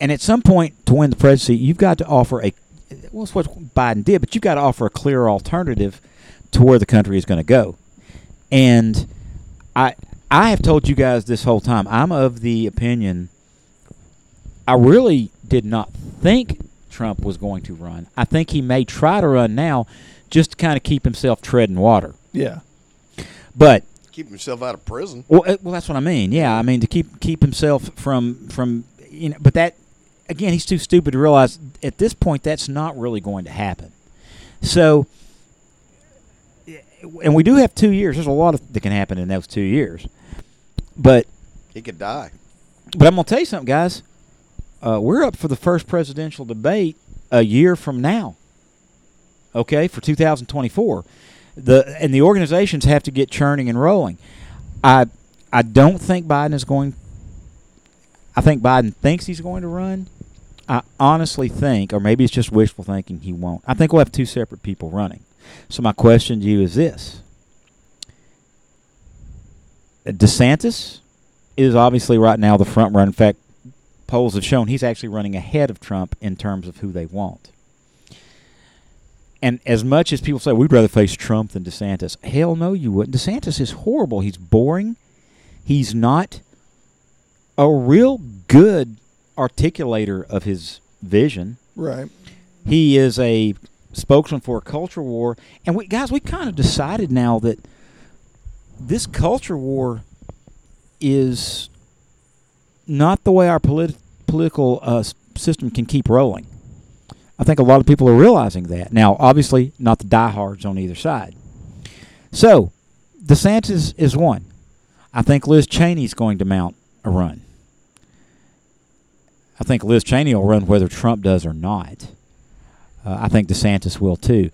and 0.00 0.12
at 0.12 0.20
some 0.20 0.42
point 0.42 0.86
to 0.86 0.94
win 0.94 1.10
the 1.10 1.16
presidency, 1.16 1.56
you've 1.56 1.78
got 1.78 1.98
to 1.98 2.06
offer 2.06 2.42
a. 2.42 2.52
Well, 3.10 3.24
it's 3.24 3.34
what 3.34 3.46
Biden 3.74 4.04
did, 4.04 4.20
but 4.20 4.34
you've 4.34 4.42
got 4.42 4.54
to 4.54 4.60
offer 4.60 4.86
a 4.86 4.90
clear 4.90 5.28
alternative 5.28 6.00
to 6.52 6.62
where 6.62 6.78
the 6.78 6.86
country 6.86 7.18
is 7.18 7.24
going 7.24 7.38
to 7.38 7.44
go. 7.44 7.76
And 8.50 9.08
I 9.74 9.94
I 10.30 10.50
have 10.50 10.62
told 10.62 10.88
you 10.88 10.94
guys 10.94 11.24
this 11.24 11.44
whole 11.44 11.60
time. 11.60 11.86
I'm 11.88 12.12
of 12.12 12.40
the 12.40 12.66
opinion. 12.66 13.28
I 14.68 14.74
really 14.74 15.30
did 15.46 15.64
not 15.64 15.92
think 15.92 16.58
Trump 16.90 17.20
was 17.20 17.36
going 17.36 17.62
to 17.62 17.74
run. 17.74 18.08
I 18.16 18.24
think 18.24 18.50
he 18.50 18.60
may 18.60 18.84
try 18.84 19.20
to 19.20 19.28
run 19.28 19.54
now, 19.54 19.86
just 20.30 20.52
to 20.52 20.56
kind 20.56 20.76
of 20.76 20.82
keep 20.82 21.04
himself 21.04 21.40
treading 21.40 21.76
water. 21.76 22.14
Yeah. 22.32 22.60
But 23.54 23.84
Keep 24.16 24.28
himself 24.30 24.62
out 24.62 24.74
of 24.74 24.82
prison. 24.86 25.26
well, 25.28 25.42
uh, 25.46 25.58
well, 25.62 25.72
that's 25.72 25.90
what 25.90 25.96
I 25.96 26.00
mean. 26.00 26.32
Yeah, 26.32 26.56
I 26.56 26.62
mean 26.62 26.80
to 26.80 26.86
keep 26.86 27.20
keep 27.20 27.42
himself 27.42 27.90
from 27.96 28.48
from 28.48 28.84
you 29.10 29.28
know. 29.28 29.36
But 29.38 29.52
that 29.52 29.74
again, 30.26 30.54
he's 30.54 30.64
too 30.64 30.78
stupid 30.78 31.10
to 31.10 31.18
realize 31.18 31.58
at 31.82 31.98
this 31.98 32.14
point 32.14 32.42
that's 32.42 32.66
not 32.66 32.98
really 32.98 33.20
going 33.20 33.44
to 33.44 33.50
happen. 33.50 33.92
So, 34.62 35.06
and 37.22 37.34
we 37.34 37.42
do 37.42 37.56
have 37.56 37.74
two 37.74 37.90
years. 37.90 38.16
There's 38.16 38.26
a 38.26 38.30
lot 38.30 38.54
of, 38.54 38.72
that 38.72 38.80
can 38.80 38.90
happen 38.90 39.18
in 39.18 39.28
those 39.28 39.46
two 39.46 39.60
years. 39.60 40.06
But 40.96 41.26
He 41.74 41.82
could 41.82 41.98
die. 41.98 42.30
but 42.96 43.06
I'm 43.08 43.16
gonna 43.16 43.24
tell 43.24 43.40
you 43.40 43.44
something, 43.44 43.66
guys. 43.66 44.02
Uh, 44.82 44.98
we're 44.98 45.24
up 45.24 45.36
for 45.36 45.48
the 45.48 45.56
first 45.56 45.86
presidential 45.86 46.46
debate 46.46 46.96
a 47.30 47.42
year 47.42 47.76
from 47.76 48.00
now. 48.00 48.36
Okay, 49.54 49.88
for 49.88 50.00
2024, 50.00 51.04
the 51.56 51.96
and 52.00 52.12
the 52.12 52.22
organizations 52.22 52.84
have 52.84 53.02
to 53.04 53.10
get 53.10 53.30
churning 53.30 53.68
and 53.68 53.80
rolling. 53.80 54.18
I 54.84 55.06
I 55.52 55.62
don't 55.62 55.98
think 55.98 56.26
Biden 56.26 56.52
is 56.52 56.64
going. 56.64 56.94
I 58.36 58.42
think 58.42 58.62
Biden 58.62 58.94
thinks 58.94 59.26
he's 59.26 59.40
going 59.40 59.62
to 59.62 59.68
run. 59.68 60.08
I 60.68 60.82
honestly 61.00 61.48
think, 61.48 61.92
or 61.92 62.00
maybe 62.00 62.24
it's 62.24 62.32
just 62.32 62.50
wishful 62.52 62.84
thinking, 62.84 63.20
he 63.20 63.32
won't. 63.32 63.62
I 63.66 63.74
think 63.74 63.92
we'll 63.92 64.00
have 64.00 64.12
two 64.12 64.26
separate 64.26 64.62
people 64.62 64.90
running. 64.90 65.22
So 65.68 65.80
my 65.80 65.92
question 65.92 66.40
to 66.40 66.46
you 66.46 66.60
is 66.60 66.74
this: 66.74 67.20
DeSantis 70.04 71.00
is 71.56 71.74
obviously 71.74 72.18
right 72.18 72.38
now 72.38 72.56
the 72.56 72.64
front 72.64 72.94
runner. 72.94 73.08
In 73.08 73.12
fact, 73.12 73.38
polls 74.06 74.34
have 74.34 74.44
shown 74.44 74.68
he's 74.68 74.82
actually 74.82 75.08
running 75.08 75.34
ahead 75.36 75.70
of 75.70 75.80
Trump 75.80 76.16
in 76.20 76.36
terms 76.36 76.68
of 76.68 76.78
who 76.78 76.92
they 76.92 77.06
want. 77.06 77.50
And 79.42 79.60
as 79.66 79.84
much 79.84 80.12
as 80.12 80.20
people 80.20 80.40
say 80.40 80.52
we'd 80.52 80.72
rather 80.72 80.88
face 80.88 81.12
Trump 81.12 81.52
than 81.52 81.64
DeSantis, 81.64 82.22
hell 82.24 82.56
no, 82.56 82.72
you 82.72 82.90
wouldn't. 82.90 83.16
DeSantis 83.16 83.60
is 83.60 83.72
horrible. 83.72 84.20
He's 84.20 84.36
boring. 84.36 84.96
He's 85.64 85.94
not 85.94 86.40
a 87.58 87.70
real 87.70 88.18
good 88.48 88.96
articulator 89.36 90.24
of 90.28 90.44
his 90.44 90.80
vision. 91.02 91.58
Right. 91.74 92.08
He 92.66 92.96
is 92.96 93.18
a 93.18 93.54
spokesman 93.92 94.40
for 94.40 94.58
a 94.58 94.60
culture 94.60 95.02
war, 95.02 95.36
and 95.64 95.76
we 95.76 95.86
guys, 95.86 96.10
we 96.10 96.20
kind 96.20 96.48
of 96.48 96.56
decided 96.56 97.10
now 97.10 97.38
that 97.40 97.58
this 98.78 99.06
culture 99.06 99.56
war 99.56 100.02
is 101.00 101.68
not 102.86 103.24
the 103.24 103.32
way 103.32 103.48
our 103.48 103.60
polit- 103.60 103.96
political 104.26 104.80
uh, 104.82 105.02
system 105.36 105.70
can 105.70 105.86
keep 105.86 106.08
rolling. 106.08 106.46
I 107.38 107.44
think 107.44 107.58
a 107.58 107.64
lot 107.64 107.80
of 107.80 107.86
people 107.86 108.08
are 108.08 108.16
realizing 108.16 108.64
that. 108.64 108.92
Now, 108.92 109.16
obviously, 109.18 109.72
not 109.78 109.98
the 109.98 110.06
diehards 110.06 110.64
on 110.64 110.78
either 110.78 110.94
side. 110.94 111.34
So, 112.32 112.72
DeSantis 113.22 113.94
is 113.98 114.16
one. 114.16 114.46
I 115.12 115.22
think 115.22 115.46
Liz 115.46 115.66
Cheney's 115.66 116.14
going 116.14 116.38
to 116.38 116.44
mount 116.44 116.76
a 117.04 117.10
run. 117.10 117.42
I 119.58 119.64
think 119.64 119.82
Liz 119.82 120.04
Cheney 120.04 120.34
will 120.34 120.44
run 120.44 120.66
whether 120.66 120.88
Trump 120.88 121.22
does 121.22 121.46
or 121.46 121.54
not. 121.54 122.08
Uh, 123.04 123.18
I 123.20 123.28
think 123.28 123.48
DeSantis 123.48 124.00
will 124.00 124.16
too. 124.16 124.50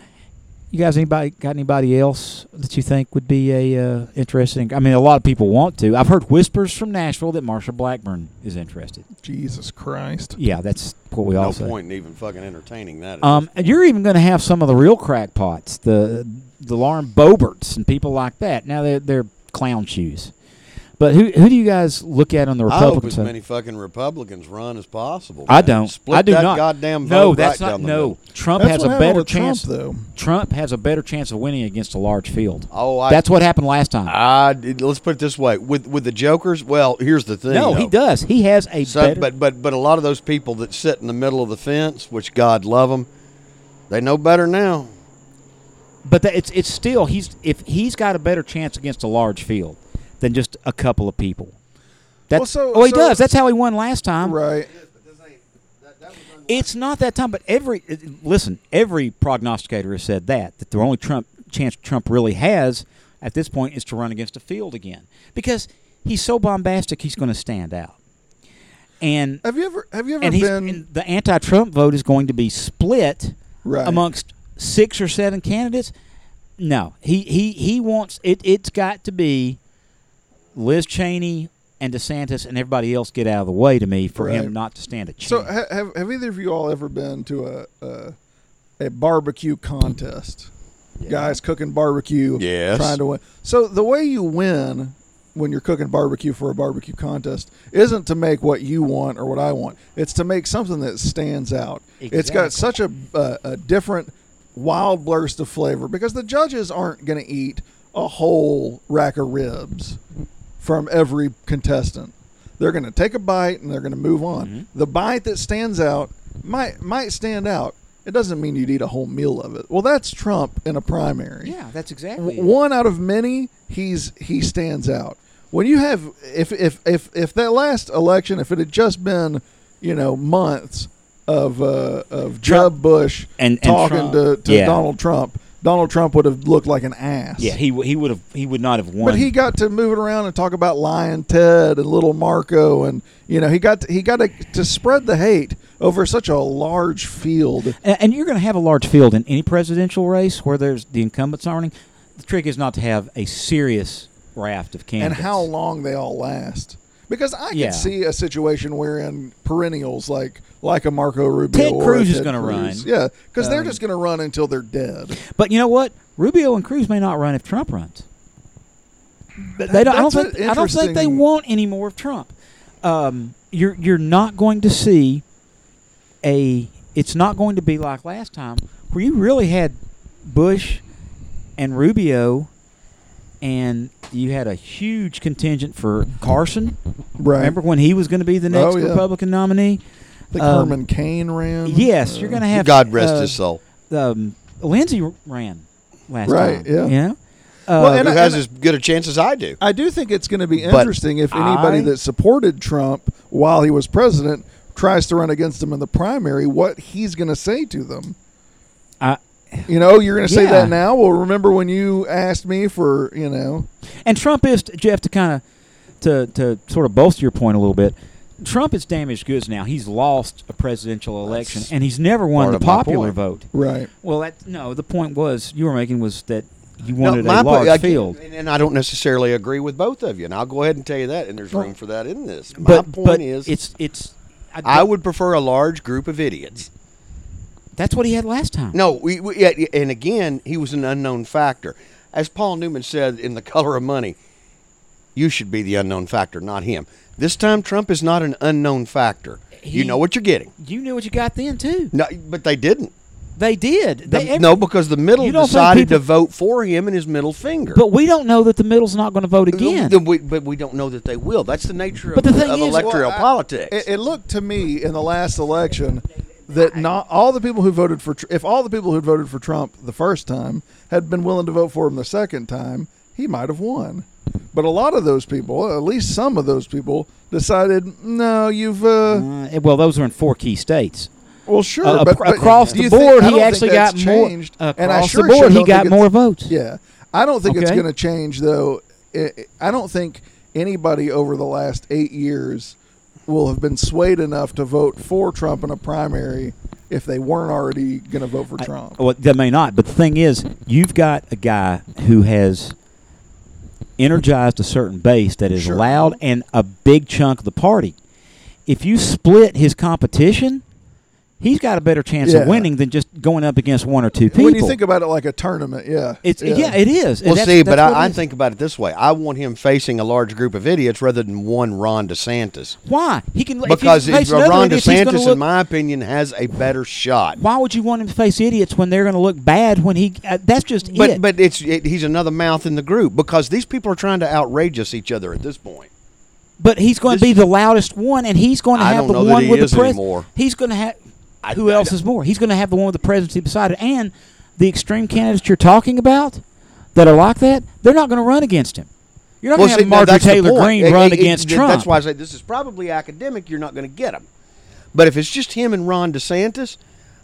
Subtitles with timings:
[0.72, 4.72] You guys, anybody got anybody else that you think would be a uh, interesting?
[4.72, 5.94] I mean, a lot of people want to.
[5.94, 9.04] I've heard whispers from Nashville that Marsha Blackburn is interested.
[9.20, 10.34] Jesus Christ.
[10.38, 11.68] Yeah, that's what we no all say.
[11.68, 13.22] point in even fucking entertaining that.
[13.22, 16.26] Um, and you're even going to have some of the real crackpots, the
[16.58, 18.66] the Lauren Boeberts and people like that.
[18.66, 20.32] Now they're they're clown shoes.
[20.98, 23.24] But who who do you guys look at on the I hope as side?
[23.24, 25.46] many fucking Republicans run as possible.
[25.48, 25.64] I man.
[25.64, 25.88] don't.
[25.88, 26.56] Split I do that not.
[26.56, 27.68] goddamn vote no, right that's not.
[27.70, 28.18] down the No, middle.
[28.34, 29.62] Trump That's has what a happened better with chance.
[29.64, 29.94] Trump, though.
[30.14, 32.68] Trump has a better chance of winning against a large field.
[32.70, 34.08] Oh, I, That's what happened last time.
[34.08, 36.62] I did- let's put it this way: with with the jokers.
[36.62, 37.54] Well, here's the thing.
[37.54, 38.22] no, he does.
[38.22, 39.20] He has a So, better.
[39.20, 41.56] but but but a lot of those people that sit in the middle of the
[41.56, 43.06] fence, which God love them,
[43.88, 44.86] they know better now.
[46.08, 49.42] But that, it's it's still he's if he's got a better chance against a large
[49.42, 49.76] field
[50.22, 51.52] than just a couple of people.
[52.30, 53.18] That's Well, so- oh he so- does.
[53.18, 54.30] That's how he won last time.
[54.32, 54.66] Right.
[56.48, 60.78] It's not that time, but every uh, listen, every prognosticator has said that that the
[60.78, 62.84] only Trump chance Trump really has
[63.22, 65.68] at this point is to run against a field again because
[66.04, 67.94] he's so bombastic he's going to stand out.
[69.00, 72.32] And Have you ever have you ever been and the anti-Trump vote is going to
[72.32, 75.92] be split right amongst six or seven candidates.
[76.58, 78.40] No, he he he wants it.
[78.44, 79.58] It's got to be
[80.56, 81.48] Liz Cheney
[81.80, 84.34] and DeSantis and everybody else get out of the way to me for Right.
[84.36, 85.28] him not to stand a chance.
[85.28, 88.12] So ha- have have either of you all ever been to a a,
[88.80, 90.48] a barbecue contest?
[91.08, 92.76] Guys cooking barbecue, Yes.
[92.78, 93.20] trying to win.
[93.42, 94.94] So the way you win
[95.34, 99.24] when you're cooking barbecue for a barbecue contest isn't to make what you want or
[99.24, 99.78] what I want.
[99.96, 101.82] It's to make something that stands out.
[102.00, 104.12] It's got such a, a a different
[104.54, 107.62] wild burst of flavor because the judges aren't going to eat
[107.94, 109.98] a whole rack of ribs
[110.62, 112.14] from every contestant.
[112.58, 114.46] They're going to take a bite and they're going to move on.
[114.46, 114.78] Mm-hmm.
[114.78, 116.10] The bite that stands out
[116.44, 117.74] might might stand out.
[118.06, 119.66] It doesn't mean you'd eat a whole meal of it.
[119.68, 121.50] Well, that's Trump in a primary.
[121.50, 122.44] yeah, that's exactly it.
[122.44, 125.18] One out of many, he's he stands out.
[125.50, 129.42] When you have if if if if that last election, if it had just been,
[129.80, 130.86] you know, months
[131.28, 134.12] of uh, of Trump- Jeb Bush and- and talking Trump.
[134.12, 134.66] to, to Yeah.
[134.66, 137.38] Donald Trump, Donald Trump would have looked like an ass.
[137.38, 139.12] Yeah, he w- he would have he would not have won.
[139.12, 142.82] But he got to move it around and talk about Lyin' Ted and Little Marco,
[142.84, 146.28] and you know he got to, he got to, to spread the hate over such
[146.28, 147.74] a large field.
[147.84, 150.84] and, and you're going to have a large field in any presidential race where there's
[150.86, 151.72] the incumbents are running.
[152.16, 155.18] The trick is not to have a serious raft of candidates.
[155.18, 156.76] and how long they all last.
[157.08, 157.66] Because I Yeah.
[157.66, 162.40] could see a situation wherein perennials like like a Marco Rubio, Ted Cruz is gonna
[162.40, 162.72] run.
[162.86, 165.18] yeah, because they're Um, just going to run until they're dead.
[165.36, 165.92] But you know what?
[166.16, 168.04] Rubio and Cruz may not run if Trump runs.
[169.58, 172.32] But they don't, I don't think I don't think they want any more of Trump.
[172.84, 175.22] Um, you're you're not going to see
[176.24, 176.68] a.
[176.94, 178.58] It's not going to be like last time
[178.92, 179.72] where you really had
[180.24, 180.80] Bush
[181.56, 182.48] and Rubio,
[183.40, 186.76] and you had a huge contingent for Carson.
[187.18, 187.38] Right.
[187.38, 188.88] Remember when he was going to be the next Oh, yeah.
[188.88, 189.80] Republican nominee?
[190.34, 191.66] I think um, Herman Cain ran.
[191.68, 193.60] Yes, Uh, you're going to have God rest uh, his soul.
[193.90, 195.60] um, Lindsey ran
[196.08, 196.74] last Right, time.
[196.74, 196.84] yeah.
[196.86, 197.16] You know?
[197.68, 199.56] Well, Uh, and Who I- has and as good a chance as I do?
[199.60, 203.12] I do think it's going to be But interesting if anybody I- that supported Trump
[203.30, 204.44] while he was president
[204.74, 208.14] tries to run against him in the primary, what he's going to say to them.
[209.00, 209.18] I-
[209.68, 210.52] You know, you're going to say Yeah.
[210.62, 210.94] that now.
[210.94, 213.66] Well, remember when you asked me for, you know,
[214.06, 215.42] and Trump is Jeff to kind of
[216.00, 217.94] to to sort of bolster your point a little bit.
[218.44, 219.64] Trump is damaged goods now.
[219.64, 223.44] He's lost a presidential election, That's and he's never won the popular vote.
[223.52, 223.88] right?
[224.02, 226.44] Well, that no, the point was you were making was that
[226.84, 228.16] you No, wanted my a large point- I- field.
[228.16, 230.24] and, and I don't necessarily agree with both of you.
[230.24, 232.56] And I'll go ahead and tell you that, and there's room for that in this.
[232.58, 234.14] My But point but is, it's it's
[234.54, 236.70] I would prefer a large group of idiots.
[237.76, 238.72] That's what he had last time.
[238.74, 241.74] No, we, we yeah, and again, he was an unknown factor.
[242.12, 244.14] As Paul Newman said in The Color of Money,
[245.14, 246.86] you should be the unknown factor, not him.
[247.22, 249.38] This time, Trump is not an unknown factor.
[249.62, 250.50] He- you know what you're getting.
[250.66, 251.88] You knew what you got then too.
[251.92, 252.90] No, but they didn't.
[253.38, 254.10] They did.
[254.10, 257.06] The- every- no, because the middle You decided people- to vote for him and his
[257.06, 257.74] middle finger.
[257.76, 259.88] But we don't know that the middle's not going to vote uh, again.
[259.88, 261.44] The- we- but we don't know that they will.
[261.44, 263.68] That's the nature But of, the thing of is- electoral Well, I- politics.
[263.70, 266.02] It, it looked to me in the last election
[266.48, 269.28] that not all the people who voted for if all the people who had voted
[269.28, 272.88] for Trump the first time had been willing to vote for him the second time,
[273.14, 274.02] he might have won.
[274.54, 278.84] But a lot of those people, at least some of those people, decided, no, you've.
[278.84, 281.08] Uh, Uh, well, those are in four key states.
[281.46, 284.54] Well, sure, Uh, but, but across the you think- board, he actually got more- changed.
[284.60, 286.46] across and I the board, sure he got more votes.
[286.48, 286.76] Yeah,
[287.12, 288.80] I don't think it's going to change though.
[289.14, 289.30] I
[289.60, 290.20] I don't think
[290.54, 292.76] anybody over the last eight years
[293.26, 296.52] will have been swayed enough to vote for Trump in a primary
[296.90, 298.98] if they weren't already going to vote for I- Trump.
[298.98, 302.72] Well, that may not, but the thing is, you've got a guy who has
[304.02, 305.76] energized a certain base that is Sure.
[305.76, 307.94] loud and a big chunk of the party.
[308.66, 310.62] If you split his competition,
[311.42, 312.40] he's got a better chance Yeah.
[312.40, 314.44] of winning than just going up against one or two people.
[314.44, 316.74] when you think about it like a tournament, yeah, it's yeah.
[316.74, 317.20] it is.
[317.20, 319.38] And Well, that's- see, that's but I, I think about it this way: I want
[319.38, 322.76] him facing a large group of idiots rather than one Ron DeSantis.
[322.88, 326.32] why he can Because if if he Ron idiot, DeSantis, look- in my opinion, has
[326.38, 327.38] a better shot.
[327.38, 329.96] why would you want him to face idiots when they're going to look bad when
[329.96, 330.14] he?
[330.28, 331.20] Uh, that's just But it.
[331.20, 334.28] but it's it, he's another mouth in the group because these people are trying to
[334.32, 335.90] outrage us each other at this point.
[336.60, 339.48] But he's going to be the loudest one, and he's going to have the one
[339.48, 339.88] with the press.
[339.90, 340.26] anymore.
[340.36, 340.94] He's going to have.
[341.44, 342.24] I- who else is more?
[342.24, 344.12] He's going to have the one with the presidency beside it, and
[344.58, 346.40] the extreme candidates you're talking about
[346.94, 347.64] that are like that.
[347.82, 348.86] They're not going to run against him.
[349.40, 350.60] You're not Well, going to have Marjorie Taylor.
[350.60, 351.72] Greene run it- it- against th- Trump.
[351.72, 353.50] That's why I say this is probably academic.
[353.50, 354.26] You're not going to get him.
[354.94, 356.76] But if it's just him and Ron DeSantis,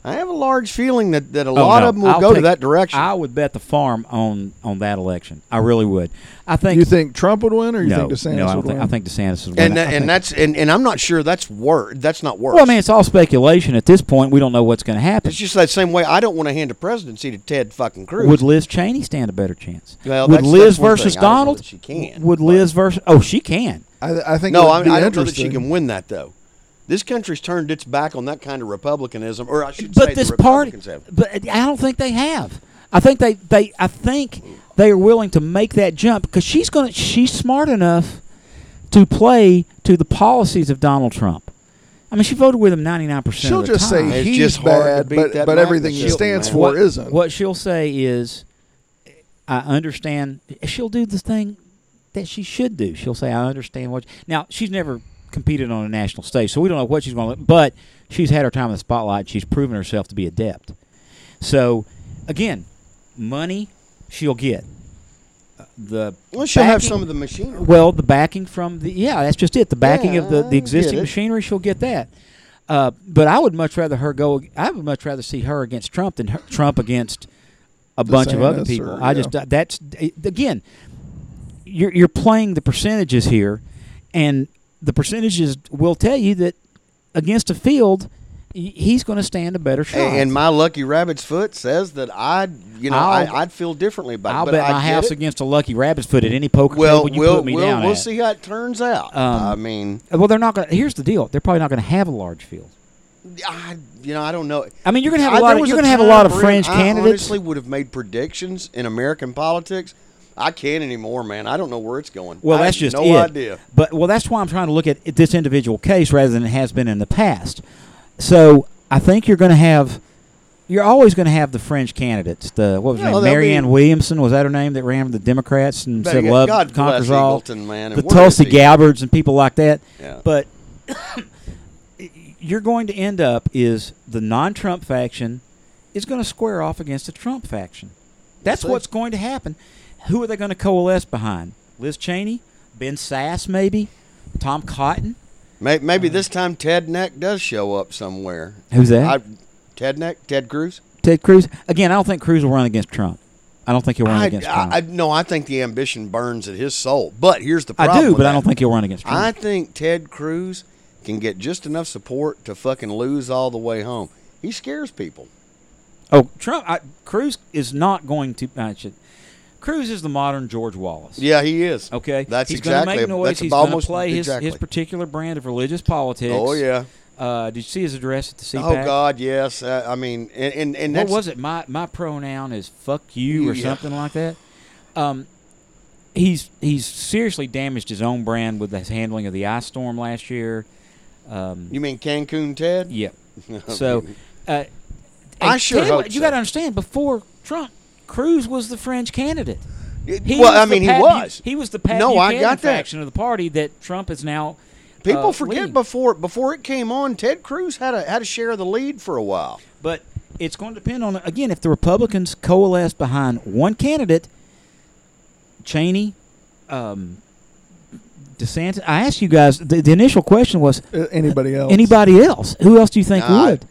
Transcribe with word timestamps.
I 0.05 0.13
have 0.15 0.29
a 0.29 0.33
large 0.33 0.73
feeling 0.73 1.11
that, 1.11 1.33
that 1.33 1.47
a 1.47 1.51
Oh, 1.51 1.55
lot 1.55 1.81
no. 1.81 1.89
of 1.89 1.95
them 1.97 2.03
will 2.03 2.11
I'll 2.11 2.21
go 2.21 2.29
to 2.31 2.35
take- 2.37 2.45
that 2.45 2.61
direction. 2.61 2.99
I 2.99 3.13
would 3.15 3.35
bet 3.35 3.53
the 3.53 3.59
farm 3.59 4.07
on 4.11 4.53
on 4.65 4.79
that 4.79 4.97
election. 4.99 5.43
I 5.51 5.59
really 5.59 5.85
would. 5.85 6.11
I 6.47 6.57
think. 6.57 6.79
you 6.79 6.85
think 6.87 7.15
Trump 7.15 7.43
would 7.43 7.53
win, 7.53 7.75
or 7.77 7.83
you 7.83 7.89
no, 7.91 7.97
think 8.09 8.13
DeSantis 8.13 8.35
no, 8.37 8.45
I 8.45 8.47
don't 8.47 8.57
would 8.57 8.67
think. 8.67 8.79
win? 8.79 8.83
I 8.83 8.87
think 8.87 9.05
DeSantis 9.05 9.47
would 9.47 9.57
win. 9.57 9.65
and 9.67 9.73
I 9.73 9.77
that, 9.85 9.91
think- 9.91 10.01
and 10.01 10.09
that's 10.09 10.33
and, 10.33 10.57
and 10.57 10.71
I'm 10.71 10.83
not 10.83 10.99
sure 11.01 11.23
that's 11.23 11.51
word. 11.51 12.01
That's 12.01 12.23
not 12.23 12.39
worse. 12.39 12.55
well, 12.55 12.63
I 12.65 12.67
mean, 12.67 12.79
it's 12.79 12.89
all 12.89 13.05
speculation 13.05 13.75
at 13.75 13.85
this 13.87 14.01
point. 14.01 14.31
We 14.33 14.41
don't 14.41 14.53
know 14.53 14.63
what's 14.63 14.83
going 14.83 14.97
to 14.97 15.03
happen. 15.03 15.29
it's 15.31 15.39
just 15.39 15.55
that 15.55 15.69
same 15.69 15.93
way. 15.93 16.05
I 16.05 16.21
don't 16.21 16.37
want 16.37 16.49
to 16.49 16.55
hand 16.55 16.71
a 16.71 16.75
presidency 16.75 17.31
to 17.33 17.39
Ted 17.39 17.75
fucking 17.75 18.07
Cruz. 18.07 18.27
Would 18.29 18.41
Liz 18.41 18.67
Cheney 18.67 19.03
stand 19.03 19.29
a 19.29 19.35
better 19.35 19.55
chance? 19.55 19.99
Well, 20.07 20.29
would 20.29 20.37
that's- 20.39 20.51
Liz 20.51 20.63
that's 20.77 20.79
one 20.79 20.91
versus 20.91 21.15
thing. 21.15 21.19
I 21.19 21.27
don't 21.27 21.31
know 21.33 21.39
Donald? 21.41 21.59
that 21.59 21.65
she 21.67 21.79
can, 21.79 22.23
Would 22.23 22.41
Liz 22.41 22.73
versus? 22.73 23.03
Oh, 23.07 23.21
she 23.21 23.41
can. 23.41 23.85
I, 24.01 24.35
I 24.35 24.39
think. 24.39 24.53
no, 24.55 24.69
it 24.69 24.71
I, 24.71 24.79
would 24.79 24.85
be 24.85 24.91
I 24.93 25.01
don't 25.01 25.17
know 25.17 25.25
that 25.25 25.35
she 25.35 25.43
interesting. 25.43 25.51
can 25.63 25.71
win 25.71 25.89
that 25.89 26.07
though. 26.09 26.33
This 26.89 27.03
country's 27.03 27.41
turned 27.41 27.71
its 27.71 27.85
back 27.85 28.17
on 28.17 28.25
that 28.25 28.41
kind 28.41 28.63
of 28.63 28.69
republicanism, 28.69 29.49
or 29.49 29.63
I 29.65 29.71
should 29.73 29.95
But 29.95 30.09
say, 30.09 30.15
this 30.15 30.31
the 30.31 30.37
party, 30.39 30.71
Republicans 30.73 30.87
have. 31.07 31.15
but 31.15 31.35
I 31.49 31.65
don't 31.67 31.79
think 31.79 31.99
they 31.99 32.11
have. 32.13 32.61
I 32.93 33.01
think 33.01 33.19
they, 33.21 33.35
they 33.35 33.73
I 33.79 33.87
think 33.87 34.43
they 34.77 34.91
are 34.91 34.97
willing 34.97 35.29
to 35.31 35.41
make 35.41 35.75
that 35.75 35.95
jump 35.95 36.25
because 36.25 36.43
she's 36.45 36.71
going 36.71 36.87
to 36.87 36.93
she's 36.93 37.31
smart 37.31 37.69
enough 37.69 38.21
to 38.93 39.05
play 39.05 39.67
to 39.85 39.97
the 39.99 40.07
policies 40.07 40.71
of 40.71 40.81
Donald 40.81 41.13
Trump. 41.13 41.51
I 42.11 42.15
mean, 42.15 42.25
she 42.25 42.35
voted 42.35 42.59
with 42.59 42.73
him 42.73 42.83
ninety 42.83 43.07
nine 43.07 43.23
percent. 43.23 43.51
She'll 43.51 43.61
of 43.61 43.67
the 43.67 43.73
just 43.75 43.91
time. 43.91 44.11
say 44.11 44.21
It's 44.21 44.27
he's 44.27 44.39
just 44.39 44.65
bad, 44.65 45.11
but 45.11 45.35
but 45.45 45.59
everything 45.59 45.93
he 45.93 46.09
stands 46.09 46.49
for 46.49 46.57
what, 46.59 46.77
isn't. 46.77 47.13
What 47.13 47.31
she'll 47.31 47.53
say 47.55 47.95
is, 47.95 48.45
I 49.47 49.59
understand. 49.59 50.41
She'll 50.65 50.89
do 50.89 51.05
the 51.05 51.19
thing 51.19 51.59
that 52.15 52.27
she 52.27 52.43
should 52.43 52.79
do. 52.79 52.95
She'll 52.95 53.15
say, 53.15 53.31
I 53.31 53.45
understand 53.45 53.93
what. 53.93 54.07
Now, 54.27 54.47
she's 54.49 54.71
never 54.71 55.03
competed 55.31 55.71
on 55.71 55.85
a 55.85 55.89
national 55.89 56.23
stage, 56.23 56.53
so 56.53 56.61
we 56.61 56.69
don't 56.69 56.79
know 56.79 56.85
what 56.85 57.05
she's 57.05 57.15
going 57.15 57.37
to. 57.37 57.43
But 57.43 57.75
she's 58.11 58.31
had 58.31 58.45
her 58.45 58.51
time 58.51 58.67
in 58.67 58.73
the 58.73 58.79
spotlight. 58.79 59.29
She's 59.29 59.45
proven 59.45 59.77
herself 59.77 60.09
to 60.09 60.15
be 60.15 60.27
adept. 60.27 60.73
So, 61.41 61.85
again, 62.27 62.65
money 63.17 63.69
she'll 64.09 64.35
get. 64.35 64.65
Uh, 65.59 65.65
The 65.77 66.15
Well, 66.33 66.47
she'll 66.47 66.65
have 66.65 66.83
some 66.83 67.03
of 67.03 67.09
the 67.09 67.15
machinery. 67.15 67.61
well, 67.61 67.93
the 67.93 68.03
backing 68.03 68.47
from 68.47 68.81
the 68.81 68.91
yeah, 68.93 69.23
that's 69.23 69.37
just 69.37 69.57
it. 69.57 69.69
The 69.71 69.77
backing 69.77 70.17
of 70.17 70.31
the, 70.31 70.43
the 70.43 70.57
existing 70.59 70.99
machinery, 70.99 71.41
she'll 71.43 71.59
get 71.59 71.81
that. 71.81 72.09
Uh, 72.69 72.91
but 73.07 73.27
I 73.29 73.39
would 73.39 73.55
much 73.55 73.77
rather 73.77 73.97
her 73.97 74.13
go. 74.13 74.43
I 74.57 74.71
would 74.71 74.85
much 74.85 75.07
rather 75.07 75.23
see 75.23 75.41
her 75.41 75.63
against 75.63 75.91
Trump 75.93 76.17
than 76.17 76.29
her, 76.29 76.39
Trump 76.51 76.79
against 76.79 77.27
a 77.97 78.05
bunch 78.05 78.33
of 78.33 78.43
other 78.43 78.65
people. 78.65 78.91
or- 78.91 79.03
I 79.03 79.15
just 79.15 79.31
that's 79.49 79.81
again, 80.25 80.63
you're 81.65 81.93
you're 81.93 82.09
playing 82.09 82.55
the 82.55 82.61
percentages 82.61 83.25
here, 83.27 83.63
and 84.13 84.49
the 84.83 84.93
percentages 84.93 85.57
will 85.71 85.95
tell 85.95 86.17
you 86.17 86.35
that 86.37 86.55
against 87.15 87.51
a 87.51 87.55
field, 87.55 88.09
he's 88.55 89.05
going 89.05 89.17
to 89.19 89.23
stand 89.23 89.57
a 89.57 89.59
better 89.59 89.85
shot. 89.85 89.99
And 90.01 90.33
my 90.33 90.49
lucky 90.49 90.85
rabbit's 90.85 91.25
foot 91.25 91.55
says 91.55 91.93
that 91.93 92.15
I'd, 92.15 92.51
you 92.81 92.91
know, 92.91 92.97
I, 92.97 93.25
I'll- 93.25 93.37
I'd 93.37 93.53
feel 93.53 93.75
differently 93.75 94.15
about 94.15 94.35
I'll 94.35 94.49
it. 94.49 94.53
bet 94.53 94.71
my 94.71 94.81
house 94.81 95.07
it. 95.07 95.13
against 95.13 95.41
a 95.41 95.45
lucky 95.45 95.75
rabbit's 95.75 96.07
foot 96.07 96.25
at 96.25 96.33
any 96.33 96.49
poker 96.49 96.77
Well, 96.77 97.03
table 97.05 97.15
you 97.15 97.21
we'll 97.21 97.37
put 97.37 97.45
me 97.45 97.55
we'll, 97.55 97.67
down 97.67 97.83
we'll 97.83 97.93
at. 97.93 97.99
see 97.99 98.17
how 98.19 98.31
it 98.31 98.43
turns 98.43 98.81
out. 98.81 99.15
Um, 99.17 99.43
I 99.43 99.55
mean, 99.57 100.01
Well, 100.11 100.29
they're 100.29 100.39
not 100.39 100.55
going. 100.55 100.69
to 100.69 100.75
Here's 100.75 100.95
the 100.95 101.03
deal: 101.03 101.27
they're 101.27 101.41
probably 101.41 101.61
not 101.61 101.71
going 101.71 101.81
to 101.83 101.89
have 101.89 102.09
a 102.09 102.13
large 102.13 102.45
field. 102.45 102.71
I, 103.47 103.77
you 104.03 104.15
know, 104.15 104.23
I 104.23 104.33
don't 104.33 104.49
know. 104.49 104.67
I 104.87 104.91
mean, 104.93 105.03
you're 105.03 105.11
going 105.11 105.21
to 105.21 105.25
have 105.25 105.35
I- 105.35 105.39
a 105.39 105.43
lot. 105.43 105.55
there 105.55 105.63
Of, 105.63 105.69
you're 105.69 105.77
going 105.77 105.85
to 105.85 105.91
have 105.91 106.01
a 106.01 106.05
lot 106.05 106.25
of 106.25 106.39
fringe 106.39 106.69
I 106.69 106.75
candidates. 106.75 107.23
honestly 107.25 107.39
would 107.39 107.57
have 107.57 107.67
made 107.67 107.93
predictions 107.93 108.71
in 108.73 108.87
American 108.87 109.35
politics. 109.35 109.95
I 110.39 110.51
can't 110.53 110.83
anymore, 110.83 111.23
man. 111.25 111.47
I 111.47 111.57
don't 111.57 111.71
know 111.71 111.79
where 111.79 111.99
it's 111.99 112.11
going. 112.11 112.39
Well, 112.43 112.59
I 112.59 112.65
that's 112.65 112.77
have 112.77 112.91
just 112.93 112.97
no 112.97 113.05
it. 113.05 113.17
idea. 113.31 113.59
But 113.75 113.93
well, 113.93 114.07
that's 114.07 114.31
why 114.31 114.41
I'm 114.41 114.47
trying 114.49 114.67
to 114.69 114.73
look 114.73 114.87
at 114.87 115.05
this 115.05 115.35
individual 115.35 115.79
case 115.79 116.13
rather 116.13 116.31
than 116.33 116.45
it 116.45 116.49
has 116.51 116.73
been 116.73 116.89
in 116.89 116.99
the 116.99 117.07
past. 117.07 117.61
So 118.19 118.67
I 118.91 118.99
think 118.99 119.29
you're 119.29 119.37
going 119.37 119.51
to 119.51 119.57
have, 119.57 120.01
you're 120.69 120.83
always 120.85 121.15
going 121.15 121.27
to 121.27 121.33
have 121.33 121.53
the 121.53 121.59
fringe 121.59 121.95
candidates. 121.95 122.51
The 122.51 122.81
what 122.81 122.93
was 122.93 123.01
her 123.01 123.09
Yeah, 123.09 123.15
name? 123.15 123.25
Marianne 123.25 123.65
be- 123.65 123.71
Williamson 123.71 124.21
was 124.21 124.33
that 124.33 124.45
her 124.45 124.51
name 124.51 124.73
that 124.75 124.83
ran 124.83 125.07
for 125.07 125.13
the 125.13 125.19
Democrats 125.19 125.87
and 125.87 126.07
said 126.07 126.25
yeah, 126.25 126.31
love 126.31 126.49
God 126.49 126.75
conquers 126.75 127.11
all. 127.11 127.41
Eagleton, 127.43 127.67
man. 127.67 127.91
The 127.93 127.99
And 127.99 128.05
where 128.07 128.27
is 128.27 128.37
Tulsi? 128.37 128.45
Gabbards 128.51 129.03
and 129.03 129.11
people 129.13 129.35
like 129.35 129.55
that. 129.57 129.81
Yeah. 130.01 130.21
But 130.25 130.47
you're 132.41 132.61
going 132.61 132.87
to 132.87 132.95
end 132.95 133.21
up 133.21 133.49
is 133.53 133.93
the 134.07 134.21
non-Trump 134.21 134.85
faction 134.85 135.41
is 135.95 136.05
going 136.05 136.21
to 136.21 136.25
square 136.25 136.63
off 136.63 136.81
against 136.81 137.07
the 137.07 137.13
Trump 137.13 137.47
faction. 137.47 137.91
That's 138.45 138.65
what's 138.65 138.87
going 138.87 139.11
to 139.11 139.17
happen. 139.17 139.57
Who 140.07 140.23
are 140.23 140.27
they 140.27 140.37
going 140.37 140.51
to 140.51 140.55
coalesce 140.55 141.05
behind? 141.05 141.53
Liz 141.79 141.97
Cheney, 141.97 142.41
Ben 142.79 142.95
Sasse, 142.95 143.49
maybe 143.49 143.89
Tom 144.39 144.63
Cotton. 144.63 145.17
May- 145.61 145.79
Maybe 145.79 146.09
uh, 146.09 146.13
this 146.13 146.29
time 146.29 146.57
Ted 146.57 146.89
Neck 146.89 147.19
does 147.19 147.43
show 147.43 147.75
up 147.75 147.93
somewhere. 147.93 148.55
Who's 148.73 148.89
that? 148.91 149.05
I, 149.21 149.23
Ted 149.77 149.99
Neck, 149.99 150.27
Ted 150.27 150.49
Cruz. 150.49 150.81
Ted 151.03 151.23
Cruz. 151.23 151.49
Again, 151.67 151.91
I 151.91 151.95
don't 151.95 152.07
think 152.07 152.23
Cruz 152.23 152.45
will 152.45 152.53
run 152.53 152.67
against 152.67 152.91
Trump. 152.91 153.19
I 153.67 153.73
don't 153.73 153.85
think 153.85 153.99
he'll 153.99 154.07
run 154.07 154.17
I, 154.17 154.27
against 154.27 154.47
Trump. 154.47 154.73
I, 154.73 154.79
I, 154.79 154.81
no, 154.81 155.11
I 155.11 155.23
think 155.23 155.47
the 155.47 155.63
ambition 155.63 156.09
burns 156.09 156.49
at 156.49 156.55
his 156.57 156.75
soul. 156.75 157.13
But 157.21 157.43
here's 157.43 157.67
the 157.67 157.75
I 157.77 158.01
do, 158.01 158.17
but 158.17 158.25
I 158.25 158.33
don't 158.33 158.45
think 158.45 158.61
he'll 158.61 158.71
run 158.71 158.85
against 158.85 159.05
Trump. 159.05 159.19
I 159.19 159.33
think 159.33 159.75
Ted 159.75 160.11
Cruz 160.11 160.65
can 161.05 161.19
get 161.19 161.39
just 161.39 161.67
enough 161.67 161.87
support 161.87 162.45
to 162.47 162.55
fucking 162.55 162.91
lose 162.93 163.29
all 163.29 163.51
the 163.51 163.59
way 163.59 163.83
home. 163.83 164.09
He 164.41 164.53
scares 164.53 164.91
people. 164.91 165.29
oh, 166.13 166.31
Trump. 166.39 166.67
Cruz 167.05 167.39
is 167.53 167.75
not 167.75 168.07
going 168.07 168.35
to. 168.35 168.49
I 168.57 168.75
should, 168.75 168.95
Cruz 169.61 169.91
is 169.91 170.03
the 170.03 170.09
modern 170.09 170.49
George 170.49 170.77
Wallace. 170.77 171.19
Yeah, 171.19 171.43
he 171.43 171.65
is. 171.65 171.91
Okay, 171.93 172.25
That's 172.29 172.49
he's 172.51 172.61
exactly- 172.61 172.95
going 172.95 172.99
to 172.99 173.03
make 173.03 173.09
noise. 173.09 173.27
that's 173.27 173.41
He's 173.41 173.51
going 173.51 173.67
to 173.67 173.71
almost- 173.71 173.87
play 173.89 174.11
his, 174.11 174.19
exactly. 174.29 174.51
his 174.51 174.59
particular 174.59 175.05
brand 175.07 175.37
of 175.39 175.47
religious 175.47 175.81
politics. 175.83 176.35
Oh 176.37 176.53
yeah. 176.53 176.85
Uh, 177.19 177.47
did 177.47 177.57
you 177.57 177.63
see 177.63 177.83
his 177.83 177.95
address 177.95 178.31
at 178.33 178.39
the 178.39 178.45
CPAC? 178.45 178.83
Oh 178.83 178.85
God, 178.85 179.19
yes. 179.19 179.63
Uh, 179.65 179.85
I 179.89 179.97
mean, 179.97 180.31
and 180.37 180.55
and, 180.55 180.77
and 180.77 180.95
What 180.97 181.09
was 181.09 181.27
it? 181.27 181.37
My 181.37 181.65
my 181.67 181.87
pronoun 181.87 182.53
is 182.53 182.69
fuck 182.69 183.17
you 183.17 183.49
or 183.49 183.55
Yeah. 183.55 183.65
something 183.65 183.91
like 183.91 184.13
that. 184.13 184.37
Um, 184.95 185.27
he's 186.15 186.49
he's 186.61 186.87
seriously 186.87 187.49
damaged 187.49 187.89
his 187.89 188.01
own 188.01 188.23
brand 188.23 188.61
with 188.61 188.71
his 188.71 188.89
handling 188.89 189.27
of 189.27 189.33
the 189.33 189.47
ice 189.47 189.67
storm 189.67 189.99
last 189.99 190.31
year. 190.31 190.65
Um, 191.29 191.69
You 191.73 191.81
mean 191.81 191.99
Cancun 191.99 192.55
Ted? 192.57 192.91
yep. 192.93 193.15
So, 193.69 194.05
uh, 194.47 194.65
I 195.41 195.57
sure 195.59 195.85
hope 195.85 196.07
You 196.07 196.13
so. 196.13 196.21
got 196.21 196.31
to 196.31 196.37
understand. 196.37 196.75
Before 196.77 197.23
Trump, 197.45 197.71
Cruz 198.09 198.49
was 198.49 198.69
the 198.69 198.77
fringe 198.77 199.13
candidate. 199.13 199.59
He 200.07 200.41
well, 200.41 200.57
I 200.57 200.65
the 200.65 200.71
mean, 200.71 200.83
he 200.83 200.89
Pat 200.89 201.01
Bu- 201.01 201.07
was. 201.07 201.43
He 201.45 201.55
was 201.55 201.71
the 201.71 201.79
Pat 201.79 201.99
No, 201.99 202.17
I 202.19 202.31
Buchanan 202.31 202.41
got 202.41 202.63
that. 202.63 202.77
faction 202.77 202.99
of 203.01 203.07
the 203.07 203.13
party 203.13 203.49
that 203.51 203.81
Trump 203.81 204.11
is 204.11 204.25
now. 204.25 204.57
People 205.05 205.29
uh, 205.29 205.33
forget 205.33 205.57
leading. 205.59 205.73
before 205.75 206.15
before 206.15 206.55
it 206.55 206.65
came 206.65 206.91
on, 206.91 207.15
Ted 207.15 207.43
Cruz 207.43 207.77
had 207.77 207.95
a 207.95 208.03
had 208.03 208.23
a 208.23 208.25
share 208.25 208.51
of 208.51 208.59
the 208.59 208.67
lead 208.67 209.01
for 209.03 209.17
a 209.17 209.23
while. 209.23 209.61
But 209.83 210.03
it's 210.41 210.57
going 210.57 210.75
to 210.75 210.81
depend 210.81 211.05
on 211.05 211.17
again 211.17 211.51
if 211.51 211.61
the 211.61 211.69
Republicans 211.69 212.35
coalesce 212.35 212.95
behind 212.95 213.41
one 213.45 213.75
candidate, 213.75 214.27
Cheney, 215.65 216.15
um, 216.69 217.19
DeSantis. 218.39 218.81
I 218.87 219.03
asked 219.07 219.21
you 219.23 219.29
guys. 219.29 219.59
The, 219.59 219.81
the 219.83 219.93
initial 219.93 220.23
question 220.23 220.61
was 220.61 220.81
Uh, 220.93 221.07
Anybody 221.13 221.55
else? 221.55 221.73
anybody 221.73 222.21
else. 222.23 222.57
Who 222.63 222.79
else 222.79 222.91
do 222.91 222.99
you 223.01 223.05
think 223.05 223.29
Nah, 223.29 223.45
I- 223.45 223.51
would? 223.51 223.65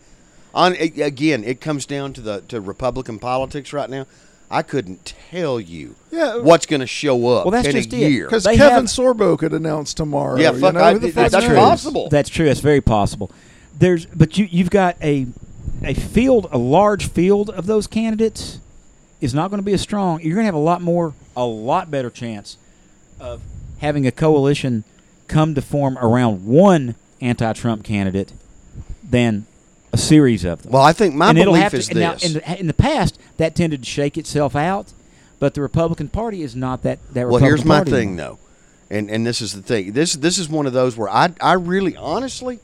On 0.54 0.74
again, 0.74 1.44
it 1.44 1.62
comes 1.62 1.86
down 1.86 2.14
to 2.14 2.22
the 2.22 2.42
to 2.48 2.60
Republican 2.62 3.20
politics 3.20 3.74
right 3.74 3.90
now. 3.90 4.06
I 4.50 4.62
couldn't 4.62 5.14
tell 5.32 5.60
you 5.60 5.96
Yeah. 6.12 6.36
Uh, 6.36 6.42
what's 6.42 6.66
going 6.66 6.80
to 6.80 6.88
show 6.88 7.16
up 7.28 7.46
Well, 7.46 7.52
that's 7.52 7.68
in 7.68 7.74
just 7.76 7.92
a 7.94 7.98
it. 7.98 8.12
year. 8.12 8.26
Because 8.26 8.46
Kevin 8.46 8.60
have- 8.70 8.84
Sorbo 8.86 9.38
could 9.38 9.52
announce 9.54 9.94
tomorrow. 9.94 10.38
Yeah, 10.40 10.54
you 10.54 10.60
know, 10.72 10.80
I- 10.80 10.94
who 10.94 11.00
the 11.00 11.12
that's 11.12 11.36
true. 11.46 11.56
possible. 11.56 12.08
That's 12.10 12.30
true. 12.30 12.46
That's 12.46 12.62
very 12.62 12.80
possible. 12.82 13.30
There's, 13.78 14.06
but 14.08 14.38
you 14.38 14.48
you've 14.50 14.70
got 14.70 14.96
a 15.04 15.28
a 15.84 15.94
field, 15.94 16.48
a 16.52 16.58
large 16.58 17.10
field 17.10 17.50
of 17.52 17.66
those 17.68 17.86
candidates 17.88 18.60
is 19.22 19.34
not 19.34 19.50
going 19.52 19.60
to 19.60 19.66
be 19.66 19.74
as 19.74 19.82
strong. 19.82 20.22
You're 20.22 20.34
going 20.36 20.44
to 20.44 20.48
have 20.48 20.56
a 20.56 20.58
lot 20.60 20.82
more, 20.82 21.14
a 21.36 21.46
lot 21.46 21.92
better 21.92 22.10
chance 22.10 22.58
of 23.20 23.42
having 23.80 24.08
a 24.08 24.12
coalition 24.12 24.84
come 25.28 25.54
to 25.56 25.62
form 25.62 25.98
around 26.00 26.46
one 26.48 26.96
anti-Trump 27.22 27.84
candidate 27.84 28.32
than 29.08 29.46
a 29.94 29.98
series 29.98 30.44
of 30.44 30.64
them. 30.64 30.72
well, 30.72 30.82
I 30.82 30.94
think 30.94 31.16
my 31.16 31.30
and 31.30 31.38
belief 31.38 31.72
to, 31.72 31.78
is 31.78 31.90
and 31.90 32.00
now, 32.00 32.14
this. 32.14 32.24
in 32.26 32.34
the, 32.34 32.60
in 32.60 32.68
the 32.68 32.74
past, 32.74 33.20
that 33.38 33.56
tended 33.56 33.84
to 33.84 33.90
shake 33.90 34.18
itself 34.18 34.56
out, 34.56 34.94
but 35.40 35.54
the 35.54 35.62
Republican 35.62 36.10
Party 36.10 36.42
is 36.42 36.56
not 36.56 36.84
that. 36.84 37.00
that 37.14 37.28
well, 37.28 37.40
Republican 37.40 37.46
here's 37.46 37.66
my 37.66 37.78
Party 37.78 37.92
thing 37.92 38.10
anymore. 38.10 38.38
though, 38.90 38.96
and 38.96 39.10
and 39.10 39.26
this 39.26 39.42
is 39.42 39.54
the 39.54 39.62
thing. 39.62 39.94
This 39.94 40.14
this 40.14 40.38
is 40.38 40.50
one 40.50 40.66
of 40.66 40.74
those 40.74 40.98
where 40.98 41.10
I 41.10 41.34
I 41.42 41.54
really 41.54 41.96
honestly 41.96 42.60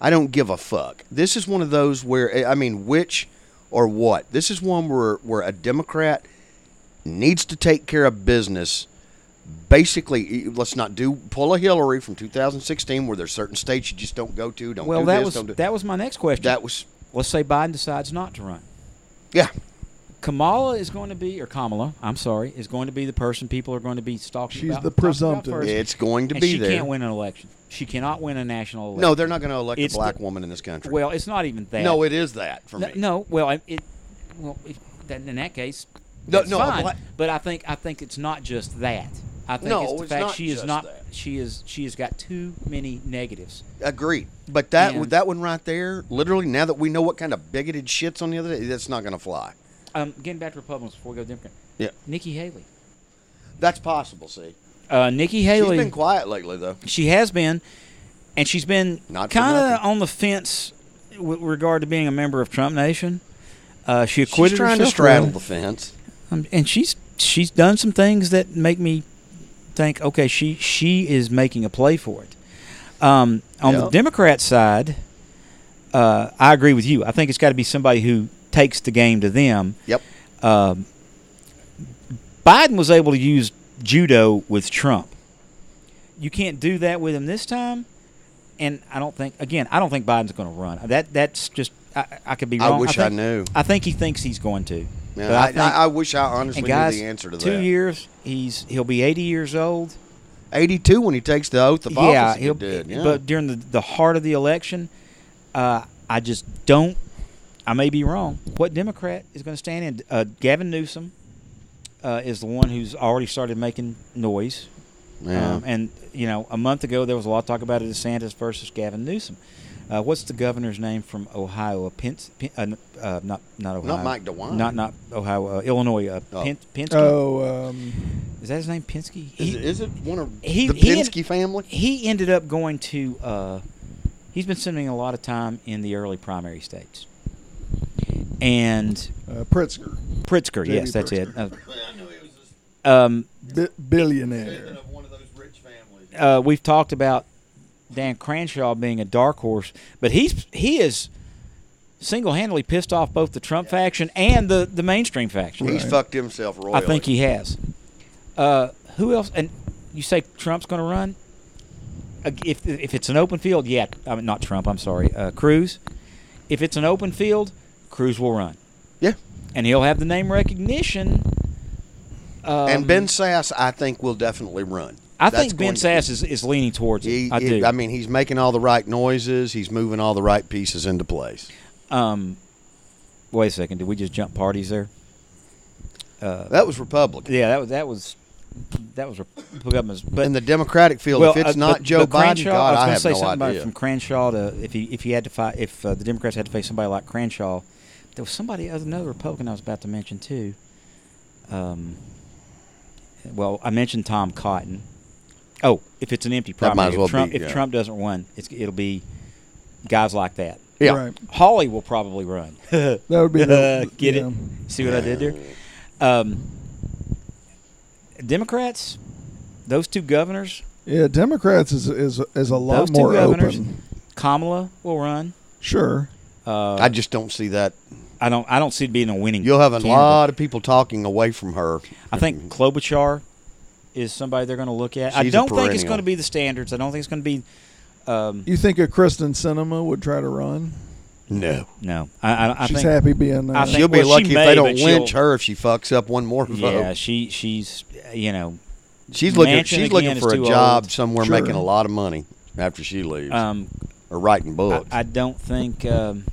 I 0.00 0.10
don't 0.10 0.30
give 0.30 0.50
a 0.50 0.56
fuck. 0.56 1.04
This 1.10 1.36
is 1.36 1.48
one 1.48 1.62
of 1.62 1.70
those 1.70 2.04
where 2.04 2.32
eh, 2.34 2.44
I 2.44 2.54
mean 2.54 2.86
which 2.86 3.28
or 3.70 3.88
what. 3.88 4.30
This 4.32 4.50
is 4.50 4.60
one 4.60 4.88
where 4.88 5.16
where 5.16 5.42
a 5.42 5.52
Democrat 5.52 6.26
needs 7.04 7.44
to 7.46 7.56
take 7.56 7.86
care 7.86 8.04
of 8.04 8.24
business. 8.24 8.86
Basically, 9.78 10.44
let's 10.44 10.76
not 10.76 10.94
do 10.94 11.16
pull 11.30 11.52
a 11.52 11.58
Hillary 11.58 12.00
from 12.00 12.14
2016 12.14 13.08
where 13.08 13.16
there's 13.16 13.32
certain 13.32 13.56
states 13.56 13.90
you 13.90 13.96
just 13.98 14.14
don't 14.14 14.36
go 14.36 14.52
to. 14.52 14.72
Don't 14.72 14.86
Well, 14.86 15.00
do 15.00 15.06
that 15.06 15.16
this, 15.18 15.24
was 15.24 15.34
don't 15.34 15.46
do 15.46 15.54
that 15.54 15.72
was 15.72 15.82
my 15.82 15.96
next 15.96 16.18
question. 16.18 16.44
that 16.44 16.62
was 16.62 16.84
Let's 17.12 17.28
say 17.28 17.42
Biden 17.42 17.72
decides 17.72 18.12
not 18.12 18.34
to 18.34 18.42
run. 18.44 18.60
yeah. 19.32 19.48
Kamala 20.20 20.76
is 20.78 20.90
going 20.90 21.08
to 21.10 21.16
be, 21.16 21.40
or 21.40 21.46
Kamala, 21.46 21.92
I'm 22.00 22.14
sorry, 22.16 22.52
is 22.56 22.68
going 22.68 22.86
to 22.86 22.92
be 22.92 23.04
the 23.04 23.12
person 23.12 23.48
people 23.48 23.74
are 23.74 23.80
going 23.80 23.96
to 23.96 24.02
be 24.02 24.16
stalking. 24.16 24.60
She's 24.60 24.70
about, 24.70 24.82
the 24.84 24.90
presumptive. 24.92 25.52
first. 25.52 25.68
It's 25.68 25.94
going 25.94 26.28
to 26.28 26.34
and 26.36 26.40
be 26.40 26.52
she 26.52 26.58
there. 26.58 26.70
can't 26.70 26.86
win 26.86 27.02
an 27.02 27.10
election. 27.10 27.50
She 27.68 27.84
cannot 27.84 28.22
win 28.22 28.36
a 28.36 28.44
national 28.44 28.86
election. 28.92 29.00
No, 29.02 29.14
they're 29.16 29.26
not 29.26 29.40
going 29.40 29.50
to 29.50 29.56
elect 29.56 29.80
It's 29.80 29.94
a 29.94 29.98
black 29.98 30.16
the- 30.18 30.22
woman 30.22 30.44
in 30.44 30.50
this 30.50 30.60
country. 30.62 30.92
Well, 30.92 31.10
it's 31.10 31.26
not 31.26 31.46
even 31.46 31.66
that. 31.72 31.82
no, 31.82 32.04
it 32.04 32.12
is 32.12 32.34
that 32.34 32.62
for 32.68 32.78
no, 32.78 32.86
me. 32.86 32.92
no, 32.94 33.26
well, 33.28 33.50
it, 33.66 33.80
well, 34.38 34.56
if, 34.64 34.78
then 35.08 35.28
in 35.28 35.34
that 35.36 35.52
case, 35.52 35.86
No, 36.28 36.38
that's 36.38 36.48
no, 36.50 36.58
fine. 36.58 36.82
black- 36.82 36.96
but 37.16 37.28
I 37.28 37.38
think 37.38 37.64
I 37.68 37.74
think 37.74 38.00
it's 38.02 38.16
not 38.16 38.44
just 38.44 38.78
that. 38.80 39.10
I 39.46 39.56
think 39.58 39.68
No, 39.68 39.82
it's 39.82 39.92
the 39.92 40.02
it's 40.04 40.08
fact 40.12 40.20
not 40.26 40.34
she 40.34 40.48
is 40.50 40.64
not. 40.64 40.84
that. 40.84 41.02
She 41.12 41.36
is. 41.38 41.62
She 41.66 41.84
has 41.84 41.94
got 41.94 42.16
too 42.18 42.54
many 42.68 43.00
negatives. 43.04 43.62
Agreed. 43.82 44.26
But 44.48 44.70
that 44.70 44.94
And- 44.94 45.04
that 45.10 45.26
one 45.26 45.40
right 45.40 45.62
there, 45.64 46.04
literally, 46.08 46.46
now 46.46 46.64
that 46.64 46.74
we 46.74 46.88
know 46.88 47.02
what 47.02 47.16
kind 47.18 47.32
of 47.34 47.52
bigoted 47.52 47.88
shit's 47.88 48.22
on 48.22 48.30
the 48.30 48.38
other 48.38 48.56
day, 48.56 48.64
that's 48.66 48.88
not 48.88 49.02
going 49.02 49.12
to 49.12 49.18
fly. 49.18 49.52
Um, 49.94 50.14
getting 50.22 50.38
back 50.38 50.52
to 50.54 50.58
Republicans 50.58 50.94
before 50.96 51.12
we 51.12 51.16
go 51.16 51.22
to 51.22 51.28
Democrat. 51.28 51.52
Yeah, 51.78 51.90
Nikki 52.06 52.32
Haley. 52.32 52.64
that's 53.60 53.78
possible. 53.78 54.28
See, 54.28 54.54
Uh, 54.90 55.10
Nikki 55.10 55.42
Haley. 55.42 55.76
she's 55.76 55.84
been 55.84 55.90
quiet 55.92 56.28
lately, 56.28 56.56
though. 56.56 56.76
She 56.86 57.06
has 57.06 57.30
been, 57.30 57.60
and 58.36 58.48
she's 58.48 58.64
been 58.64 59.00
Not 59.08 59.30
kind 59.30 59.56
of 59.56 59.84
on 59.84 59.98
the 60.00 60.06
fence 60.06 60.72
with 61.18 61.40
regard 61.40 61.82
to 61.82 61.86
being 61.86 62.08
a 62.08 62.10
member 62.10 62.40
of 62.40 62.50
Trump 62.50 62.74
Nation. 62.74 63.20
Uh, 63.86 64.06
she 64.06 64.24
She's 64.24 64.32
acquitted 64.32 64.56
trying 64.56 64.78
to 64.78 64.84
herself 64.84 64.90
straddle 64.94 65.26
the 65.28 65.38
fence. 65.40 65.92
Um, 66.30 66.46
and 66.50 66.68
she's 66.68 66.96
she's 67.18 67.50
done 67.50 67.76
some 67.76 67.92
things 67.92 68.30
that 68.30 68.56
make 68.56 68.78
me 68.80 69.02
think, 69.74 70.00
okay, 70.00 70.28
she 70.28 70.54
she 70.54 71.08
is 71.08 71.30
making 71.30 71.64
a 71.64 71.68
play 71.70 71.96
for 71.96 72.22
it. 72.22 72.34
Um, 73.02 73.42
on 73.62 73.74
the 73.74 73.90
Democrat 73.90 74.40
side, 74.40 74.96
uh, 75.92 76.30
I 76.38 76.52
agree 76.54 76.72
with 76.72 76.86
you. 76.86 77.04
I 77.04 77.12
think 77.12 77.28
it's 77.28 77.38
got 77.38 77.50
to 77.50 77.54
be 77.54 77.64
somebody 77.64 78.00
who 78.00 78.28
takes 78.50 78.80
the 78.80 78.90
game 78.90 79.20
to 79.20 79.30
them. 79.30 79.74
Yep. 79.86 80.02
Um, 80.42 80.86
Biden 82.46 82.76
was 82.76 82.90
able 82.90 83.12
to 83.12 83.18
use 83.18 83.52
judo 83.82 84.44
with 84.48 84.70
Trump. 84.70 85.08
You 86.18 86.30
can't 86.30 86.60
do 86.60 86.78
that 86.78 87.00
with 87.00 87.14
him 87.14 87.26
this 87.26 87.44
time, 87.44 87.86
and 88.58 88.80
I 88.92 88.98
don't 89.00 89.14
think. 89.14 89.34
Again, 89.40 89.66
I 89.70 89.80
don't 89.80 89.90
think 89.90 90.06
Biden's 90.06 90.32
going 90.32 90.48
to 90.48 90.54
run. 90.54 90.78
That 90.84 91.12
that's 91.12 91.48
just. 91.48 91.72
I, 91.96 92.06
I 92.26 92.34
could 92.34 92.50
be 92.50 92.58
wrong. 92.58 92.74
I 92.74 92.78
wish 92.78 92.98
I 92.98 93.04
think- 93.04 93.14
knew. 93.16 93.44
I 93.54 93.62
think 93.62 93.84
he 93.84 93.92
thinks 93.92 94.22
he's 94.22 94.38
going 94.38 94.64
to. 94.66 94.86
Man, 95.16 95.28
But 95.28 95.36
I, 95.36 95.46
think- 95.46 95.58
I, 95.58 95.70
I 95.70 95.86
wish 95.86 96.14
I 96.14 96.24
honestly 96.24 96.62
guys, 96.62 96.94
knew 96.94 97.02
the 97.02 97.06
answer 97.08 97.30
to 97.30 97.38
two 97.38 97.50
that. 97.52 97.62
years, 97.62 98.08
he's 98.24 98.64
he'll 98.68 98.84
be 98.84 99.02
80 99.02 99.22
years 99.22 99.54
old. 99.54 99.94
82 100.52 101.00
when 101.00 101.14
he 101.14 101.20
takes 101.20 101.48
the 101.48 101.60
oath 101.60 101.84
of 101.86 101.92
yeah, 101.92 102.00
office. 102.30 102.36
he 102.36 102.42
he'll. 102.44 102.54
did. 102.54 102.86
Yeah. 102.86 103.02
But 103.02 103.26
during 103.26 103.46
the 103.48 103.56
the 103.56 103.80
heart 103.80 104.16
of 104.16 104.22
the 104.22 104.32
election, 104.32 104.88
uh, 105.54 105.82
I 106.08 106.20
just 106.20 106.44
don't. 106.66 106.96
I 107.66 107.72
may 107.74 107.90
be 107.90 108.04
wrong. 108.04 108.38
What 108.56 108.74
Democrat 108.74 109.24
is 109.34 109.42
going 109.42 109.54
to 109.54 109.58
stand 109.58 109.84
in? 109.84 110.02
Uh, 110.10 110.24
Gavin 110.40 110.68
Newsom 110.70 111.12
uh, 112.04 112.20
is 112.24 112.40
the 112.40 112.46
one 112.46 112.68
who's 112.68 112.94
already 112.94 113.26
started 113.26 113.56
making 113.56 113.96
noise. 114.14 114.68
yeah. 115.22 115.54
Um, 115.54 115.62
and 115.66 115.90
you 116.12 116.26
know, 116.26 116.46
a 116.50 116.56
month 116.56 116.84
ago 116.84 117.04
there 117.04 117.16
was 117.16 117.26
a 117.26 117.30
lot 117.30 117.38
of 117.38 117.46
talk 117.46 117.62
about 117.62 117.82
a 117.82 117.86
DeSantis 117.86 118.34
versus 118.34 118.70
Gavin 118.70 119.04
Newsom. 119.04 119.36
Uh, 119.90 120.02
what's 120.02 120.22
the 120.22 120.32
governor's 120.32 120.78
name 120.78 121.02
from 121.02 121.28
Ohio? 121.34 121.88
Pence, 121.90 122.30
Pen, 122.38 122.50
uh, 122.56 123.00
uh, 123.00 123.20
not 123.22 123.40
not 123.58 123.76
Ohio. 123.76 123.96
Not 123.96 124.04
Mike 124.04 124.24
DeWine. 124.24 124.54
Not 124.54 124.74
not 124.74 124.94
Ohio. 125.12 125.58
Uh, 125.58 125.60
Illinois. 125.60 126.08
Uh, 126.08 126.20
Oh. 126.32 126.42
Pen, 126.42 126.56
Penske. 126.74 126.94
Oh, 126.94 127.68
um, 127.68 127.92
Is 128.42 128.48
that 128.48 128.56
his 128.56 128.68
name? 128.68 128.82
Penske. 128.82 129.32
is, 129.38 129.48
He- 129.48 129.56
it, 129.56 129.64
is 129.64 129.80
it 129.80 129.90
one 130.04 130.18
of 130.18 130.30
he- 130.42 130.68
the 130.68 130.74
he- 130.74 130.90
Penske 130.94 131.24
family? 131.24 131.64
he 131.66 132.06
ended 132.08 132.30
up 132.30 132.48
going 132.48 132.78
to 132.78 133.18
uh, 133.22 133.60
he's 134.32 134.46
been 134.46 134.56
spending 134.56 134.88
a 134.88 134.96
lot 134.96 135.12
of 135.14 135.20
time 135.22 135.60
in 135.66 135.82
the 135.82 135.94
early 135.96 136.16
primary 136.16 136.60
states 136.60 137.06
and 138.40 139.10
uh, 139.30 139.44
Pritzker, 139.44 139.96
pritzker 140.22 140.64
J.B. 140.66 140.74
yes 140.76 140.92
that's 140.92 141.12
it 141.12 141.28
Pritzker. 141.28 141.58
I 141.92 141.96
knew 141.96 142.06
he 142.08 142.18
was 142.20 142.30
uh, 142.84 143.04
um, 143.06 143.24
bi- 143.54 143.68
billionaire. 143.88 144.76
of 144.78 144.90
one 144.90 145.04
of 145.04 145.10
those 145.10 145.20
rich 145.36 145.60
families. 145.60 146.08
uh, 146.18 146.40
we've 146.44 146.62
talked 146.62 146.92
about 146.92 147.26
dan 147.94 148.16
Crenshaw 148.16 148.74
being 148.74 149.00
a 149.00 149.04
dark 149.04 149.38
horse 149.38 149.72
but 150.00 150.10
he's 150.12 150.46
he 150.52 150.80
is 150.80 151.08
single-handedly 152.00 152.62
pissed 152.62 152.92
off 152.92 153.12
both 153.12 153.32
the 153.32 153.40
trump 153.40 153.68
faction 153.68 154.10
and 154.14 154.48
the, 154.48 154.68
the 154.70 154.82
mainstream 154.82 155.28
faction 155.28 155.66
He's 155.68 155.82
Right. 155.84 155.90
fucked 155.90 156.12
himself 156.12 156.58
royally. 156.58 156.74
i 156.74 156.80
think 156.80 157.04
he 157.04 157.18
has 157.18 157.56
uh, 158.36 158.68
who 158.96 159.14
else 159.14 159.30
and 159.34 159.48
you 159.94 160.02
say 160.02 160.22
trump's 160.36 160.66
going 160.66 160.80
to 160.80 160.84
run 160.86 161.14
Uh, 162.24 162.30
if, 162.44 162.66
if 162.66 162.94
it's 162.94 163.08
an 163.08 163.16
open 163.16 163.38
field 163.38 163.66
yeah 163.66 163.86
I 164.06 164.16
mean, 164.16 164.24
not 164.26 164.42
trump 164.42 164.66
i'm 164.68 164.78
sorry 164.78 165.14
uh, 165.14 165.30
cruz 165.30 165.78
if 166.50 166.60
it's 166.60 166.76
an 166.76 166.84
open 166.84 167.12
field 167.12 167.52
cruz 167.90 168.18
will 168.20 168.32
run 168.32 168.56
Yeah. 169.00 169.12
and 169.54 169.64
he'll 169.66 169.82
have 169.82 169.98
the 169.98 170.04
name 170.04 170.30
recognition 170.32 171.22
um, 172.44 172.68
and 172.68 172.86
Ben 172.86 173.06
Sasse, 173.06 173.52
I 173.56 173.70
think, 173.70 174.02
will 174.02 174.14
definitely 174.14 174.64
run. 174.64 174.98
I 175.26 175.30
think 175.30 175.56
ben 175.56 175.66
going 175.66 175.76
Sasse 175.76 176.10
is, 176.10 176.22
is 176.22 176.44
leaning 176.44 176.72
towards 176.72 177.06
it 177.06 177.10
He, 177.10 177.30
i 177.30 177.38
do 177.38 177.64
I 177.64 177.72
mean, 177.72 177.90
he's 177.90 178.08
making 178.08 178.38
all 178.38 178.52
the 178.52 178.60
right 178.60 178.86
noises. 178.86 179.52
He's 179.52 179.70
moving 179.70 180.00
all 180.00 180.14
the 180.14 180.22
right 180.22 180.48
pieces 180.48 180.86
into 180.86 181.04
place. 181.04 181.50
um, 181.90 182.36
wait 183.32 183.48
a 183.48 183.50
second 183.50 183.78
did 183.78 183.86
we 183.88 183.96
just 183.96 184.12
jump 184.12 184.34
parties 184.34 184.68
there 184.70 184.88
uh, 186.22 186.48
That 186.48 186.66
was 186.66 186.78
Republican. 186.78 187.34
yeah 187.34 187.48
that 187.48 187.60
was 187.60 187.68
that 187.70 187.86
was 187.88 188.16
that 188.94 189.08
was 189.08 189.18
Republicans, 189.18 190.00
but 190.02 190.24
in 190.26 190.32
the 190.32 190.40
Democratic 190.40 191.00
field, 191.00 191.20
well, 191.22 191.32
if 191.32 191.36
it's 191.38 191.56
uh, 191.56 191.58
not 191.58 191.78
but- 191.78 191.82
Joe 191.82 192.06
but 192.06 192.10
Biden, 192.10 192.22
Crenshaw, 192.22 192.50
God, 192.52 192.68
I 192.68 192.70
was 192.70 192.78
I 192.78 192.82
gonna 192.82 192.92
have 192.92 193.00
say 193.00 193.08
no 193.10 193.14
something 193.16 193.32
about 193.34 193.48
idea. 193.50 193.60
from 193.62 193.72
Crenshaw 193.72 194.30
to 194.30 194.62
if 194.62 194.72
he 194.72 194.84
if 194.84 195.02
he 195.02 195.10
had 195.10 195.24
to 195.24 195.30
fight 195.30 195.56
if 195.58 195.84
uh, 195.84 195.94
the 195.94 196.04
Democrats 196.04 196.36
had 196.36 196.46
to 196.46 196.52
face 196.52 196.68
somebody 196.68 196.86
like 196.86 197.04
Crenshaw, 197.04 197.62
there 198.14 198.22
was 198.22 198.30
somebody 198.30 198.70
other 198.70 198.84
another 198.84 199.06
Republican 199.06 199.48
I 199.48 199.50
was 199.50 199.60
about 199.60 199.80
to 199.80 199.88
mention 199.88 200.20
too. 200.20 200.54
Um, 201.50 201.96
well, 203.34 203.60
I 203.64 203.70
mentioned 203.70 204.06
Tom 204.06 204.30
Cotton. 204.30 204.82
Oh, 205.64 205.80
if 206.00 206.12
it's 206.12 206.26
an 206.26 206.32
empty 206.32 206.52
That 206.52 206.58
primary, 206.58 206.76
might 206.76 206.88
as 206.92 206.96
well 206.96 207.06
if 207.06 207.10
Trump, 207.10 207.30
be, 207.32 207.36
if 207.36 207.42
yeah. 207.42 207.48
Trump 207.52 207.72
doesn't 207.72 207.96
run, 207.98 208.26
it's, 208.36 208.48
it'll 208.52 208.70
be 208.72 209.02
guys 209.88 210.14
like 210.14 210.34
that. 210.36 210.60
Yeah. 210.78 210.92
Right. 211.06 211.18
Hawley 211.30 211.68
will 211.68 211.82
probably 211.82 212.24
run. 212.24 212.56
That 212.70 213.00
would 213.08 213.32
be 213.32 213.44
the, 213.44 213.90
Get 213.96 214.14
yeah. 214.14 214.28
it? 214.28 214.34
See 214.68 214.84
what 214.84 214.94
I 214.94 215.00
did 215.00 215.18
there? 215.20 215.34
Um, 216.00 216.42
Democrats, 218.24 218.98
those 219.66 219.86
two 219.86 220.02
governors, 220.02 220.62
Yeah, 220.86 221.08
Democrats 221.08 221.72
is 221.72 221.88
is 221.88 222.20
is 222.34 222.50
a 222.50 222.56
lot 222.56 222.76
Those 222.80 222.90
two 222.90 223.00
more 223.02 223.12
governors- 223.12 223.58
open. 223.58 223.82
Kamala 224.14 224.70
will 224.84 224.98
run. 225.00 225.32
Sure. 225.60 226.08
Uh, 226.46 226.74
I 226.76 226.88
just 226.88 227.10
don't 227.10 227.32
see 227.32 227.48
that. 227.48 227.72
I 228.20 228.28
don't. 228.28 228.46
I 228.50 228.58
don't 228.60 228.72
see 228.72 228.84
it 228.84 228.92
being 228.92 229.08
a 229.08 229.14
winning. 229.14 229.42
You'll 229.44 229.58
have 229.60 229.72
a 229.72 229.76
candidate. 229.76 229.90
lot 229.96 230.28
of 230.30 230.36
people 230.36 230.60
talking 230.60 231.04
away 231.04 231.32
from 231.32 231.54
her. 231.54 231.80
I 232.12 232.18
think 232.18 232.44
Klobuchar 232.52 233.22
is 233.94 234.12
somebody 234.12 234.46
they're 234.46 234.56
going 234.56 234.66
to 234.66 234.72
look 234.72 234.96
at. 234.96 235.16
I 235.16 235.22
She's 235.22 235.32
a 235.34 235.36
don't 235.36 235.48
think 235.48 235.72
it's 235.74 235.84
going 235.84 235.98
to 235.98 236.02
be 236.04 236.14
the 236.14 236.22
standards. 236.22 236.72
I 236.72 236.76
don't 236.76 236.92
think 236.92 237.00
it's 237.00 237.08
going 237.08 237.22
to 237.22 237.24
be. 237.24 237.42
Um, 238.06 238.42
You 238.46 238.56
think 238.56 238.78
a 238.78 238.86
Kyrsten 238.86 239.30
Sinema 239.30 239.84
would 239.84 240.02
try 240.02 240.20
to 240.20 240.28
run? 240.28 240.72
No, 241.30 241.66
no, 241.80 242.10
I, 242.22 242.32
I, 242.32 242.62
I 242.64 242.66
She's 242.66 242.76
think. 242.82 242.88
happy 242.88 243.12
being 243.14 243.46
there. 243.46 243.56
I 243.56 243.64
think- 243.64 243.78
she'll 243.78 243.88
be 243.88 244.00
well, 244.00 244.08
she 244.08 244.12
lucky 244.12 244.24
if 244.28 244.34
may, 244.34 244.46
they 244.46 244.54
don't 244.54 244.74
but 244.76 244.84
lynch 244.84 245.12
her 245.12 245.32
if 245.34 245.40
she 245.40 245.54
fucks 245.54 245.90
up 245.90 246.08
one 246.10 246.26
more 246.26 246.44
vote. 246.44 246.58
Yeah, 246.58 246.92
she 246.92 247.30
she's 247.30 247.84
you 248.12 248.30
know 248.30 248.58
she's 249.10 249.34
looking. 249.34 249.64
She's 249.64 249.90
looking 249.90 250.20
for 250.20 250.34
a 250.34 250.38
job 250.44 250.84
old. 250.84 250.90
somewhere 250.92 251.24
Sure. 251.24 251.40
making 251.40 251.54
a 251.56 251.62
lot 251.62 251.86
of 251.86 251.92
money 251.92 252.26
after 252.58 252.84
she 252.84 253.02
leaves, 253.02 253.32
um, 253.32 253.68
or 254.10 254.18
writing 254.20 254.52
I, 254.52 254.56
books. 254.56 254.88
I 254.92 255.02
don't 255.02 255.40
think 255.40 255.86
um, 255.86 256.24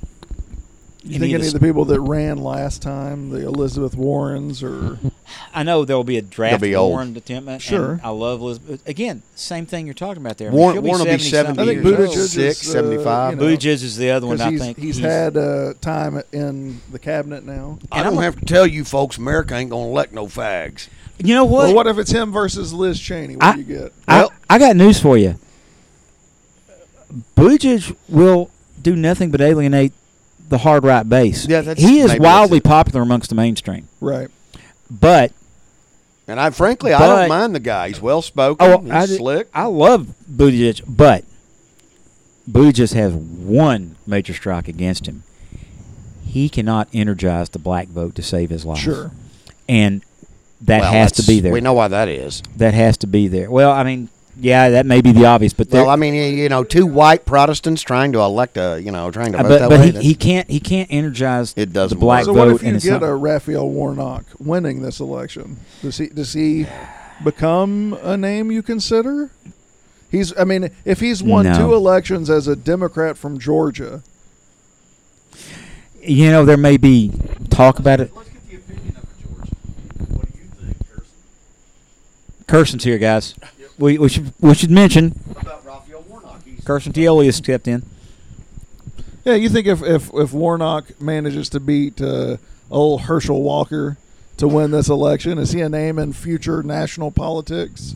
You 1.04 1.16
any 1.16 1.18
think 1.18 1.34
of 1.34 1.40
any 1.40 1.46
of 1.48 1.52
the 1.54 1.60
people 1.60 1.84
that 1.86 2.00
ran 2.00 2.38
last 2.38 2.80
time, 2.80 3.30
the 3.30 3.44
Elizabeth 3.44 3.96
Warrens, 3.96 4.62
or 4.62 4.98
I 5.54 5.64
know 5.64 5.84
there 5.84 5.96
will 5.96 6.04
be 6.04 6.16
a 6.16 6.22
draft 6.22 6.62
be 6.62 6.76
old. 6.76 6.90
Warren 6.92 7.16
attempt. 7.16 7.60
Sure. 7.60 8.00
I 8.04 8.10
love 8.10 8.40
Elizabeth. 8.40 8.86
Again, 8.88 9.22
same 9.34 9.66
thing 9.66 9.86
you're 9.86 9.94
talking 9.94 10.22
about 10.22 10.38
there. 10.38 10.48
I 10.48 10.50
mean, 10.52 10.60
Warren, 10.60 10.74
she'll 10.76 10.82
Warren 10.82 10.98
will 11.00 11.06
be 11.06 11.18
70 11.18 11.56
70 11.56 11.60
I 11.60 11.64
think 11.66 11.84
years 11.84 11.98
Buttigieg 12.10 12.16
is, 12.16 12.32
Six, 12.32 12.68
uh, 12.68 12.72
75. 12.72 13.32
you 13.32 13.36
know, 13.36 13.42
Buttigieg 13.44 13.66
is 13.82 13.96
the 13.96 14.10
other 14.12 14.26
one. 14.28 14.40
I 14.40 14.50
he's, 14.52 14.60
think 14.60 14.78
he's 14.78 14.98
had 14.98 15.36
uh, 15.36 15.74
time 15.80 16.22
in 16.30 16.80
the 16.92 17.00
cabinet 17.00 17.44
now. 17.44 17.80
I 17.90 17.98
And 17.98 18.04
don't 18.04 18.12
I'm 18.14 18.18
a- 18.20 18.22
have 18.22 18.38
to 18.38 18.44
tell 18.44 18.66
you 18.66 18.84
folks, 18.84 19.18
America 19.18 19.54
ain't 19.56 19.70
gonna 19.70 19.86
elect 19.88 20.12
no 20.12 20.26
fags. 20.26 20.88
You 21.18 21.34
know 21.34 21.44
what? 21.44 21.66
Well, 21.66 21.74
what 21.74 21.86
if 21.88 21.98
it's 21.98 22.12
him 22.12 22.30
versus 22.30 22.72
Liz 22.72 23.00
Cheney? 23.00 23.34
What 23.34 23.44
I- 23.44 23.52
do 23.54 23.58
you 23.58 23.64
get? 23.64 23.92
I, 24.06 24.20
Well- 24.20 24.32
I 24.48 24.58
got 24.60 24.76
news 24.76 25.00
for 25.00 25.18
you. 25.18 25.34
Buttigieg 27.36 27.96
will 28.08 28.50
do 28.80 28.94
nothing 28.96 29.30
but 29.32 29.40
alienate 29.40 29.92
the 30.52 30.58
hard 30.58 30.84
right 30.84 31.08
base. 31.08 31.46
Yeah, 31.48 31.62
that's- 31.62 31.84
he 31.84 31.98
is 32.00 32.08
maybe 32.12 32.20
wildly 32.20 32.58
that's 32.60 32.66
it. 32.66 32.68
popular 32.68 33.02
amongst 33.02 33.28
the 33.30 33.34
mainstream. 33.34 33.88
Right. 34.00 34.28
But 34.90 35.32
And 36.28 36.38
I 36.38 36.50
frankly, 36.50 36.92
I 36.94 36.98
But- 37.00 37.20
don't 37.20 37.28
mind 37.28 37.54
the 37.54 37.60
guy. 37.60 37.88
He's 37.88 38.00
well 38.00 38.22
spoken. 38.22 38.64
oh, 38.70 38.78
he's 38.82 38.90
I, 38.92 39.06
did- 39.06 39.16
slick. 39.16 39.48
I 39.52 39.64
love 39.66 40.06
Buttigieg, 40.32 40.82
but 40.86 41.24
Buttigieg 42.50 42.92
has 42.94 43.12
one 43.12 43.96
major 44.06 44.32
strike 44.34 44.68
against 44.68 45.06
him. 45.06 45.24
He 46.24 46.48
cannot 46.48 46.88
energize 46.94 47.48
the 47.50 47.58
black 47.58 47.88
vote 47.88 48.14
to 48.14 48.22
save 48.22 48.50
his 48.50 48.64
life. 48.64 48.78
Sure. 48.78 49.10
and 49.68 50.02
that 50.60 50.80
Well, 50.82 50.92
has 50.92 51.12
to 51.12 51.22
that's- 51.22 51.26
be 51.36 51.40
there. 51.40 51.52
We 51.52 51.60
know 51.60 51.72
why 51.72 51.88
that 51.88 52.08
is. 52.08 52.42
That 52.56 52.72
has 52.74 52.96
to 52.98 53.06
be 53.08 53.26
there. 53.26 53.50
Well, 53.50 53.70
I 53.72 53.82
mean, 53.82 54.08
yeah, 54.40 54.70
that 54.70 54.86
may 54.86 55.00
be 55.00 55.12
the 55.12 55.24
obvious, 55.26 55.52
but 55.52 55.68
Well, 55.70 55.88
I 55.90 55.96
mean, 55.96 56.14
you- 56.14 56.22
you 56.22 56.48
know, 56.48 56.64
two 56.64 56.86
white 56.86 57.24
Protestants 57.24 57.82
trying 57.82 58.12
to 58.12 58.20
elect 58.20 58.56
a, 58.56 58.80
you 58.82 58.90
know, 58.90 59.10
trying 59.10 59.32
to 59.32 59.38
Uh, 59.38 59.42
vote 59.42 59.48
but 59.48 59.58
that 59.60 59.68
but 59.70 59.80
way. 59.80 59.90
he, 59.92 60.08
he 60.08 60.14
can't 60.14 60.48
he 60.50 60.58
can't 60.60 60.88
energize 60.90 61.52
It 61.56 61.72
doesn't 61.72 61.98
the 61.98 62.00
black. 62.00 62.24
So 62.24 62.32
vote 62.32 62.38
what 62.52 62.62
if 62.64 62.84
you 62.84 62.90
get 62.90 63.02
a 63.02 63.14
Raphael 63.14 63.68
Warnock 63.68 64.24
winning 64.38 64.82
this 64.82 65.00
election? 65.00 65.58
Does 65.82 65.98
he 65.98 66.06
does 66.06 66.32
he 66.32 66.66
become 67.24 67.96
a 68.02 68.16
name 68.16 68.50
you 68.50 68.62
consider? 68.62 69.30
He's 70.10 70.36
I 70.38 70.44
mean, 70.44 70.70
if 70.84 71.00
he's 71.00 71.22
won 71.22 71.44
No. 71.46 71.56
two 71.58 71.74
elections 71.74 72.28
as 72.30 72.46
a 72.48 72.54
Democrat 72.56 73.16
from 73.16 73.38
Georgia, 73.38 74.02
you 76.02 76.30
know 76.30 76.44
there 76.44 76.56
may 76.56 76.76
be 76.76 77.12
talk 77.50 77.78
about 77.78 78.00
it. 78.00 78.10
Let's 78.14 78.28
get 78.28 78.48
the 78.50 78.56
opinion 78.56 78.96
of 78.96 79.04
it, 79.04 79.22
George. 79.22 79.48
What 80.10 80.32
do 80.32 80.38
you 80.38 80.48
think, 80.66 80.76
Kirsten? 80.88 81.06
Carson's 82.46 82.84
here, 82.84 82.98
guys. 82.98 83.34
We, 83.78 83.98
we 83.98 84.08
should 84.08 84.32
we 84.40 84.54
should 84.54 84.70
mention 84.70 85.18
about 85.40 85.64
Raphael 85.64 86.02
Warnock? 86.08 86.42
Carson 86.64 86.92
Tioli 86.92 87.26
has 87.26 87.36
stepped 87.36 87.66
in. 87.66 87.82
yeah, 89.24 89.34
you 89.34 89.48
think 89.48 89.66
if 89.66 89.82
if, 89.82 90.10
if 90.14 90.32
Warnock 90.32 91.00
manages 91.00 91.48
to 91.50 91.60
beat 91.60 92.00
uh, 92.00 92.36
old 92.70 93.02
Herschel 93.02 93.42
Walker 93.42 93.96
to 94.36 94.46
win 94.48 94.70
this 94.70 94.88
election, 94.88 95.38
is 95.38 95.52
he 95.52 95.60
a 95.60 95.68
name 95.68 95.98
in 95.98 96.12
future 96.12 96.62
national 96.62 97.10
politics? 97.10 97.94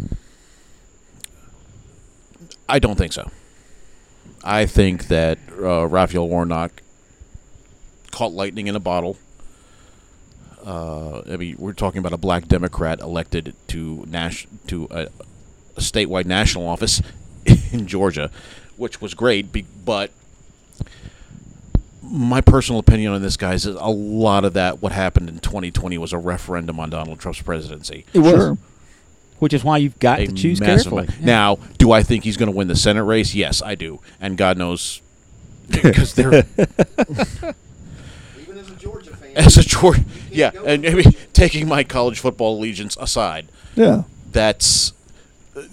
I 2.68 2.78
don't 2.78 2.96
think 2.96 3.12
so. 3.12 3.30
I 4.42 4.66
think 4.66 5.08
that 5.08 5.38
uh, 5.60 5.86
Raphael 5.86 6.28
Warnock 6.28 6.82
caught 8.10 8.32
lightning 8.32 8.66
in 8.66 8.74
a 8.76 8.80
bottle. 8.80 9.16
Uh, 10.64 11.22
I 11.30 11.36
mean, 11.36 11.56
we're 11.58 11.72
talking 11.72 12.00
about 12.00 12.12
a 12.12 12.16
black 12.16 12.48
Democrat 12.48 13.00
elected 13.00 13.54
to 13.68 14.04
nas- 14.08 14.46
to 14.66 14.88
a, 14.90 15.08
a 15.76 15.80
statewide 15.80 16.26
national 16.26 16.66
office 16.66 17.02
in 17.72 17.86
Georgia, 17.86 18.30
which 18.76 19.00
was 19.00 19.14
great. 19.14 19.46
But 19.84 20.10
my 22.02 22.40
personal 22.40 22.78
opinion 22.78 23.12
on 23.12 23.22
this, 23.22 23.36
guys, 23.36 23.66
is 23.66 23.74
a 23.74 23.86
lot 23.88 24.44
of 24.44 24.52
that. 24.54 24.80
What 24.80 24.92
happened 24.92 25.28
in 25.28 25.38
2020 25.40 25.98
was 25.98 26.12
a 26.12 26.18
referendum 26.18 26.78
on 26.78 26.90
Donald 26.90 27.18
Trump's 27.18 27.42
presidency. 27.42 28.06
It 28.12 28.20
was, 28.20 28.32
Sure. 28.32 28.58
which 29.38 29.52
is 29.52 29.64
why 29.64 29.78
you've 29.78 29.98
got 29.98 30.20
a 30.20 30.26
to 30.26 30.32
choose 30.32 30.60
carefully. 30.60 31.04
amount. 31.06 31.20
Now, 31.22 31.58
do 31.78 31.90
I 31.92 32.02
think 32.02 32.24
he's 32.24 32.36
going 32.36 32.50
to 32.50 32.56
win 32.56 32.68
the 32.68 32.76
Senate 32.76 33.02
race? 33.02 33.34
Yes, 33.34 33.60
I 33.60 33.74
do, 33.74 34.00
and 34.20 34.36
God 34.38 34.56
knows 34.56 35.02
because 35.70 36.14
they're 36.14 36.44
even 38.40 38.56
as 38.58 38.70
a 38.70 38.76
Georgia 38.78 39.16
fan. 39.16 39.32
as 39.36 39.56
a 39.56 39.62
Georgia, 39.62 40.04
yeah, 40.30 40.52
and 40.64 40.86
I 40.86 40.94
mean, 40.94 41.12
taking 41.32 41.66
my 41.66 41.82
college 41.82 42.20
football 42.20 42.56
allegiance 42.56 42.96
aside, 43.00 43.48
Yeah. 43.74 44.04
that's 44.30 44.92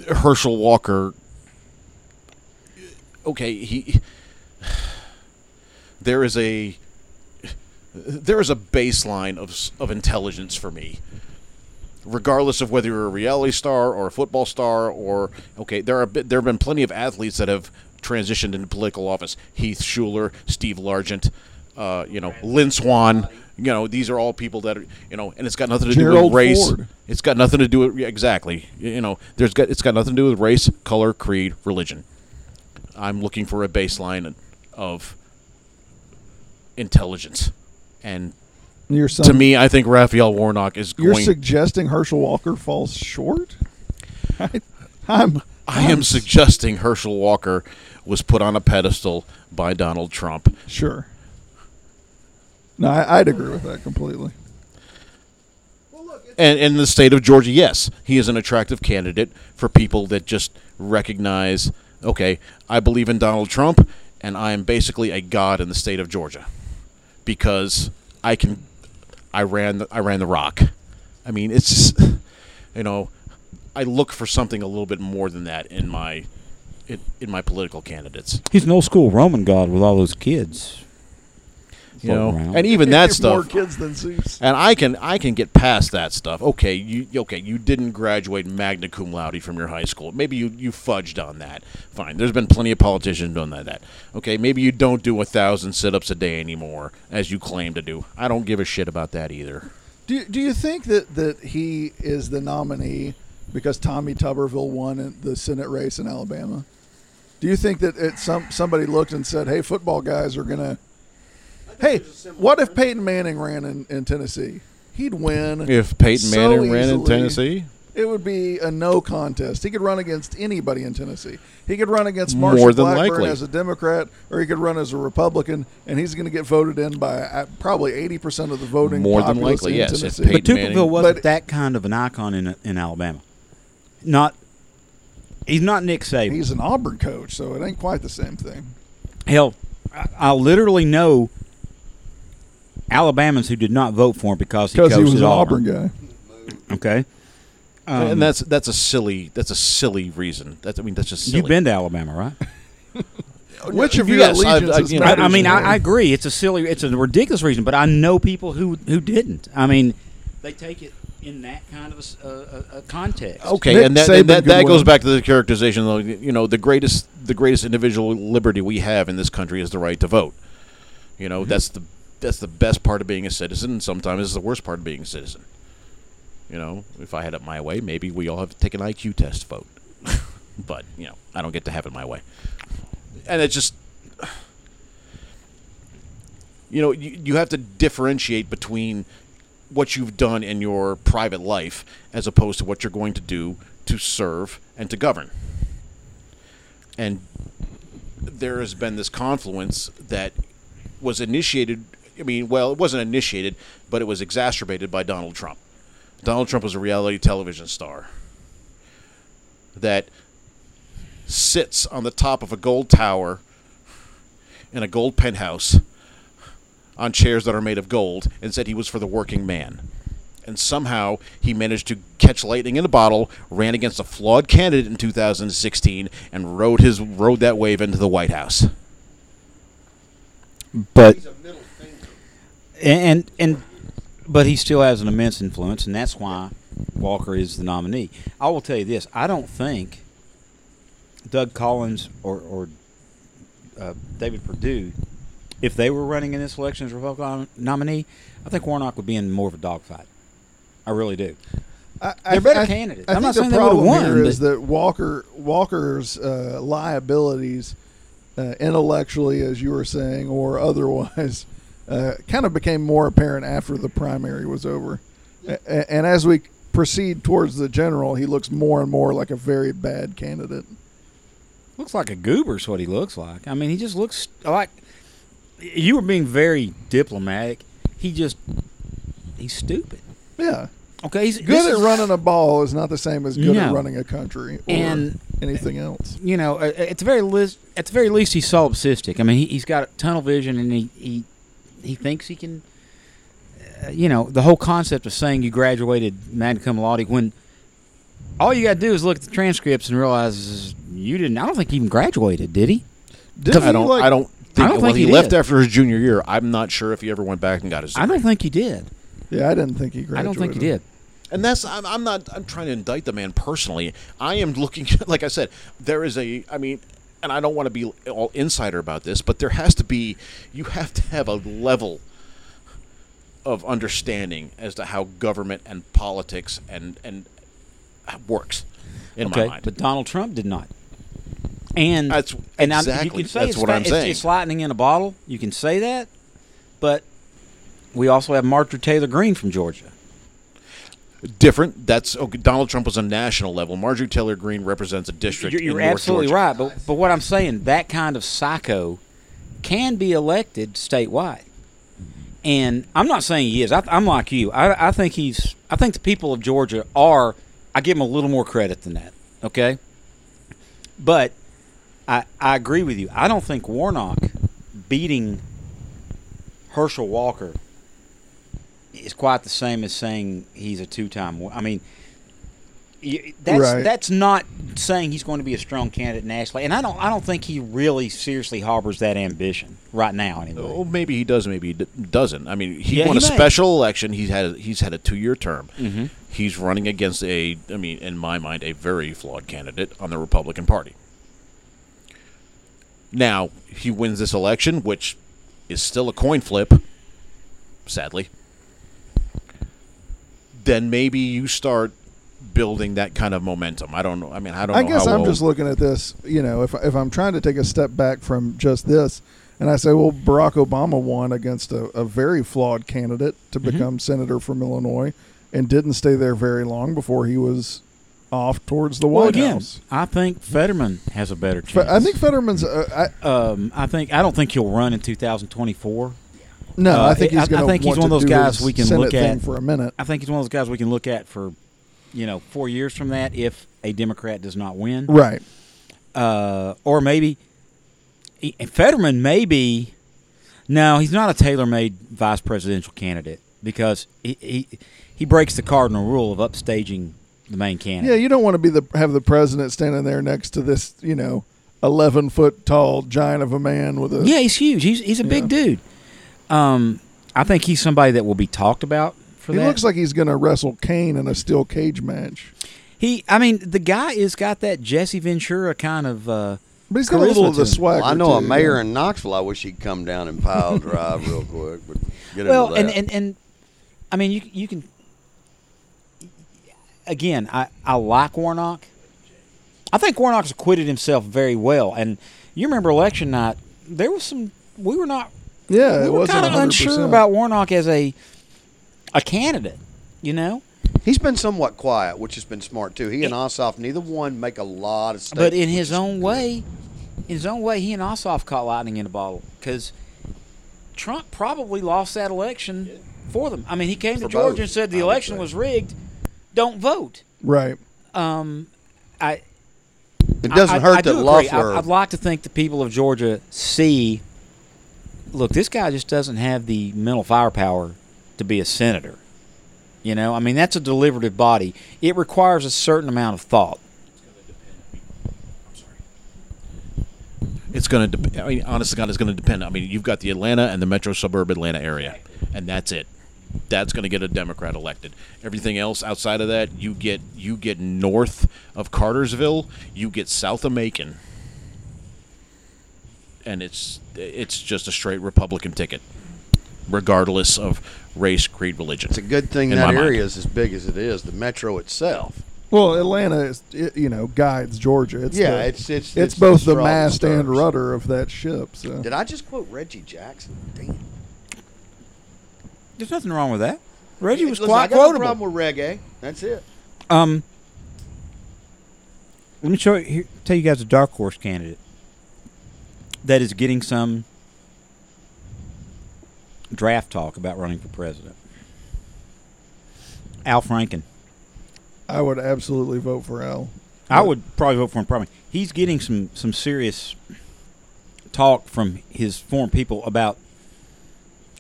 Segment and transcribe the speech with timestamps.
[0.08, 1.14] Herschel Walker.
[3.26, 4.00] Okay, he.
[6.02, 6.78] There is a.
[7.96, 11.00] There is a baseline of of intelligence for me.
[12.06, 16.06] Regardless of whether you're a reality star or a football star, or okay, there are
[16.06, 19.38] there have been plenty of athletes that have transitioned into political office.
[19.54, 21.32] Heath Shuler, Steve Largent,
[21.78, 23.28] uh, you know, Lynn Swann.
[23.58, 25.96] You know, these are all people that are you know, and it's got nothing to
[25.96, 26.70] do with race.
[26.70, 26.88] Ford.
[27.08, 28.68] It's got nothing to do with exactly.
[28.80, 32.04] You know, there's got it's got nothing to do with race, color, creed, religion.
[32.96, 34.34] I'm looking for a baseline
[34.74, 35.16] of
[36.78, 37.52] intelligence,
[38.04, 38.34] and
[38.90, 41.26] You're to me, I think Raphael Warnock is you're going.
[41.26, 43.58] suggesting Herschel Walker falls short.
[44.40, 44.62] I,
[45.08, 47.64] I'm I am suggesting Herschel Walker
[48.06, 50.56] was put on a pedestal by Donald Trump.
[50.68, 51.08] Sure.
[52.84, 54.32] No, I, I'd agree with that completely.
[56.38, 60.26] And in the state of Georgia, yes, he is an attractive candidate for people that
[60.26, 61.72] just recognize,
[62.04, 63.88] okay, I believe in Donald Trump,
[64.20, 66.46] and I am basically a god in the state of Georgia
[67.24, 67.90] because
[68.22, 68.64] I can,
[69.34, 70.60] I ran, the, I ran the rock.
[71.26, 72.00] I mean, it's, just,
[72.76, 73.12] you know,
[73.74, 76.26] I look for something a little bit more than that in my,
[76.90, 78.42] in, in my political candidates.
[78.52, 80.83] He's an old school Roman god with all those kids.
[82.04, 82.58] You know, around.
[82.58, 83.34] and even that stuff.
[83.34, 83.54] More stuff.
[83.54, 84.42] kids than Zeus.
[84.42, 86.42] And I can I can get past that stuff.
[86.42, 90.12] Okay, you okay, you didn't graduate magna cum laude from your high school.
[90.12, 91.64] Maybe you, you fudged on that.
[91.92, 92.18] Fine.
[92.18, 93.82] There's been plenty of politicians doing that, that.
[94.14, 97.74] Okay, maybe you don't do a thousand sit ups a day anymore, as you claim
[97.76, 98.06] to do.
[98.18, 99.72] I don't give a shit about that either.
[100.06, 103.14] Do you, do you think that, that he is the nominee
[103.54, 106.66] because Tommy Tuberville won in the Senate race in Alabama?
[107.40, 110.78] Do you think that it, some somebody looked and said, "Hey, football guys are gonna"?
[111.80, 112.00] Hey,
[112.38, 114.62] what if Peyton Manning ran in, in Tennessee?
[114.94, 115.70] He'd win.
[115.70, 117.06] If Peyton so Manning ran in easily.
[117.08, 119.64] Tennessee, It would be a no contest.
[119.64, 121.38] He could run against anybody in Tennessee.
[121.68, 123.30] He could run against Marsha More than Blackburn likely.
[123.30, 126.46] as a Democrat, or he could run as a Republican, and he's going to get
[126.46, 129.02] voted in by uh, probably eighty percent of the voting.
[129.02, 130.00] More than likely, in yes.
[130.00, 130.32] Tennessee.
[130.32, 133.20] But Tuberville wasn't But- that kind of an icon in in Alabama.
[134.04, 134.36] Not.
[135.48, 136.32] He's not Nick Saban.
[136.34, 138.68] He's an Auburn coach, so it ain't quite the same thing.
[139.28, 139.54] Hell,
[139.94, 141.30] I, I literally know
[142.92, 145.68] Alabamans who did not vote for him because he Because coached he was an Auburn.
[145.70, 145.92] Auburn
[146.70, 146.74] guy.
[146.76, 147.06] Okay.
[147.86, 150.58] Um, and that's that's a silly that's a silly reason.
[150.62, 151.38] That's I mean that's just silly.
[151.38, 153.04] you've been to Alabama, right?
[153.74, 155.46] which of your Yes, I- allegiances I- you know, I, I mean.
[155.46, 156.14] I, I agree.
[156.14, 159.48] It's a silly, it's a ridiculous reason, but I know people who who didn't.
[159.56, 159.94] I mean,
[160.42, 162.00] they take it in that kind of
[162.74, 163.46] a context.
[163.46, 164.86] Okay, Nick and that, and that, that goes win.
[164.86, 165.86] back to the characterization.
[165.86, 169.70] Though, you know, the greatest the greatest individual liberty we have in this country is
[169.72, 170.34] the right to vote.
[171.18, 171.82] You know, that's the
[172.24, 173.72] that's the best part of being a citizen.
[173.72, 175.44] and Sometimes it's the worst part of being a citizen.
[176.50, 178.82] You know, if I had it my way, maybe we all have to take an
[178.82, 179.68] IQ test vote.
[180.58, 182.22] but you know, I don't get to have it my way,
[183.28, 183.76] and it's just.
[186.70, 189.06] You know, you, you have to differentiate between
[189.70, 193.58] what you've done in your private life as opposed to what you're going to do
[193.86, 195.30] to serve and to govern.
[196.98, 197.22] And
[198.20, 200.34] there has been this confluence that
[201.00, 201.84] was initiated.
[202.20, 203.56] I mean, well, it wasn't initiated,
[203.90, 205.58] but it was exacerbated by Donald Trump.
[206.24, 208.08] Donald Trump was a reality television star
[209.76, 210.08] that
[211.26, 213.40] sits on the top of a gold tower
[214.72, 215.80] in a gold penthouse
[216.98, 219.82] on chairs that are made of gold and said he was for the working man.
[220.46, 224.88] And somehow he managed to catch lightning in a bottle, ran against a flawed candidate
[224.88, 228.68] in 2016, and rode his rode that wave into the White House.
[230.94, 231.18] but
[232.84, 233.64] and and
[234.28, 236.50] but he still has an immense influence, and that's why
[236.96, 238.10] Walker is the nominee.
[238.40, 240.00] I will tell you this: I don't think
[241.30, 242.70] Doug Collins or, or
[243.80, 244.92] uh, David Perdue,
[245.62, 248.06] if they were running in this election as Republican nominee,
[248.46, 250.08] I think Warnock would be in more of a dogfight.
[250.86, 251.36] I really do.
[252.02, 253.06] I, They're better candidates.
[253.08, 256.18] I I'm think not the saying they would've problem won, here is that Walker Walker's
[256.18, 257.76] uh, liabilities,
[258.38, 261.46] uh, intellectually, as you were saying, or otherwise,
[261.88, 265.00] uh, kind of became more apparent after the primary was over.
[265.48, 266.42] A- and as we
[266.72, 270.66] proceed towards the general, he looks more and more like a very bad candidate.
[271.78, 273.48] Looks like a goober's what he looks like.
[273.48, 274.70] I mean, he just looks like
[275.60, 277.60] you were being very diplomatic.
[277.98, 278.38] He just
[279.38, 280.00] he's stupid.
[280.38, 280.68] Yeah.
[281.06, 283.74] Okay, he's Good at is- running a ball is not the same as good at
[283.74, 286.18] running a country or And- anything else.
[286.24, 289.20] You know, at the very least, at the very least, he's solipsistic.
[289.20, 291.24] I mean, he, he's got tunnel vision, and he he,
[291.84, 292.62] he thinks he can.
[293.86, 297.34] Uh, you know, the whole concept of saying you graduated magna cum laude when
[298.40, 301.38] all you got to do is look at the transcripts and realize you didn't.
[301.38, 302.84] I don't think he even graduated, did he?
[303.40, 303.88] Didn't I don't.
[303.88, 304.30] like- I don't.
[304.54, 305.40] Think, I don't well, think he, he left did.
[305.40, 306.22] after his junior year.
[306.28, 307.98] I'm not sure if he ever went back and got his.
[307.98, 308.86] I don't think he did.
[309.32, 310.20] Yeah, I didn't think he graduated.
[310.20, 310.82] I don't think he did.
[311.32, 313.96] And that's I'm, I'm not I'm trying to indict the man personally.
[314.20, 315.50] I am looking like I said
[315.80, 316.80] there is a I mean
[317.24, 320.18] and I don't want to be all insider about this, but there has to be
[320.54, 322.02] you have to have a level
[323.46, 327.26] of understanding as to how government and politics and and
[328.28, 328.66] works
[329.16, 329.64] in okay, my mind.
[329.64, 330.68] but Donald Trump did not.
[331.76, 333.24] And That's- and I- you exactly.
[333.24, 334.12] can say That's it's what I'm it's, saying.
[334.12, 335.16] It's lightning in a bottle.
[335.28, 336.08] You can say that,
[336.80, 337.04] but
[337.96, 339.86] we also have Marjorie Taylor Greene from Georgia.
[341.40, 341.88] Different.
[341.88, 343.78] That's okay, Donald Trump was a national level.
[343.78, 345.54] Marjorie Taylor Greene represents a district.
[345.54, 346.36] You're, you're absolutely Georgia.
[346.36, 349.00] right, but but what I'm saying, that kind of psycho
[349.62, 351.46] can be elected statewide,
[352.44, 353.72] and I'm not saying he is.
[353.72, 354.52] I, I'm like you.
[354.52, 355.56] I, I think he's.
[355.70, 357.36] I think the people of Georgia are.
[357.74, 359.14] I give him a little more credit than that.
[359.46, 359.78] Okay,
[361.00, 361.32] but
[362.06, 363.08] I I agree with you.
[363.14, 364.18] I don't think Warnock
[364.90, 365.42] beating
[366.72, 367.54] Herschel Walker
[369.04, 371.42] is quite the same as saying he's a two-time.
[371.54, 371.82] I mean,
[373.44, 373.84] that's Right.
[373.84, 377.10] that's not saying he's going to be a strong candidate nationally, and I don't I
[377.10, 380.42] don't think he really seriously harbors that ambition right now.
[380.42, 381.46] Anyway, Oh, maybe he does.
[381.46, 382.48] Maybe he doesn't.
[382.48, 383.36] I mean, he Yeah, won he a may.
[383.36, 384.14] special election.
[384.14, 385.70] He's had he's had a two year term.
[385.78, 386.12] Mhm.
[386.30, 390.18] He's running against a, I mean, in my mind, a very flawed candidate on the
[390.18, 390.94] Republican Party.
[393.12, 395.18] Now he wins this election, which
[395.70, 396.74] is still a coin flip.
[397.86, 398.30] Sadly,
[400.64, 401.92] then maybe you start
[402.54, 403.94] building that kind of momentum.
[403.96, 404.32] I don't know.
[404.32, 404.76] I mean, I don't.
[404.76, 406.14] I guess I'm just looking at this.
[406.24, 409.22] You know, if if I'm trying to take a step back from just this,
[409.60, 413.70] and I say, well, Barack Obama won against a, a very flawed candidate to Mm-hmm.
[413.72, 415.14] become senator from Illinois,
[415.52, 417.82] and didn't stay there very long before he was
[418.32, 419.80] off towards the well, White again, House.
[419.92, 421.74] I think Fetterman has a better chance.
[421.76, 422.64] But I think Fetterman's.
[422.64, 426.14] Uh, I, Um, I think I don't think he'll run in 2024.
[426.78, 428.86] No, Uh, I think he's I going think he's one of those guys we can
[428.86, 429.42] Senate look at.
[429.42, 429.94] for a minute.
[430.00, 431.54] I think he's one of those guys we can look at for,
[432.14, 435.06] you know, four years from that if a Democrat does not win.
[435.08, 435.42] Right.
[436.16, 437.38] uh, or maybe
[438.68, 439.94] Fetterman may be.
[440.68, 444.68] No, he's not a tailor-made vice presidential candidate because he he,
[445.16, 447.12] he breaks the cardinal rule of upstaging
[447.50, 448.12] the main candidate.
[448.18, 450.96] Yeah, you don't want to be the have the president standing there next to this,
[451.02, 451.44] you know,
[451.82, 454.84] eleven foot tall giant of a man with a Yeah, he's huge.
[454.84, 455.64] He's he's a big Yeah.
[455.66, 455.80] dude.
[456.54, 457.00] Um,
[457.36, 459.66] I think he's somebody that will be talked about for He that.
[459.66, 462.54] looks like he's going to wrestle Kane in a steel cage match.
[462.98, 463.24] he.
[463.28, 466.30] I mean, the guy has got that Jesse Ventura kind of.
[466.30, 466.58] Uh,
[466.92, 467.74] But he's got a little of the to him.
[467.76, 468.02] swagger.
[468.02, 468.82] Well, I know a too, mayor yeah.
[468.82, 469.34] in Knoxville.
[469.34, 471.82] I wish he'd come down and pile drive real quick.
[471.88, 471.98] But
[472.36, 473.36] get well, into and, and and
[474.12, 474.84] I mean, you you can.
[477.06, 478.86] Again, I I like Warnock.
[479.92, 482.18] I think Warnock's acquitted himself very well, and
[482.56, 483.58] you remember election night.
[483.88, 484.52] There was some.
[484.78, 485.30] We were not
[485.74, 488.14] Yeah, we it were wasn't kind of unsure about Warnock as a
[489.14, 489.78] a candidate.
[490.22, 490.62] You know,
[491.04, 493.10] He's been somewhat quiet, which has been smart too.
[493.10, 495.50] He and Ossoff, neither one make a lot of statements.
[495.50, 496.26] but in his own good.
[496.26, 496.64] way,
[497.28, 499.92] in his own way, he and Ossoff caught lightning in a bottle because
[500.96, 503.00] Trump probably lost that election
[503.32, 503.66] for them.
[503.68, 505.94] I mean, he came to Georgia both, and said the I election was rigged.
[506.54, 507.24] Don't vote.
[507.44, 507.78] right.
[508.14, 508.68] Um,
[509.20, 509.42] I
[510.44, 511.74] It doesn't I, hurt I, I that do Loeffler.
[511.76, 514.22] I'd like to think the people of Georgia see.
[515.34, 517.96] Look, this guy just doesn't have the mental firepower
[518.38, 519.18] to be a senator.
[520.04, 521.74] You know, I mean, that's a deliberative body.
[522.02, 523.80] It requires a certain amount of thought.
[527.74, 528.18] It's going to.
[528.18, 529.64] Dep- I mean, honestly, God, it's going to depend.
[529.64, 532.20] I mean, you've got the Atlanta and the metro suburb Atlanta area,
[532.54, 533.08] and that's it.
[533.70, 535.14] That's going to get a Democrat elected.
[535.44, 540.64] Everything else outside of that, you get you get north of Cartersville, you get south
[540.66, 541.18] of Macon,
[543.46, 546.02] and it's it's just a straight Republican ticket,
[546.90, 547.82] regardless of
[548.16, 549.10] race, creed, religion.
[549.10, 550.06] it's a good thing in that my mind.
[550.08, 551.24] area is as big as it is.
[551.24, 552.42] The metro itself.
[552.72, 555.24] Well, Atlanta is it, you know guides Georgia.
[555.26, 558.32] It's yeah, the- it's it's it's, both the straw that mast and rudder of that
[558.32, 558.76] ship.
[558.76, 560.56] So Did I just quote Reggie Jackson?
[560.76, 560.98] Damn.
[562.98, 563.80] There's nothing wrong with that.
[564.20, 565.20] Reggie was Listen, quite I got quotable.
[565.20, 566.00] no problem with reggae.
[566.22, 566.64] That's it.
[567.10, 567.44] Um,
[569.62, 571.78] let me show you, here, tell you guys a dark horse candidate
[573.24, 574.26] that is getting some
[576.74, 578.36] draft talk about running for president.
[580.46, 581.04] Al Franken.
[582.10, 583.70] I would absolutely vote for Al.
[584.10, 585.06] I would probably vote for him.
[585.06, 587.16] Probably he's getting some some serious
[588.32, 590.38] talk from his foreign people about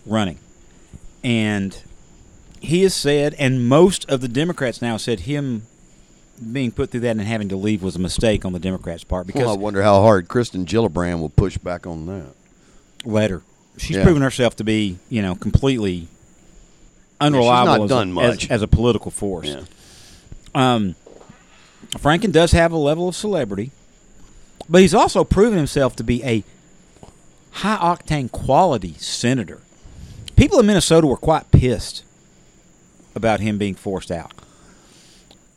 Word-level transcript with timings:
running, 0.05 0.39
and 1.23 1.81
he 2.59 2.83
has 2.83 2.93
said, 2.93 3.35
and 3.39 3.67
most 3.67 4.09
of 4.09 4.21
the 4.21 4.27
Democrats 4.27 4.81
now 4.81 4.97
said 4.97 5.21
him 5.21 5.67
being 6.51 6.71
put 6.71 6.89
through 6.91 7.01
that 7.01 7.11
and 7.11 7.21
having 7.21 7.49
to 7.49 7.55
leave 7.55 7.83
was 7.83 7.95
a 7.95 7.99
mistake 7.99 8.43
on 8.45 8.53
the 8.53 8.59
Democrats' 8.59 9.03
part 9.03 9.27
because 9.27 9.41
Well, 9.43 9.51
I 9.51 9.57
wonder 9.57 9.81
how 9.83 10.01
hard 10.01 10.27
Kirsten 10.27 10.65
Gillibrand 10.65 11.19
will 11.19 11.29
push 11.29 11.57
back 11.57 11.85
on 11.87 12.05
that. 12.07 12.33
later 13.05 13.41
she's 13.77 13.97
Yeah. 13.97 14.03
proven 14.03 14.21
herself 14.21 14.55
to 14.57 14.63
be 14.63 14.97
you 15.09 15.21
know 15.21 15.35
completely 15.35 16.07
unreliable 17.21 17.65
not 17.77 17.81
as, 17.83 17.89
done 17.89 18.09
a, 18.09 18.13
much. 18.13 18.43
As, 18.45 18.51
as 18.51 18.61
a 18.61 18.67
political 18.67 19.11
force. 19.11 19.47
Yeah. 19.47 19.63
Um, 20.55 20.95
Franken 21.97 22.31
does 22.31 22.51
have 22.51 22.71
a 22.71 22.77
level 22.77 23.07
of 23.07 23.15
celebrity, 23.15 23.71
but 24.69 24.81
he's 24.81 24.93
also 24.93 25.23
proven 25.23 25.57
himself 25.57 25.95
to 25.97 26.03
be 26.03 26.23
a 26.23 26.43
high 27.51 27.77
octane 27.77 28.31
quality 28.31 28.93
senator. 28.97 29.61
People 30.35 30.59
in 30.59 30.65
Minnesota 30.65 31.05
were 31.07 31.17
quite 31.17 31.51
pissed 31.51 32.03
about 33.15 33.39
him 33.39 33.57
being 33.57 33.75
forced 33.75 34.11
out. 34.11 34.31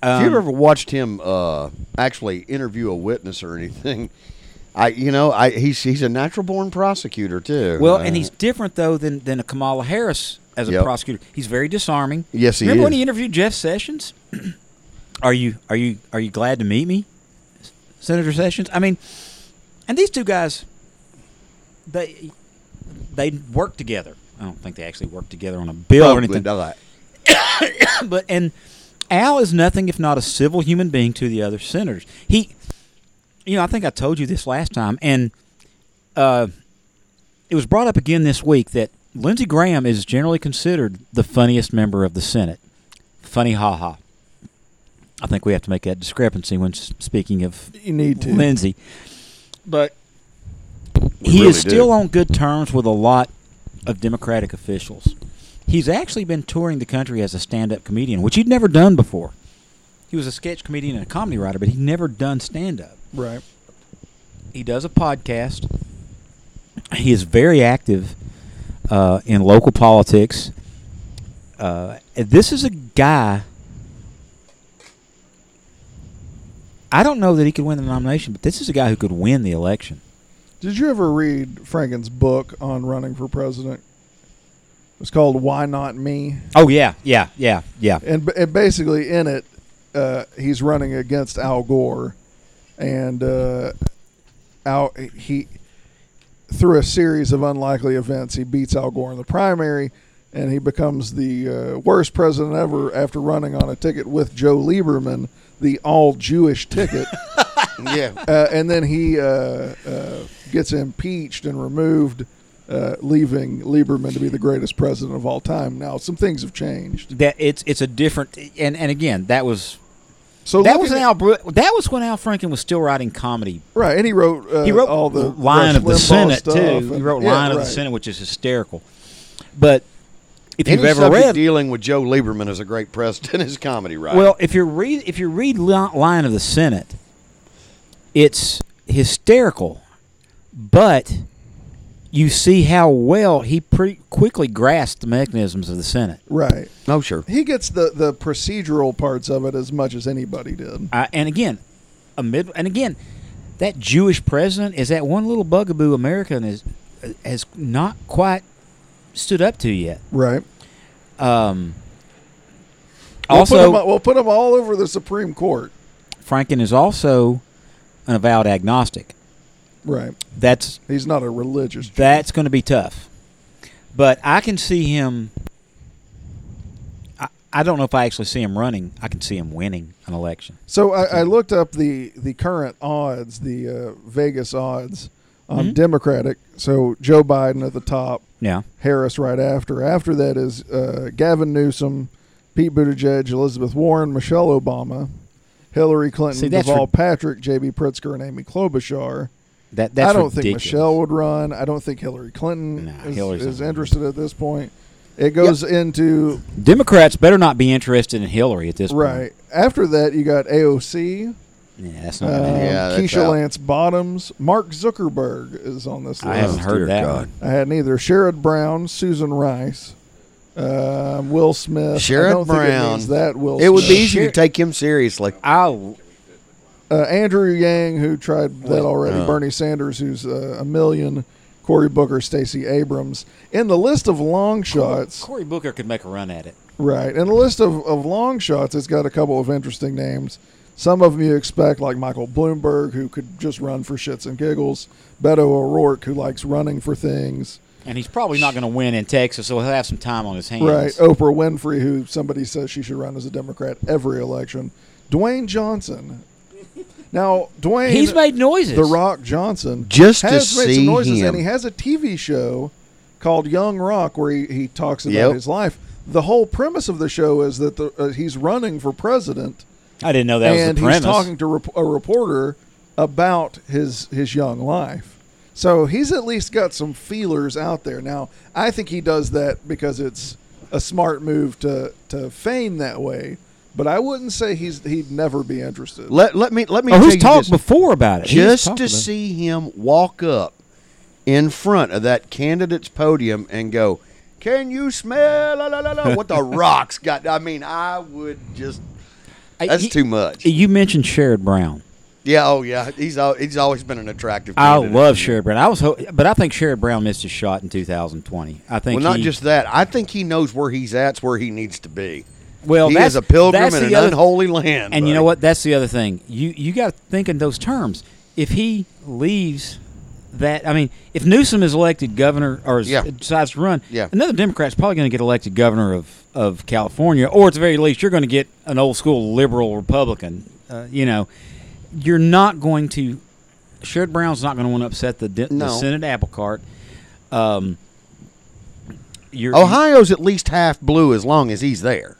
Have 0.06 0.20
you 0.22 0.28
Um, 0.28 0.34
ever 0.36 0.50
watched 0.50 0.90
him 0.90 1.20
uh, 1.22 1.70
actually 1.98 2.38
interview 2.42 2.90
a 2.90 2.94
witness 2.94 3.42
or 3.42 3.56
anything? 3.56 4.08
I, 4.74 4.88
you 4.88 5.10
know, 5.10 5.32
I 5.32 5.50
he's 5.50 5.82
he's 5.82 6.02
a 6.02 6.08
natural 6.08 6.44
born 6.44 6.70
prosecutor 6.70 7.40
too. 7.40 7.78
Well, 7.80 7.96
Uh, 7.96 8.04
and 8.04 8.14
he's 8.16 8.30
different 8.30 8.74
though 8.76 8.96
than 8.98 9.20
than 9.20 9.40
a 9.40 9.42
Kamala 9.42 9.84
Harris 9.84 10.38
as 10.56 10.68
a 10.68 10.72
Yep. 10.72 10.84
prosecutor. 10.84 11.24
He's 11.34 11.46
very 11.46 11.66
disarming. 11.68 12.24
Yes, 12.32 12.58
he 12.60 12.66
Remember 12.66 12.84
when 12.84 12.92
he 12.92 13.02
interviewed 13.02 13.32
Jeff 13.32 13.52
Sessions? 13.54 14.12
are 15.22 15.32
you 15.32 15.56
are 15.70 15.76
you 15.76 15.98
are 16.12 16.20
you 16.20 16.30
glad 16.30 16.58
to 16.58 16.64
meet 16.64 16.86
me, 16.86 17.04
Senator 18.00 18.32
Sessions? 18.34 18.68
I 18.72 18.78
mean, 18.78 18.98
and 19.88 19.96
these 19.96 20.10
two 20.10 20.24
guys, 20.24 20.66
they 21.90 22.30
they 23.14 23.30
work 23.52 23.76
together. 23.78 24.14
I 24.38 24.44
don't 24.44 24.58
think 24.58 24.76
they 24.76 24.84
actually 24.84 25.06
work 25.08 25.30
together 25.30 25.58
on 25.58 25.70
a 25.70 25.74
bill 25.74 26.04
or 26.04 26.20
probably 26.20 26.36
anything. 26.36 26.42
not. 26.44 26.76
but 28.10 28.26
and 28.28 28.52
Al 29.10 29.38
is 29.38 29.52
nothing 29.54 29.88
if 29.88 29.98
not 29.98 30.18
a 30.18 30.22
civil 30.22 30.60
human 30.60 30.90
being 30.90 31.12
to 31.14 31.28
the 31.28 31.42
other 31.42 31.58
senators. 31.58 32.06
He, 32.28 32.54
you 33.44 33.56
know, 33.56 33.62
I 33.62 33.66
think 33.66 33.84
I 33.84 33.90
told 33.90 34.18
you 34.18 34.26
this 34.26 34.46
last 34.46 34.72
time, 34.72 34.98
and 35.00 35.30
uh, 36.16 36.48
it 37.50 37.54
was 37.54 37.66
brought 37.66 37.86
up 37.86 37.96
again 37.96 38.24
this 38.24 38.42
week 38.42 38.70
that 38.72 38.90
Lindsey 39.14 39.46
Graham 39.46 39.86
is 39.86 40.04
generally 40.04 40.38
considered 40.38 40.98
the 41.12 41.22
funniest 41.22 41.72
member 41.72 42.04
of 42.04 42.14
the 42.14 42.20
Senate. 42.20 42.60
Funny, 43.22 43.52
ha 43.52 43.76
ha. 43.76 43.98
I 45.22 45.26
think 45.26 45.46
we 45.46 45.52
have 45.52 45.62
to 45.62 45.70
make 45.70 45.82
that 45.82 45.98
discrepancy 45.98 46.58
when 46.58 46.74
speaking 46.74 47.42
of 47.42 47.70
You 47.82 47.92
need 47.92 48.20
to. 48.22 48.34
Lindsey, 48.34 48.76
but 49.66 49.94
We 51.20 51.30
he 51.30 51.38
really 51.38 51.50
is 51.50 51.60
still 51.60 51.90
on 51.90 52.08
good 52.08 52.34
terms 52.34 52.72
with 52.72 52.84
a 52.84 52.90
lot 52.90 53.30
of 53.86 54.00
Democratic 54.00 54.52
officials. 54.52 55.14
He's 55.66 55.88
actually 55.88 56.24
been 56.24 56.42
touring 56.44 56.78
the 56.78 56.86
country 56.86 57.20
as 57.22 57.34
a 57.34 57.40
stand-up 57.40 57.84
comedian, 57.84 58.22
which 58.22 58.36
he'd 58.36 58.48
never 58.48 58.68
done 58.68 58.94
before. 58.94 59.32
He 60.08 60.16
was 60.16 60.26
a 60.26 60.32
sketch 60.32 60.62
comedian 60.62 60.96
and 60.96 61.04
a 61.04 61.08
comedy 61.08 61.38
writer, 61.38 61.58
but 61.58 61.68
he'd 61.68 61.78
never 61.78 62.06
done 62.06 62.38
stand-up. 62.38 62.96
Right. 63.12 63.42
He 64.52 64.62
does 64.62 64.84
a 64.84 64.88
podcast. 64.88 65.68
He 66.94 67.10
is 67.10 67.24
very 67.24 67.62
active 67.62 68.14
uh, 68.88 69.20
in 69.26 69.42
local 69.42 69.72
politics. 69.72 70.52
Uh, 71.58 71.98
this 72.14 72.52
is 72.52 72.62
a 72.64 72.70
guy. 72.70 73.42
I 76.92 77.02
don't 77.02 77.18
know 77.18 77.34
that 77.34 77.44
he 77.44 77.50
could 77.52 77.64
win 77.64 77.78
the 77.78 77.84
nomination, 77.84 78.32
but 78.32 78.42
this 78.42 78.60
is 78.60 78.68
a 78.68 78.72
guy 78.72 78.88
who 78.88 78.96
could 78.96 79.12
win 79.12 79.42
the 79.42 79.50
election. 79.50 80.00
Did 80.60 80.78
you 80.78 80.88
ever 80.88 81.12
read 81.12 81.66
Franken's 81.66 82.08
book 82.08 82.54
on 82.60 82.86
running 82.86 83.14
for 83.14 83.26
president? 83.28 83.82
It's 85.00 85.10
called 85.10 85.42
"Why 85.42 85.66
Not 85.66 85.94
Me," 85.94 86.36
Oh 86.54 86.68
yeah, 86.68 86.94
yeah, 87.04 87.28
yeah, 87.36 87.62
yeah. 87.80 87.98
and, 88.04 88.28
and 88.30 88.52
basically 88.52 89.10
in 89.10 89.26
it, 89.26 89.44
uh, 89.94 90.24
he's 90.38 90.62
running 90.62 90.94
against 90.94 91.38
Al 91.38 91.62
Gore, 91.62 92.14
and 92.78 93.22
uh, 93.22 93.72
Al 94.64 94.92
he 95.14 95.48
through 96.52 96.78
a 96.78 96.82
series 96.82 97.32
of 97.32 97.42
unlikely 97.42 97.96
events 97.96 98.34
he 98.34 98.44
beats 98.44 98.76
Al 98.76 98.90
Gore 98.90 99.12
in 99.12 99.18
the 99.18 99.24
primary, 99.24 99.90
and 100.32 100.52
he 100.52 100.58
becomes 100.58 101.14
the 101.14 101.48
uh, 101.48 101.78
worst 101.78 102.14
president 102.14 102.54
ever 102.54 102.94
after 102.94 103.20
running 103.20 103.54
on 103.54 103.68
a 103.68 103.76
ticket 103.76 104.06
with 104.06 104.34
Joe 104.34 104.56
Lieberman, 104.56 105.28
the 105.60 105.78
all 105.80 106.14
Jewish 106.14 106.68
ticket. 106.68 107.06
yeah. 107.94 108.12
uh, 108.28 108.48
and 108.52 108.70
then 108.70 108.82
he 108.82 109.18
uh, 109.18 109.74
uh, 109.86 110.24
gets 110.52 110.72
impeached 110.72 111.46
and 111.46 111.60
removed, 111.60 112.26
uh, 112.68 112.96
leaving 113.00 113.60
Lieberman 113.62 114.12
to 114.12 114.18
be 114.20 114.28
the 114.28 114.38
greatest 114.38 114.76
president 114.76 115.16
of 115.16 115.24
all 115.26 115.40
time. 115.40 115.78
Now, 115.78 115.96
some 115.98 116.16
things 116.16 116.42
have 116.42 116.52
changed. 116.52 117.18
That 117.18 117.36
it's 117.38 117.62
it's 117.66 117.80
a 117.80 117.86
different 117.86 118.36
and 118.58 118.76
and 118.76 118.90
again 118.90 119.26
that 119.26 119.46
was 119.46 119.78
So 120.44 120.62
that 120.64 120.78
was 120.80 120.90
when 120.90 120.98
at- 120.98 121.04
Al. 121.04 121.14
Bru- 121.14 121.36
That 121.52 121.72
was 121.74 121.90
when 121.90 122.02
Al 122.02 122.16
Franken 122.16 122.50
was 122.50 122.60
still 122.60 122.80
writing 122.80 123.10
comedy. 123.10 123.62
right, 123.74 123.96
and 123.96 124.06
he 124.06 124.12
wrote 124.12 124.50
uh, 124.52 124.64
he 124.64 124.72
wrote 124.72 124.88
all 124.88 125.10
the 125.10 125.28
Lion 125.28 125.68
Rush 125.68 125.76
of 125.76 125.84
the 125.84 125.90
Limbaugh 125.92 125.98
Senate 125.98 126.44
too. 126.44 126.50
and- 126.78 126.94
he 126.96 127.02
wrote 127.02 127.22
yeah, 127.22 127.32
Lion 127.32 127.52
of 127.52 127.58
the 127.58 127.66
Senate, 127.66 127.90
which 127.92 128.08
is 128.08 128.18
hysterical. 128.18 128.82
But 129.58 129.84
if 130.58 130.66
Any 130.66 130.76
you've 130.76 130.86
ever 130.98 131.10
read, 131.10 131.34
dealing 131.34 131.70
with 131.70 131.82
Joe 131.82 132.02
Lieberman 132.02 132.48
as 132.48 132.58
a 132.60 132.64
great 132.64 132.90
precedent 132.90 133.42
as 133.42 133.56
comedy 133.58 133.96
writer. 133.96 134.16
well, 134.18 134.36
if 134.40 134.54
you 134.54 134.64
read 134.64 135.02
if 135.06 135.18
you 135.18 135.28
read 135.28 135.56
Li- 135.58 135.90
Lion 135.94 136.24
of 136.24 136.32
the 136.32 136.40
Senate, 136.40 136.94
it's 138.14 138.60
hysterical, 138.86 139.82
but 140.52 141.18
you 142.16 142.28
see 142.30 142.62
how 142.64 142.88
well 142.88 143.40
he 143.40 143.60
pretty 143.60 144.00
quickly 144.10 144.48
grasped 144.48 145.00
the 145.02 145.06
mechanisms 145.06 145.68
of 145.68 145.76
the 145.76 145.82
Senate. 145.82 146.20
Right. 146.28 146.68
no, 146.88 147.00
sure. 147.00 147.22
He 147.28 147.44
gets 147.44 147.68
the 147.68 147.90
the 147.94 148.12
procedural 148.14 148.96
parts 148.96 149.28
of 149.28 149.44
it 149.44 149.54
as 149.54 149.70
much 149.72 149.94
as 149.94 150.06
anybody 150.06 150.52
did. 150.56 150.88
Uh, 150.92 151.06
and 151.12 151.28
again, 151.28 151.58
a 152.16 152.22
mid 152.22 152.50
and 152.56 152.66
again, 152.66 152.96
that 153.58 153.78
Jewish 153.78 154.24
president 154.24 154.74
is 154.76 154.88
that 154.88 155.06
one 155.06 155.26
little 155.26 155.44
bugaboo 155.44 155.92
American 155.94 156.44
is 156.44 156.64
has 157.24 157.44
not 157.54 157.96
quite 158.06 158.42
stood 159.14 159.42
up 159.42 159.58
to 159.58 159.70
yet. 159.70 160.00
Right. 160.10 160.42
Um, 161.18 161.74
We'll 163.28 163.44
put 163.44 163.58
'em- 163.58 163.74
also, 163.74 163.86
we'll 163.86 163.98
put 164.00 164.14
them 164.14 164.28
all 164.28 164.54
over 164.54 164.76
the 164.76 164.86
Supreme 164.86 165.34
Court. 165.34 165.72
Franken 166.24 166.60
is 166.60 166.72
also 166.72 167.40
an 168.06 168.14
avowed 168.14 168.46
agnostic. 168.46 169.15
Right. 169.86 170.12
That's 170.36 170.80
He's 170.88 171.06
not 171.06 171.22
a 171.22 171.30
religious. 171.30 171.88
That's 171.90 172.32
going 172.32 172.44
to 172.44 172.50
be 172.50 172.60
tough, 172.62 173.08
but 173.96 174.18
I 174.24 174.40
can 174.42 174.58
see 174.58 174.84
him. 174.92 175.30
I, 177.18 177.28
I 177.52 177.62
don't 177.62 177.78
know 177.78 177.84
if 177.84 177.94
I 177.94 178.04
actually 178.04 178.24
see 178.26 178.42
him 178.42 178.58
running. 178.58 178.92
I 179.00 179.08
can 179.08 179.20
see 179.20 179.36
him 179.36 179.52
winning 179.54 179.94
an 180.06 180.14
election. 180.14 180.58
So 180.66 180.92
I, 180.92 181.20
I 181.20 181.22
looked 181.22 181.52
up 181.52 181.72
the 181.72 182.12
the 182.16 182.34
current 182.34 182.76
odds, 182.82 183.40
the 183.40 183.68
uh, 183.68 183.92
Vegas 184.06 184.52
odds 184.54 185.08
on 185.48 185.66
Mhm. 185.66 185.74
Democratic. 185.74 186.38
So 186.56 186.96
Joe 187.00 187.22
Biden 187.22 187.64
at 187.64 187.72
the 187.72 187.80
top, 187.80 188.22
Yeah, 188.40 188.62
Harris 188.80 189.18
right 189.18 189.38
after. 189.38 189.82
After 189.82 190.14
that 190.16 190.36
is 190.36 190.64
uh, 190.70 191.10
Gavin 191.14 191.52
Newsom, 191.52 192.08
Pete 192.56 192.72
Buttigieg, 192.74 193.30
Elizabeth 193.30 193.74
Warren, 193.74 194.12
Michelle 194.12 194.48
Obama, 194.48 195.08
Hillary 195.70 196.10
Clinton, 196.10 196.40
See, 196.40 196.48
Deval 196.48 196.80
rid- 196.80 196.92
Patrick, 196.92 197.40
J.B. 197.40 197.70
Pritzker, 197.72 198.14
and 198.14 198.22
Amy 198.22 198.42
Klobuchar. 198.42 199.28
That 199.72 199.94
that's 199.94 200.10
I 200.10 200.12
don't 200.12 200.30
think. 200.30 200.54
Michelle 200.54 200.98
would 200.98 201.10
run. 201.10 201.52
I 201.52 201.64
don't 201.64 201.82
think 201.82 202.00
Hillary 202.00 202.30
Clinton 202.30 202.86
Nah, 202.86 203.04
is, 203.32 203.44
is 203.46 203.60
interested 203.60 204.02
at 204.02 204.14
this 204.14 204.32
point. 204.32 204.72
It 205.18 205.30
goes 205.30 205.62
into 205.62 206.40
Democrats 206.62 207.16
better 207.16 207.38
not 207.38 207.56
be 207.56 207.72
interested 207.72 208.20
in 208.22 208.28
Hillary 208.28 208.68
at 208.68 208.76
this 208.76 208.92
point. 208.92 209.02
right 209.04 209.32
after 209.52 209.86
that. 209.86 210.12
You 210.12 210.24
got 210.24 210.46
AOC. 210.46 211.34
Yeah, 211.78 212.02
that's 212.02 212.22
um, 212.22 212.30
not. 212.30 212.38
gonna. 212.38 212.58
Yeah, 212.58 212.88
that's 212.90 213.02
Keisha 213.02 213.22
out. 213.24 213.30
Lance 213.32 213.56
Bottoms, 213.56 214.32
Mark 214.38 214.68
Zuckerberg 214.68 215.54
is 215.66 215.86
on 215.86 216.04
this 216.04 216.22
list. 216.22 216.26
I 216.26 216.36
haven't 216.36 216.58
heard 216.60 216.78
Dear 216.78 216.86
that. 216.86 217.02
God. 217.04 217.16
one. 217.16 217.32
I 217.42 217.52
had 217.52 217.68
neither 217.68 217.96
Sherrod 217.98 218.40
Brown, 218.40 218.88
Susan 218.88 219.32
Rice, 219.34 219.94
um, 220.56 221.30
Will 221.30 221.52
Smith. 221.54 221.96
I 221.96 221.98
Sherrod 221.98 222.30
don't 222.30 222.46
think 222.46 222.56
it 222.58 222.66
Brown. 222.68 222.90
means 222.92 223.08
that 223.08 223.36
Will. 223.36 223.58
It 223.60 223.68
would 223.68 223.80
be 223.82 223.86
Smith. 223.86 223.98
easy 223.98 224.20
to 224.20 224.30
take 224.30 224.58
him 224.58 224.72
seriously. 224.72 225.32
I'll 225.44 225.98
uh, 226.90 227.02
Andrew 227.02 227.50
Yang, 227.52 227.98
who 227.98 228.16
tried 228.16 228.62
that 228.64 228.82
already. 228.82 229.16
Oh. 229.16 229.26
Bernie 229.26 229.50
Sanders, 229.50 229.98
who's 229.98 230.26
uh, 230.26 230.56
a 230.60 230.64
million. 230.64 231.24
Cory 231.62 231.88
Booker, 231.88 232.20
Stacey 232.20 232.64
Abrams. 232.64 233.26
In 233.50 233.66
the 233.66 233.76
list 233.76 234.06
of 234.06 234.20
long 234.20 234.62
shots, 234.62 235.24
Cory 235.24 235.42
Booker 235.42 235.72
could 235.72 235.86
make 235.88 236.04
a 236.04 236.08
run 236.08 236.30
at 236.30 236.46
it. 236.46 236.54
right? 236.78 237.08
In 237.14 237.26
the 237.26 237.34
list 237.34 237.60
of, 237.60 237.84
of 237.84 238.06
long 238.06 238.38
shots, 238.38 238.76
it's 238.76 238.86
got 238.86 239.04
a 239.04 239.10
couple 239.10 239.40
of 239.40 239.50
interesting 239.50 239.96
names. 239.96 240.38
Some 240.76 241.02
of 241.02 241.12
them 241.14 241.22
you 241.22 241.34
expect, 241.34 241.80
like 241.80 241.96
Michael 241.96 242.28
Bloomberg, 242.28 242.92
who 242.92 243.08
could 243.08 243.40
just 243.40 243.58
run 243.58 243.82
for 243.82 243.96
shits 243.96 244.26
and 244.26 244.38
giggles. 244.38 244.86
Beto 245.20 245.38
O'Rourke, 245.38 246.04
who 246.04 246.14
likes 246.14 246.44
running 246.44 246.80
for 246.80 246.94
things. 246.94 247.58
And 247.84 247.96
he's 247.96 248.06
probably 248.08 248.38
not 248.38 248.52
going 248.54 248.62
to 248.62 248.68
win 248.68 248.94
in 248.94 249.04
Texas, 249.04 249.48
so 249.48 249.58
he'll 249.58 249.66
have 249.68 249.86
some 249.86 249.98
time 249.98 250.24
on 250.26 250.36
his 250.36 250.48
hands. 250.48 250.62
Right. 250.64 250.92
Oprah 250.92 251.34
Winfrey, 251.34 251.80
who 251.80 252.04
somebody 252.06 252.44
says 252.44 252.70
she 252.70 252.82
should 252.82 252.96
run 252.96 253.16
as 253.16 253.26
a 253.26 253.30
Democrat 253.30 253.78
every 253.88 254.20
election. 254.20 254.70
Dwayne 255.10 255.46
Johnson. 255.46 256.22
Now, 257.12 257.48
Dwayne, 257.60 257.90
He's 257.90 258.12
made 258.14 258.34
noises. 258.34 258.76
The 258.76 258.84
Rock 258.84 259.22
Johnson, 259.22 259.86
Just 259.88 260.20
to 260.22 260.30
made 260.32 260.42
see 260.42 260.74
some 260.76 260.86
noises, 260.86 261.18
him. 261.20 261.26
and 261.28 261.36
he 261.36 261.42
has 261.44 261.64
a 261.64 261.70
TV 261.70 262.18
show 262.18 262.70
called 263.20 263.46
Young 263.46 263.78
Rock 263.78 264.18
where 264.18 264.30
he, 264.30 264.46
he 264.46 264.68
talks 264.68 265.04
about 265.04 265.14
Yep. 265.14 265.32
his 265.34 265.46
life. 265.46 265.78
The 266.06 266.22
whole 266.22 266.46
premise 266.46 266.88
of 266.88 266.98
the 266.98 267.08
show 267.08 267.40
is 267.42 267.58
that 267.58 267.76
the, 267.76 267.92
uh, 267.98 268.08
he's 268.08 268.36
running 268.36 268.78
for 268.80 268.92
president, 268.92 269.64
I 270.02 270.12
didn't 270.12 270.26
know 270.26 270.38
that 270.40 270.52
was 270.52 270.60
and 270.60 270.78
the 270.78 270.92
he's 270.92 271.00
talking 271.00 271.36
to 271.38 271.46
rep- 271.46 271.74
a 271.76 271.84
reporter 271.84 272.56
about 272.98 273.58
his 273.68 274.06
his 274.08 274.34
young 274.34 274.60
life. 274.60 275.16
So 275.54 275.86
he's 275.86 276.12
at 276.12 276.24
least 276.24 276.52
got 276.52 276.74
some 276.74 276.92
feelers 276.92 277.56
out 277.56 277.84
there. 277.84 278.02
Now, 278.02 278.28
I 278.54 278.70
think 278.70 278.90
he 278.90 279.00
does 279.00 279.30
that 279.30 279.66
because 279.66 279.98
it's 280.00 280.36
a 280.70 280.80
smart 280.80 281.22
move 281.22 281.58
to 281.60 281.92
to 282.10 282.30
feign 282.30 282.76
that 282.78 283.00
way. 283.00 283.38
But 283.76 283.86
I 283.86 283.98
wouldn't 283.98 284.32
say 284.32 284.54
he's 284.54 284.82
he'd 284.82 285.10
never 285.10 285.44
be 285.44 285.60
interested. 285.60 286.10
Let 286.10 286.34
let 286.34 286.52
me 286.52 286.64
let 286.64 286.84
me 286.84 286.92
oh, 286.92 286.96
tell 286.96 287.04
who's 287.04 287.14
you 287.14 287.20
talked 287.20 287.50
this. 287.50 287.50
before 287.50 287.92
about 287.92 288.22
it? 288.22 288.26
Just 288.26 288.64
to 288.64 288.70
about 288.70 288.80
it. 288.80 288.88
see 288.88 289.34
him 289.34 289.70
walk 289.76 290.22
up 290.22 290.54
in 291.26 291.50
front 291.50 291.92
of 291.92 292.02
that 292.02 292.30
candidate's 292.30 292.88
podium 292.88 293.46
and 293.50 293.70
go, 293.70 294.00
"Can 294.40 294.70
you 294.70 294.90
smell 294.90 295.58
la, 295.58 295.66
la, 295.66 295.80
la, 295.80 295.92
la, 295.92 296.14
what 296.14 296.28
the 296.28 296.42
rocks 296.42 296.96
got?" 296.96 297.26
I 297.26 297.38
mean, 297.38 297.62
I 297.62 297.98
would 297.98 298.38
just. 298.54 298.80
That's 299.58 299.82
he- 299.82 299.88
too 299.90 300.04
much. 300.04 300.46
You 300.46 300.68
mentioned 300.68 301.04
Sherrod 301.04 301.40
Brown. 301.40 301.82
Yeah, 302.24 302.48
oh 302.48 302.62
yeah, 302.62 302.90
he's 302.90 303.18
he's 303.38 303.56
always 303.58 303.84
been 303.84 303.98
an 303.98 304.08
attractive. 304.08 304.54
I 304.56 304.78
love 304.78 305.16
Sherrod 305.16 305.44
Brown. 305.44 305.58
I 305.58 305.68
was, 305.68 305.80
ho- 305.80 305.96
but 306.12 306.26
I 306.26 306.32
think 306.32 306.52
Sherrod 306.54 306.80
Brown 306.80 307.04
missed 307.04 307.22
his 307.22 307.30
shot 307.30 307.62
in 307.62 307.68
2020. 307.68 308.62
I 308.68 308.78
think. 308.78 309.00
Well, 309.00 309.10
not 309.10 309.18
he- 309.18 309.22
just 309.22 309.42
that. 309.42 309.66
I 309.68 309.84
think 309.84 310.10
he 310.10 310.24
knows 310.24 310.54
where 310.54 310.70
he's 310.70 310.94
at's 310.94 311.22
where 311.22 311.36
he 311.36 311.50
needs 311.50 311.78
to 311.80 311.90
be. 311.90 312.24
Well, 312.66 312.88
he 312.88 312.94
that's, 312.94 313.08
is 313.12 313.16
a 313.16 313.22
pilgrim 313.22 313.62
in 313.64 313.70
the 313.70 313.86
an 313.86 313.94
other- 313.94 314.06
unholy 314.08 314.46
land. 314.46 314.92
And 314.94 315.06
you 315.08 315.14
know 315.14 315.22
what? 315.24 315.40
That's 315.40 315.62
the 315.62 315.74
other 315.74 315.86
thing. 315.86 316.20
You 316.28 316.52
you 316.56 316.72
got 316.72 316.92
to 316.94 316.98
think 317.10 317.28
in 317.28 317.38
those 317.38 317.58
terms. 317.58 318.02
If 318.36 318.50
he 318.50 318.84
leaves 319.06 319.78
that, 320.34 320.66
I 320.68 320.74
mean, 320.74 320.90
if 321.14 321.24
Newsom 321.24 321.62
is 321.62 321.72
elected 321.72 322.16
governor 322.16 322.60
or 322.66 322.80
is- 322.80 322.90
Yeah. 322.90 323.02
decides 323.02 323.52
to 323.52 323.60
run, 323.60 323.80
Yeah. 323.90 324.08
another 324.12 324.34
Democrat's 324.34 324.74
probably 324.74 324.96
going 324.96 325.06
to 325.08 325.14
get 325.14 325.22
elected 325.22 325.54
governor 325.54 325.94
of, 325.94 326.24
of 326.34 326.66
California, 326.66 327.26
or 327.26 327.48
at 327.48 327.54
the 327.54 327.60
very 327.60 327.78
least, 327.78 328.02
you're 328.02 328.10
going 328.10 328.22
to 328.22 328.26
get 328.26 328.46
an 328.66 328.78
old 328.78 328.96
school 328.98 329.34
liberal 329.34 329.76
Republican. 329.76 330.50
Uh, 330.68 330.84
you 330.90 331.06
know, 331.06 331.28
you're 331.98 332.18
not 332.18 332.60
going 332.60 332.88
to. 332.90 333.18
Sherrod 333.82 334.10
Brown's 334.12 334.42
not 334.42 334.56
going 334.56 334.66
to 334.66 334.70
want 334.70 334.82
to 334.82 334.86
upset 334.86 335.18
the, 335.20 335.28
the 335.28 335.48
No. 335.50 335.68
Senate 335.68 336.04
apple 336.04 336.28
cart. 336.28 336.60
Um, 337.32 337.78
Ohio's 339.34 340.10
at 340.10 340.20
least 340.20 340.48
half 340.48 340.80
blue 340.80 341.14
as 341.14 341.24
long 341.24 341.50
as 341.50 341.60
he's 341.60 341.82
there. 341.82 342.16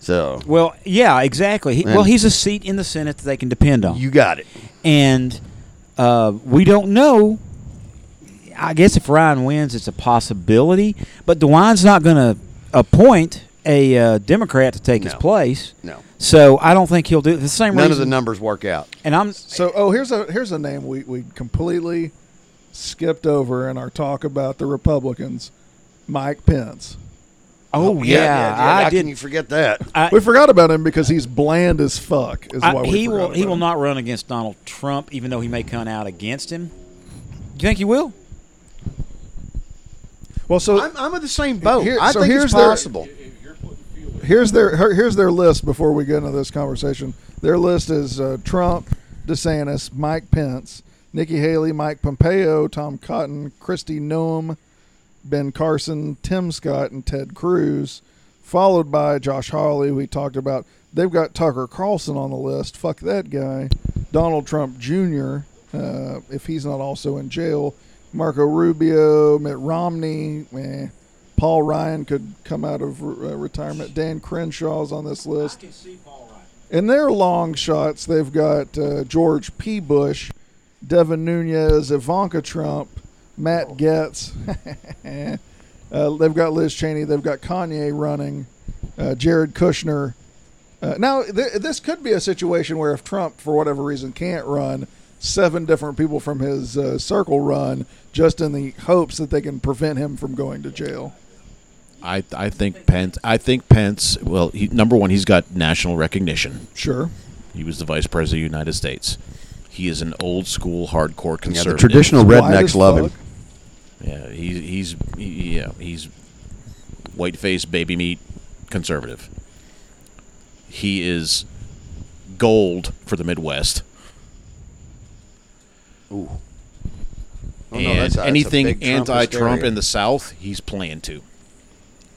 So 0.00 0.40
Well, 0.46 0.76
yeah, 0.84 1.20
exactly. 1.22 1.74
He, 1.74 1.84
well, 1.84 2.04
he's 2.04 2.24
a 2.24 2.30
seat 2.30 2.64
in 2.64 2.76
the 2.76 2.84
Senate 2.84 3.18
that 3.18 3.24
they 3.24 3.36
can 3.36 3.48
depend 3.48 3.84
on. 3.84 3.96
you 3.96 4.10
got 4.10 4.38
it. 4.38 4.46
and 4.84 5.40
uh, 5.96 6.32
we 6.44 6.64
don't 6.64 6.92
know. 6.92 7.38
I 8.56 8.74
guess 8.74 8.96
if 8.96 9.08
Ryan 9.08 9.44
wins, 9.44 9.74
it's 9.74 9.88
a 9.88 9.92
possibility, 9.92 10.96
but 11.26 11.38
DeWine's 11.38 11.84
not 11.84 12.02
going 12.02 12.16
to 12.16 12.40
appoint 12.72 13.44
a 13.64 13.98
uh, 13.98 14.18
Democrat 14.18 14.72
to 14.74 14.80
take 14.80 15.04
his 15.04 15.14
place. 15.14 15.74
No, 15.82 16.02
So 16.18 16.58
I 16.58 16.74
don't 16.74 16.88
think 16.88 17.06
he'll 17.06 17.22
do 17.22 17.34
it. 17.34 17.36
The 17.36 17.48
same 17.48 17.74
none 17.74 17.88
reason. 17.88 17.92
of 17.92 17.98
the 17.98 18.06
numbers 18.06 18.40
work 18.40 18.64
out. 18.64 18.88
and 19.04 19.14
I'm 19.14 19.32
So, 19.32 19.72
oh, 19.74 19.90
here's 19.90 20.10
a 20.10 20.30
here's 20.32 20.52
a 20.52 20.58
name 20.58 20.86
we, 20.86 21.02
we 21.04 21.24
completely 21.34 22.12
skipped 22.72 23.26
over 23.26 23.68
in 23.68 23.76
our 23.76 23.90
talk 23.90 24.24
about 24.24 24.58
the 24.58 24.66
Republicans. 24.66 25.50
Mike 26.06 26.46
Pence. 26.46 26.96
Oh 27.74 28.02
yeah, 28.02 28.54
How 28.56 28.76
I 28.78 28.82
can 28.84 29.04
did. 29.04 29.08
you 29.08 29.16
forget 29.16 29.50
that? 29.50 29.82
I, 29.94 30.08
We 30.10 30.20
forgot 30.20 30.48
about 30.48 30.70
him 30.70 30.82
because 30.82 31.06
he's 31.08 31.26
bland 31.26 31.80
as 31.82 31.98
fuck. 31.98 32.46
Is 32.54 32.62
I- 32.62 32.72
why 32.74 32.82
we 32.82 32.88
he 33.00 33.08
will. 33.08 33.24
about 33.26 33.36
He 33.36 33.44
will 33.44 33.52
him. 33.54 33.58
not 33.60 33.78
run 33.78 33.98
against 33.98 34.26
Donald 34.28 34.56
Trump, 34.64 35.12
even 35.12 35.30
though 35.30 35.40
he 35.40 35.48
may 35.48 35.62
come 35.62 35.86
out 35.86 36.06
against 36.06 36.50
him. 36.50 36.68
Do 36.68 37.62
you 37.64 37.68
think 37.68 37.78
he 37.78 37.84
will? 37.84 38.12
Well, 40.48 40.60
so 40.60 40.80
I'm, 40.80 40.96
I'm 40.96 41.14
in 41.14 41.20
the 41.20 41.28
same 41.28 41.58
boat. 41.58 41.82
Here- 41.82 41.98
I 42.00 42.12
so 42.12 42.20
think 42.20 42.32
here's 42.32 42.44
it's 42.44 42.54
their- 42.54 42.68
possible. 42.68 43.08
here's 44.22 44.52
their 44.52 44.94
here's 44.94 45.16
their 45.16 45.30
list 45.30 45.64
before 45.64 45.92
we 45.92 46.04
get 46.04 46.16
into 46.18 46.30
this 46.30 46.50
conversation. 46.50 47.12
Their 47.42 47.58
list 47.58 47.90
is 47.90 48.18
uh, 48.18 48.38
Trump, 48.44 48.96
DeSantis, 49.26 49.92
Mike 49.94 50.30
Pence, 50.30 50.82
Nikki 51.12 51.38
Haley, 51.38 51.72
Mike 51.72 52.00
Pompeo, 52.02 52.66
Tom 52.66 52.96
Cotton, 52.98 53.52
Kristi 53.60 54.00
Noem, 54.00 54.56
Ben 55.28 55.52
Carson, 55.52 56.16
Tim 56.22 56.52
Scott, 56.52 56.90
and 56.90 57.04
Ted 57.04 57.34
Cruz, 57.34 58.02
followed 58.42 58.90
by 58.90 59.18
Josh 59.18 59.50
Hawley, 59.50 59.90
we 59.90 60.06
talked 60.06 60.36
about. 60.36 60.66
They've 60.92 61.10
got 61.10 61.34
Tucker 61.34 61.66
Carlson 61.66 62.16
on 62.16 62.30
the 62.30 62.36
list. 62.36 62.76
Fuck 62.76 63.00
that 63.00 63.28
guy. 63.28 63.68
Donald 64.10 64.46
Trump 64.46 64.78
Jr. 64.78 65.40
Uh, 65.72 66.20
if 66.30 66.46
he's 66.46 66.64
not 66.64 66.80
also 66.80 67.18
in 67.18 67.28
jail. 67.28 67.74
Marco 68.12 68.44
Rubio, 68.44 69.38
Mitt 69.38 69.58
Romney, 69.58 70.46
eh. 70.56 70.88
Paul 71.36 71.62
Ryan 71.62 72.04
could 72.04 72.34
come 72.44 72.64
out 72.64 72.82
of 72.82 73.02
uh, 73.02 73.36
retirement. 73.36 73.94
Dan 73.94 74.18
Crenshaw's 74.18 74.90
on 74.90 75.04
this 75.04 75.24
list. 75.24 75.60
can 75.60 75.72
see 75.72 75.98
Paul 76.04 76.28
Ryan. 76.32 76.46
In 76.70 76.86
their 76.88 77.10
long 77.10 77.54
shots, 77.54 78.06
they've 78.06 78.32
got 78.32 78.76
uh, 78.76 79.04
George 79.04 79.56
P. 79.56 79.78
Bush, 79.78 80.32
Devin 80.84 81.24
Nunes, 81.24 81.92
Ivanka 81.92 82.42
Trump, 82.42 82.88
Matt 83.38 83.76
Gaetz. 83.76 84.32
uh, 85.92 86.10
they've 86.16 86.34
got 86.34 86.52
Liz 86.52 86.74
Cheney. 86.74 87.04
They've 87.04 87.22
got 87.22 87.40
Kanye 87.40 87.90
running, 87.96 88.46
uh, 88.96 89.14
Jared 89.14 89.54
Kushner. 89.54 90.14
Uh, 90.80 90.94
now, 90.98 91.22
th- 91.22 91.54
this 91.54 91.80
could 91.80 92.02
be 92.02 92.12
a 92.12 92.20
situation 92.20 92.78
where 92.78 92.92
if 92.92 93.02
Trump, 93.02 93.40
for 93.40 93.54
whatever 93.56 93.82
reason, 93.82 94.12
can't 94.12 94.46
run, 94.46 94.86
seven 95.18 95.64
different 95.64 95.98
people 95.98 96.20
from 96.20 96.38
his 96.38 96.76
uh, 96.78 96.98
circle 96.98 97.40
run 97.40 97.86
just 98.12 98.40
in 98.40 98.52
the 98.52 98.70
hopes 98.82 99.16
that 99.18 99.30
they 99.30 99.40
can 99.40 99.58
prevent 99.60 99.98
him 99.98 100.16
from 100.16 100.34
going 100.34 100.62
to 100.62 100.70
jail. 100.70 101.14
I 102.00 102.22
I 102.32 102.48
think 102.48 102.86
Pence. 102.86 103.18
I 103.24 103.38
think 103.38 103.68
Pence. 103.68 104.16
Well, 104.22 104.50
he, 104.50 104.68
number 104.68 104.96
one, 104.96 105.10
he's 105.10 105.24
got 105.24 105.50
national 105.50 105.96
recognition. 105.96 106.68
Sure. 106.74 107.10
He 107.54 107.64
was 107.64 107.80
the 107.80 107.84
vice 107.84 108.06
president 108.06 108.44
of 108.44 108.50
the 108.52 108.56
United 108.56 108.72
States. 108.74 109.18
He 109.68 109.88
is 109.88 110.00
an 110.00 110.14
old 110.20 110.46
school, 110.46 110.88
hardcore 110.88 111.38
Yeah, 111.38 111.42
conservative. 111.42 111.72
the 111.72 111.78
traditional 111.78 112.24
rednecks 112.24 112.62
as 112.62 112.76
love 112.76 112.98
him. 112.98 113.12
Yeah, 114.00 114.28
he, 114.28 114.60
he's 114.60 114.96
he, 115.16 115.56
yeah 115.56 115.72
he's 115.78 116.08
white 117.14 117.36
face 117.36 117.64
baby 117.64 117.96
meat 117.96 118.18
conservative. 118.70 119.28
He 120.68 121.08
is 121.08 121.44
gold 122.36 122.92
for 123.06 123.16
the 123.16 123.24
Midwest. 123.24 123.82
Ooh. 126.12 126.30
Oh, 127.70 127.78
no, 127.78 127.90
and 127.90 127.98
that's 127.98 128.16
that's 128.16 128.26
anything 128.26 128.82
anti-Trump 128.82 129.62
in 129.62 129.74
the 129.74 129.82
South, 129.82 130.30
he's 130.32 130.60
playing 130.60 131.02
to. 131.02 131.22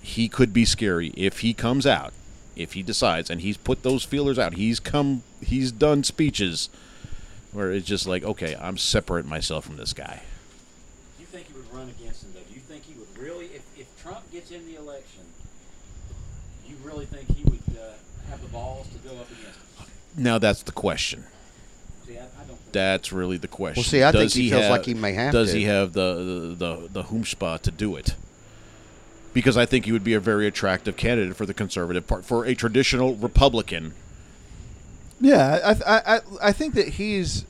He 0.01 0.29
could 0.29 0.53
be 0.53 0.63
scary 0.63 1.11
if 1.17 1.39
he 1.39 1.53
comes 1.53 1.85
out, 1.85 2.13
if 2.55 2.73
he 2.73 2.83
decides, 2.83 3.29
and 3.29 3.41
he's 3.41 3.57
put 3.57 3.83
those 3.83 4.05
feelers 4.05 4.39
out. 4.39 4.53
He's 4.53 4.79
come, 4.79 5.23
he's 5.41 5.71
done 5.71 6.05
speeches 6.05 6.69
where 7.51 7.71
it's 7.71 7.85
just 7.85 8.07
like, 8.07 8.23
okay, 8.23 8.55
I'm 8.61 8.77
separating 8.77 9.29
myself 9.29 9.65
from 9.65 9.75
this 9.75 9.91
guy. 9.91 10.21
Do 11.17 11.23
you 11.23 11.27
think 11.27 11.47
he 11.47 11.53
would 11.53 11.59
run 11.73 11.89
against 11.89 12.23
him, 12.23 12.31
though? 12.33 12.39
Do 12.47 12.53
you 12.53 12.59
think 12.61 12.83
he 12.83 12.93
would 12.99 13.17
really, 13.17 13.45
if, 13.47 13.63
if 13.77 14.01
Trump 14.01 14.19
gets 14.31 14.51
in 14.51 14.65
the 14.67 14.75
election, 14.79 15.21
do 16.65 16.71
you 16.71 16.77
really 16.83 17.05
think 17.05 17.27
he 17.35 17.43
would 17.43 17.59
uh, 17.77 17.93
have 18.29 18.41
the 18.41 18.47
balls 18.49 18.87
to 18.89 18.97
go 19.07 19.15
up 19.15 19.27
against 19.31 19.59
him? 19.79 19.87
Now 20.17 20.37
that's 20.37 20.63
the 20.63 20.71
question. 20.71 21.23
See, 22.05 22.17
I, 22.17 22.23
I 22.23 22.27
That's 22.71 23.11
really 23.13 23.37
the 23.37 23.47
question. 23.47 23.79
Well, 23.81 23.85
see, 23.85 24.03
I 24.03 24.11
think 24.11 24.23
Does 24.23 24.33
he 24.33 24.49
feels 24.49 24.63
have- 24.63 24.71
like 24.71 24.85
he 24.85 24.93
may 24.93 25.13
have 25.13 25.31
Does 25.33 25.51
to. 25.51 25.57
he 25.57 25.63
have 25.65 25.93
the 25.93 26.15
the 26.15 26.55
the, 26.65 26.87
the 26.91 27.03
whomspa 27.03 27.59
to 27.61 27.71
do 27.71 27.95
it? 27.95 28.15
Because 29.33 29.55
I 29.55 29.65
think 29.65 29.85
he 29.85 29.93
would 29.93 30.03
be 30.03 30.13
a 30.13 30.19
very 30.19 30.45
attractive 30.45 30.97
candidate 30.97 31.37
for 31.37 31.45
the 31.45 31.53
conservative 31.53 32.05
part, 32.05 32.25
for 32.25 32.43
a 32.45 32.53
traditional 32.53 33.15
Republican. 33.15 33.93
Yeah, 35.21 35.59
I, 35.63 35.71
I, 35.95 36.15
I, 36.17 36.19
I 36.41 36.51
think 36.51 36.73
that 36.73 36.89
he's 36.89 37.45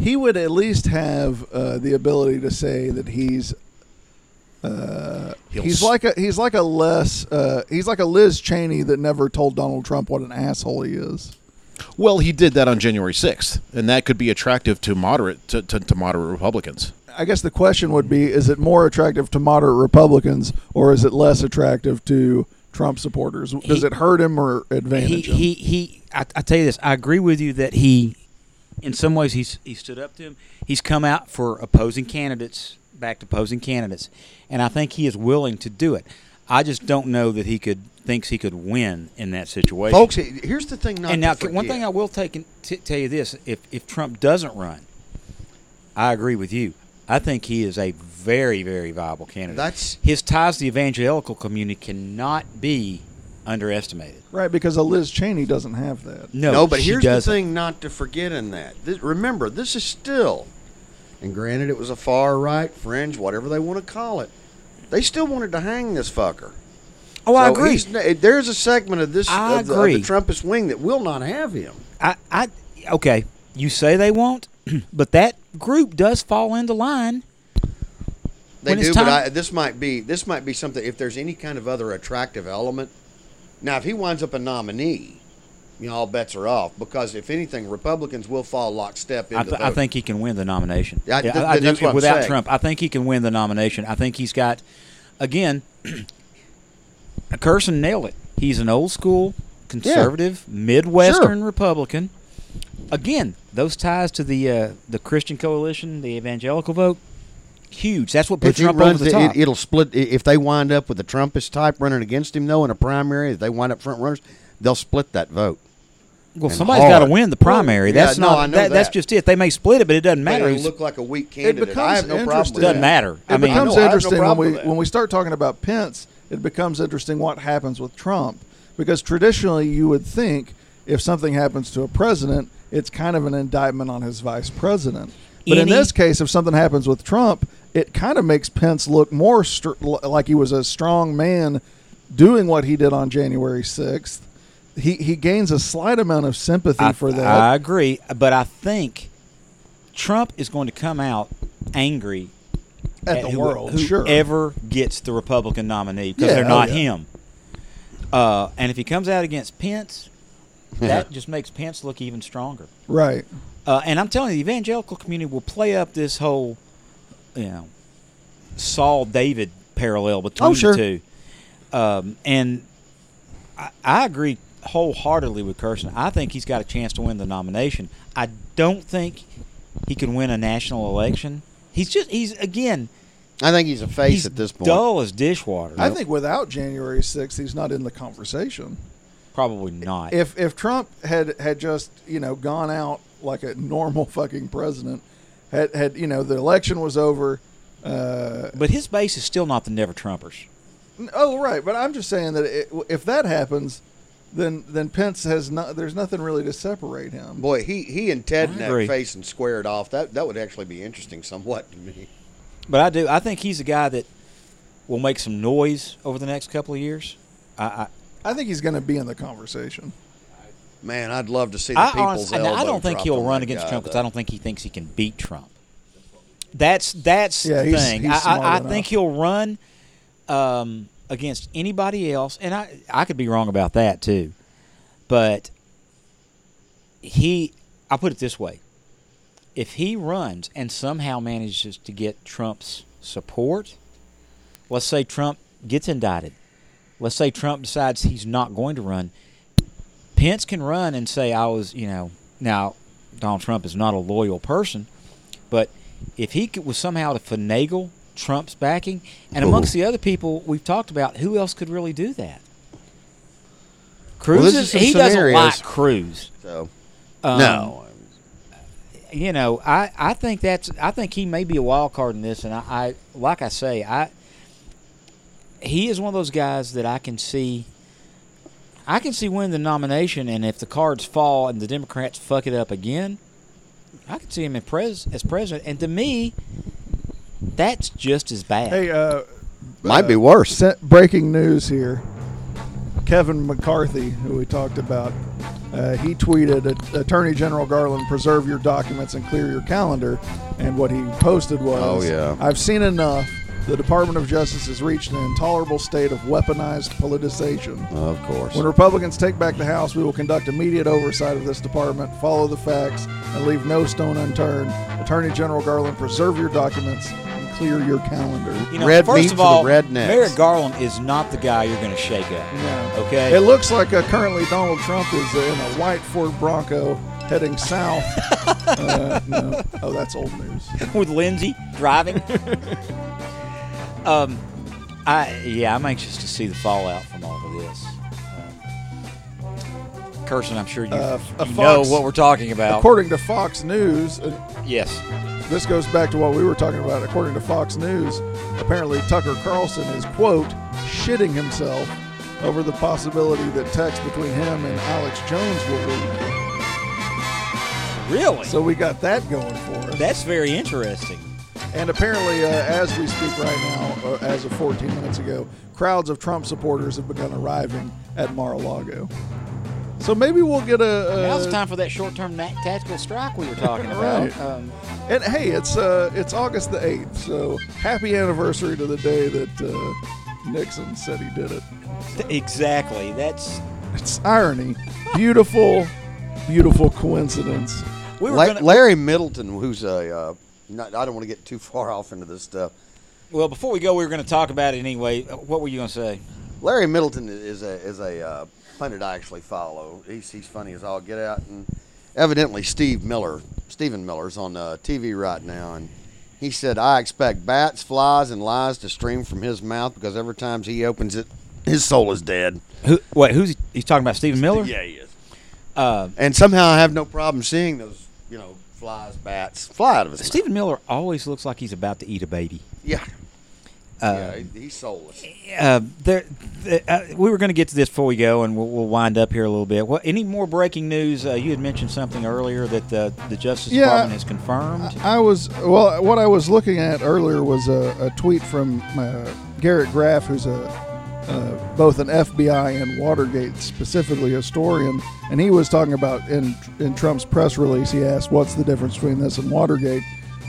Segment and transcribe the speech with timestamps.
[0.00, 3.54] he would at least have uh, the ability to say that he's
[4.62, 8.98] uh, he's like a he's like a less uh, he's like a Liz Cheney that
[8.98, 11.36] never told Donald Trump what an asshole he is.
[11.96, 15.62] Well, he did that on January sixth, and that could be attractive to moderate to,
[15.62, 16.92] to, to moderate Republicans.
[17.16, 21.04] I guess the question would be: Is it more attractive to moderate Republicans, or is
[21.06, 23.52] it less attractive to Trump supporters?
[23.52, 25.36] Does He- it hurt him or he, advantage him?
[25.36, 28.14] he, he, I, I tell you this, I agree with you that he,
[28.82, 30.36] in some ways, he's he stood up to him.
[30.66, 34.08] He's come out for opposing candidates, backed opposing candidates,
[34.48, 36.06] and I think he is willing to do it.
[36.48, 39.96] I just don't know that he could thinks he could win in that situation.
[39.96, 40.96] Folks, here's the thing.
[40.96, 43.86] Not and now, one thing I will take and t- tell you this: if if
[43.86, 44.80] Trump doesn't run,
[45.96, 46.74] I agree with you.
[47.08, 49.56] I think he is a very, very viable candidate.
[49.56, 53.02] That's- his ties to the evangelical community cannot be
[53.46, 54.22] underestimated.
[54.32, 56.32] right, because a Liz Cheney doesn't have that.
[56.34, 57.30] No, no, but she here's doesn't.
[57.30, 58.74] the thing not to forget in that.
[58.84, 60.46] This, remember, this is still,
[61.20, 64.30] and granted, it was a far right, fringe, whatever they want to call it.
[64.90, 66.52] They still wanted to hang this fucker.
[67.26, 67.76] Oh, I agree.
[67.76, 69.94] There's a segment of this I of the, agree.
[69.94, 71.74] of the Trumpist wing that will not have him.
[72.00, 72.48] I, I,
[72.90, 73.24] okay.
[73.54, 74.48] You say they won't,
[74.92, 77.22] but that group does fall into line.
[78.62, 80.84] They When it's do, but I, this might be this might be something.
[80.84, 82.90] If there's any kind of other attractive element,
[83.62, 85.16] now if he winds up a nominee,
[85.78, 89.42] you know all bets are off because if anything, Republicans will fall lockstep into I,
[89.44, 91.00] th- I think he can win the nomination.
[91.06, 92.26] Yeah, Yeah, th- I- I do- without saying.
[92.26, 93.84] Trump, I think he can win the nomination.
[93.86, 94.62] I think he's got,
[95.18, 95.62] again,
[97.30, 98.14] a Kirsten nailed it.
[98.36, 99.34] He's an old school
[99.68, 102.10] conservative Midwestern Republican.
[102.90, 106.98] Again, those ties to the uh, the Christian coalition, the evangelical vote,
[107.70, 108.12] huge.
[108.12, 109.36] That's what If puts he Trump runs, over the the- top.
[109.36, 109.94] it, will split.
[109.94, 113.32] If they wind up with the Trumpist type running against him, though, in a primary,
[113.32, 114.20] if they wind up front runners,
[114.60, 115.58] they'll split that vote.
[116.36, 117.88] well, and somebody's got to win the primary.
[117.90, 118.38] Yeah, That's no, not.
[118.38, 119.24] I know that, That's just it.
[119.26, 120.48] They may split it, but it doesn't matter.
[120.48, 121.62] it'll look like a weak candidate.
[121.62, 122.54] I becomes have no problem interesting.
[122.54, 123.12] with doesn't matter.
[123.14, 125.10] It I mean, becomes I know, I have no interesting when we when we start
[125.10, 126.06] talking about Pence.
[126.30, 128.38] It becomes interesting what happens with Trump
[128.76, 130.54] because traditionally you would think
[130.86, 135.12] if something happens to a president, it's kind of an indictment on his vice president.
[135.46, 139.12] But in this case, if something happens with Trump, it kind of makes Pence look
[139.12, 141.60] more str- like he was a strong man
[142.14, 144.26] doing what he did on January sixth.
[144.76, 147.26] He he gains a slight amount of sympathy I, for that.
[147.26, 149.08] I agree, but I think
[149.94, 151.28] Trump is going to come out
[151.74, 152.30] angry
[153.06, 154.02] At the who- world, sure.
[154.02, 156.74] whoever gets the Republican nominee because Yeah, they're oh, not yeah.
[156.74, 157.06] him.
[158.12, 160.08] Uh, and if he comes out against Pence,
[160.80, 162.66] that just makes Pence look even stronger.
[162.88, 163.24] right.
[163.66, 166.56] Uh, and I'm telling you, the evangelical community will play up this whole,
[167.34, 167.68] you know,
[168.56, 170.72] Saul David parallel between Oh, sure.
[170.76, 171.00] the
[171.72, 171.76] two.
[171.76, 172.62] Um, and
[173.58, 175.92] I, I agree wholeheartedly with Carson.
[175.94, 177.88] I think he's got a chance to win the nomination.
[178.16, 179.24] I don't think
[179.88, 181.42] he can win a national election.
[181.72, 182.88] He's just he's again
[183.42, 184.66] I think he's a face he's at this point.
[184.66, 185.74] dull as dishwater.
[185.78, 188.76] I think without January sixth, he's not in the conversation.
[189.32, 190.12] probably not.
[190.12, 195.02] if if Trump had had just you know gone out like a normal fucking president,
[195.50, 197.40] had had you know the election was over.
[197.82, 200.46] Uh, but his base is still not the Never Trumpers.
[201.14, 203.80] oh right, but I'm just saying that it, if that happens,
[204.32, 205.76] then then Pence has not.
[205.76, 207.40] There's nothing really to separate him.
[207.40, 209.90] Boy, he he and Ted I in that face and squared off.
[209.90, 212.08] That that would actually be interesting somewhat to me.
[212.68, 213.08] But I do.
[213.08, 214.06] I think he's a guy that
[214.86, 217.16] will make some noise over the next couple of years.
[217.56, 217.86] I, I,
[218.24, 219.92] I think he's going to be in the conversation.
[220.82, 223.42] Man, I'd love to see the I, people's honestly, elbow I don't think he'll run
[223.42, 223.96] against Trump because.
[223.96, 225.48] I don't think he thinks he can beat Trump.
[226.54, 228.02] That's that's Yeah, the he's- thing.
[228.02, 229.58] he's I, I, I think he'll run
[230.28, 234.32] um, against anybody else, and I I could be wrong about that too,
[235.08, 235.50] but
[237.00, 237.52] he.
[237.90, 238.60] I'll put it this way:
[239.54, 243.76] if he runs and somehow manages to get Trump's support,
[244.68, 246.32] let's say Trump gets indicted,
[247.00, 249.10] let's say Trump decides he's not going to run,
[250.20, 252.10] Pence can run and say, I was, you know,
[252.40, 252.76] now
[253.18, 254.86] Donald Trump is not a loyal person,
[255.48, 255.70] but
[256.18, 259.00] if he could, was somehow to finagle Trump's backing,
[259.32, 262.42] and amongst the other people we've talked about, who else could really do that?
[264.18, 266.30] Cruz is, some he doesn't like Cruz.
[266.42, 266.68] So
[267.24, 267.86] Um, no,
[269.10, 272.20] you know, I, I think that's I think he may be a wild card in
[272.20, 274.10] this, and I, I like I say, I
[275.62, 277.64] he is one of those guys that I can see.
[278.86, 282.46] I can see winning the nomination, and if the cards fall and the Democrats fuck
[282.46, 283.18] it up again,
[284.08, 285.66] I can see him in pres, as president.
[285.68, 286.34] And to me,
[287.40, 288.70] that's just as bad.
[288.70, 289.22] Hey, uh,
[289.82, 290.56] might be worse.
[290.56, 292.02] Sent breaking news here.
[293.06, 295.12] Kevin McCarthy, who we talked about,
[295.72, 300.18] uh, he tweeted, "Attorney General Garland, preserve your documents and clear your calendar."
[300.58, 302.36] And what he posted was, Oh, yeah.
[302.40, 303.28] I've seen enough.
[303.66, 307.78] The Department of Justice has reached an intolerable state of weaponized politicization.
[307.92, 308.56] Of course.
[308.56, 312.48] When Republicans take back the House, we will conduct immediate oversight of this department, follow
[312.48, 314.70] the facts, and leave no stone unturned.
[315.00, 318.52] Attorney General Garland, preserve your documents and clear your calendar.
[318.72, 319.92] you know, red first meat of for the all, rednecks.
[320.08, 322.54] Merrick Garland is not the guy you're going to shake up.
[322.54, 323.04] No.
[323.06, 326.94] Okay, It looks like uh, currently Donald Trump is uh, in a white Ford Bronco
[327.28, 328.02] heading south.
[328.66, 329.62] uh, no.
[329.82, 330.66] Oh, that's old news.
[330.94, 332.20] with Lindsay driving.
[334.06, 334.38] um,
[335.06, 337.86] I yeah, I'm anxious to see the fallout from all of this.
[339.42, 342.78] Um, Kirsten, I'm sure you, Uh, a you know what we're talking about.
[342.78, 344.32] According to Fox News, uh,
[344.64, 345.00] yes,
[345.48, 347.02] this goes back to what we were talking about.
[347.02, 348.20] According to Fox News,
[348.58, 350.48] apparently Tucker Carlson is, quote,
[350.86, 351.88] shitting himself
[352.42, 356.10] over the possibility that text between him and Alex Jones will leak.
[358.08, 358.44] really.
[358.44, 359.98] So we got that going for us.
[359.98, 361.18] That's very interesting.
[361.74, 363.56] And apparently, uh, as we speak right
[364.02, 368.34] now, uh, as of 14 minutes ago, crowds of Trump supporters have begun arriving at
[368.34, 369.08] Mar-a-Lago.
[370.00, 371.12] So maybe we'll get a.
[371.24, 374.30] a Now's the time for that short-term tactical strike we were talking about.
[374.30, 374.40] Right.
[374.40, 374.72] Um,
[375.08, 379.60] And hey, it's uh, it's August the 8th, so happy anniversary to the day that
[379.62, 381.62] uh, Nixon said he did it.
[382.30, 383.12] exactly.
[383.12, 383.60] That's
[383.94, 384.74] It's irony,
[385.14, 385.86] beautiful,
[386.48, 387.82] beautiful coincidence.
[388.20, 390.34] we were La- gonna, Larry Middleton, who's a, uh,
[390.70, 392.72] not, I don't want to get too far off into this stuff.
[393.30, 393.48] well.
[393.48, 395.26] Before we go, we were going to talk about it anyway.
[395.26, 396.20] Uh, What were you going to say?
[396.62, 398.46] Larry Middleton is a is a uh,
[398.78, 400.02] pundit I actually follow.
[400.06, 401.64] He's he's funny as all get out, and
[402.16, 405.88] evidently Steve Miller, Stephen Miller's on uh, TV right now, and
[406.38, 410.34] he said I expect bats, flies, and lies to stream from his mouth because every
[410.34, 411.26] time he opens it,
[411.64, 412.60] his soul is dead.
[412.84, 412.98] Who?
[413.14, 413.56] Wait, who's he?
[413.72, 414.64] He's talking about Stephen Miller?
[414.64, 415.08] Yeah, he is.
[415.76, 420.06] Uh, And somehow I have no problem seeing those, you know, flies, bats fly out
[420.06, 422.60] of his Stephen Miller always looks like he's about to eat a baby.
[422.84, 423.04] Yeah,
[424.02, 425.22] Uh, yeah, he's soulless.
[425.60, 426.24] uh, there,
[426.64, 428.86] th- uh, we were going to get to this before we go, and we'll, we'll
[428.88, 429.86] wind up here a little bit.
[429.86, 431.26] What, any more breaking news?
[431.26, 433.84] Uh, you had mentioned something earlier that the, the Justice Yeah.
[433.84, 434.96] Department has confirmed.
[435.02, 436.02] I was well.
[436.02, 439.30] What I was looking at earlier was a, a tweet from uh,
[439.60, 440.89] Garrett Graff, who's a
[441.28, 446.94] uh, both an FBI and Watergate specifically historian, and he was talking about in in
[446.94, 447.90] Trump's press release.
[447.90, 450.02] He asked, "What's the difference between this and Watergate?"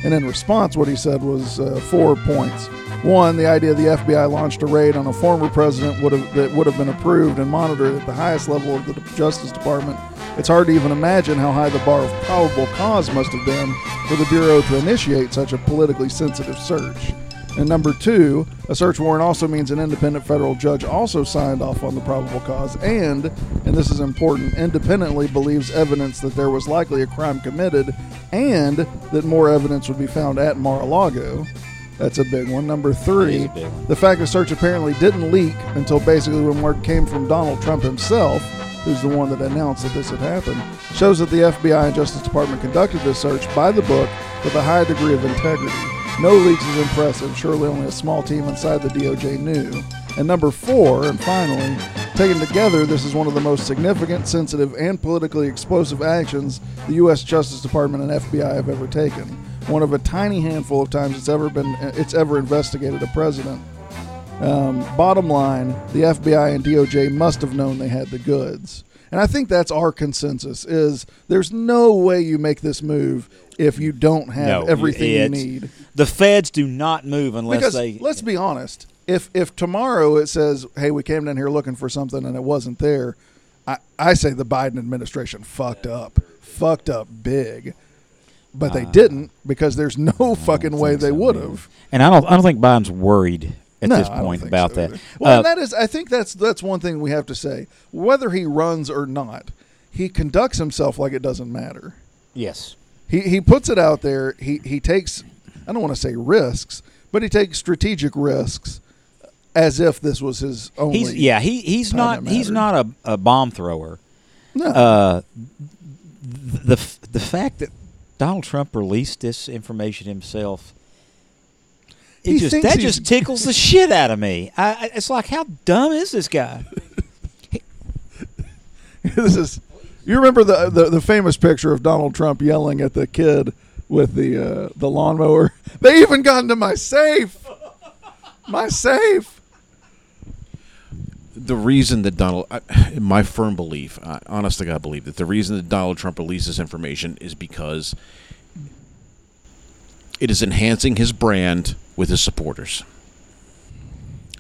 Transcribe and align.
And 0.04 0.14
in 0.14 0.26
response, 0.26 0.76
what 0.76 0.88
he 0.88 0.96
said 0.96 1.22
was 1.22 1.60
uh, 1.60 1.80
four 1.90 2.16
points. 2.16 2.68
One, 3.04 3.36
the 3.38 3.48
idea 3.48 3.74
the 3.74 3.98
FBI 3.98 4.32
launched 4.32 4.62
a 4.62 4.68
raid 4.68 4.96
on 4.96 5.08
a 5.08 5.14
former 5.14 5.50
president 5.50 6.02
would 6.04 6.14
have 6.14 6.36
that 6.36 6.56
would 6.56 6.68
have 6.68 6.78
been 6.78 6.90
approved 6.90 7.40
and 7.40 7.50
monitored 7.50 7.96
at 7.96 8.06
the 8.06 8.14
highest 8.14 8.48
level 8.48 8.76
of 8.76 8.86
the 8.86 8.94
Justice 9.16 9.52
Department. 9.52 10.00
It's 10.38 10.48
hard 10.48 10.68
to 10.68 10.74
even 10.74 10.92
imagine 10.92 11.38
how 11.38 11.52
high 11.52 11.70
the 11.70 11.80
bar 11.80 12.02
of 12.02 12.12
probable 12.24 12.68
cause 12.74 13.12
must 13.14 13.32
have 13.32 13.46
been 13.46 13.74
for 14.08 14.16
the 14.16 14.26
Bureau 14.30 14.62
to 14.62 14.78
initiate 14.78 15.34
such 15.34 15.52
a 15.52 15.58
politically 15.58 16.10
sensitive 16.10 16.58
search. 16.58 17.14
And 17.58 17.68
number 17.68 17.94
two, 17.94 18.48
a 18.70 18.76
search 18.76 19.00
warrant 19.00 19.24
also 19.24 19.48
means 19.48 19.72
an 19.72 19.80
independent 19.80 20.26
federal 20.26 20.56
judge 20.56 20.84
also 20.84 21.24
signed 21.24 21.62
off 21.62 21.84
on 21.84 21.96
the 21.96 22.02
probable 22.02 22.40
cause 22.42 22.76
and, 22.78 23.26
and 23.66 23.76
this 23.76 23.92
is 23.92 24.00
important, 24.00 24.54
independently 24.54 25.28
believes 25.28 25.70
evidence 25.72 26.22
that 26.22 26.36
there 26.36 26.50
was 26.50 26.68
likely 26.68 27.02
a 27.02 27.08
crime 27.08 27.42
committed 27.42 27.94
and 28.32 28.78
that 28.78 29.26
more 29.26 29.50
evidence 29.50 29.90
would 29.90 30.00
be 30.00 30.08
found 30.08 30.40
at 30.40 30.58
Mar-a-Lago. 30.58 31.46
That's 31.98 32.18
a 32.18 32.24
big 32.24 32.50
one. 32.50 32.66
Number 32.66 32.94
three, 32.94 33.46
one. 33.48 33.86
the 33.88 33.96
fact 33.96 34.20
the 34.20 34.28
search 34.28 34.52
apparently 34.52 34.94
didn't 34.96 35.32
leak 35.32 35.56
until 35.76 36.00
basically 36.00 36.42
when 36.42 36.62
word 36.62 36.84
came 36.84 37.06
from 37.06 37.28
Donald 37.28 37.62
Trump 37.62 37.84
himself, 37.84 38.42
who's 38.84 39.02
the 39.02 39.08
one 39.08 39.30
that 39.30 39.42
announced 39.42 39.84
that 39.84 39.94
this 39.94 40.10
had 40.10 40.20
happened, 40.20 40.60
shows 40.96 41.20
that 41.20 41.30
the 41.30 41.38
FBI 41.38 41.86
and 41.86 41.96
Justice 41.96 42.22
Department 42.22 42.62
conducted 42.62 43.02
this 43.02 43.20
search 43.20 43.54
by 43.54 43.72
the 43.72 43.84
book 43.84 44.10
with 44.44 44.56
a 44.56 44.62
high 44.62 44.84
degree 44.86 45.14
of 45.14 45.24
integrity. 45.24 46.01
No 46.20 46.34
leaks 46.36 46.66
is 46.66 46.78
impressive. 46.78 47.38
Surely 47.38 47.68
only 47.68 47.88
a 47.88 47.92
small 47.92 48.22
team 48.22 48.48
inside 48.48 48.82
the 48.82 48.90
DOJ 48.90 49.40
knew. 49.40 49.84
And 50.18 50.28
number 50.28 50.52
four, 50.52 51.06
and 51.06 51.20
finally, 51.24 51.78
Taken 52.16 52.46
together, 52.46 52.86
this 52.86 53.06
is 53.06 53.16
one 53.16 53.26
of 53.26 53.34
the 53.34 53.42
most 53.42 53.66
significant, 53.66 54.28
sensitive, 54.28 54.76
and 54.76 55.02
politically 55.02 55.48
explosive 55.48 56.02
actions 56.02 56.60
the 56.86 56.96
U.S. 56.96 57.24
Justice 57.24 57.62
Department 57.62 58.04
and 58.04 58.12
FBI 58.12 58.54
have 58.54 58.68
ever 58.68 58.86
taken. 58.86 59.24
One 59.68 59.82
of 59.82 59.94
a 59.94 59.98
tiny 59.98 60.42
handful 60.42 60.82
of 60.82 60.90
times 60.90 61.18
it's 61.18 61.30
ever 61.30 61.50
been 61.50 61.76
it's 61.80 62.14
ever 62.14 62.38
investigated 62.38 63.02
a 63.02 63.08
president. 63.08 63.62
Um, 64.42 64.82
bottom 64.98 65.30
line, 65.30 65.70
the 65.94 66.02
FBI 66.02 66.54
and 66.54 66.64
DOJ 66.64 67.12
must 67.12 67.42
have 67.42 67.56
known 67.56 67.80
they 67.80 67.88
had 67.88 68.10
the 68.10 68.20
goods, 68.20 68.84
and 69.10 69.22
I 69.22 69.26
think 69.26 69.48
that's 69.48 69.72
our 69.72 69.92
consensus: 69.94 70.66
is 70.66 71.06
there's 71.30 71.54
no 71.54 71.96
way 71.96 72.20
you 72.22 72.38
make 72.38 72.60
this 72.60 72.84
move 72.84 73.30
if 73.62 73.80
you 73.80 73.92
don't 73.92 74.30
have 74.30 74.48
No, 74.48 74.62
everything 74.64 75.12
you 75.12 75.30
need. 75.30 75.70
The 75.96 76.06
feds 76.06 76.50
do 76.52 76.66
not 76.68 77.06
move 77.06 77.36
unless 77.36 77.60
Because 77.60 77.74
they. 77.74 77.98
let's 78.00 78.22
be 78.22 78.36
honest, 78.36 78.88
if 79.08 79.30
if 79.34 79.56
tomorrow 79.56 80.18
it 80.18 80.28
says, 80.28 80.66
"Hey, 80.76 80.92
we 80.92 81.04
came 81.04 81.26
down 81.26 81.38
here 81.38 81.50
looking 81.50 81.76
for 81.76 81.90
something 81.90 82.26
and 82.26 82.36
it 82.36 82.44
wasn't 82.44 82.80
there," 82.80 83.16
I, 83.68 83.78
I 84.00 84.14
say 84.16 84.32
the 84.32 84.46
Biden 84.46 84.78
administration 84.80 85.44
fucked 85.44 85.86
up, 85.88 86.20
fucked 86.42 86.90
up 86.90 87.08
big. 87.24 87.74
But 88.54 88.74
they 88.74 88.84
didn't 88.86 89.32
because 89.48 89.78
there's 89.78 89.98
no 89.98 90.36
fucking 90.36 90.78
way 90.78 90.96
they 90.98 91.12
would 91.14 91.36
have. 91.38 91.70
and 91.92 92.04
I 92.04 92.10
don't. 92.10 92.26
I 92.26 92.32
don't 92.32 92.44
think 92.44 92.60
Biden's 92.60 92.92
worried 92.92 93.54
at 93.82 93.90
no, 93.90 93.96
this 93.98 94.10
point 94.10 94.44
about 94.44 94.72
so 94.72 94.88
that. 94.88 95.00
Well, 95.20 95.34
Uh, 95.34 95.38
and 95.38 95.46
that 95.46 95.58
is, 95.58 95.74
I 95.74 95.88
think 95.88 96.10
that's 96.10 96.34
that's 96.34 96.62
one 96.62 96.80
thing 96.82 97.00
we 97.00 97.12
have 97.12 97.26
to 97.28 97.36
say. 97.36 97.68
Whether 97.92 98.30
he 98.32 98.44
runs 98.46 98.90
or 98.90 99.06
not, 99.06 99.52
he 99.92 100.10
conducts 100.10 100.58
himself 100.58 101.00
like 101.00 101.14
it 101.14 101.22
doesn't 101.22 101.52
matter. 101.52 101.94
yes. 102.34 102.76
He 103.12 103.20
he 103.20 103.42
puts 103.42 103.68
it 103.68 103.78
out 103.78 104.02
there. 104.02 104.36
He 104.40 104.60
he 104.64 104.80
takes 104.80 105.24
I 105.68 105.74
don't 105.74 105.82
want 105.82 105.94
to 105.94 106.00
say 106.00 106.16
risks, 106.16 106.82
but 107.12 107.22
he 107.22 107.30
takes 107.30 107.58
strategic 107.58 108.14
risks 108.16 108.80
as 109.54 109.82
if 109.82 110.00
this 110.00 110.22
was 110.22 110.40
his 110.40 110.72
only. 110.78 111.00
He's 111.00 111.16
yeah. 111.16 111.42
He 111.42 111.62
he's 111.62 111.94
not. 111.94 112.26
He's 112.26 112.50
not 112.50 112.86
a, 113.06 113.14
a 113.14 113.18
bomb 113.18 113.52
thrower. 113.52 114.00
no. 114.56 114.66
Uh, 114.66 115.22
the 116.24 116.76
the 117.12 117.20
fact 117.20 117.60
that 117.60 117.70
Donald 118.18 118.46
Trump 118.46 118.76
released 118.76 119.20
this 119.20 119.50
information 119.50 120.08
himself. 120.08 120.74
It 122.24 122.34
He 122.34 122.40
just 122.40 122.62
that 122.62 122.80
just 122.80 123.06
tickles 123.06 123.44
the 123.44 123.54
shit 123.54 123.92
out 123.92 124.12
of 124.12 124.20
me. 124.20 124.52
I, 124.56 124.74
I, 124.74 124.90
it's 124.94 125.10
like, 125.10 125.28
how 125.28 125.46
dumb 125.66 125.92
is 125.92 126.12
this 126.12 126.28
guy? 126.28 126.64
this 129.04 129.36
is. 129.36 129.60
You 130.06 130.16
remember 130.18 130.44
the, 130.44 130.70
the 130.70 130.90
the 130.90 131.02
famous 131.02 131.38
picture 131.38 131.72
of 131.74 131.84
Donald 131.84 132.16
Trump 132.16 132.42
yelling 132.42 132.82
at 132.82 132.94
the 132.94 133.06
kid 133.08 133.54
with 133.88 134.16
the 134.16 134.38
uh, 134.38 134.70
the 134.76 134.90
lawnmower? 134.90 135.54
They 135.80 136.02
even 136.02 136.22
got 136.22 136.44
into 136.44 136.56
my 136.56 136.76
safe. 136.76 137.38
My 138.48 138.68
safe. 138.68 139.42
the 141.34 141.56
reason 141.56 142.02
that 142.04 142.18
Donald, 142.18 142.46
I, 142.52 142.60
my 143.00 143.24
firm 143.24 143.56
belief, 143.56 143.98
I, 144.04 144.20
honest 144.28 144.60
to 144.60 144.66
God, 144.66 144.82
believe 144.82 145.06
that 145.06 145.16
the 145.16 145.26
reason 145.26 145.56
that 145.56 145.70
Donald 145.70 145.98
Trump 145.98 146.20
releases 146.20 146.60
information 146.60 147.18
is 147.22 147.34
because 147.34 147.96
it 150.20 150.30
is 150.30 150.44
enhancing 150.44 150.98
his 150.98 151.12
brand 151.14 151.76
with 151.96 152.10
his 152.10 152.22
supporters. 152.22 152.84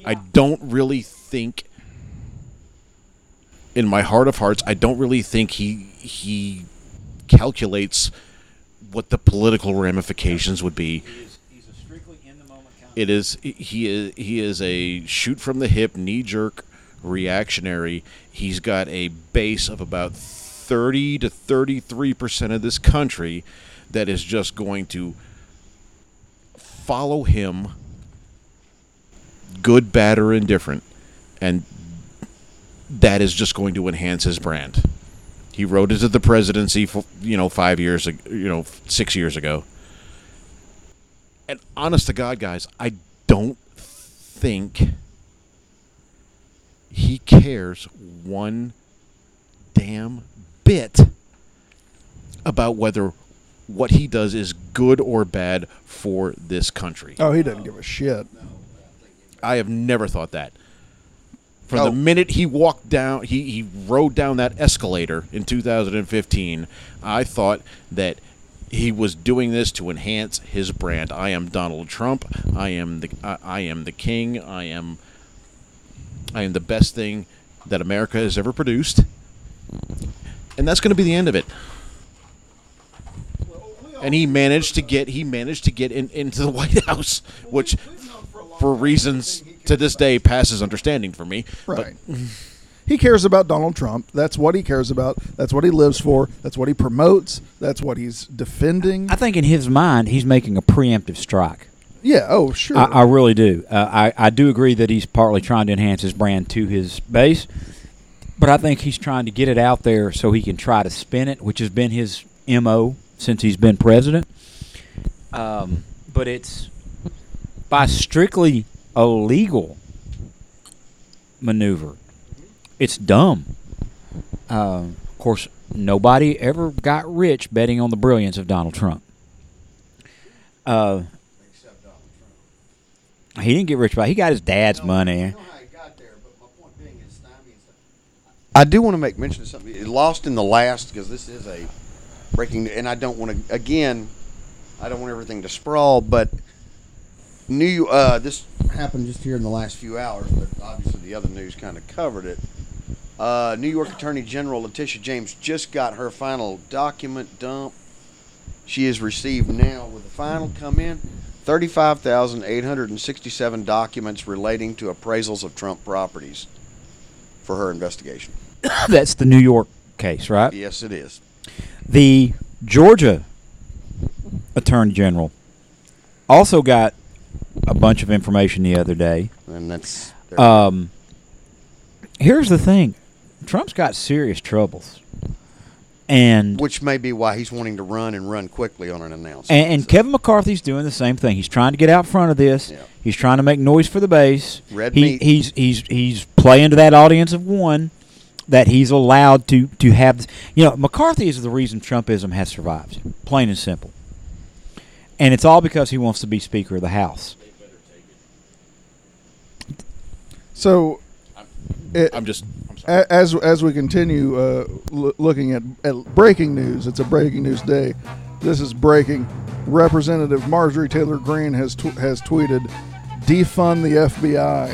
I 0.05 0.15
don't 0.15 0.59
really 0.61 1.01
think, 1.01 1.63
in 3.75 3.87
my 3.87 4.01
heart 4.01 4.27
of 4.27 4.37
hearts, 4.37 4.61
I 4.65 4.73
don't 4.73 4.97
really 4.97 5.21
think 5.21 5.51
he 5.51 5.87
he 5.97 6.65
calculates 7.27 8.11
what 8.91 9.09
the 9.09 9.17
political 9.17 9.75
ramifications 9.75 10.61
would 10.61 10.75
be. 10.75 10.99
He 11.49 11.59
is 11.59 11.77
strictly 11.83 12.17
in 12.25 12.39
the 12.39 12.45
moment 12.45 12.67
it 12.95 13.09
is 13.09 13.37
he 13.41 13.87
is 13.87 14.13
he 14.15 14.39
is 14.39 14.61
a 14.61 15.05
shoot 15.05 15.39
from 15.39 15.59
the 15.59 15.67
hip 15.67 15.95
knee 15.95 16.23
jerk 16.23 16.65
reactionary. 17.01 18.03
He's 18.29 18.59
got 18.59 18.87
a 18.89 19.07
base 19.07 19.69
of 19.69 19.81
about 19.81 20.13
30 20.13 21.19
to 21.19 21.29
33 21.29 22.13
percent 22.13 22.53
of 22.53 22.61
this 22.61 22.77
country 22.77 23.43
that 23.89 24.09
is 24.09 24.23
just 24.23 24.55
going 24.55 24.85
to 24.87 25.15
follow 26.57 27.23
him 27.23 27.69
good 29.61 29.91
bad 29.91 30.17
or 30.17 30.33
indifferent 30.33 30.83
and 31.39 31.63
that 32.99 33.21
is 33.21 33.33
just 33.33 33.55
going 33.55 33.73
to 33.73 33.87
enhance 33.87 34.23
his 34.23 34.39
brand 34.39 34.83
he 35.53 35.65
wrote 35.65 35.91
it 35.91 35.97
to 35.97 36.07
the 36.07 36.19
presidency 36.19 36.85
for, 36.85 37.03
you 37.21 37.37
know 37.37 37.49
5 37.49 37.79
years 37.79 38.07
ag- 38.07 38.21
you 38.29 38.49
know 38.49 38.65
6 38.87 39.15
years 39.15 39.37
ago 39.37 39.63
and 41.51 41.59
honest 41.75 42.07
to 42.07 42.13
God, 42.13 42.39
guys, 42.39 42.65
I 42.79 42.93
don't 43.27 43.57
think 43.57 44.81
he 46.89 47.17
cares 47.19 47.89
one 48.23 48.71
damn 49.73 50.23
bit 50.63 51.01
about 52.45 52.77
whether 52.77 53.11
what 53.67 53.91
he 53.91 54.07
does 54.07 54.33
is 54.33 54.53
good 54.53 55.01
or 55.01 55.25
bad 55.25 55.67
for 55.83 56.33
this 56.37 56.71
country. 56.71 57.17
Oh, 57.19 57.33
he 57.33 57.43
doesn't 57.43 57.63
give 57.63 57.77
a 57.77 57.83
shit. 57.83 58.27
I 59.43 59.57
have 59.57 59.67
never 59.67 60.07
thought 60.07 60.31
that. 60.31 60.53
From 61.71 61.79
Oh. 61.79 61.85
the 61.85 61.91
minute 61.93 62.31
he 62.31 62.45
walked 62.45 62.89
down, 62.89 63.23
he, 63.23 63.49
he 63.49 63.65
rode 63.87 64.13
down 64.13 64.35
that 64.35 64.59
escalator 64.59 65.23
in 65.31 65.45
2015, 65.45 66.67
I 67.01 67.23
thought 67.23 67.61
that 67.89 68.17
he 68.69 68.91
was 68.91 69.15
doing 69.15 69.51
this 69.51 69.71
to 69.73 69.89
enhance 69.89 70.39
his 70.39 70.73
brand. 70.73 71.13
I 71.13 71.29
am 71.29 71.47
Donald 71.47 71.87
Trump. 71.87 72.25
I 72.53 72.69
am 72.69 72.99
the 72.99 73.09
I, 73.23 73.37
I 73.41 73.59
am 73.61 73.85
the 73.85 73.93
king. 73.93 74.37
I 74.37 74.65
am 74.65 74.97
I 76.35 76.41
am 76.41 76.51
the 76.51 76.59
best 76.59 76.93
thing 76.93 77.25
that 77.65 77.79
America 77.79 78.17
has 78.17 78.37
ever 78.37 78.51
produced. 78.51 79.05
And 80.57 80.67
that's 80.67 80.81
going 80.81 80.89
to 80.91 80.95
be 80.95 81.03
the 81.03 81.15
end 81.15 81.29
of 81.29 81.35
it. 81.35 81.45
And 84.03 84.13
he 84.13 84.25
managed 84.25 84.75
to 84.75 84.81
get 84.81 85.07
he 85.07 85.23
managed 85.23 85.63
to 85.63 85.71
get 85.71 85.93
in, 85.93 86.09
into 86.09 86.41
the 86.41 86.49
White 86.49 86.83
House, 86.83 87.21
which 87.49 87.77
for 88.59 88.73
reasons 88.73 89.41
to 89.65 89.77
this 89.77 89.95
day 89.95 90.19
passes 90.19 90.61
understanding 90.61 91.11
for 91.11 91.25
me. 91.25 91.45
But 91.65 91.77
Right. 91.77 91.95
he 92.85 92.97
cares 92.97 93.25
about 93.25 93.47
Donald 93.47 93.75
Trump. 93.75 94.09
That's 94.13 94.37
what 94.37 94.55
he 94.55 94.63
cares 94.63 94.91
about. 94.91 95.17
That's 95.37 95.53
what 95.53 95.63
he 95.63 95.69
lives 95.69 95.99
for. 95.99 96.29
That's 96.41 96.57
what 96.57 96.67
he 96.67 96.73
promotes. 96.73 97.41
That's 97.59 97.81
what 97.81 97.97
he's 97.97 98.25
defending. 98.25 99.09
I 99.09 99.15
think 99.15 99.35
in 99.37 99.43
his 99.43 99.69
mind, 99.69 100.09
he's 100.09 100.25
making 100.25 100.57
a 100.57 100.61
preemptive 100.61 101.17
strike. 101.17 101.67
yeah. 102.03 102.25
Oh, 102.29 102.51
sure. 102.51 102.77
I, 102.77 102.85
I 102.85 103.01
really 103.03 103.33
do. 103.33 103.63
Uh, 103.69 103.87
I 103.91 104.13
I 104.17 104.29
do 104.31 104.49
agree 104.49 104.73
that 104.73 104.89
he's 104.89 105.05
partly 105.05 105.39
trying 105.41 105.67
to 105.67 105.73
enhance 105.73 106.01
his 106.01 106.13
brand 106.13 106.49
to 106.49 106.65
his 106.65 106.99
base, 107.01 107.45
but 108.39 108.49
I 108.49 108.57
think 108.57 108.79
he's 108.81 108.97
trying 108.97 109.25
to 109.25 109.31
get 109.31 109.47
it 109.47 109.57
out 109.59 109.83
there 109.83 110.11
so 110.11 110.31
he 110.31 110.41
can 110.41 110.57
try 110.57 110.81
to 110.81 110.89
spin 110.89 111.27
it, 111.27 111.41
which 111.41 111.59
has 111.59 111.69
been 111.69 111.91
his 111.91 112.23
mo 112.47 112.95
since 113.19 113.43
he's 113.43 113.55
been 113.57 113.77
president. 113.77 114.25
Um, 115.31 115.83
but 116.11 116.27
it's 116.27 116.69
by 117.69 117.85
strictly 117.85 118.65
a 118.95 119.05
legal 119.05 119.77
maneuver. 121.39 121.95
It's 122.79 122.97
dumb. 122.97 123.45
Uh, 124.49 124.85
of 124.87 125.17
course, 125.17 125.47
nobody 125.73 126.37
ever 126.39 126.71
got 126.71 127.13
rich 127.13 127.53
betting 127.53 127.79
on 127.79 127.89
the 127.89 127.97
brilliance 127.97 128.37
of 128.37 128.47
Donald 128.47 128.73
Trump. 128.73 129.03
Uh, 130.65 131.03
he 133.39 133.53
didn't 133.53 133.67
get 133.67 133.77
rich 133.77 133.95
by. 133.95 134.07
He 134.07 134.15
got 134.15 134.31
his 134.31 134.41
dad's 134.41 134.83
money. 134.83 135.33
I 138.53 138.65
do 138.65 138.81
want 138.81 138.93
to 138.93 138.97
make 138.97 139.17
mention 139.17 139.43
of 139.43 139.47
something. 139.47 139.73
It 139.73 139.87
lost 139.87 140.27
in 140.27 140.35
the 140.35 140.43
last 140.43 140.89
because 140.89 141.09
this 141.09 141.29
is 141.29 141.47
a 141.47 141.65
breaking, 142.35 142.67
and 142.67 142.87
I 142.87 142.95
don't 142.95 143.17
want 143.17 143.47
to. 143.47 143.53
Again, 143.53 144.09
I 144.81 144.89
don't 144.89 144.99
want 144.99 145.11
everything 145.11 145.43
to 145.43 145.49
sprawl, 145.49 146.01
but 146.01 146.29
new. 147.47 147.87
Uh, 147.87 148.19
this 148.19 148.45
happened 148.73 149.07
just 149.07 149.23
here 149.23 149.35
in 149.35 149.43
the 149.43 149.49
last 149.49 149.77
few 149.77 149.97
hours, 149.97 150.29
but 150.31 150.47
obviously 150.63 151.01
the 151.01 151.13
other 151.13 151.29
news 151.29 151.55
kind 151.55 151.77
of 151.77 151.87
covered 151.87 152.25
it. 152.25 152.39
Uh, 153.19 153.55
New 153.59 153.69
York 153.69 153.89
Attorney 153.89 154.23
General 154.23 154.63
Letitia 154.63 155.01
James 155.01 155.35
just 155.35 155.71
got 155.71 155.93
her 155.95 156.09
final 156.09 156.59
document 156.69 157.39
dump. 157.39 157.73
She 158.65 158.85
has 158.85 159.01
received 159.01 159.49
now, 159.49 159.85
with 159.85 160.03
the 160.03 160.09
final 160.09 160.51
come 160.57 160.79
in, 160.79 160.97
35,867 161.43 163.63
documents 163.63 164.27
relating 164.27 164.75
to 164.75 164.85
appraisals 164.85 165.43
of 165.43 165.55
Trump 165.55 165.83
properties 165.83 166.47
for 167.43 167.57
her 167.57 167.69
investigation. 167.69 168.33
That's 168.87 169.15
the 169.15 169.25
New 169.25 169.39
York 169.39 169.67
case, 169.97 170.29
right? 170.29 170.53
Yes, 170.53 170.83
it 170.83 170.91
is. 170.91 171.21
The 171.87 172.33
Georgia 172.63 173.23
Attorney 174.55 174.93
General 174.93 175.31
also 176.29 176.61
got 176.61 176.93
a 177.67 177.73
bunch 177.73 178.03
of 178.03 178.09
information 178.09 178.63
the 178.63 178.77
other 178.77 178.95
day. 178.95 179.29
And 179.47 179.69
that's. 179.69 180.13
Um, 180.37 180.91
here's 182.19 182.49
the 182.49 182.57
thing 182.57 182.95
Trump's 183.45 183.73
got 183.73 183.95
serious 183.95 184.39
troubles. 184.39 184.99
and 186.07 186.59
Which 186.59 186.81
may 186.81 186.97
be 186.97 187.11
why 187.13 187.37
he's 187.37 187.51
wanting 187.51 187.77
to 187.77 187.83
run 187.83 188.13
and 188.13 188.29
run 188.29 188.47
quickly 188.47 188.89
on 188.89 189.01
an 189.01 189.11
announcement. 189.11 189.51
and, 189.51 189.73
and 189.73 189.81
So, 189.83 189.87
Kevin 189.87 190.11
McCarthy's 190.11 190.61
doing 190.61 190.85
the 190.85 190.91
same 190.91 191.17
thing. 191.17 191.35
He's 191.35 191.47
trying 191.49 191.71
to 191.73 191.77
get 191.77 191.89
out 191.89 192.05
front 192.05 192.31
of 192.31 192.37
this. 192.37 192.71
Yeah. 192.71 192.83
He's 193.03 193.15
trying 193.15 193.37
to 193.37 193.43
make 193.43 193.59
noise 193.59 193.87
for 193.87 193.99
the 193.99 194.07
base. 194.07 194.61
Red 194.71 194.93
he, 194.93 195.01
meat. 195.01 195.23
He's 195.23 195.51
he's 195.55 195.83
he's 195.87 196.25
playing 196.35 196.69
to 196.69 196.75
that 196.75 196.93
audience 196.93 197.33
of 197.33 197.45
one 197.47 197.91
that 198.47 198.67
he's 198.67 198.91
allowed 198.91 199.47
to 199.49 199.67
to 199.67 199.91
have. 199.91 200.17
This. 200.17 200.27
You 200.55 200.65
know, 200.65 200.75
McCarthy 200.77 201.27
is 201.27 201.41
the 201.41 201.49
reason 201.49 201.81
Trumpism 201.81 202.31
has 202.33 202.49
survived. 202.49 203.01
Plain 203.25 203.49
and 203.49 203.57
simple. 203.57 203.91
And 205.19 205.33
it's 205.33 205.45
all 205.45 205.61
because 205.61 205.91
he 205.91 205.97
wants 205.97 206.19
to 206.21 206.27
be 206.27 206.39
Speaker 206.39 206.75
of 206.75 206.81
the 206.81 206.89
House. 206.89 207.35
So, 210.61 210.99
it, 211.95 212.11
I'm 212.13 212.23
just. 212.23 212.45
I'm 212.69 212.77
sorry. 212.77 213.03
as 213.09 213.33
as 213.33 213.63
we 213.63 213.73
continue 213.73 214.39
uh, 214.39 214.67
l- 214.93 215.13
looking 215.17 215.53
at, 215.53 215.63
at 215.83 215.95
breaking 216.13 216.53
news, 216.53 216.85
it's 216.85 216.99
a 216.99 217.03
breaking 217.03 217.41
news 217.41 217.63
day. 217.63 217.95
This 218.41 218.61
is 218.61 218.71
breaking. 218.71 219.27
Representative 219.65 220.47
Marjorie 220.47 220.87
Taylor 220.87 221.17
Greene 221.17 221.53
has 221.53 221.73
tw- 221.73 221.85
has 221.97 222.21
tweeted, 222.21 222.59
"Defund 223.25 223.81
the 223.81 224.07
FBI." 224.07 224.69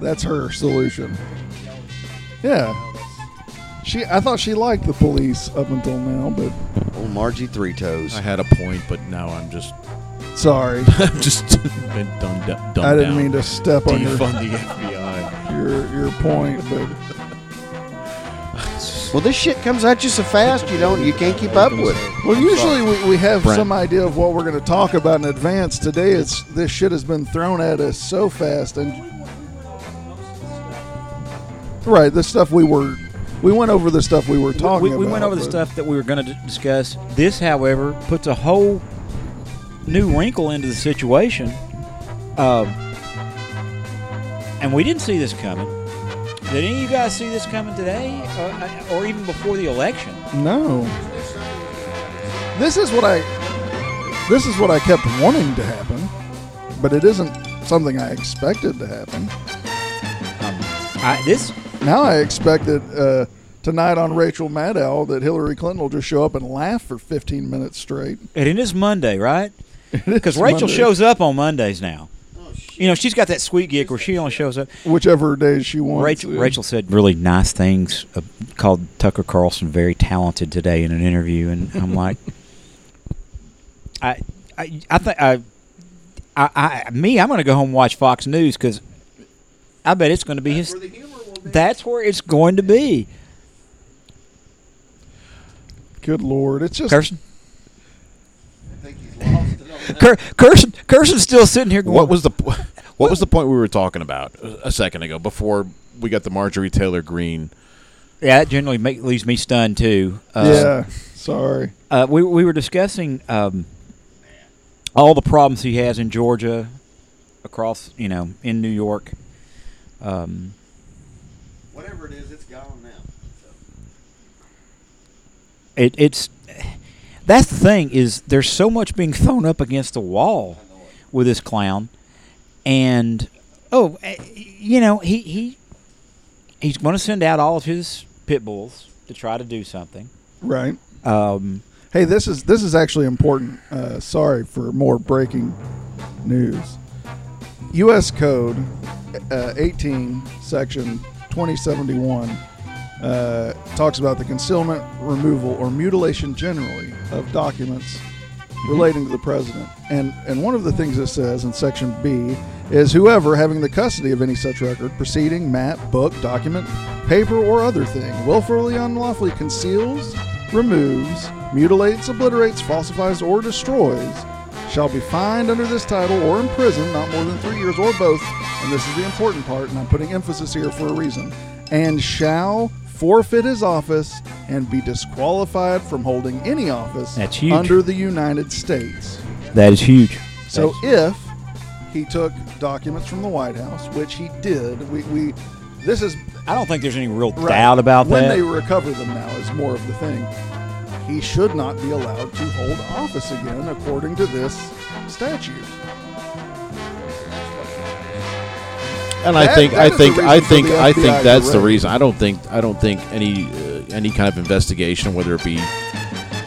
That's 0.00 0.24
her 0.24 0.50
solution. 0.50 1.16
Yeah. 2.42 2.74
She, 3.84 4.04
I 4.04 4.18
thought 4.18 4.40
she 4.40 4.54
liked 4.54 4.84
the 4.84 4.94
police 4.94 5.48
up 5.50 5.70
until 5.70 5.96
now, 5.96 6.30
but 6.30 6.52
Old 6.96 7.10
Margie 7.10 7.46
Three 7.46 7.72
Toes. 7.72 8.16
I 8.16 8.20
had 8.20 8.40
a 8.40 8.44
point, 8.56 8.82
but 8.88 9.00
now 9.02 9.28
I'm 9.28 9.48
just. 9.48 9.72
Sorry, 10.36 10.80
I'm 10.98 11.20
just 11.20 11.62
been 11.94 12.06
done. 12.18 12.46
Dumbed 12.48 12.78
I 12.78 12.94
didn't 12.94 13.10
down. 13.10 13.16
mean 13.16 13.32
to 13.32 13.42
step 13.42 13.86
on 13.86 14.00
your, 14.00 14.16
defund 14.16 14.40
the 14.50 14.56
FBI. 14.56 15.50
your 15.58 15.86
your 16.02 16.10
point, 16.22 16.62
but 16.70 16.88
Well, 19.12 19.20
this 19.20 19.34
shit 19.34 19.56
comes 19.62 19.84
at 19.84 20.04
you 20.04 20.08
so 20.08 20.22
fast 20.22 20.68
you 20.70 20.78
don't 20.78 21.04
you 21.04 21.12
can't 21.12 21.36
keep 21.36 21.56
up 21.56 21.72
with 21.72 21.96
it. 21.96 22.24
Well, 22.24 22.40
usually 22.40 22.80
we, 22.80 23.08
we 23.10 23.16
have 23.16 23.42
Brent. 23.42 23.56
some 23.56 23.72
idea 23.72 24.04
of 24.04 24.16
what 24.16 24.32
we're 24.34 24.44
going 24.44 24.58
to 24.58 24.64
talk 24.64 24.94
about 24.94 25.18
in 25.18 25.26
advance. 25.26 25.78
Today, 25.80 26.12
it's 26.12 26.44
this 26.44 26.70
shit 26.70 26.92
has 26.92 27.02
been 27.02 27.26
thrown 27.26 27.60
at 27.60 27.80
us 27.80 27.98
so 27.98 28.28
fast, 28.30 28.76
and 28.76 28.92
right, 31.86 32.12
the 32.12 32.22
stuff 32.22 32.52
we 32.52 32.62
were, 32.62 32.94
we 33.42 33.50
went 33.52 33.70
over 33.72 33.90
the 33.90 34.00
stuff 34.02 34.28
we 34.28 34.38
were 34.38 34.52
talking 34.52 34.82
we, 34.84 34.88
about. 34.90 35.00
we 35.00 35.06
went 35.06 35.24
over 35.24 35.34
the 35.34 35.40
but- 35.42 35.50
stuff 35.50 35.74
that 35.74 35.84
we 35.84 35.96
were 35.96 36.02
going 36.04 36.24
to 36.24 36.34
discuss. 36.46 36.96
This, 37.10 37.40
however, 37.40 37.92
puts 38.02 38.26
a 38.28 38.34
whole 38.34 38.80
new 39.86 40.16
wrinkle 40.16 40.50
into 40.50 40.68
the 40.68 40.74
situation. 40.74 41.52
Um, 42.36 42.68
and 44.60 44.72
we 44.72 44.84
didn't 44.84 45.02
see 45.02 45.18
this 45.18 45.32
coming. 45.34 45.66
Did 46.52 46.64
any 46.64 46.74
of 46.76 46.82
you 46.82 46.88
guys 46.88 47.16
see 47.16 47.28
this 47.28 47.46
coming 47.46 47.74
today, 47.76 48.20
or, 48.90 48.96
or 48.96 49.06
even 49.06 49.24
before 49.24 49.56
the 49.56 49.66
election? 49.66 50.14
No, 50.34 50.82
this 52.58 52.76
is 52.76 52.90
what 52.90 53.04
I, 53.04 53.18
this 54.28 54.46
is 54.46 54.58
what 54.58 54.70
I 54.70 54.80
kept 54.80 55.04
wanting 55.20 55.54
to 55.54 55.62
happen, 55.62 56.08
but 56.82 56.92
it 56.92 57.04
isn't 57.04 57.32
something 57.64 58.00
I 58.00 58.10
expected 58.10 58.78
to 58.80 58.86
happen. 58.86 59.22
Um, 60.44 60.56
I, 61.02 61.22
this 61.24 61.52
Now 61.82 62.02
I 62.02 62.16
expected 62.18 62.82
uh, 62.98 63.26
tonight 63.62 63.96
on 63.96 64.14
Rachel 64.14 64.48
Maddow 64.48 65.06
that 65.08 65.22
Hillary 65.22 65.54
Clinton 65.54 65.80
will 65.80 65.88
just 65.88 66.08
show 66.08 66.24
up 66.24 66.34
and 66.34 66.46
laugh 66.50 66.82
for 66.82 66.98
15 66.98 67.48
minutes 67.48 67.78
straight. 67.78 68.18
and 68.34 68.48
it 68.48 68.58
is 68.58 68.74
Monday, 68.74 69.18
right? 69.18 69.52
Because 70.06 70.36
Rachel 70.36 70.60
Monday. 70.62 70.74
shows 70.74 71.00
up 71.00 71.20
on 71.20 71.36
Mondays 71.36 71.82
now. 71.82 72.08
You 72.74 72.86
know, 72.88 72.94
she's 72.94 73.12
got 73.12 73.28
that 73.28 73.40
sweet 73.40 73.68
gig 73.68 73.90
where 73.90 73.98
she 73.98 74.16
only 74.16 74.30
shows 74.30 74.56
up. 74.56 74.70
whichever 74.84 75.36
days 75.36 75.66
she 75.66 75.80
wants. 75.80 76.04
Rachel, 76.04 76.30
to. 76.30 76.38
Rachel 76.40 76.62
said 76.62 76.90
really 76.90 77.14
nice 77.14 77.52
things. 77.52 78.06
Uh, 78.14 78.22
called 78.56 78.80
Tucker 78.98 79.22
Carlson 79.22 79.68
very 79.68 79.94
talented 79.94 80.50
today 80.50 80.82
in 80.82 80.90
an 80.92 81.02
interview, 81.02 81.48
and 81.48 81.74
I'm 81.74 81.92
like, 81.94 82.16
I, 84.02 84.20
I, 84.56 84.80
I 84.88 84.98
think 84.98 85.20
I, 85.20 85.42
I, 86.36 86.50
I, 86.86 86.90
me, 86.90 87.20
I'm 87.20 87.28
going 87.28 87.38
to 87.38 87.44
go 87.44 87.54
home 87.54 87.66
and 87.66 87.74
watch 87.74 87.96
Fox 87.96 88.26
News 88.26 88.56
because 88.56 88.80
I 89.84 89.92
bet 89.94 90.10
it's 90.10 90.24
going 90.24 90.38
to 90.38 90.42
be 90.42 90.54
his. 90.54 90.72
the 90.72 90.88
humor 90.88 91.18
will 91.18 91.42
be. 91.42 91.50
That's 91.50 91.84
where 91.84 92.02
it's 92.02 92.20
going 92.22 92.56
to 92.56 92.62
be. 92.62 93.06
Good 96.00 96.22
lord, 96.22 96.62
it's 96.62 96.78
just 96.78 96.90
Kirsten, 96.90 97.18
I 98.72 98.86
think 98.86 98.98
he's 98.98 99.16
lost 99.16 99.52
it 99.52 99.60
on 99.60 99.68
that. 99.68 99.69
Cur- 100.00 100.16
Kirsten, 100.36 100.74
Kirsten's 100.86 101.22
still 101.22 101.46
sitting 101.46 101.70
here 101.70 101.82
going. 101.82 101.96
What 101.96 102.08
was 102.08 102.22
the 102.22 102.30
What 102.96 103.08
was 103.08 103.18
the 103.18 103.26
point 103.26 103.48
we 103.48 103.54
were 103.54 103.68
talking 103.68 104.02
about 104.02 104.34
a 104.42 104.68
a 104.68 104.72
second 104.72 105.02
ago 105.02 105.18
before 105.18 105.66
we 105.98 106.10
got 106.10 106.22
the 106.22 106.30
Marjorie 106.30 106.70
Taylor 106.70 107.02
Greene? 107.02 107.50
Yeah, 108.20 108.40
that 108.40 108.50
generally 108.50 108.76
make, 108.76 109.02
leaves 109.02 109.24
me 109.24 109.36
stunned 109.36 109.78
too. 109.78 110.20
Uh, 110.34 110.50
yeah. 110.52 110.84
Sorry. 111.14 111.72
Uh, 111.90 112.06
we 112.08 112.22
we 112.22 112.44
were 112.44 112.52
discussing 112.52 113.22
um, 113.28 113.64
all 114.94 115.14
the 115.14 115.22
problems 115.22 115.62
he 115.62 115.76
has 115.76 115.98
in 115.98 116.10
Georgia, 116.10 116.68
across 117.42 117.92
you 117.96 118.08
know 118.08 118.30
in 118.42 118.60
New 118.60 118.68
York. 118.68 119.12
Um, 120.02 120.54
Whatever 121.72 122.06
it 122.06 122.12
is, 122.12 122.30
it's 122.30 122.44
gone 122.44 122.82
now. 122.82 122.90
So. 123.42 123.48
it, 125.76 125.94
it's 125.96 126.28
that's 127.30 127.48
the 127.48 127.56
thing 127.56 127.90
is 127.90 128.22
there's 128.22 128.50
so 128.50 128.68
much 128.68 128.94
being 128.94 129.12
thrown 129.12 129.46
up 129.46 129.60
against 129.60 129.94
the 129.94 130.00
wall 130.00 130.58
with 131.12 131.26
this 131.26 131.40
clown, 131.40 131.88
and 132.66 133.28
oh, 133.72 133.98
eh, 134.02 134.16
you 134.34 134.80
know 134.80 134.98
he 134.98 135.18
he 135.22 135.58
he's 136.60 136.76
going 136.76 136.94
to 136.94 136.98
send 136.98 137.22
out 137.22 137.40
all 137.40 137.56
of 137.56 137.64
his 137.64 138.04
pit 138.26 138.44
bulls 138.44 138.88
to 139.06 139.14
try 139.14 139.38
to 139.38 139.44
do 139.44 139.64
something. 139.64 140.08
Right. 140.42 140.76
Um, 141.04 141.62
Hey, 141.92 142.04
this 142.04 142.28
is 142.28 142.44
this 142.44 142.62
is 142.62 142.76
actually 142.76 143.06
important. 143.06 143.58
Uh, 143.68 143.98
sorry 143.98 144.44
for 144.44 144.70
more 144.70 144.96
breaking 144.96 145.52
news. 146.24 146.78
U.S. 147.72 148.12
Code 148.12 148.56
uh, 149.32 149.54
18, 149.56 150.22
Section 150.40 150.98
2071, 151.30 152.30
uh, 153.02 153.52
talks 153.76 153.98
about 153.98 154.18
the 154.18 154.24
concealment, 154.24 154.84
removal, 155.00 155.52
or 155.54 155.70
mutilation 155.70 156.34
generally 156.34 156.92
of 157.12 157.30
documents 157.32 157.98
relating 158.68 159.04
to 159.04 159.10
the 159.10 159.18
president. 159.18 159.68
And 159.90 160.12
and 160.26 160.42
one 160.42 160.54
of 160.54 160.64
the 160.64 160.72
things 160.72 160.98
it 160.98 161.06
says 161.06 161.44
in 161.44 161.52
Section 161.52 161.94
B 162.02 162.36
is 162.70 162.92
whoever 162.92 163.34
having 163.34 163.60
the 163.60 163.68
custody 163.68 164.12
of 164.12 164.22
any 164.22 164.34
such 164.34 164.60
record, 164.60 164.92
proceeding, 164.96 165.50
map, 165.50 165.78
book, 165.90 166.12
document, 166.20 166.68
paper, 167.08 167.36
or 167.36 167.62
other 167.62 167.84
thing, 167.84 168.26
willfully, 168.26 168.76
unlawfully 168.76 169.32
conceals, 169.32 170.14
removes, 170.52 171.30
mutilates, 171.52 172.08
obliterates, 172.08 172.60
falsifies, 172.60 173.22
or 173.22 173.42
destroys, 173.42 174.24
shall 174.70 174.88
be 174.88 175.00
fined 175.00 175.50
under 175.50 175.64
this 175.66 175.84
title 175.84 176.22
or 176.22 176.38
imprisoned 176.38 176.92
not 176.92 177.10
more 177.10 177.24
than 177.24 177.38
three 177.38 177.58
years 177.58 177.78
or 177.78 177.92
both. 177.94 178.22
And 178.62 178.72
this 178.72 178.86
is 178.86 178.94
the 178.96 179.04
important 179.04 179.44
part, 179.46 179.68
and 179.68 179.78
I'm 179.78 179.88
putting 179.88 180.12
emphasis 180.12 180.54
here 180.54 180.70
for 180.70 180.86
a 180.86 180.92
reason. 180.92 181.32
And 181.72 182.00
shall 182.00 182.70
forfeit 183.04 183.46
his 183.46 183.62
office 183.62 184.20
and 184.50 184.70
be 184.70 184.82
disqualified 184.82 185.80
from 185.80 186.04
holding 186.04 186.38
any 186.42 186.68
office 186.68 187.14
That's 187.14 187.34
huge. 187.36 187.54
under 187.54 187.80
the 187.80 187.94
United 187.94 188.52
States. 188.52 189.18
that 189.54 189.72
is 189.72 189.80
huge. 189.80 190.18
So 190.48 190.74
That's- 190.82 191.14
if 191.16 191.92
he 191.94 192.04
took 192.04 192.30
documents 192.58 193.08
from 193.08 193.22
the 193.22 193.28
White 193.28 193.56
House, 193.56 193.88
which 193.96 194.14
he 194.16 194.28
did, 194.42 194.78
we, 194.92 195.02
we 195.04 195.32
this 195.86 196.02
is 196.02 196.14
I 196.46 196.54
don't 196.54 196.66
think 196.66 196.82
there's 196.82 196.96
any 196.96 197.08
real 197.08 197.32
right. 197.32 197.48
doubt 197.48 197.78
about 197.78 198.06
when 198.06 198.24
that. 198.24 198.36
When 198.36 198.38
they 198.38 198.42
recover 198.42 198.90
them 198.90 199.08
now 199.08 199.28
is 199.38 199.50
more 199.52 199.74
of 199.74 199.86
the 199.86 199.94
thing. 199.94 200.26
He 201.06 201.22
should 201.22 201.54
not 201.54 201.76
be 201.76 201.90
allowed 201.92 202.32
to 202.34 202.44
hold 202.50 202.78
office 202.98 203.30
again 203.30 203.66
according 203.68 204.14
to 204.16 204.26
this 204.26 204.54
statute. 205.08 205.54
And 209.24 209.36
I 209.36 209.54
think 209.54 209.74
I 209.74 209.90
think 209.90 210.18
I 210.18 210.40
think 210.40 210.66
I 210.68 210.92
think 210.92 211.18
to 211.18 211.22
that's 211.22 211.50
the 211.52 211.60
reason. 211.60 211.90
I 211.90 211.98
don't 211.98 212.16
think 212.16 212.38
I 212.50 212.60
don't 212.60 212.80
think 212.80 213.00
any 213.12 213.44
uh, 213.44 213.84
any 213.90 214.10
kind 214.10 214.28
of 214.32 214.38
investigation, 214.38 215.12
whether 215.14 215.34
it 215.34 215.44
be 215.44 215.58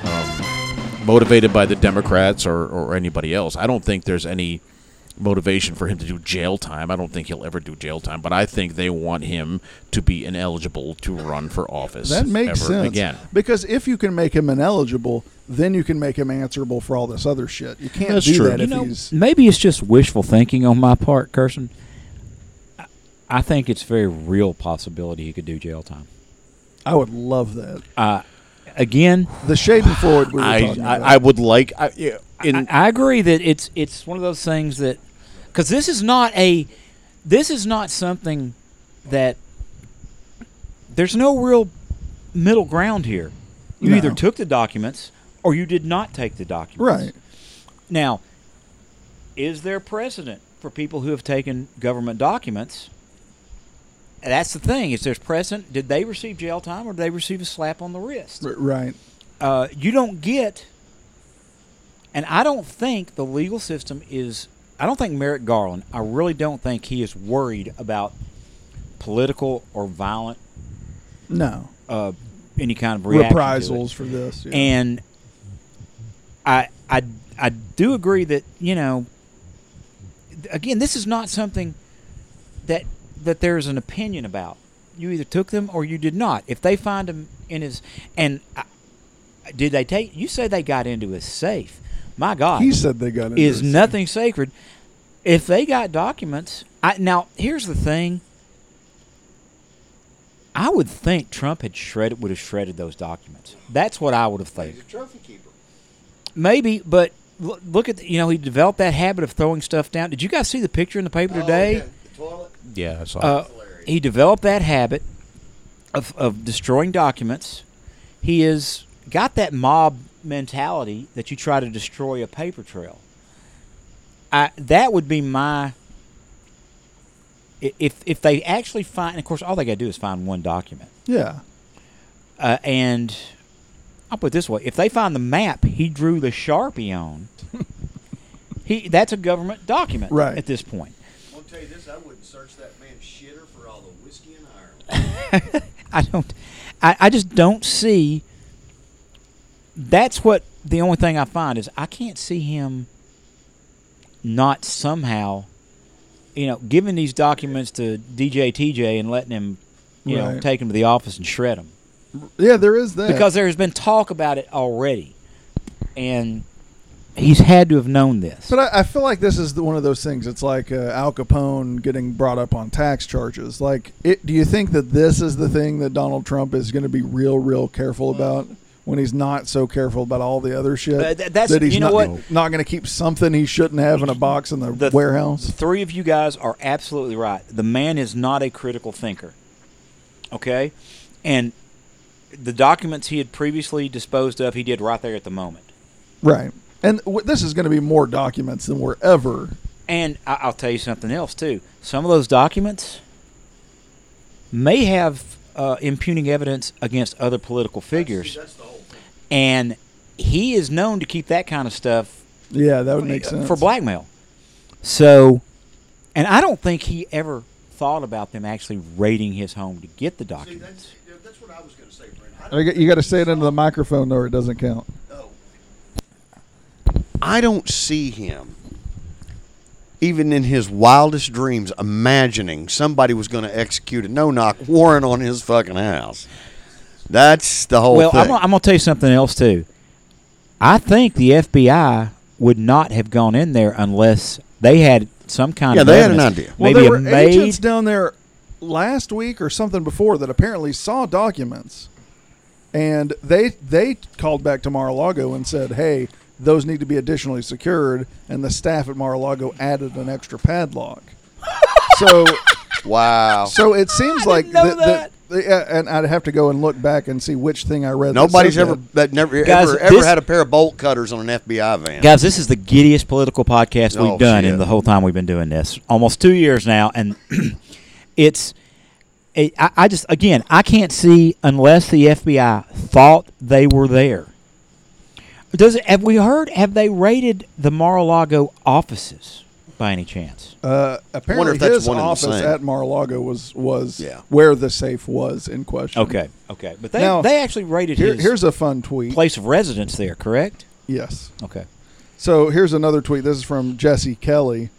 um, 0.04 1.06
motivated 1.06 1.54
by 1.54 1.66
the 1.66 1.76
Democrats 1.76 2.46
or, 2.46 2.66
or 2.68 2.96
anybody 2.96 3.34
else, 3.34 3.56
I 3.56 3.68
don't 3.68 3.84
think 3.86 4.06
there's 4.06 4.26
any 4.26 4.62
motivation 5.20 5.76
for 5.76 5.88
him 5.88 6.00
to 6.00 6.06
do 6.06 6.18
jail 6.18 6.58
time. 6.58 6.90
I 6.90 6.96
don't 6.96 7.12
think 7.12 7.28
he'll 7.28 7.46
ever 7.46 7.60
do 7.60 7.76
jail 7.76 8.00
time, 8.00 8.22
but 8.22 8.34
I 8.34 8.48
think 8.48 8.74
they 8.74 8.90
want 8.90 9.24
him 9.26 9.62
to 9.92 10.02
be 10.02 10.26
ineligible 10.26 10.96
to 10.96 11.16
run 11.16 11.50
for 11.50 11.70
office. 11.70 12.10
That 12.10 12.26
makes 12.26 12.60
ever 12.62 12.74
sense. 12.74 12.88
Again, 12.88 13.18
Because 13.32 13.64
if 13.66 13.88
you 13.88 13.98
can 13.98 14.16
make 14.16 14.34
him 14.34 14.50
ineligible, 14.50 15.24
then 15.48 15.76
you 15.76 15.84
can 15.84 16.00
make 16.00 16.18
him 16.18 16.32
answerable 16.32 16.82
for 16.82 16.98
all 16.98 17.06
this 17.06 17.26
other 17.28 17.48
shit. 17.48 17.80
You 17.80 17.90
can't 17.90 18.10
That's 18.10 18.26
do 18.26 18.36
true. 18.38 18.50
that 18.50 18.58
you 18.58 18.64
if 18.64 18.70
know, 18.72 18.84
he's 18.86 19.12
maybe 19.12 19.48
it's 19.48 19.60
just 19.60 19.84
wishful 19.84 20.24
thinking 20.24 20.66
on 20.66 20.80
my 20.80 20.96
part, 20.96 21.32
Kirsten. 21.32 21.70
I- 23.30 23.38
I 23.38 23.42
think 23.42 23.70
it's 23.70 23.84
a 23.84 23.86
very 23.86 24.08
real 24.08 24.54
possibility 24.54 25.24
he 25.26 25.34
could 25.34 25.46
do 25.46 25.58
jail 25.60 25.84
time. 25.84 26.08
I 26.86 26.96
would 26.96 27.10
love 27.10 27.56
that. 27.56 27.82
Uh, 27.96 28.22
again, 28.76 29.28
The 29.48 29.54
Schadenfreude 29.56 30.28
we 30.34 30.42
were 30.42 30.48
I, 30.48 30.62
talking 30.62 30.84
I. 30.86 31.14
I 31.14 31.18
would 31.18 31.40
like 31.40 31.72
I, 31.78 31.92
yeah, 31.96 32.18
in 32.44 32.56
I, 32.56 32.86
I 32.86 32.88
agree 32.90 33.22
that 33.22 33.42
it's 33.42 33.70
it's 33.76 34.06
one 34.06 34.18
of 34.18 34.22
those 34.24 34.44
things 34.44 34.78
that 34.78 34.98
because 35.48 35.70
this 35.70 35.88
is 35.88 36.04
not 36.04 36.36
a 36.36 36.68
this 37.26 37.50
is 37.50 37.66
not 37.66 37.90
something 37.90 38.54
that 39.10 39.38
there's 40.94 41.16
no 41.16 41.38
real 41.38 41.70
middle 42.34 42.66
ground 42.66 43.06
here. 43.06 43.32
You 43.80 43.90
No. 43.92 43.98
either 43.98 44.12
took 44.14 44.36
the 44.36 44.46
documents 44.46 45.12
or 45.42 45.56
you 45.56 45.66
did 45.66 45.86
not 45.86 46.14
take 46.14 46.36
the 46.36 46.46
documents. 46.46 46.80
Right. 47.04 47.16
Now, 47.90 48.20
is 49.36 49.62
there 49.62 49.80
precedent 49.80 50.42
for 50.60 50.70
people 50.70 51.02
who 51.02 51.10
have 51.12 51.24
taken 51.24 51.68
government 51.80 52.18
documents? 52.20 52.90
That's 54.24 54.54
the 54.54 54.60
thing. 54.60 54.92
Is 54.92 55.02
there's 55.02 55.20
precedent? 55.20 55.74
Did 55.74 55.88
they 55.90 56.04
receive 56.06 56.38
jail 56.38 56.62
time 56.62 56.88
or 56.88 56.94
did 56.94 56.98
they 57.02 57.10
receive 57.10 57.42
a 57.42 57.46
slap 57.46 57.82
on 57.82 57.92
the 57.94 58.00
wrist? 58.00 58.44
Right. 58.46 58.94
uh, 59.42 59.68
you 59.78 59.92
don't 59.92 60.22
get, 60.22 60.66
and 62.14 62.26
I 62.28 62.44
don't 62.44 62.66
think 62.66 63.16
the 63.16 63.26
legal 63.26 63.60
system 63.60 64.02
is. 64.10 64.48
I 64.80 64.86
don't 64.86 64.98
think 64.98 65.14
Merrick 65.14 65.46
Garland. 65.46 65.84
I 65.94 66.00
really 66.00 66.34
don't 66.34 66.62
think 66.62 66.86
he 66.86 67.04
is 67.04 67.16
worried 67.16 67.74
about 67.78 68.14
political 69.00 69.64
or 69.74 69.86
violent 69.88 70.38
No. 71.30 71.70
uh, 71.90 72.12
any 72.60 72.74
kind 72.76 72.96
of 72.96 73.06
reaction 73.06 73.24
to 73.24 73.36
it. 73.36 73.40
Reprisals 73.40 73.92
for 73.92 74.04
this. 74.04 74.46
yeah. 74.46 74.52
And 74.56 75.02
I, 76.46 76.70
I, 76.90 77.02
I 77.40 77.50
do 77.50 77.94
agree 77.94 78.24
that 78.26 78.44
you 78.60 78.76
know. 78.76 79.06
Again, 80.50 80.80
this 80.80 80.96
is 80.96 81.08
not 81.08 81.30
something 81.30 81.74
that 82.66 82.84
that 83.26 83.40
there's 83.40 83.68
an 83.68 83.78
opinion 83.78 84.26
about. 84.26 84.58
You 84.98 85.10
either 85.10 85.24
took 85.24 85.52
them 85.52 85.70
or 85.74 85.84
you 85.84 85.98
did 85.98 86.14
not. 86.14 86.44
If 86.48 86.62
they 86.62 86.76
find 86.76 87.10
him 87.10 87.28
in 87.50 87.62
his 87.62 87.82
and 88.16 88.42
I, 88.56 88.64
did 89.56 89.72
they 89.72 89.84
take? 89.84 90.16
You 90.16 90.28
say 90.28 90.48
they 90.48 90.64
got 90.64 90.88
into 90.88 91.10
his 91.10 91.26
safe. 91.26 91.80
My 92.16 92.36
God, 92.36 92.62
he 92.62 92.72
said 92.72 93.00
they 93.00 93.12
got 93.12 93.28
into 93.28 93.42
it. 93.42 93.46
is 93.46 93.64
nothing 93.64 94.06
sacred. 94.08 94.52
If 95.24 95.48
they 95.48 95.66
got 95.66 95.92
documents, 95.92 96.64
I 96.84 96.98
now 97.00 97.28
here's 97.36 97.66
the 97.66 97.76
thing. 97.76 98.22
I 100.56 100.70
would 100.70 100.88
think 100.88 101.32
Trump 101.32 101.64
had 101.64 101.76
shredded 101.76 102.22
would 102.22 102.30
have 102.30 102.40
shredded 102.40 102.78
those 102.78 102.96
documents. 102.96 103.56
That's 103.70 104.00
what 104.00 104.14
I 104.14 104.28
would 104.28 104.40
have 104.40 104.50
thought. 104.50 104.68
He's 104.68 104.80
a 104.80 104.84
trophy 104.84 105.18
keeper. 105.20 105.50
Maybe, 106.36 106.82
but 106.86 107.12
look, 107.40 107.62
look 107.66 107.90
at 107.90 107.98
the, 107.98 108.10
you 108.10 108.20
know 108.20 108.30
he 108.30 108.38
developed 108.38 108.78
that 108.78 108.94
habit 108.94 109.24
of 109.24 109.32
throwing 109.32 109.62
stuff 109.62 109.92
down. 109.92 110.12
Did 110.12 110.22
you 110.22 110.30
guys 110.30 110.48
see 110.48 110.62
the 110.62 110.70
picture 110.70 111.00
in 111.00 111.06
the 111.06 111.12
paper 111.12 111.36
oh, 111.38 111.42
today? 111.42 111.76
Oh, 111.76 111.78
yeah, 111.78 111.86
the 112.04 112.18
toilet. 112.18 112.52
Yeah, 112.76 113.00
I 113.02 113.04
saw. 113.06 113.20
Uh, 113.20 113.44
hilarious. 113.46 113.86
he 113.88 114.00
developed 114.00 114.44
that 114.44 114.62
habit 114.62 115.04
of, 115.94 116.14
of 116.18 116.44
destroying 116.46 116.92
documents. 116.92 117.64
He 118.22 118.42
has 118.42 118.86
got 119.10 119.36
that 119.36 119.54
mob 119.54 119.98
mentality 120.24 121.08
that 121.16 121.30
you 121.30 121.38
try 121.38 121.60
to 121.60 121.70
destroy 121.70 122.24
a 122.24 122.28
paper 122.28 122.64
trail. 122.64 123.00
I, 124.32 124.52
that 124.58 124.92
would 124.94 125.08
be 125.08 125.22
my. 125.22 125.74
If 127.62 128.02
if 128.06 128.20
they 128.22 128.42
actually 128.44 128.84
find, 128.84 129.12
and 129.16 129.20
of 129.20 129.26
course, 129.26 129.42
all 129.42 129.56
they 129.56 129.64
got 129.66 129.74
to 129.74 129.76
do 129.78 129.88
is 129.88 129.96
find 129.98 130.28
one 130.28 130.42
document. 130.42 130.90
Yeah. 131.06 131.40
Uh, 132.38 132.58
and 132.64 133.16
I'll 134.12 134.18
put 134.18 134.28
it 134.28 134.34
this 134.34 134.50
way: 134.50 134.62
if 134.66 134.76
they 134.76 134.90
find 134.90 135.16
the 135.16 135.20
map 135.20 135.64
he 135.64 135.88
drew 135.88 136.20
the 136.20 136.32
sharpie 136.32 136.94
on, 136.98 137.30
he 138.66 138.90
that's 138.90 139.14
a 139.14 139.18
government 139.18 139.66
document 139.66 140.12
Right. 140.12 140.38
at 140.38 140.46
this 140.46 140.62
point. 140.62 140.94
I'm 141.30 141.36
gonna 141.40 141.48
tell 141.48 141.62
you 141.62 141.68
this: 141.68 141.88
I 141.88 141.96
wouldn't 141.98 142.13
search 142.34 142.56
that 142.58 142.72
man's 142.80 143.04
shitter 143.04 143.46
for 143.46 143.68
all 143.68 143.82
the 143.82 143.92
whiskey 144.04 144.34
and 144.34 144.48
Ireland. 144.90 145.64
I 145.94 146.02
don't. 146.02 146.34
I, 146.82 146.96
I 147.02 147.10
just 147.12 147.30
don't 147.30 147.64
see. 147.64 148.24
That's 149.78 150.24
what 150.24 150.44
the 150.66 150.82
only 150.82 150.96
thing 150.96 151.16
I 151.16 151.26
find 151.26 151.60
is 151.60 151.70
I 151.78 151.86
can't 151.86 152.18
see 152.18 152.40
him 152.40 152.88
not 154.24 154.66
somehow, 154.66 155.46
you 156.34 156.48
know, 156.48 156.56
giving 156.58 156.96
these 156.96 157.14
documents 157.14 157.70
to 157.72 158.00
DJ 158.00 158.52
TJ 158.52 159.00
and 159.00 159.12
letting 159.12 159.30
him, 159.30 159.58
you 160.04 160.18
know, 160.18 160.40
take 160.40 160.58
them 160.58 160.70
to 160.70 160.74
the 160.74 160.86
office 160.86 161.18
and 161.18 161.28
shred 161.28 161.60
them 161.60 161.70
Yeah, 162.40 162.58
there 162.58 162.76
is 162.76 162.96
that. 162.96 163.10
because 163.12 163.36
there 163.36 163.46
has 163.46 163.56
been 163.56 163.72
talk 163.72 164.10
about 164.10 164.40
it 164.40 164.52
already, 164.52 165.14
and 165.96 166.46
he's 167.16 167.40
had 167.40 167.70
to 167.70 167.76
have 167.76 167.88
known 167.88 168.20
this. 168.20 168.50
But 168.50 168.60
I, 168.60 168.80
I 168.80 168.84
feel 168.84 169.02
like 169.04 169.20
this 169.20 169.38
is 169.38 169.54
the, 169.54 169.64
one 169.64 169.76
of 169.76 169.84
those 169.84 170.04
things. 170.04 170.28
It's 170.28 170.44
like 170.44 170.72
uh, 170.72 170.90
Al 170.90 171.14
Capone 171.14 171.82
getting 171.82 172.12
brought 172.14 172.38
up 172.38 172.54
on 172.56 172.70
tax 172.70 173.06
charges. 173.06 173.62
Like, 173.62 173.92
it, 174.04 174.26
do 174.26 174.34
you 174.34 174.46
think 174.46 174.72
that 174.72 174.92
this 174.92 175.22
is 175.22 175.38
the 175.38 175.50
thing 175.50 175.80
that 175.80 175.94
Donald 175.94 176.26
Trump 176.26 176.54
is 176.54 176.72
going 176.72 176.84
to 176.84 176.90
be 176.90 177.02
real, 177.02 177.38
real 177.40 177.68
careful 177.68 178.10
about 178.10 178.48
when 178.86 179.00
he's 179.00 179.14
not 179.14 179.48
so 179.48 179.66
careful 179.66 180.04
about 180.04 180.22
all 180.22 180.42
the 180.42 180.58
other 180.58 180.76
shit? 180.76 180.96
Uh, 181.00 181.14
th- 181.14 181.18
that's- 181.32 181.50
that 181.52 181.62
he's 181.62 181.74
you 181.74 181.80
know 181.80 181.92
not, 181.98 182.10
what? 182.10 182.32
not 182.32 182.50
going 182.50 182.64
to 182.64 182.70
keep 182.70 182.88
something 182.88 183.34
he 183.34 183.46
shouldn't 183.46 183.80
have 183.80 184.02
in 184.02 184.10
a 184.10 184.16
box 184.16 184.52
in 184.52 184.60
the, 184.60 184.72
The- 184.72 184.92
warehouse. 184.94 185.50
Three 185.50 185.82
of 185.82 185.92
you 185.92 186.04
guys 186.04 186.36
are 186.38 186.58
absolutely 186.62 187.16
right. 187.16 187.42
The 187.48 187.64
man 187.64 187.98
is 187.98 188.16
not 188.16 188.42
a 188.44 188.50
critical 188.50 188.92
thinker. 188.92 189.34
Okay? 190.32 190.72
And 191.24 191.52
the 192.32 192.52
documents 192.52 193.08
he 193.10 193.20
had 193.20 193.32
previously 193.32 193.88
disposed 193.88 194.42
of, 194.42 194.56
he 194.56 194.64
did 194.64 194.82
right 194.82 195.00
there 195.02 195.16
at 195.16 195.24
the 195.24 195.30
moment. 195.30 195.66
Right. 196.24 196.52
And 196.84 197.00
w- 197.06 197.22
this 197.26 197.42
is 197.42 197.54
going 197.54 197.64
to 197.64 197.70
be 197.70 197.80
more 197.80 198.06
documents 198.06 198.66
than 198.68 198.80
we're 198.80 198.98
ever. 199.02 199.50
And 199.88 200.18
I- 200.28 200.40
I'll 200.42 200.54
tell 200.54 200.70
you 200.72 200.78
something 200.78 201.12
else, 201.12 201.34
too. 201.34 201.62
Some 201.82 202.04
of 202.06 202.10
those 202.12 202.28
documents 202.28 203.00
may 204.52 204.86
have 204.86 205.24
uh, 205.56 205.78
impugning 205.82 206.30
evidence 206.30 206.74
against 206.82 207.20
other 207.20 207.38
political 207.38 207.82
figures. 207.82 208.34
See, 208.34 208.40
that's 208.40 208.54
the 208.54 208.64
whole 208.64 208.78
thing. 208.80 209.00
And 209.32 209.76
he 210.18 210.54
is 210.54 210.70
known 210.70 211.00
to 211.00 211.06
keep 211.06 211.28
that 211.28 211.48
kind 211.48 211.68
of 211.68 211.74
stuff 211.74 212.22
Yeah, 212.52 212.82
that 212.84 212.96
would 212.96 213.06
make 213.06 213.26
sense. 213.26 213.48
for 213.48 213.56
blackmail. 213.56 214.06
So, 214.82 215.42
and 216.16 216.28
I 216.28 216.42
don't 216.42 216.60
think 216.60 216.84
he 216.84 217.08
ever 217.12 217.44
thought 217.72 218.04
about 218.04 218.32
them 218.32 218.46
actually 218.46 218.82
raiding 218.98 219.34
his 219.34 219.54
home 219.54 219.80
to 219.82 219.88
get 219.88 220.18
the 220.18 220.24
See, 220.24 220.28
documents. 220.30 220.92
that's 221.08 221.24
that's 221.24 221.42
what 221.42 221.52
I 221.52 221.62
was 221.62 221.74
gonna 221.74 221.92
say, 221.92 222.06
Brent. 222.20 222.34
I 222.42 222.46
I 222.46 222.50
don't 222.50 222.66
got- 222.66 222.76
You 222.76 222.88
got 222.88 222.96
to 222.96 223.04
say 223.04 223.22
it 223.22 223.28
into 223.28 223.44
the 223.46 223.52
microphone, 223.52 224.12
or 224.12 224.26
it 224.28 224.32
doesn't 224.32 224.58
count. 224.58 224.86
Know. 226.94 227.04
I 227.22 227.42
don't 227.42 227.70
see 227.70 228.10
him, 228.10 228.56
even 230.02 230.34
in 230.34 230.44
his 230.44 230.70
wildest 230.70 231.32
dreams, 231.32 231.72
imagining 231.80 232.68
somebody 232.68 233.14
was 233.14 233.28
going 233.28 233.44
to 233.44 233.58
execute 233.58 234.06
a 234.06 234.10
no-knock 234.10 234.58
warrant 234.68 235.06
on 235.06 235.20
his 235.22 235.42
fucking 235.42 235.76
house. 235.76 236.28
That's 237.10 237.66
the 237.66 237.82
whole 237.82 237.98
well, 237.98 238.12
thing. 238.12 238.22
I'm 238.22 238.28
gonna, 238.28 238.40
I'm 238.44 238.50
gonna 238.52 238.60
tell 238.62 238.74
you 238.74 238.80
something 238.80 239.12
else 239.12 239.36
too. 239.36 239.66
I 240.60 240.78
think 240.78 241.16
the 241.16 241.32
FBI 241.32 242.10
would 242.40 242.58
not 242.58 242.92
have 242.92 243.10
gone 243.10 243.36
in 243.36 243.52
there 243.54 243.76
unless 243.78 244.40
they 244.62 244.80
had 244.80 245.08
some 245.28 245.54
kind 245.54 245.76
Yeah, 245.76 245.82
of 245.82 245.88
they 245.88 246.00
had 246.02 246.12
an 246.12 246.20
idea. 246.20 246.54
Well, 246.58 246.72
Maybe 246.72 246.82
there 246.82 246.90
were 246.92 247.00
maid. 247.00 247.30
agents 247.30 247.58
down 247.58 247.86
there 247.86 248.14
last 248.62 249.12
week 249.12 249.42
or 249.42 249.50
something 249.50 249.84
before 249.84 250.18
that 250.18 250.30
apparently 250.30 250.72
saw 250.74 251.06
documents, 251.06 251.90
and 252.74 253.14
they 253.22 253.50
they 253.50 253.96
called 254.18 254.44
back 254.44 254.62
to 254.64 254.70
Mar-a-Lago 254.70 255.34
and 255.34 255.46
said, 255.46 255.74
"Hey, 255.74 256.08
those 256.40 256.66
need 256.66 256.80
to 256.80 256.86
be 256.86 256.98
additionally 256.98 257.42
secured." 257.42 258.08
And 258.30 258.44
the 258.44 258.50
staff 258.50 258.90
at 258.90 258.96
Mar-a-Lago 258.96 259.54
added 259.60 259.96
an 259.96 260.10
extra 260.10 260.38
padlock. 260.40 261.04
so, 261.98 262.26
wow. 262.86 263.46
so 263.46 263.74
it 263.74 263.90
seems 263.90 264.26
I 264.26 264.30
like 264.30 264.46
didn't 264.46 264.54
know 264.56 264.70
the- 264.70 264.76
the- 264.76 264.82
that. 264.86 265.12
the- 265.30 265.44
yeah, 265.44 265.66
and 265.68 265.90
I'd 265.90 266.06
have 266.06 266.24
to 266.24 266.32
go 266.32 266.50
and 266.52 266.62
look 266.62 266.80
back 266.80 267.08
and 267.08 267.22
see 267.22 267.36
which 267.36 267.64
thing 267.64 267.86
I 267.86 267.92
read. 267.92 268.10
that 268.10 268.14
Nobody's 268.14 268.54
said 268.54 268.62
ever 268.68 268.76
that. 268.76 268.94
that 268.94 269.14
never 269.14 269.44
Guys, 269.44 269.70
ever 269.70 269.80
ever 269.80 269.96
this- 269.96 270.06
had 270.06 270.18
a 270.20 270.22
pair 270.22 270.42
of 270.42 270.50
bolt 270.52 270.78
cutters 270.78 271.12
on 271.12 271.28
an 271.28 271.40
FBI 271.40 271.80
van. 271.80 272.02
Guys, 272.04 272.22
this 272.22 272.38
is 272.38 272.48
the 272.48 272.56
giddiest 272.56 273.08
political 273.08 273.44
podcast 273.44 273.98
Oh, 273.98 274.12
we've 274.12 274.20
done 274.20 274.46
in 274.46 274.52
shit. 274.52 274.60
the 274.60 274.66
whole 274.68 274.82
time 274.84 275.02
we've 275.02 275.14
been 275.14 275.26
doing 275.26 275.50
this. 275.50 275.80
Almost 275.90 276.22
two 276.22 276.34
years 276.34 276.68
now, 276.68 276.92
and 276.94 277.16
it's. 278.18 278.54
It, 279.36 279.54
I, 279.58 279.72
I 279.76 279.88
just 279.88 280.06
again 280.10 280.44
I 280.52 280.62
can't 280.62 280.92
see 280.92 281.36
unless 281.42 281.90
the 281.90 282.06
FBI 282.06 282.68
thought 282.68 283.26
they 283.42 283.66
were 283.66 283.88
there. 283.88 284.28
Does 285.56 285.76
it, 285.76 285.86
have 285.86 286.02
we 286.04 286.16
heard? 286.16 286.50
Have 286.50 286.74
they 286.74 286.90
raided 286.90 287.46
the 287.58 287.70
Mar-a-Lago 287.72 288.54
offices 288.66 289.44
by 289.78 289.92
any 289.92 290.04
chance? 290.06 290.56
Uh, 290.64 290.98
apparently, 291.14 291.54
if 291.54 291.60
that's 291.60 291.76
his 291.76 291.88
one 291.88 291.98
and 291.98 292.04
the 292.06 292.10
office 292.10 292.24
same. 292.40 292.46
at 292.46 292.62
Mar-a-Lago 292.64 293.22
was 293.22 293.54
was 293.54 294.00
Yeah. 294.00 294.22
where 294.30 294.56
the 294.56 294.70
safe 294.70 295.08
was 295.08 295.48
in 295.48 295.64
question. 295.66 296.02
Okay, 296.02 296.30
okay, 296.50 296.76
but 296.82 296.92
they 296.92 297.02
Now, 297.02 297.22
they 297.22 297.42
actually 297.42 297.66
raided 297.66 297.98
Here, 297.98 298.14
his 298.16 298.24
here's 298.24 298.44
a 298.44 298.52
fun 298.52 298.82
tweet. 298.82 299.14
place 299.14 299.38
of 299.38 299.46
residence 299.46 299.96
there, 299.96 300.16
correct? 300.16 300.66
Yes. 300.88 301.30
Okay. 301.44 301.66
So 302.18 302.50
here's 302.50 302.74
another 302.74 303.02
tweet. 303.02 303.24
This 303.24 303.38
is 303.38 303.44
from 303.44 303.78
Jesse 303.78 304.16
Kelly. 304.16 304.70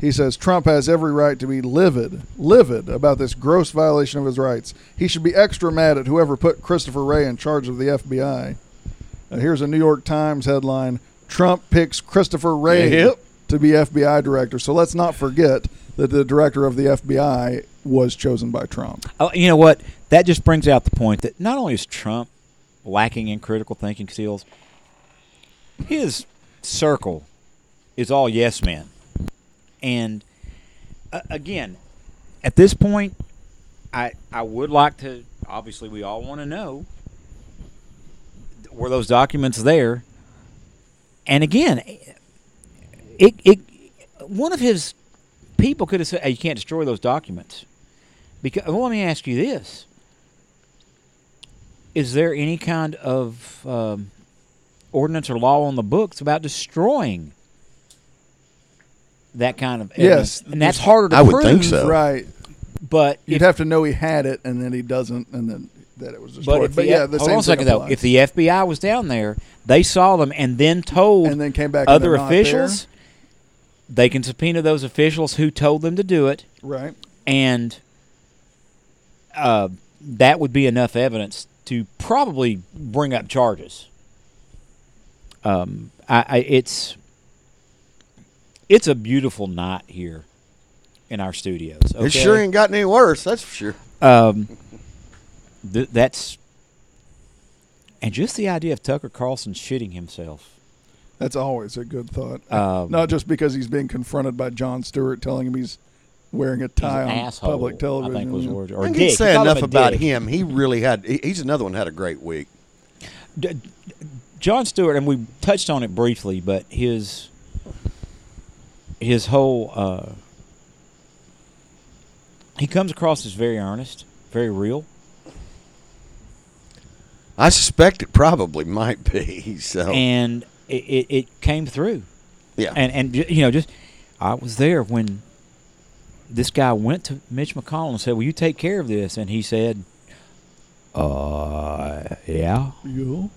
He 0.00 0.10
says 0.10 0.36
Trump 0.36 0.66
has 0.66 0.88
every 0.88 1.12
right 1.12 1.38
to 1.38 1.46
be 1.46 1.60
livid, 1.60 2.22
livid 2.36 2.88
about 2.88 3.18
this 3.18 3.34
gross 3.34 3.70
violation 3.70 4.18
of 4.18 4.26
his 4.26 4.38
rights. 4.38 4.74
He 4.96 5.06
should 5.06 5.22
be 5.22 5.34
extra 5.34 5.70
mad 5.70 5.96
at 5.98 6.06
whoever 6.08 6.36
put 6.36 6.62
Christopher 6.62 7.04
Wray 7.04 7.26
in 7.28 7.36
charge 7.36 7.68
of 7.68 7.78
the 7.78 7.84
FBI. 7.90 8.56
Uh, 9.30 9.36
here's 9.36 9.60
a 9.60 9.66
New 9.66 9.78
York 9.78 10.04
Times 10.04 10.46
headline: 10.46 11.00
Trump 11.28 11.68
picks 11.70 12.00
Christopher 12.00 12.56
Wray 12.56 12.90
Yep. 12.90 13.18
to 13.48 13.58
be 13.58 13.70
FBI 13.70 14.22
director. 14.22 14.58
So 14.58 14.72
let's 14.72 14.94
not 14.94 15.14
forget 15.14 15.66
that 15.96 16.10
the 16.10 16.24
director 16.24 16.66
of 16.66 16.76
the 16.76 16.84
FBI 16.84 17.64
was 17.84 18.16
chosen 18.16 18.50
by 18.50 18.66
Trump. 18.66 19.06
Oh, 19.20 19.30
you 19.34 19.46
know 19.46 19.56
what? 19.56 19.80
That 20.08 20.26
just 20.26 20.44
brings 20.44 20.66
out 20.68 20.84
the 20.84 20.90
point 20.96 21.22
that 21.22 21.38
not 21.40 21.58
only 21.58 21.74
is 21.74 21.86
Trump 21.86 22.28
lacking 22.84 23.28
in 23.28 23.40
critical 23.40 23.74
thinking 23.76 24.08
skills, 24.08 24.44
his 25.86 26.26
circle 26.62 27.24
is 27.96 28.10
all 28.10 28.28
yes 28.28 28.62
men. 28.62 28.88
And 29.82 30.24
uh, 31.12 31.20
again, 31.30 31.76
at 32.42 32.56
this 32.56 32.74
point, 32.74 33.14
I 33.92 34.12
I 34.32 34.42
would 34.42 34.70
like 34.70 34.96
to. 34.98 35.24
Obviously, 35.46 35.88
we 35.88 36.02
all 36.02 36.22
want 36.22 36.40
to 36.40 36.46
know 36.46 36.86
were 38.74 38.88
those 38.88 39.06
documents 39.06 39.62
there? 39.62 40.04
And 41.26 41.42
again, 41.42 41.82
it 43.18 43.34
it 43.44 43.60
one 44.20 44.52
of 44.52 44.60
his 44.60 44.94
people 45.56 45.86
could 45.86 46.00
have 46.00 46.06
said, 46.06 46.20
hey, 46.20 46.30
"You 46.30 46.36
can't 46.36 46.56
destroy 46.56 46.84
those 46.84 47.00
documents." 47.00 47.64
Because 48.42 48.66
well, 48.66 48.82
let 48.82 48.90
me 48.90 49.02
ask 49.02 49.26
you 49.26 49.36
this: 49.36 49.86
Is 51.94 52.12
there 52.12 52.34
any 52.34 52.58
kind 52.58 52.94
of 52.96 53.66
um, 53.66 54.10
ordinance 54.92 55.30
or 55.30 55.38
law 55.38 55.64
on 55.64 55.76
the 55.76 55.82
books 55.82 56.20
about 56.20 56.42
destroying 56.42 57.32
that 59.34 59.56
kind 59.56 59.80
of 59.80 59.90
evidence? 59.92 60.42
Yes. 60.42 60.52
and 60.52 60.60
that's 60.60 60.78
harder 60.78 61.08
to 61.10 61.16
I 61.16 61.22
would 61.22 61.30
prove. 61.30 61.44
think 61.44 61.64
so. 61.64 61.88
Right. 61.88 62.26
But 62.86 63.20
You'd 63.24 63.36
if, 63.36 63.42
have 63.42 63.56
to 63.56 63.64
know 63.64 63.82
he 63.84 63.92
had 63.94 64.26
it, 64.26 64.40
and 64.44 64.62
then 64.62 64.74
he 64.74 64.82
doesn't, 64.82 65.28
and 65.28 65.48
then 65.48 65.70
that 65.98 66.14
it 66.14 66.20
was 66.20 66.36
destroyed. 66.36 66.60
but 66.60 66.64
if 66.64 66.76
But, 66.76 66.82
the, 66.82 66.88
yeah, 66.88 67.06
the 67.06 67.18
hold 67.18 67.28
same 67.28 67.34
on 67.34 67.40
a 67.40 67.42
second 67.42 67.66
thing 67.66 67.78
though. 67.78 67.86
If 67.86 68.00
the 68.00 68.16
FBI 68.16 68.66
was 68.66 68.78
down 68.78 69.08
there, 69.08 69.36
they 69.64 69.82
saw 69.82 70.16
them 70.16 70.32
and 70.36 70.58
then 70.58 70.82
told 70.82 71.28
and 71.28 71.40
then 71.40 71.52
came 71.52 71.70
back, 71.70 71.86
other 71.88 72.10
they're 72.16 72.26
officials, 72.26 72.86
they 73.88 74.08
can 74.08 74.22
subpoena 74.22 74.62
those 74.62 74.82
officials 74.82 75.34
who 75.34 75.50
told 75.50 75.82
them 75.82 75.96
to 75.96 76.04
do 76.04 76.26
it, 76.28 76.44
right? 76.62 76.94
and 77.26 77.78
uh, 79.34 79.68
that 80.00 80.38
would 80.40 80.52
be 80.52 80.66
enough 80.66 80.96
evidence 80.96 81.46
to 81.66 81.86
probably 81.98 82.60
bring 82.74 83.14
up 83.14 83.28
charges. 83.28 83.88
Um, 85.42 85.90
I, 86.08 86.24
I, 86.28 86.38
it's 86.38 86.96
it's 88.68 88.88
a 88.88 88.94
beautiful 88.94 89.46
night 89.46 89.82
here 89.86 90.24
in 91.10 91.20
our 91.20 91.32
studios. 91.32 91.80
It 91.94 92.10
sure 92.10 92.36
ain't 92.36 92.52
gotten 92.52 92.74
any 92.74 92.84
worse. 92.84 93.24
That's 93.24 93.42
for 93.42 93.54
sure. 93.54 93.74
Um, 94.00 94.48
th- 95.72 95.88
that's 95.90 96.38
and 98.02 98.12
just 98.12 98.36
the 98.36 98.48
idea 98.48 98.72
of 98.72 98.82
Tucker 98.82 99.08
Carlson 99.08 99.52
shitting 99.54 99.92
himself. 99.92 100.50
That's 101.18 101.36
always 101.36 101.76
a 101.76 101.84
good 101.84 102.10
thought. 102.10 102.40
Um, 102.52 102.90
Not 102.90 103.08
just 103.08 103.26
because 103.28 103.54
he's 103.54 103.68
being 103.68 103.88
confronted 103.88 104.36
by 104.36 104.50
Jon 104.50 104.82
Stewart 104.82 105.22
telling 105.22 105.46
him 105.46 105.54
he's 105.54 105.78
wearing 106.32 106.60
a 106.62 106.68
tie 106.68 107.04
on 107.04 107.08
asshole. 107.08 107.50
public 107.52 107.78
television. 107.78 108.16
I 108.16 108.20
think 108.20 108.32
was 108.32 108.46
the 108.46 108.52
word. 108.52 108.72
Or 108.72 108.84
I 108.84 108.88
dick. 108.88 108.94
can 108.94 109.02
He 109.04 109.10
say 109.10 109.34
called 109.34 109.46
him 109.46 109.52
enough 109.56 109.62
about 109.62 109.92
dick. 109.92 110.00
him. 110.00 110.26
He 110.26 110.42
really 110.42 110.80
had. 110.80 111.04
He's 111.04 111.40
another 111.40 111.64
one 111.64 111.74
had 111.74 111.86
a 111.88 111.92
great 111.92 112.20
week. 112.20 112.48
D- 113.38 113.60
Jon 114.40 114.66
Stewart, 114.66 114.96
and 114.96 115.06
we 115.06 115.24
touched 115.40 115.70
on 115.70 115.82
it 115.82 115.94
briefly, 115.94 116.40
but 116.40 116.64
his 116.68 117.28
his 119.00 119.26
whole 119.26 119.70
uh, 119.74 120.06
he 122.58 122.66
comes 122.66 122.90
across 122.90 123.24
as 123.24 123.32
very 123.32 123.58
earnest, 123.58 124.04
very 124.30 124.50
real. 124.50 124.84
I 127.36 127.48
suspect 127.48 128.02
it 128.02 128.12
probably 128.12 128.64
might 128.64 129.10
be. 129.10 129.58
So 129.60 129.90
and 129.92 130.44
it, 130.68 130.74
it, 130.84 131.06
it 131.08 131.40
came 131.40 131.66
through. 131.66 132.02
yeah, 132.56 132.72
And 132.76 132.92
and 132.92 133.14
you 133.16 133.42
know, 133.42 133.50
just 133.50 133.70
I 134.20 134.34
was 134.34 134.56
there 134.56 134.82
when 134.82 135.22
this 136.30 136.50
guy 136.50 136.72
went 136.72 137.04
to 137.04 137.20
Mitch 137.30 137.54
McConnell 137.54 137.90
and 137.90 138.00
said, 138.00 138.12
"Will 138.14 138.22
you 138.22 138.32
take 138.32 138.56
care 138.58 138.80
of 138.80 138.88
this?" 138.88 139.16
And 139.16 139.28
he 139.30 139.42
said, 139.42 139.84
"Uh, 140.94 142.02
yeah." 142.26 142.72
You? 142.84 143.30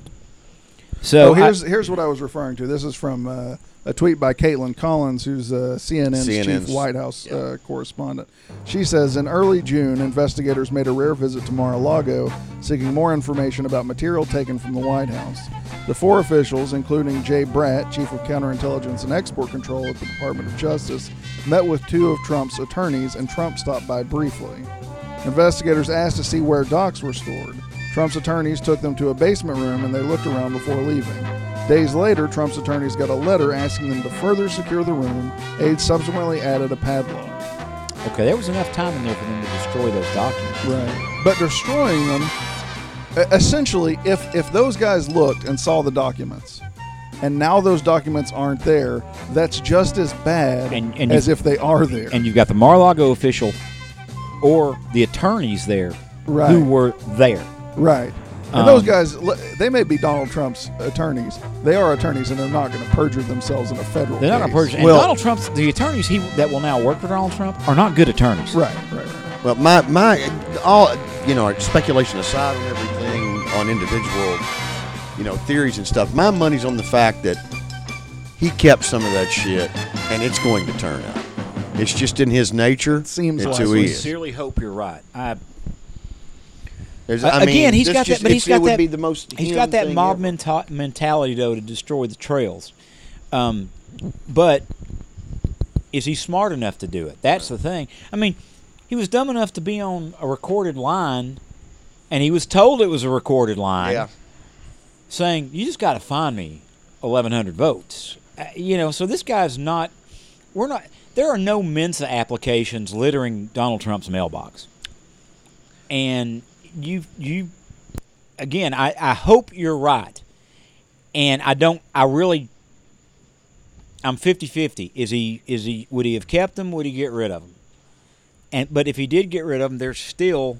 So 1.02 1.30
oh, 1.30 1.34
I- 1.34 1.38
here's 1.44 1.62
here's 1.62 1.90
what 1.90 2.00
I 2.00 2.06
was 2.08 2.22
referring 2.22 2.56
to. 2.58 2.68
This 2.68 2.84
is 2.84 2.96
from 2.96 3.28
uh, 3.28 3.58
a 3.88 3.94
tweet 3.94 4.20
by 4.20 4.34
Kaitlan 4.34 4.76
Collins, 4.76 5.24
who's 5.24 5.54
uh, 5.54 5.78
CNN's, 5.80 6.28
CNN's 6.28 6.66
chief 6.66 6.76
White 6.76 6.96
House 6.96 7.26
uh, 7.28 7.58
correspondent. 7.66 8.28
She 8.66 8.84
says 8.84 9.16
in 9.16 9.30
early 9.30 9.62
June, 9.62 10.02
investigators 10.02 10.74
made 10.74 10.88
a 10.88 10.92
rare 10.92 11.16
visit 11.16 11.46
to 11.46 11.54
Mar-a-Lago, 11.54 12.30
seeking 12.60 12.94
more 12.94 13.14
information 13.14 13.66
about 13.66 13.86
material 13.86 14.26
taken 14.26 14.60
from 14.60 14.74
the 14.74 14.86
White 14.86 15.08
House. 15.08 15.40
The 15.88 15.94
four 15.94 16.20
officials, 16.20 16.74
including 16.74 17.24
Jay 17.24 17.46
Bratt, 17.46 17.90
chief 17.90 18.12
of 18.12 18.20
counterintelligence 18.24 19.06
and 19.06 19.14
export 19.14 19.52
control 19.52 19.86
at 19.86 19.96
the 19.96 20.06
Department 20.06 20.50
of 20.50 20.58
Justice, 20.58 21.10
met 21.48 21.66
with 21.66 21.86
two 21.88 22.12
of 22.12 22.20
Trump's 22.26 22.60
attorneys, 22.60 23.16
and 23.16 23.30
Trump 23.30 23.58
stopped 23.58 23.88
by 23.88 24.04
briefly. 24.04 24.66
Investigators 25.24 25.90
asked 25.90 26.18
to 26.18 26.26
see 26.26 26.42
where 26.42 26.66
docs 26.66 27.02
were 27.02 27.14
stored. 27.14 27.56
Trump's 27.94 28.18
attorneys 28.18 28.60
took 28.60 28.82
them 28.82 28.96
to 28.96 29.10
a 29.10 29.14
basement 29.14 29.60
room 29.60 29.86
and 29.86 29.96
they 29.96 30.02
looked 30.02 30.28
around 30.28 30.52
before 30.52 30.76
leaving. 30.76 31.47
Days 31.68 31.94
later, 31.94 32.28
Trump's 32.28 32.58
attorneys 32.58 32.96
got 32.96 33.10
a 33.10 33.14
letter 33.14 33.52
asking 33.54 33.90
them 33.90 34.02
to 34.04 34.10
further 34.10 34.48
secure 34.48 34.84
the 34.86 34.94
room. 34.94 35.32
Aides 35.60 35.84
subsequently 35.84 36.40
added 36.40 36.72
a 36.72 36.78
padlock. 36.78 37.26
okay, 38.08 38.24
there 38.26 38.38
was 38.38 38.48
enough 38.48 38.72
time 38.72 38.94
in 38.96 39.04
there 39.04 39.16
for 39.16 39.26
them 39.26 39.44
to 39.44 39.50
destroy 39.52 39.92
those 39.92 40.14
documents. 40.14 40.66
Right. 40.66 41.22
But 41.26 41.38
destroying 41.40 42.08
them, 42.08 42.24
essentially, 43.34 44.00
if 44.06 44.34
if 44.34 44.50
those 44.54 44.78
guys 44.78 45.10
looked 45.10 45.44
and 45.44 45.60
saw 45.60 45.82
the 45.82 45.92
documents, 45.92 46.62
and 47.22 47.38
now 47.38 47.60
those 47.60 47.82
documents 47.82 48.32
aren't 48.32 48.62
there, 48.62 49.04
that's 49.34 49.60
just 49.60 49.98
as 49.98 50.14
bad 50.24 50.72
And- 50.72 50.96
and 50.98 51.12
as 51.12 51.28
if 51.28 51.44
they 51.44 51.58
are 51.58 51.86
there. 51.86 52.10
And 52.14 52.26
you've 52.26 52.36
got 52.36 52.48
the 52.48 52.54
Mar-a-Lago 52.54 53.12
official 53.12 53.52
or 54.42 54.78
the 54.94 55.04
attorneys 55.04 55.66
there 55.66 55.92
Right. 56.28 56.50
who 56.52 56.64
were 56.64 56.94
there. 57.18 57.44
Right. 57.76 58.14
And 58.54 58.62
Um, 58.62 58.66
those 58.66 58.84
guys, 58.84 59.18
they 59.58 59.70
may 59.70 59.84
be 59.84 59.98
Donald 59.98 60.30
Trump's 60.30 60.72
attorneys. 60.80 61.38
They 61.64 61.76
are 61.76 61.92
attorneys, 61.94 62.30
and 62.30 62.40
they're 62.40 62.48
not 62.48 62.72
going 62.72 62.84
to 62.84 62.90
perjure 62.92 63.22
themselves 63.22 63.72
in 63.72 63.78
a 63.78 63.84
federal. 63.84 64.20
They're 64.20 64.30
not 64.32 64.40
going 64.40 64.52
to 64.52 64.56
case. 64.56 64.64
purchase. 64.64 64.76
And 64.76 64.84
Well- 64.86 65.00
Donald 65.00 65.18
Trump's 65.20 65.50
the 65.50 65.70
attorneys 65.70 66.08
he 66.08 66.20
that 66.38 66.50
will 66.50 66.62
now 66.62 66.80
work 66.82 67.00
for 67.00 67.08
Donald 67.08 67.34
Trump 67.34 67.68
are 67.68 67.76
not 67.76 67.96
good 67.96 68.08
attorneys. 68.08 68.56
Right, 68.56 68.74
right, 68.92 69.06
right. 69.06 69.44
Well, 69.44 69.56
my 69.56 69.82
my 69.82 70.30
all 70.64 70.96
you 71.28 71.36
know, 71.36 71.54
speculation 71.60 72.20
aside 72.20 72.56
on 72.56 72.64
everything 72.68 73.38
on 73.60 73.70
individual, 73.70 74.38
you 75.18 75.24
know, 75.26 75.36
theories 75.46 75.78
and 75.78 75.86
stuff. 75.86 76.14
My 76.14 76.30
money's 76.32 76.64
on 76.66 76.78
the 76.78 76.84
fact 76.84 77.24
that 77.24 77.38
he 78.40 78.50
kept 78.52 78.86
some 78.86 79.04
of 79.06 79.12
that 79.12 79.30
shit, 79.30 79.70
and 80.12 80.24
it's 80.24 80.40
going 80.40 80.66
to 80.68 80.74
turn 80.78 81.04
out. 81.04 81.18
It's 81.76 81.94
just 81.94 82.20
in 82.20 82.30
his 82.30 82.54
nature. 82.54 83.04
Seems 83.06 83.44
it's 83.44 83.60
like 83.60 83.68
who 83.68 83.74
it. 83.74 83.78
he 83.80 83.84
I 83.84 83.88
sincerely 83.88 84.32
hope 84.32 84.60
you're 84.60 84.72
right. 84.72 85.02
I, 85.14 85.36
There's- 87.08 87.24
I 87.24 87.40
mean, 87.40 87.50
again, 87.50 87.74
he's 87.74 87.88
this 87.88 87.94
got 87.94 88.06
just- 88.06 88.22
that, 88.22 88.26
but 88.26 88.32
he's 88.34 88.46
got 88.48 88.64
that. 88.64 88.78
be 88.78 88.88
the 88.88 88.98
most. 88.98 89.38
he's 89.40 89.54
got 89.56 89.72
that 89.72 89.92
mob 89.94 90.20
menta- 90.20 90.70
mentality 90.70 91.34
though 91.34 91.56
to 91.56 91.62
destroy 91.62 92.06
the 92.08 92.16
trails. 92.16 92.74
Um, 93.32 93.70
but 94.30 94.64
is 95.94 96.06
he 96.06 96.16
smart 96.16 96.52
enough 96.52 96.78
to 96.80 96.88
do 96.88 97.08
it? 97.08 97.18
That's 97.22 97.48
the 97.48 97.58
thing. 97.58 97.88
I 98.12 98.16
mean, 98.18 98.36
he 98.88 98.96
was 98.96 99.08
dumb 99.08 99.30
enough 99.30 99.52
to 99.54 99.62
be 99.62 99.80
on 99.82 100.14
a 100.22 100.28
recorded 100.28 100.76
line, 100.78 101.40
and 102.12 102.22
he 102.22 102.30
was 102.32 102.46
told 102.46 102.82
it 102.82 102.88
was 102.88 103.04
a 103.04 103.10
recorded 103.10 103.58
line. 103.58 103.94
Yeah. 103.94 104.08
saying 105.10 105.50
you 105.54 105.66
just 105.66 105.80
got 105.80 105.94
to 105.94 106.00
find 106.02 106.36
me 106.36 106.60
1100 107.00 107.56
votes 107.56 108.18
Uh, 108.38 108.44
you 108.56 108.76
know 108.78 108.92
so 108.92 109.06
this 109.06 109.24
guy's 109.24 109.58
not 109.58 109.90
we're 110.54 110.68
not 110.68 110.84
there 111.16 111.30
are 111.30 111.38
no 111.38 111.64
mensa 111.64 112.12
applications 112.12 112.94
littering 112.94 113.50
donald 113.54 113.80
trump's 113.80 114.10
mailbox 114.10 114.68
and 115.90 116.42
you 116.80 117.04
you 117.18 117.50
again 118.40 118.74
i 118.74 118.94
i 119.00 119.14
hope 119.14 119.52
you're 119.54 119.78
right. 119.78 120.22
And 121.16 121.42
i 121.42 121.54
don't 121.54 121.82
i 121.96 122.04
really 122.04 122.50
i'm 124.04 124.16
50-50 124.18 124.92
is 124.94 125.10
he 125.10 125.42
is 125.48 125.66
he 125.66 125.88
would 125.90 126.06
he 126.06 126.14
have 126.14 126.28
kept 126.28 126.56
them 126.56 126.72
would 126.72 126.86
he 126.86 126.92
get 126.92 127.12
rid 127.12 127.32
of 127.32 127.42
them 127.42 127.56
and 128.52 128.72
but 128.72 128.88
if 128.88 128.96
he 128.96 129.08
did 129.08 129.30
get 129.30 129.44
rid 129.44 129.60
of 129.62 129.72
them 129.72 129.78
there's 129.80 130.00
still 130.00 130.60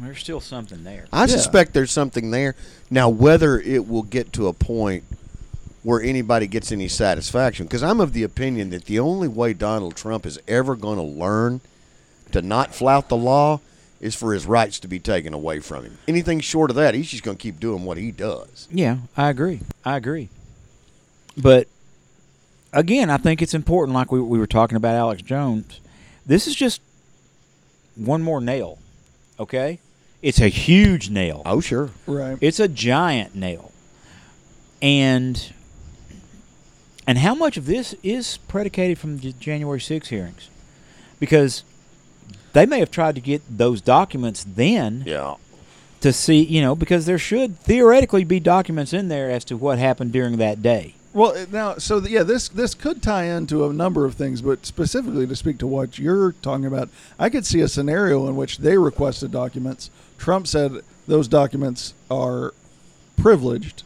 there's 0.00 0.20
still 0.20 0.40
something 0.40 0.84
there. 0.84 1.06
I 1.12 1.22
Yeah. 1.22 1.26
suspect 1.26 1.72
there's 1.74 1.90
something 1.90 2.30
there. 2.30 2.54
Now, 2.88 3.08
whether 3.08 3.58
it 3.58 3.88
will 3.88 4.04
get 4.04 4.32
to 4.34 4.46
a 4.46 4.52
point 4.52 5.02
where 5.82 6.00
anybody 6.00 6.46
gets 6.46 6.70
any 6.70 6.86
satisfaction, 6.86 7.66
because 7.66 7.82
I'm 7.82 7.98
of 7.98 8.12
the 8.12 8.22
opinion 8.22 8.70
that 8.70 8.84
the 8.84 9.00
only 9.00 9.26
way 9.26 9.54
Donald 9.54 9.96
Trump 9.96 10.24
is 10.24 10.38
ever 10.46 10.76
going 10.76 10.98
to 10.98 11.02
learn 11.02 11.62
to 12.30 12.40
not 12.42 12.76
flout 12.76 13.08
the 13.08 13.16
law 13.16 13.58
is 14.00 14.14
for 14.14 14.32
his 14.32 14.46
rights 14.46 14.78
to 14.80 14.88
be 14.88 14.98
taken 14.98 15.34
away 15.34 15.60
from 15.60 15.84
him. 15.84 15.98
Anything 16.06 16.40
short 16.40 16.70
of 16.70 16.76
that, 16.76 16.94
he's 16.94 17.10
just 17.10 17.22
going 17.22 17.36
to 17.36 17.42
keep 17.42 17.58
doing 17.58 17.84
what 17.84 17.96
he 17.98 18.10
does. 18.12 18.68
Yeah, 18.70 18.98
I 19.16 19.28
agree. 19.28 19.60
I 19.84 19.96
agree. 19.96 20.28
But 21.36 21.66
again, 22.72 23.10
I 23.10 23.16
think 23.16 23.42
it's 23.42 23.54
important, 23.54 23.94
like 23.94 24.12
we, 24.12 24.20
we 24.20 24.38
were 24.38 24.46
talking 24.46 24.76
about 24.76 24.94
Alex 24.94 25.22
Jones. 25.22 25.80
This 26.26 26.46
is 26.46 26.54
just 26.54 26.80
one 27.96 28.22
more 28.22 28.40
nail, 28.40 28.78
okay? 29.40 29.80
It's 30.22 30.40
a 30.40 30.48
huge 30.48 31.10
nail. 31.10 31.42
Oh, 31.46 31.60
sure. 31.60 31.90
Right. 32.06 32.38
It's 32.40 32.60
a 32.60 32.68
giant 32.68 33.34
nail. 33.34 33.72
And 34.82 35.52
and 37.06 37.18
how 37.18 37.34
much 37.34 37.56
of 37.56 37.66
this 37.66 37.94
is 38.02 38.36
predicated 38.36 38.98
from 38.98 39.18
the 39.18 39.32
January 39.32 39.80
6 39.80 40.08
hearings? 40.08 40.50
Because 41.18 41.64
they 42.52 42.66
may 42.66 42.78
have 42.80 42.90
tried 42.90 43.14
to 43.16 43.20
get 43.20 43.42
those 43.48 43.80
documents 43.80 44.44
then 44.44 45.02
Yeah. 45.06 45.34
to 46.00 46.12
see, 46.12 46.42
you 46.42 46.60
know, 46.60 46.74
because 46.74 47.06
there 47.06 47.18
should 47.18 47.58
theoretically 47.60 48.24
be 48.24 48.40
documents 48.40 48.92
in 48.92 49.08
there 49.08 49.30
as 49.30 49.44
to 49.46 49.56
what 49.56 49.78
happened 49.78 50.12
during 50.12 50.36
that 50.38 50.62
day. 50.62 50.94
Well, 51.14 51.32
uh, 51.32 51.46
now, 51.50 51.76
so 51.78 52.00
th- 52.00 52.12
yeah, 52.12 52.22
this 52.22 52.48
this 52.48 52.74
could 52.74 53.02
tie 53.02 53.24
into 53.24 53.66
a 53.68 53.72
number 53.72 54.04
of 54.04 54.14
things, 54.14 54.42
but 54.42 54.66
specifically 54.66 55.26
to 55.26 55.34
speak 55.34 55.58
to 55.58 55.66
what 55.66 55.98
you're 55.98 56.32
talking 56.42 56.66
about, 56.66 56.90
I 57.18 57.28
could 57.30 57.46
see 57.46 57.60
a 57.60 57.68
scenario 57.68 58.28
in 58.28 58.36
which 58.36 58.58
they 58.58 58.76
requested 58.76 59.32
documents. 59.32 59.90
Trump 60.18 60.46
said 60.46 60.72
those 61.08 61.26
documents 61.26 61.94
are 62.10 62.52
privileged 63.16 63.82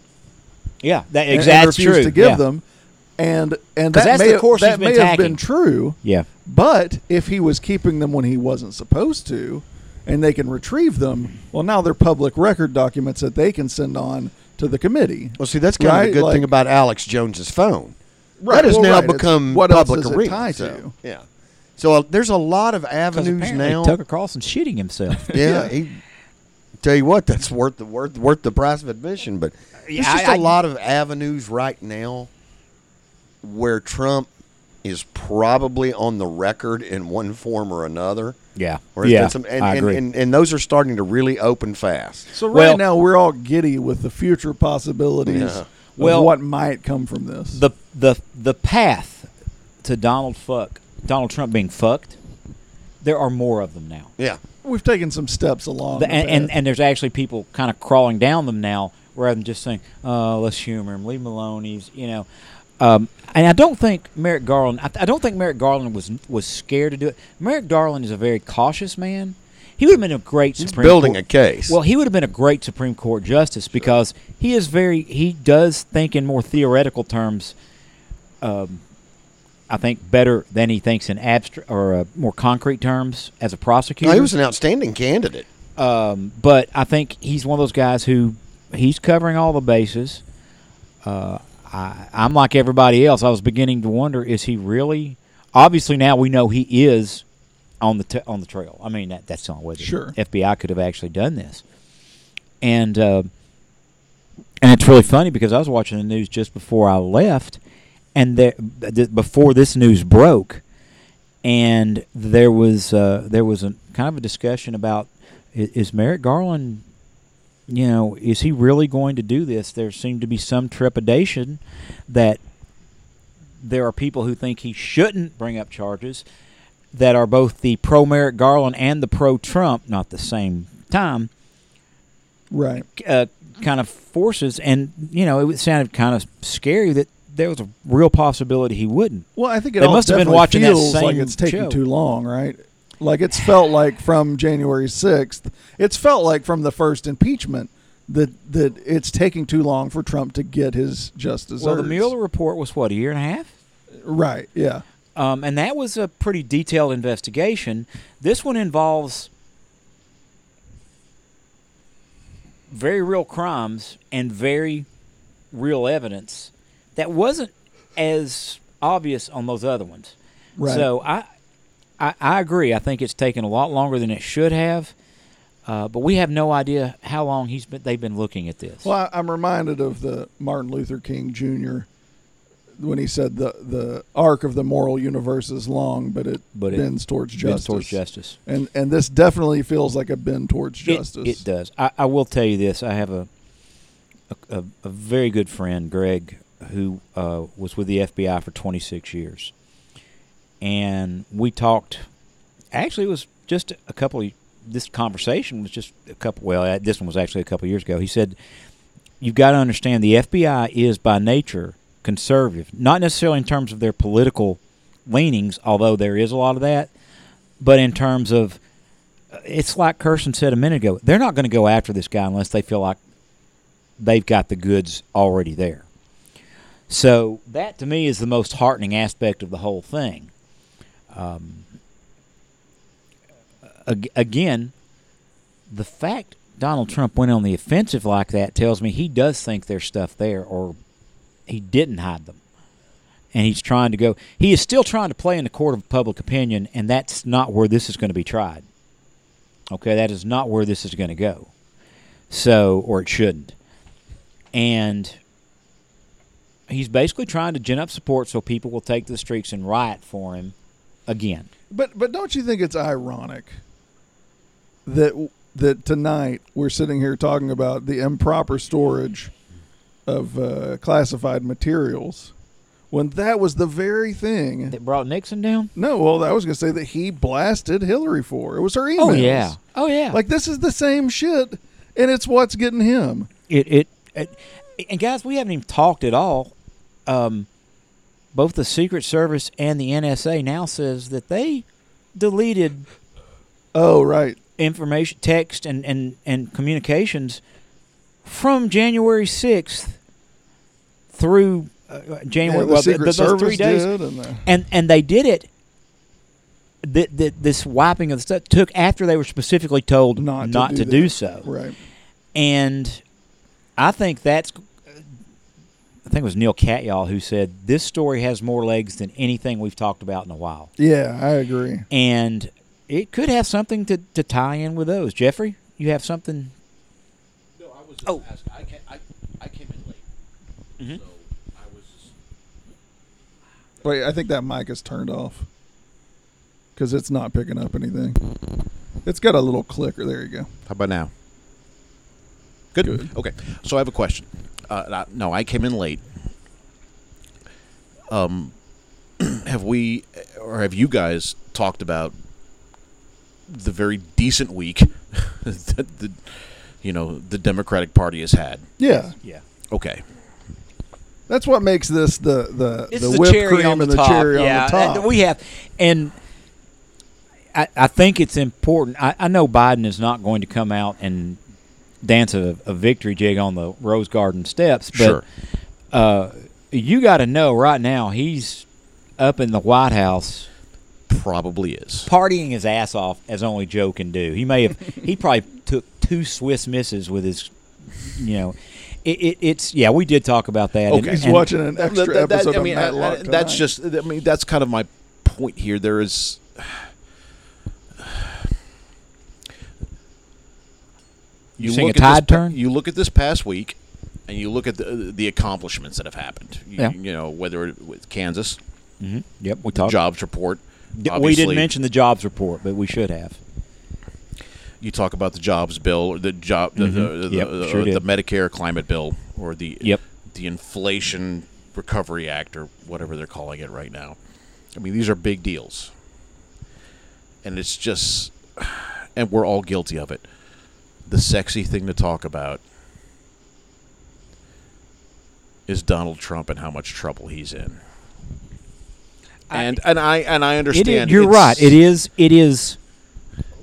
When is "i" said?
30.29-30.33, 30.35-30.37, 39.65-39.77, 63.47-63.53, 64.81-64.91, 65.01-65.05, 79.71-79.79, 86.75-86.85, 91.73-92.09, 93.23-93.31, 98.83-98.89, 105.53-105.59, 106.89-106.97, 139.51-139.61, 171.03-171.25, 172.03-172.15, 172.21-172.41, 172.75-172.79, 179.13-179.19, 191.79-191.91, 191.97-192.07, 192.83-192.95, 276.25-276.33, 313.79-313.91, 316.13-316.17, 321.19-321.31, 327.69-327.79, 328.55-328.63, 328.91-328.99, 329.41-329.49, 331.57-331.65, 334.05-334.13, 343.79-343.81, 345.35-345.45, 367.55-367.69, 367.77-367.87, 369.03-369.15, 369.19-369.29, 392.57-392.63, 392.97-393.11, 393.11-393.17, 393.85-394.01, 424.77-424.81, 440.01-440.21, 440.43-440.57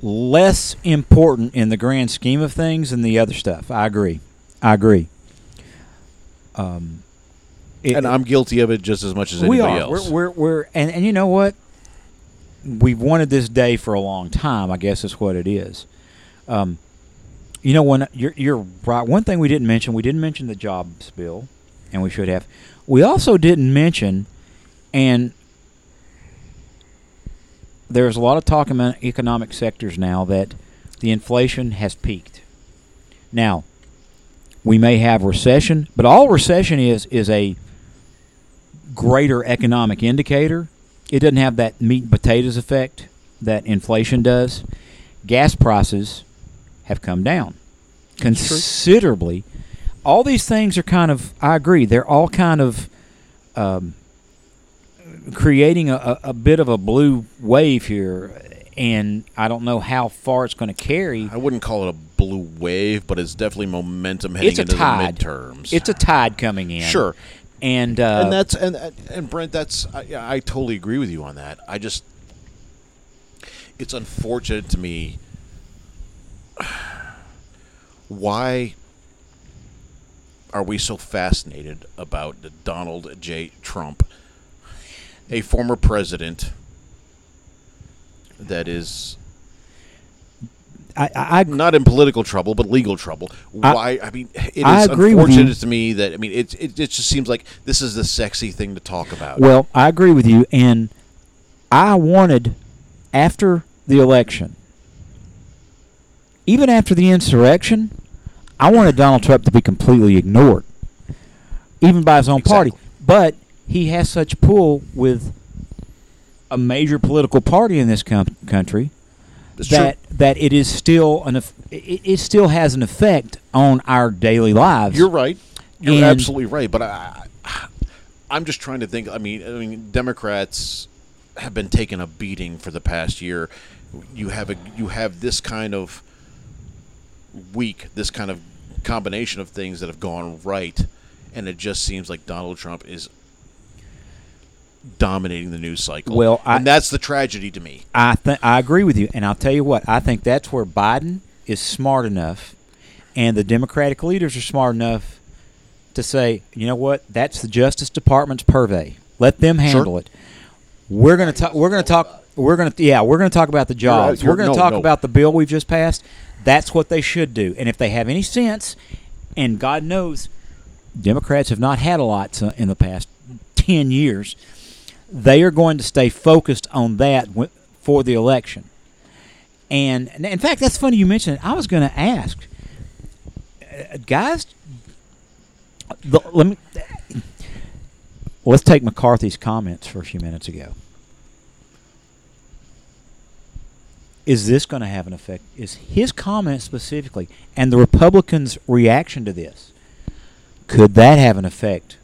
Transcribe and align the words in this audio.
less 0.04 0.76
important 0.84 1.56
in 1.56 1.70
the 1.70 1.76
grand 1.76 2.12
scheme 2.12 2.40
of 2.40 2.54
things 2.54 2.92
than 2.92 3.02
the 3.02 3.18
other 3.18 3.34
stuff. 3.34 3.72
I 3.72 3.88
agree. 3.88 4.20
I 4.62 4.76
agree. 4.76 5.08
Um, 6.54 7.02
it- 7.82 7.96
and 7.96 8.06
I'm 8.08 8.26
guilty 8.26 8.60
of 8.60 8.70
it 8.70 8.84
just 8.84 9.02
as 9.02 9.16
much 9.16 9.34
as 9.34 9.42
anybody 9.42 9.74
are. 9.74 9.80
else. 9.80 10.08
We're, 10.08 10.30
we're 10.30 10.30
we're 10.30 10.66
and 10.76 10.92
and 10.92 11.04
you 11.04 11.14
know 11.14 11.26
what? 11.26 11.56
We've 12.64 13.02
wanted 13.02 13.32
this 13.32 13.50
day 13.50 13.76
for 13.76 13.96
a 13.96 14.00
long 14.00 14.30
time. 14.30 14.70
I 14.70 14.78
guess 14.78 15.04
is 15.04 15.20
what 15.20 15.36
it 15.36 15.48
is. 15.48 15.88
Um, 16.48 16.78
you 17.62 17.74
know, 17.74 17.84
when 17.84 18.08
you're 18.14 18.34
you're 18.36 18.66
right. 18.86 19.08
One 19.08 19.24
thing 19.24 19.40
we 19.40 19.48
didn't 19.48 19.68
mention, 19.68 19.94
we 19.94 20.02
didn't 20.02 20.22
mention 20.22 20.48
the 20.48 20.56
jobs 20.56 21.10
bill, 21.12 21.48
and 21.92 22.02
we 22.02 22.10
should 22.10 22.28
have. 22.28 22.48
We 22.88 23.04
also 23.04 23.38
didn't 23.38 23.74
mention, 23.74 24.26
and 24.94 25.34
there's 27.90 28.16
a 28.16 28.22
lot 28.22 28.38
of 28.38 28.46
talk 28.46 28.70
in 28.70 28.80
economic 29.04 29.54
sectors 29.54 29.98
now 29.98 30.24
that 30.26 30.54
the 31.00 31.12
inflation 31.12 31.72
has 31.72 31.96
peaked. 31.96 32.42
Now, 33.32 33.64
we 34.64 34.78
may 34.78 34.98
have 35.00 35.24
recession, 35.24 35.88
but 35.96 36.06
all 36.06 36.30
recession 36.30 36.80
is 36.80 37.06
is 37.08 37.30
a 37.30 37.56
greater 38.96 39.44
economic 39.44 40.02
indicator. 40.02 40.68
It 41.12 41.20
doesn't 41.20 41.38
have 41.38 41.58
that 41.58 41.82
meat 41.82 42.04
and 42.04 42.12
potatoes 42.12 42.58
effect 42.58 43.08
that 43.42 43.66
inflation 43.66 44.22
does. 44.22 44.64
Gas 45.26 45.56
prices 45.56 46.24
have 46.90 47.02
come 47.02 47.24
down 47.24 47.54
considerably. 48.18 49.46
All 50.04 50.24
these 50.24 50.46
things 50.48 50.78
are 50.78 50.84
kind 50.84 51.12
of, 51.12 51.34
I 51.42 51.56
agree, 51.56 51.86
they're 51.86 52.06
all 52.06 52.28
kind 52.28 52.60
of 52.60 52.90
um, 53.56 53.94
creating 55.34 55.90
a, 55.90 56.20
a, 56.24 56.34
bit 56.34 56.60
of 56.60 56.68
a 56.68 56.78
blue 56.78 57.26
wave 57.40 57.86
here. 57.88 58.42
And 58.76 59.24
I 59.38 59.48
don't 59.48 59.64
know 59.64 59.80
how 59.80 60.08
far 60.08 60.46
it's 60.46 60.54
going 60.54 60.74
to 60.74 60.84
carry. 60.84 61.30
I 61.32 61.38
wouldn't 61.38 61.62
call 61.62 61.88
it 61.88 61.90
a 61.90 61.94
blue 61.94 62.50
wave, 62.58 63.06
but 63.08 63.20
it's 63.20 63.36
definitely 63.36 63.68
momentum 63.68 64.36
heading 64.36 64.50
It's 64.50 64.60
a 64.60 64.64
into 64.64 64.76
tide. 64.76 65.18
the 65.18 65.26
midterms. 65.26 65.74
It's 65.74 65.90
a 65.90 65.94
tide 65.94 66.38
coming 66.38 66.72
in. 66.72 66.82
sure, 66.84 67.14
And, 67.62 68.00
uh, 68.00 68.22
and 68.24 68.34
that's 68.34 68.56
and 68.56 68.76
and- 68.76 68.96
and 69.12 69.30
Brent, 69.30 69.52
that's 69.52 69.86
I, 69.94 70.36
I 70.36 70.40
totally 70.40 70.76
agree 70.76 70.98
with 70.98 71.10
you 71.10 71.24
on 71.24 71.36
that. 71.36 71.60
I 71.68 71.78
just 71.78 72.04
it's 73.78 73.94
unfortunate 73.94 74.70
to 74.70 74.78
me 74.80 75.20
why 78.08 78.76
are 80.52 80.64
we 80.64 80.78
so 80.78 80.98
fascinated 80.98 81.86
about 81.98 82.36
Donald 82.64 83.22
J. 83.22 83.52
Trump, 83.62 84.06
a 85.30 85.42
former 85.42 85.76
president 85.76 86.52
that 88.40 88.68
is 88.68 89.18
I, 90.98 91.10
I, 91.16 91.40
I 91.40 91.44
not 91.44 91.76
in 91.76 91.84
political 91.84 92.24
trouble, 92.24 92.56
but 92.56 92.70
legal 92.70 92.98
trouble. 92.98 93.32
Why? 93.52 94.00
I, 94.02 94.10
mean, 94.12 94.30
it 94.34 94.58
is 94.58 94.64
I 94.64 94.84
unfortunate 94.84 95.56
to 95.56 95.68
me 95.68 95.94
that 95.94 96.14
I 96.14 96.18
mean, 96.18 96.32
it, 96.32 96.54
it 96.56 96.80
it 96.80 96.90
just 96.90 97.08
seems 97.08 97.30
like 97.30 97.46
this 97.66 97.82
is 97.82 97.96
the 97.96 98.04
sexy 98.04 98.52
thing 98.52 98.76
to 98.76 98.82
talk 98.82 99.12
about. 99.12 99.40
Well, 99.40 99.68
I 99.74 99.88
agree 99.88 100.12
with 100.12 100.26
you, 100.26 100.46
and 100.52 100.90
I 101.72 101.96
wanted 101.96 102.56
after 103.14 103.64
the 103.88 104.00
election, 104.00 104.56
even 106.50 106.68
after 106.68 106.96
the 106.96 107.10
insurrection, 107.12 107.92
I 108.60 108.72
wanted 108.72 108.96
Donald 108.96 109.22
Trump 109.22 109.46
to 109.46 109.52
be 109.52 109.62
completely 109.62 110.18
ignored, 110.18 110.64
even 111.80 112.04
by 112.04 112.18
his 112.18 112.28
own 112.28 112.42
party. 112.42 112.72
But 113.06 113.36
he 113.68 113.88
has 113.90 114.10
such 114.10 114.42
pull 114.42 114.82
with 114.96 115.32
a 116.50 116.58
major 116.58 116.98
political 116.98 117.40
party 117.40 117.78
in 117.78 117.88
this 117.88 118.02
com- 118.02 118.36
country 118.48 118.90
It's 119.60 119.70
that 119.70 120.00
that 120.10 120.36
it 120.38 120.52
is 120.52 120.68
still 120.68 121.24
an 121.26 121.36
it, 121.36 122.02
it 122.04 122.18
still 122.18 122.48
has 122.48 122.74
an 122.74 122.82
effect 122.82 123.38
on 123.54 123.82
our 123.86 124.10
daily 124.10 124.54
lives. 124.54 124.98
You're 124.98 125.10
right. 125.10 125.38
You're 125.80 125.96
And- 125.96 126.04
absolutely 126.04 126.48
right. 126.48 126.70
But 126.72 126.82
I, 126.82 127.26
I'm 128.32 128.46
just 128.46 128.60
trying 128.60 128.80
to 128.80 128.88
think. 128.88 129.08
I 129.08 129.20
mean, 129.20 129.44
I 129.44 129.52
mean, 129.60 129.92
Democrats 129.92 130.88
have 131.38 131.54
been 131.54 131.70
taking 131.70 132.02
a 132.02 132.08
beating 132.08 132.58
for 132.58 132.72
the 132.72 132.82
past 132.82 133.22
year. 133.22 133.50
You 134.16 134.30
have 134.30 134.50
a 134.50 134.56
you 134.76 134.88
have 134.88 135.20
this 135.22 135.40
kind 135.42 135.76
of 135.76 136.02
week, 137.54 137.88
this 137.96 138.10
kind 138.12 138.32
of 138.32 138.40
combination 138.84 139.42
of 139.42 139.50
things 139.50 139.80
that 139.80 139.88
have 139.88 140.00
gone 140.00 140.40
right, 140.44 140.86
and 141.34 141.48
it 141.48 141.58
just 141.58 141.84
seems 141.84 142.10
like 142.10 142.26
Donald 142.26 142.58
Trump 142.58 142.88
is 142.88 143.10
dominating 144.98 145.52
the 145.52 145.58
news 145.58 145.84
cycle. 145.84 146.16
Well, 146.16 146.42
I- 146.46 146.58
and 146.58 146.68
that's 146.68 146.90
the 146.90 146.98
tragedy 146.98 147.52
to 147.52 147.60
me. 147.60 147.84
I 147.94 148.16
th- 148.16 148.40
I 148.42 148.60
agree 148.60 148.84
with 148.84 148.98
you, 148.98 149.10
and 149.14 149.26
I'll 149.26 149.36
tell 149.36 149.52
you 149.52 149.64
what. 149.64 149.88
I 149.88 150.00
think 150.00 150.24
that's 150.24 150.52
where 150.52 150.66
Biden 150.66 151.20
is 151.46 151.60
smart 151.60 152.06
enough 152.06 152.56
and 153.16 153.36
the 153.36 153.44
Democratic 153.44 154.04
leaders 154.04 154.38
are 154.38 154.42
smart 154.42 154.76
enough 154.76 155.20
to 155.96 156.04
say, 156.04 156.44
you 156.54 156.68
know 156.68 156.76
what, 156.76 157.04
that's 157.10 157.42
the 157.42 157.48
Justice 157.48 157.90
Department's 157.90 158.44
purvey. 158.44 158.96
Let 159.18 159.40
them 159.40 159.58
handle 159.58 159.98
it. 159.98 160.10
We're 160.90 161.18
gonna 161.18 161.34
talk. 161.34 161.54
We're 161.54 161.70
gonna 161.70 161.84
talk. 161.84 162.19
We're 162.40 162.56
gonna 162.56 162.74
yeah. 162.78 163.02
We're 163.02 163.18
gonna 163.18 163.30
talk 163.30 163.50
about 163.50 163.68
the 163.68 163.76
jobs. 163.76 164.22
you're- 164.22 164.32
we're 164.32 164.38
gonna 164.38 164.50
no, 164.50 164.56
talk 164.56 164.74
no. 164.74 164.80
about 164.80 165.02
the 165.02 165.08
bill 165.08 165.34
we've 165.34 165.48
just 165.48 165.68
passed. 165.68 166.04
That's 166.44 166.74
what 166.74 166.90
they 166.90 167.02
should 167.02 167.34
do. 167.34 167.54
And 167.58 167.68
if 167.68 167.78
they 167.78 167.90
have 167.90 168.08
any 168.08 168.22
sense, 168.22 168.76
and 169.36 169.60
God 169.60 169.84
knows, 169.84 170.30
Democrats 171.00 171.50
have 171.50 171.60
not 171.60 171.80
had 171.80 172.00
a 172.00 172.04
lot 172.04 172.42
in 172.42 172.70
the 172.70 172.76
past 172.76 173.10
ten 173.56 173.92
years. 173.92 174.36
They 175.12 175.42
are 175.44 175.52
going 175.52 175.78
to 175.78 175.84
stay 175.84 176.08
focused 176.10 176.68
on 176.72 176.98
that 176.98 177.28
for 177.82 178.04
the 178.04 178.14
election. 178.14 178.66
And 179.70 180.10
and 180.14 180.26
in 180.26 180.40
fact, 180.40 180.62
that's 180.62 180.78
funny 180.78 180.98
you 180.98 181.06
mentioned 181.06 181.38
it. 181.38 181.46
I 181.46 181.54
was 181.54 181.68
going 181.68 181.88
to 181.88 182.00
ask, 182.00 182.48
uh, 183.64 183.98
guys. 184.06 184.46
The, 186.06 186.22
let 186.32 186.48
me. 186.48 186.58
Let's 188.46 188.64
take 188.64 188.84
McCarthy's 188.84 189.36
comments 189.38 189.88
for 189.88 190.00
a 190.00 190.06
few 190.06 190.20
minutes 190.20 190.48
ago. 190.48 190.74
Is 194.30 194.46
this 194.46 194.68
going 194.68 194.82
to 194.82 194.88
have 194.88 195.08
an 195.08 195.14
effect? 195.14 195.44
Is 195.58 195.74
his 195.74 196.12
comment 196.12 196.62
specifically 196.62 197.28
and 197.58 197.74
the 197.74 197.78
Republicans' 197.78 198.60
reaction 198.68 199.26
to 199.26 199.34
this? 199.34 199.74
Could 200.68 200.94
that 200.94 201.18
have 201.18 201.36
an 201.38 201.46
effect 201.46 201.98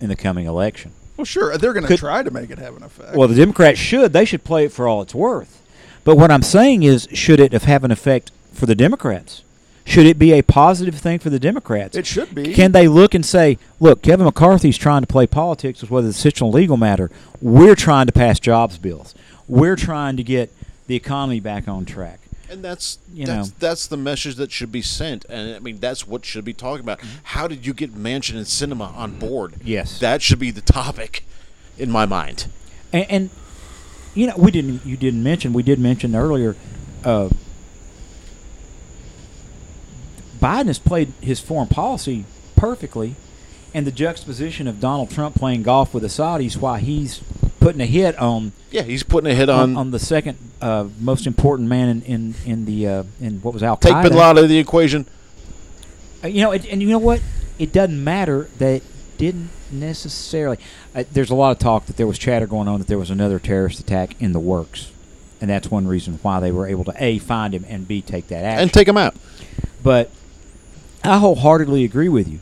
in 0.00 0.08
the 0.08 0.14
coming 0.14 0.46
election? 0.46 0.92
Well, 1.16 1.24
sure, 1.24 1.58
they're 1.58 1.72
going 1.72 1.84
to 1.84 1.96
try 1.96 2.22
to 2.22 2.30
make 2.30 2.50
it 2.50 2.58
have 2.58 2.76
an 2.76 2.84
effect. 2.84 3.16
Well, 3.16 3.26
the 3.26 3.34
Democrats 3.34 3.80
should. 3.80 4.12
They 4.12 4.24
should 4.24 4.44
play 4.44 4.66
it 4.66 4.72
for 4.72 4.86
all 4.86 5.02
it's 5.02 5.16
worth. 5.16 5.60
But 6.04 6.16
what 6.16 6.30
I'm 6.30 6.44
saying 6.44 6.84
is, 6.84 7.08
should 7.12 7.40
it 7.40 7.50
have 7.50 7.64
have 7.64 7.82
an 7.82 7.90
effect 7.90 8.30
for 8.52 8.66
the 8.66 8.76
Democrats? 8.76 9.42
Should 9.84 10.06
it 10.06 10.16
be 10.16 10.32
a 10.34 10.42
positive 10.42 10.94
thing 10.94 11.18
for 11.18 11.30
the 11.30 11.40
Democrats? 11.40 11.96
it 11.96 12.06
should 12.06 12.36
be. 12.36 12.54
Can 12.54 12.70
they 12.70 12.86
look 12.86 13.14
and 13.14 13.26
say, 13.26 13.58
look, 13.80 14.02
Kevin 14.02 14.26
McCarthy's 14.26 14.78
trying 14.78 15.00
to 15.00 15.08
play 15.08 15.26
politics 15.26 15.80
with 15.80 15.90
whether 15.90 16.06
it's 16.06 16.40
a 16.40 16.44
legal 16.44 16.76
matter. 16.76 17.10
We're 17.40 17.74
trying 17.74 18.06
to 18.06 18.12
pass 18.12 18.38
jobs 18.38 18.78
bills. 18.78 19.12
We're 19.48 19.74
trying 19.74 20.16
to 20.18 20.22
get 20.22 20.52
the 20.88 20.96
economy 20.96 21.38
back 21.38 21.68
on 21.68 21.84
track. 21.84 22.18
And 22.50 22.64
that's 22.64 22.98
You 23.12 23.26
that's, 23.26 23.48
know. 23.50 23.54
that's 23.60 23.86
the 23.86 23.96
message 23.98 24.34
that 24.36 24.50
should 24.50 24.72
be 24.72 24.82
sent, 24.82 25.24
and 25.26 25.54
I 25.54 25.58
mean 25.60 25.78
that's 25.78 26.06
what 26.08 26.24
should 26.24 26.44
be 26.44 26.54
talking 26.54 26.80
about. 26.80 26.98
How 27.22 27.46
did 27.46 27.64
you 27.66 27.72
get 27.74 27.94
Manchin 27.94 28.36
and 28.36 28.46
Sinema 28.46 28.92
on 28.96 29.18
board? 29.18 29.54
Yes. 29.62 29.98
that 30.00 30.22
should 30.22 30.38
be 30.38 30.50
the 30.50 30.62
topic, 30.62 31.24
in 31.78 31.90
my 31.90 32.06
mind. 32.06 32.46
And, 32.92 33.06
and 33.10 33.30
you 34.14 34.26
know, 34.26 34.34
we 34.38 34.50
didn't. 34.50 34.84
You 34.86 34.96
didn't 34.96 35.22
mention. 35.22 35.52
We 35.52 35.62
did 35.62 35.78
mention 35.78 36.16
earlier. 36.16 36.56
Uh, 37.04 37.28
Biden 40.40 40.66
has 40.66 40.78
played 40.78 41.12
his 41.20 41.40
foreign 41.40 41.68
policy 41.68 42.24
perfectly, 42.56 43.14
and 43.74 43.86
the 43.86 43.92
juxtaposition 43.92 44.66
of 44.66 44.80
Donald 44.80 45.10
Trump 45.10 45.34
playing 45.34 45.62
golf 45.64 45.92
with 45.92 46.02
the 46.02 46.08
Saudis 46.08 46.56
while 46.56 46.76
he's 46.76 47.20
putting 47.60 47.80
a 47.80 47.86
hit 47.86 48.16
on 48.18 48.52
Yeah, 48.70 48.82
he's 48.82 49.02
putting 49.02 49.30
a 49.30 49.34
hit 49.34 49.48
on, 49.48 49.70
on, 49.70 49.76
on 49.76 49.90
the 49.90 49.98
second 49.98 50.38
uh, 50.60 50.88
most 51.00 51.26
important 51.26 51.68
man 51.68 51.88
in 51.88 52.02
in, 52.02 52.34
in 52.44 52.64
the 52.64 52.86
uh, 52.88 53.02
in 53.20 53.40
what 53.42 53.54
was 53.54 53.62
Al 53.62 53.76
Qaeda. 53.76 53.80
take. 53.80 53.92
Bin 53.94 54.12
Laden 54.12 54.18
out 54.20 54.38
of 54.38 54.48
the 54.48 54.58
equation. 54.58 55.06
Uh, 56.24 56.28
You 56.28 56.42
know, 56.42 56.52
it, 56.52 56.66
and 56.70 56.82
you 56.82 56.88
know 56.88 56.98
what? 56.98 57.20
It 57.58 57.72
doesn't 57.72 58.02
matter 58.02 58.48
that 58.58 58.74
it 58.76 58.82
didn't 59.18 59.50
necessarily. 59.72 60.58
Uh, 60.94 61.04
there's 61.12 61.30
a 61.30 61.34
lot 61.34 61.50
of 61.52 61.58
talk 61.58 61.86
that 61.86 61.96
there 61.96 62.06
was 62.06 62.18
chatter 62.18 62.46
going 62.46 62.68
on 62.68 62.78
that 62.78 62.88
there 62.88 62.98
was 62.98 63.10
another 63.10 63.38
terrorist 63.38 63.80
attack 63.80 64.20
in 64.20 64.32
the 64.32 64.40
works, 64.40 64.90
and 65.40 65.50
that's 65.50 65.70
one 65.70 65.86
reason 65.86 66.18
why 66.22 66.40
they 66.40 66.52
were 66.52 66.66
able 66.66 66.84
to 66.84 66.94
a 66.98 67.18
find 67.18 67.54
him 67.54 67.64
and 67.68 67.86
b 67.88 68.00
take 68.02 68.28
that 68.28 68.44
action. 68.44 68.62
and 68.62 68.72
take 68.72 68.86
him 68.88 68.96
out. 68.96 69.14
but 69.82 70.10
I 71.04 71.18
wholeheartedly 71.18 71.84
agree 71.84 72.08
with 72.08 72.28
you. 72.28 72.40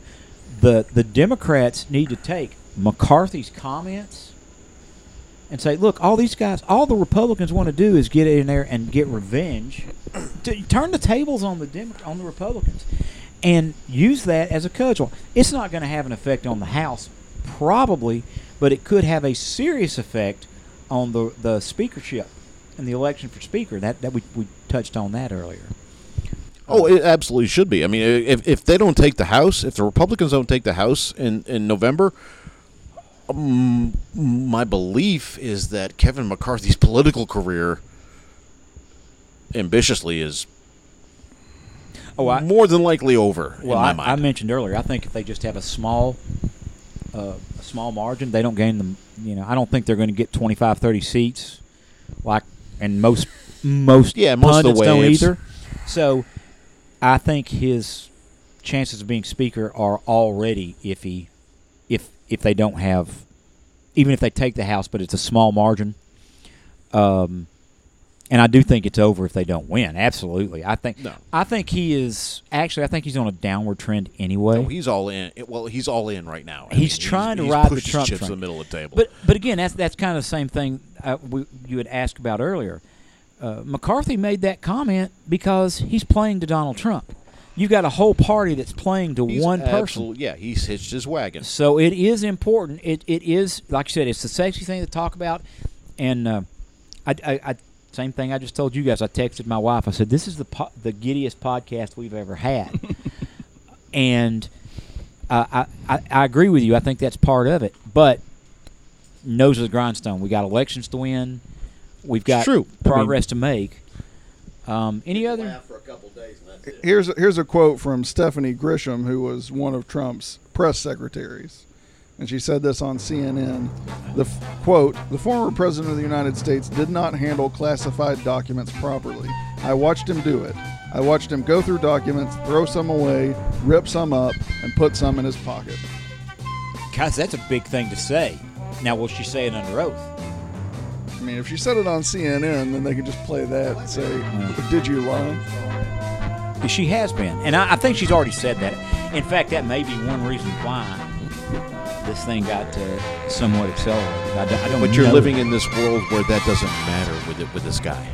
the 0.61 0.85
The 0.93 1.03
Democrats 1.03 1.89
need 1.89 2.09
to 2.09 2.15
take 2.15 2.51
McCarthy's 2.75 3.49
comments 3.49 4.33
and 5.49 5.61
say, 5.61 5.75
"Look, 5.75 6.03
all 6.03 6.17
these 6.17 6.35
guys, 6.35 6.61
all 6.67 6.85
the 6.85 6.95
Republicans 6.95 7.53
want 7.53 7.67
to 7.67 7.73
do 7.73 7.95
is 7.95 8.09
get 8.09 8.27
in 8.27 8.47
there 8.47 8.67
and 8.69 8.91
get 8.91 9.07
revenge, 9.07 9.83
to 10.43 10.61
turn 10.63 10.91
the 10.91 10.97
tables 10.97 11.43
on 11.43 11.59
the 11.59 11.67
Demo- 11.67 11.95
on 12.05 12.17
the 12.17 12.23
Republicans, 12.23 12.85
and 13.43 13.73
use 13.87 14.23
that 14.25 14.51
as 14.51 14.65
a 14.65 14.69
cudgel. 14.69 15.11
It's 15.35 15.51
not 15.51 15.71
going 15.71 15.81
to 15.81 15.87
have 15.87 16.05
an 16.05 16.11
effect 16.11 16.45
on 16.45 16.59
the 16.59 16.67
House, 16.67 17.09
probably, 17.45 18.23
but 18.59 18.71
it 18.71 18.83
could 18.83 19.03
have 19.03 19.23
a 19.23 19.33
serious 19.33 19.97
effect 19.97 20.47
on 20.89 21.11
the 21.11 21.31
the 21.41 21.59
speakership 21.59 22.27
and 22.77 22.87
the 22.87 22.91
election 22.91 23.29
for 23.29 23.41
speaker. 23.41 23.79
That 23.79 24.01
that 24.01 24.13
we 24.13 24.23
we 24.35 24.47
touched 24.67 24.97
on 24.97 25.11
that 25.13 25.31
earlier. 25.31 25.63
Oh, 26.69 26.85
it 26.85 27.01
absolutely 27.01 27.47
should 27.47 27.69
be. 27.69 27.83
I 27.83 27.87
mean, 27.87 28.01
if 28.01 28.45
if 28.47 28.63
they 28.65 28.77
don't 28.77 28.97
take 28.97 29.15
the 29.15 29.25
House, 29.25 29.63
if 29.63 29.75
the 29.75 29.83
Republicans 29.83 30.31
don't 30.31 30.49
take 30.49 30.63
the 30.63 30.73
House 30.73 31.13
in 31.13 31.43
in 31.47 31.67
November, 31.67 32.13
um, 33.29 33.93
my 34.15 34.63
belief 34.63 35.37
is 35.39 35.69
that 35.69 35.97
Kevin 35.97 36.27
McCarthy's 36.27 36.75
political 36.75 37.25
career, 37.27 37.79
ambitiously, 39.55 40.21
is 40.21 40.47
Oh, 42.19 42.29
I, 42.29 42.41
more 42.41 42.65
than 42.65 42.81
likely 42.81 43.15
over 43.15 43.57
Well, 43.61 43.77
in 43.77 43.83
my 43.83 43.89
I, 43.89 43.93
mind. 43.93 44.11
I 44.11 44.15
mentioned 44.15 44.49
earlier. 44.49 44.75
I 44.75 44.81
think 44.81 45.05
if 45.05 45.13
they 45.13 45.23
just 45.23 45.43
have 45.43 45.55
a 45.55 45.61
small, 45.61 46.15
uh, 47.13 47.33
a 47.59 47.61
small 47.61 47.91
margin, 47.91 48.31
they 48.31 48.41
don't 48.41 48.55
gain 48.55 48.79
them. 48.79 48.97
You 49.21 49.35
know, 49.35 49.45
I 49.47 49.53
don't 49.53 49.69
think 49.69 49.85
they're 49.85 49.95
going 49.95 50.09
to 50.09 50.15
get 50.15 50.33
25, 50.33 50.79
30 50.79 51.01
seats, 51.01 51.61
like 52.23 52.43
and 52.79 53.01
most 53.01 53.27
most 53.63 54.17
Yeah, 54.17 54.35
most 54.35 54.65
of 54.65 54.75
the 54.75 54.83
don't 54.83 55.05
either. 55.05 55.37
So, 55.85 56.25
I 57.01 57.17
think 57.19 57.49
his 57.49 58.09
chances 58.63 59.01
of 59.01 59.07
being 59.07 59.23
speaker 59.23 59.71
are 59.75 59.99
already 60.07 60.75
iffy. 60.83 61.27
If 62.29 62.41
they 62.41 62.53
don't 62.53 62.79
have, 62.79 63.23
even 63.95 64.13
if 64.13 64.19
they 64.19 64.29
take 64.29 64.55
the 64.55 64.65
house, 64.65 64.87
but 64.87 65.01
it's 65.01 65.13
a 65.13 65.17
small 65.17 65.51
margin. 65.51 65.95
Um, 66.93 67.47
and 68.29 68.41
I 68.41 68.47
do 68.47 68.61
think 68.61 68.85
it's 68.85 68.99
over 68.99 69.25
if 69.25 69.31
they 69.31 69.45
don't 69.45 69.69
win. 69.69 69.95
Absolutely, 69.95 70.65
I 70.65 70.75
think. 70.75 70.99
No. 70.99 71.13
I 71.31 71.45
think 71.45 71.69
he 71.69 71.93
is 71.93 72.41
actually. 72.51 72.83
I 72.83 72.87
think 72.87 73.05
he's 73.05 73.15
on 73.15 73.27
a 73.27 73.31
downward 73.31 73.79
trend 73.79 74.09
anyway. 74.19 74.61
no, 74.61 74.67
he's 74.67 74.87
all 74.87 75.07
in. 75.07 75.31
Well, 75.47 75.67
he's 75.67 75.87
all 75.87 76.09
in 76.09 76.25
right 76.25 76.43
now. 76.45 76.67
I 76.69 76.75
He's 76.75 76.99
mean, 76.99 77.07
trying 77.09 77.37
to 77.37 77.43
he's 77.43 77.51
ride 77.53 77.69
the 77.71 77.79
Trump 77.79 78.07
chips 78.07 78.19
train. 78.19 78.31
in 78.33 78.37
the 78.37 78.41
middle 78.41 78.59
of 78.59 78.69
the 78.69 78.77
table. 78.77 78.97
But 78.97 79.11
but 79.25 79.37
again, 79.37 79.57
that's 79.57 79.73
that's 79.75 79.95
kind 79.95 80.17
of 80.17 80.23
the 80.23 80.27
same 80.27 80.49
thing 80.49 80.81
uh, 81.03 81.17
we, 81.29 81.45
you 81.65 81.77
had 81.77 81.87
asked 81.87 82.17
about 82.19 82.41
earlier. 82.41 82.81
Uh, 83.39 83.61
McCarthy 83.63 84.17
made 84.17 84.41
that 84.41 84.61
comment 84.61 85.11
because 85.29 85.77
he's 85.77 86.03
playing 86.03 86.41
to 86.41 86.47
Donald 86.47 86.75
Trump. 86.75 87.15
You've 87.57 87.71
got 87.71 87.85
a 87.85 87.89
whole 87.89 88.13
party 88.13 88.53
that's 88.53 88.71
playing 88.71 89.15
to 89.15 89.25
He's 89.25 89.43
one 89.43 89.61
person. 89.61 90.13
Yeah, 90.15 90.35
he's 90.35 90.67
hitched 90.67 90.91
his 90.91 91.07
wagon. 91.07 91.43
So 91.43 91.79
it 91.79 91.91
is 91.91 92.23
important. 92.23 92.81
It 92.83 93.03
it 93.07 93.23
is 93.23 93.63
like 93.69 93.87
you 93.87 93.93
said. 93.93 94.07
It's 94.07 94.21
the 94.21 94.27
sexy 94.27 94.63
thing 94.63 94.85
to 94.85 94.89
talk 94.89 95.15
about. 95.15 95.41
And 95.97 96.27
uh, 96.27 96.41
I, 97.07 97.15
I, 97.25 97.39
I 97.43 97.55
same 97.91 98.11
thing 98.11 98.31
I 98.31 98.37
just 98.37 98.55
told 98.55 98.75
you 98.75 98.83
guys. 98.83 99.01
I 99.01 99.07
texted 99.07 99.47
my 99.47 99.57
wife. 99.57 99.87
I 99.87 99.91
said 99.91 100.11
this 100.11 100.27
is 100.27 100.37
the 100.37 100.45
po- 100.45 100.71
the 100.81 100.91
giddiest 100.91 101.39
podcast 101.41 101.97
we've 101.97 102.13
ever 102.13 102.35
had. 102.35 102.79
and 103.93 104.47
uh, 105.27 105.45
I, 105.51 105.65
I 105.89 105.99
I 106.11 106.25
agree 106.25 106.49
with 106.49 106.61
you. 106.61 106.75
I 106.75 106.79
think 106.79 106.99
that's 106.99 107.17
part 107.17 107.47
of 107.47 107.63
it. 107.63 107.73
But 107.91 108.21
nose 109.25 109.57
of 109.57 109.63
the 109.63 109.69
grindstone. 109.69 110.21
We 110.21 110.29
got 110.29 110.43
elections 110.43 110.87
to 110.89 110.97
win. 110.97 111.41
We've 112.03 112.23
got 112.23 112.45
true. 112.45 112.53
I 112.53 112.57
mean- 112.59 112.93
progress 112.93 113.25
to 113.27 113.35
make. 113.35 113.79
Um, 114.67 115.01
any 115.05 115.25
other? 115.25 115.61
Laugh 116.67 116.75
a 116.75 116.75
couple 116.75 116.75
days 116.75 116.75
and 116.75 116.75
that's 116.75 116.75
it. 116.75 116.79
Here's 116.83 117.17
here's 117.17 117.37
a 117.37 117.43
quote 117.43 117.79
from 117.79 118.03
Stephanie 118.03 118.53
Grisham, 118.53 119.05
who 119.05 119.21
was 119.21 119.51
one 119.51 119.73
of 119.75 119.87
Trump's 119.87 120.39
press 120.53 120.79
secretaries, 120.79 121.65
and 122.19 122.29
she 122.29 122.39
said 122.39 122.61
this 122.61 122.81
on 122.81 122.97
CNN. 122.97 123.69
The 124.15 124.25
f- 124.25 124.63
quote: 124.63 124.95
"The 125.11 125.17
former 125.17 125.55
president 125.55 125.91
of 125.91 125.97
the 125.97 126.03
United 126.03 126.37
States 126.37 126.69
did 126.69 126.89
not 126.89 127.13
handle 127.13 127.49
classified 127.49 128.23
documents 128.23 128.71
properly. 128.79 129.29
I 129.63 129.73
watched 129.73 130.09
him 130.09 130.21
do 130.21 130.43
it. 130.43 130.55
I 130.93 131.01
watched 131.01 131.31
him 131.31 131.43
go 131.43 131.61
through 131.61 131.79
documents, 131.79 132.35
throw 132.45 132.65
some 132.65 132.89
away, 132.89 133.35
rip 133.63 133.87
some 133.87 134.13
up, 134.13 134.33
and 134.63 134.73
put 134.75 134.95
some 134.95 135.19
in 135.19 135.25
his 135.25 135.37
pocket." 135.37 135.77
Guys, 136.95 137.15
that's 137.15 137.35
a 137.35 137.45
big 137.47 137.63
thing 137.63 137.89
to 137.89 137.95
say. 137.95 138.39
Now, 138.81 138.95
will 138.95 139.07
she 139.07 139.23
say 139.23 139.45
it 139.45 139.53
under 139.53 139.79
oath? 139.79 140.21
I 141.11 141.21
mean, 141.21 141.37
if 141.37 141.47
she 141.47 141.57
said 141.57 141.77
it 141.77 141.85
on 141.87 142.01
CNN, 142.01 142.71
then 142.71 142.83
they 142.83 142.95
could 142.95 143.05
just 143.05 143.23
play 143.25 143.45
that 143.45 143.77
and 143.77 143.89
say, 143.89 144.07
"Did 144.71 144.87
you 144.87 145.01
lie?" 145.01 145.37
She 146.67 146.87
has 146.87 147.13
been, 147.13 147.37
and 147.41 147.55
I, 147.55 147.73
I 147.73 147.75
think 147.75 147.97
she's 147.97 148.11
already 148.11 148.31
said 148.31 148.57
that. 148.57 148.73
In 149.13 149.23
fact, 149.23 149.51
that 149.51 149.65
may 149.65 149.83
be 149.83 149.93
one 150.05 150.25
reason 150.25 150.49
why 150.63 150.85
this 152.05 152.23
thing 152.25 152.43
got 152.43 152.65
uh, 152.77 153.29
somewhat 153.29 153.69
accelerated. 153.69 154.37
I, 154.37 154.45
don't- 154.45 154.59
I 154.59 154.67
don't. 154.69 154.81
But 154.81 154.93
you're 154.95 155.11
living 155.11 155.37
in 155.37 155.49
this 155.49 155.65
world 155.77 156.01
where 156.11 156.23
that 156.23 156.45
doesn't 156.45 156.67
matter 156.67 157.13
with 157.27 157.39
it 157.39 157.53
with 157.53 157.63
this 157.63 157.79
guy. 157.79 158.05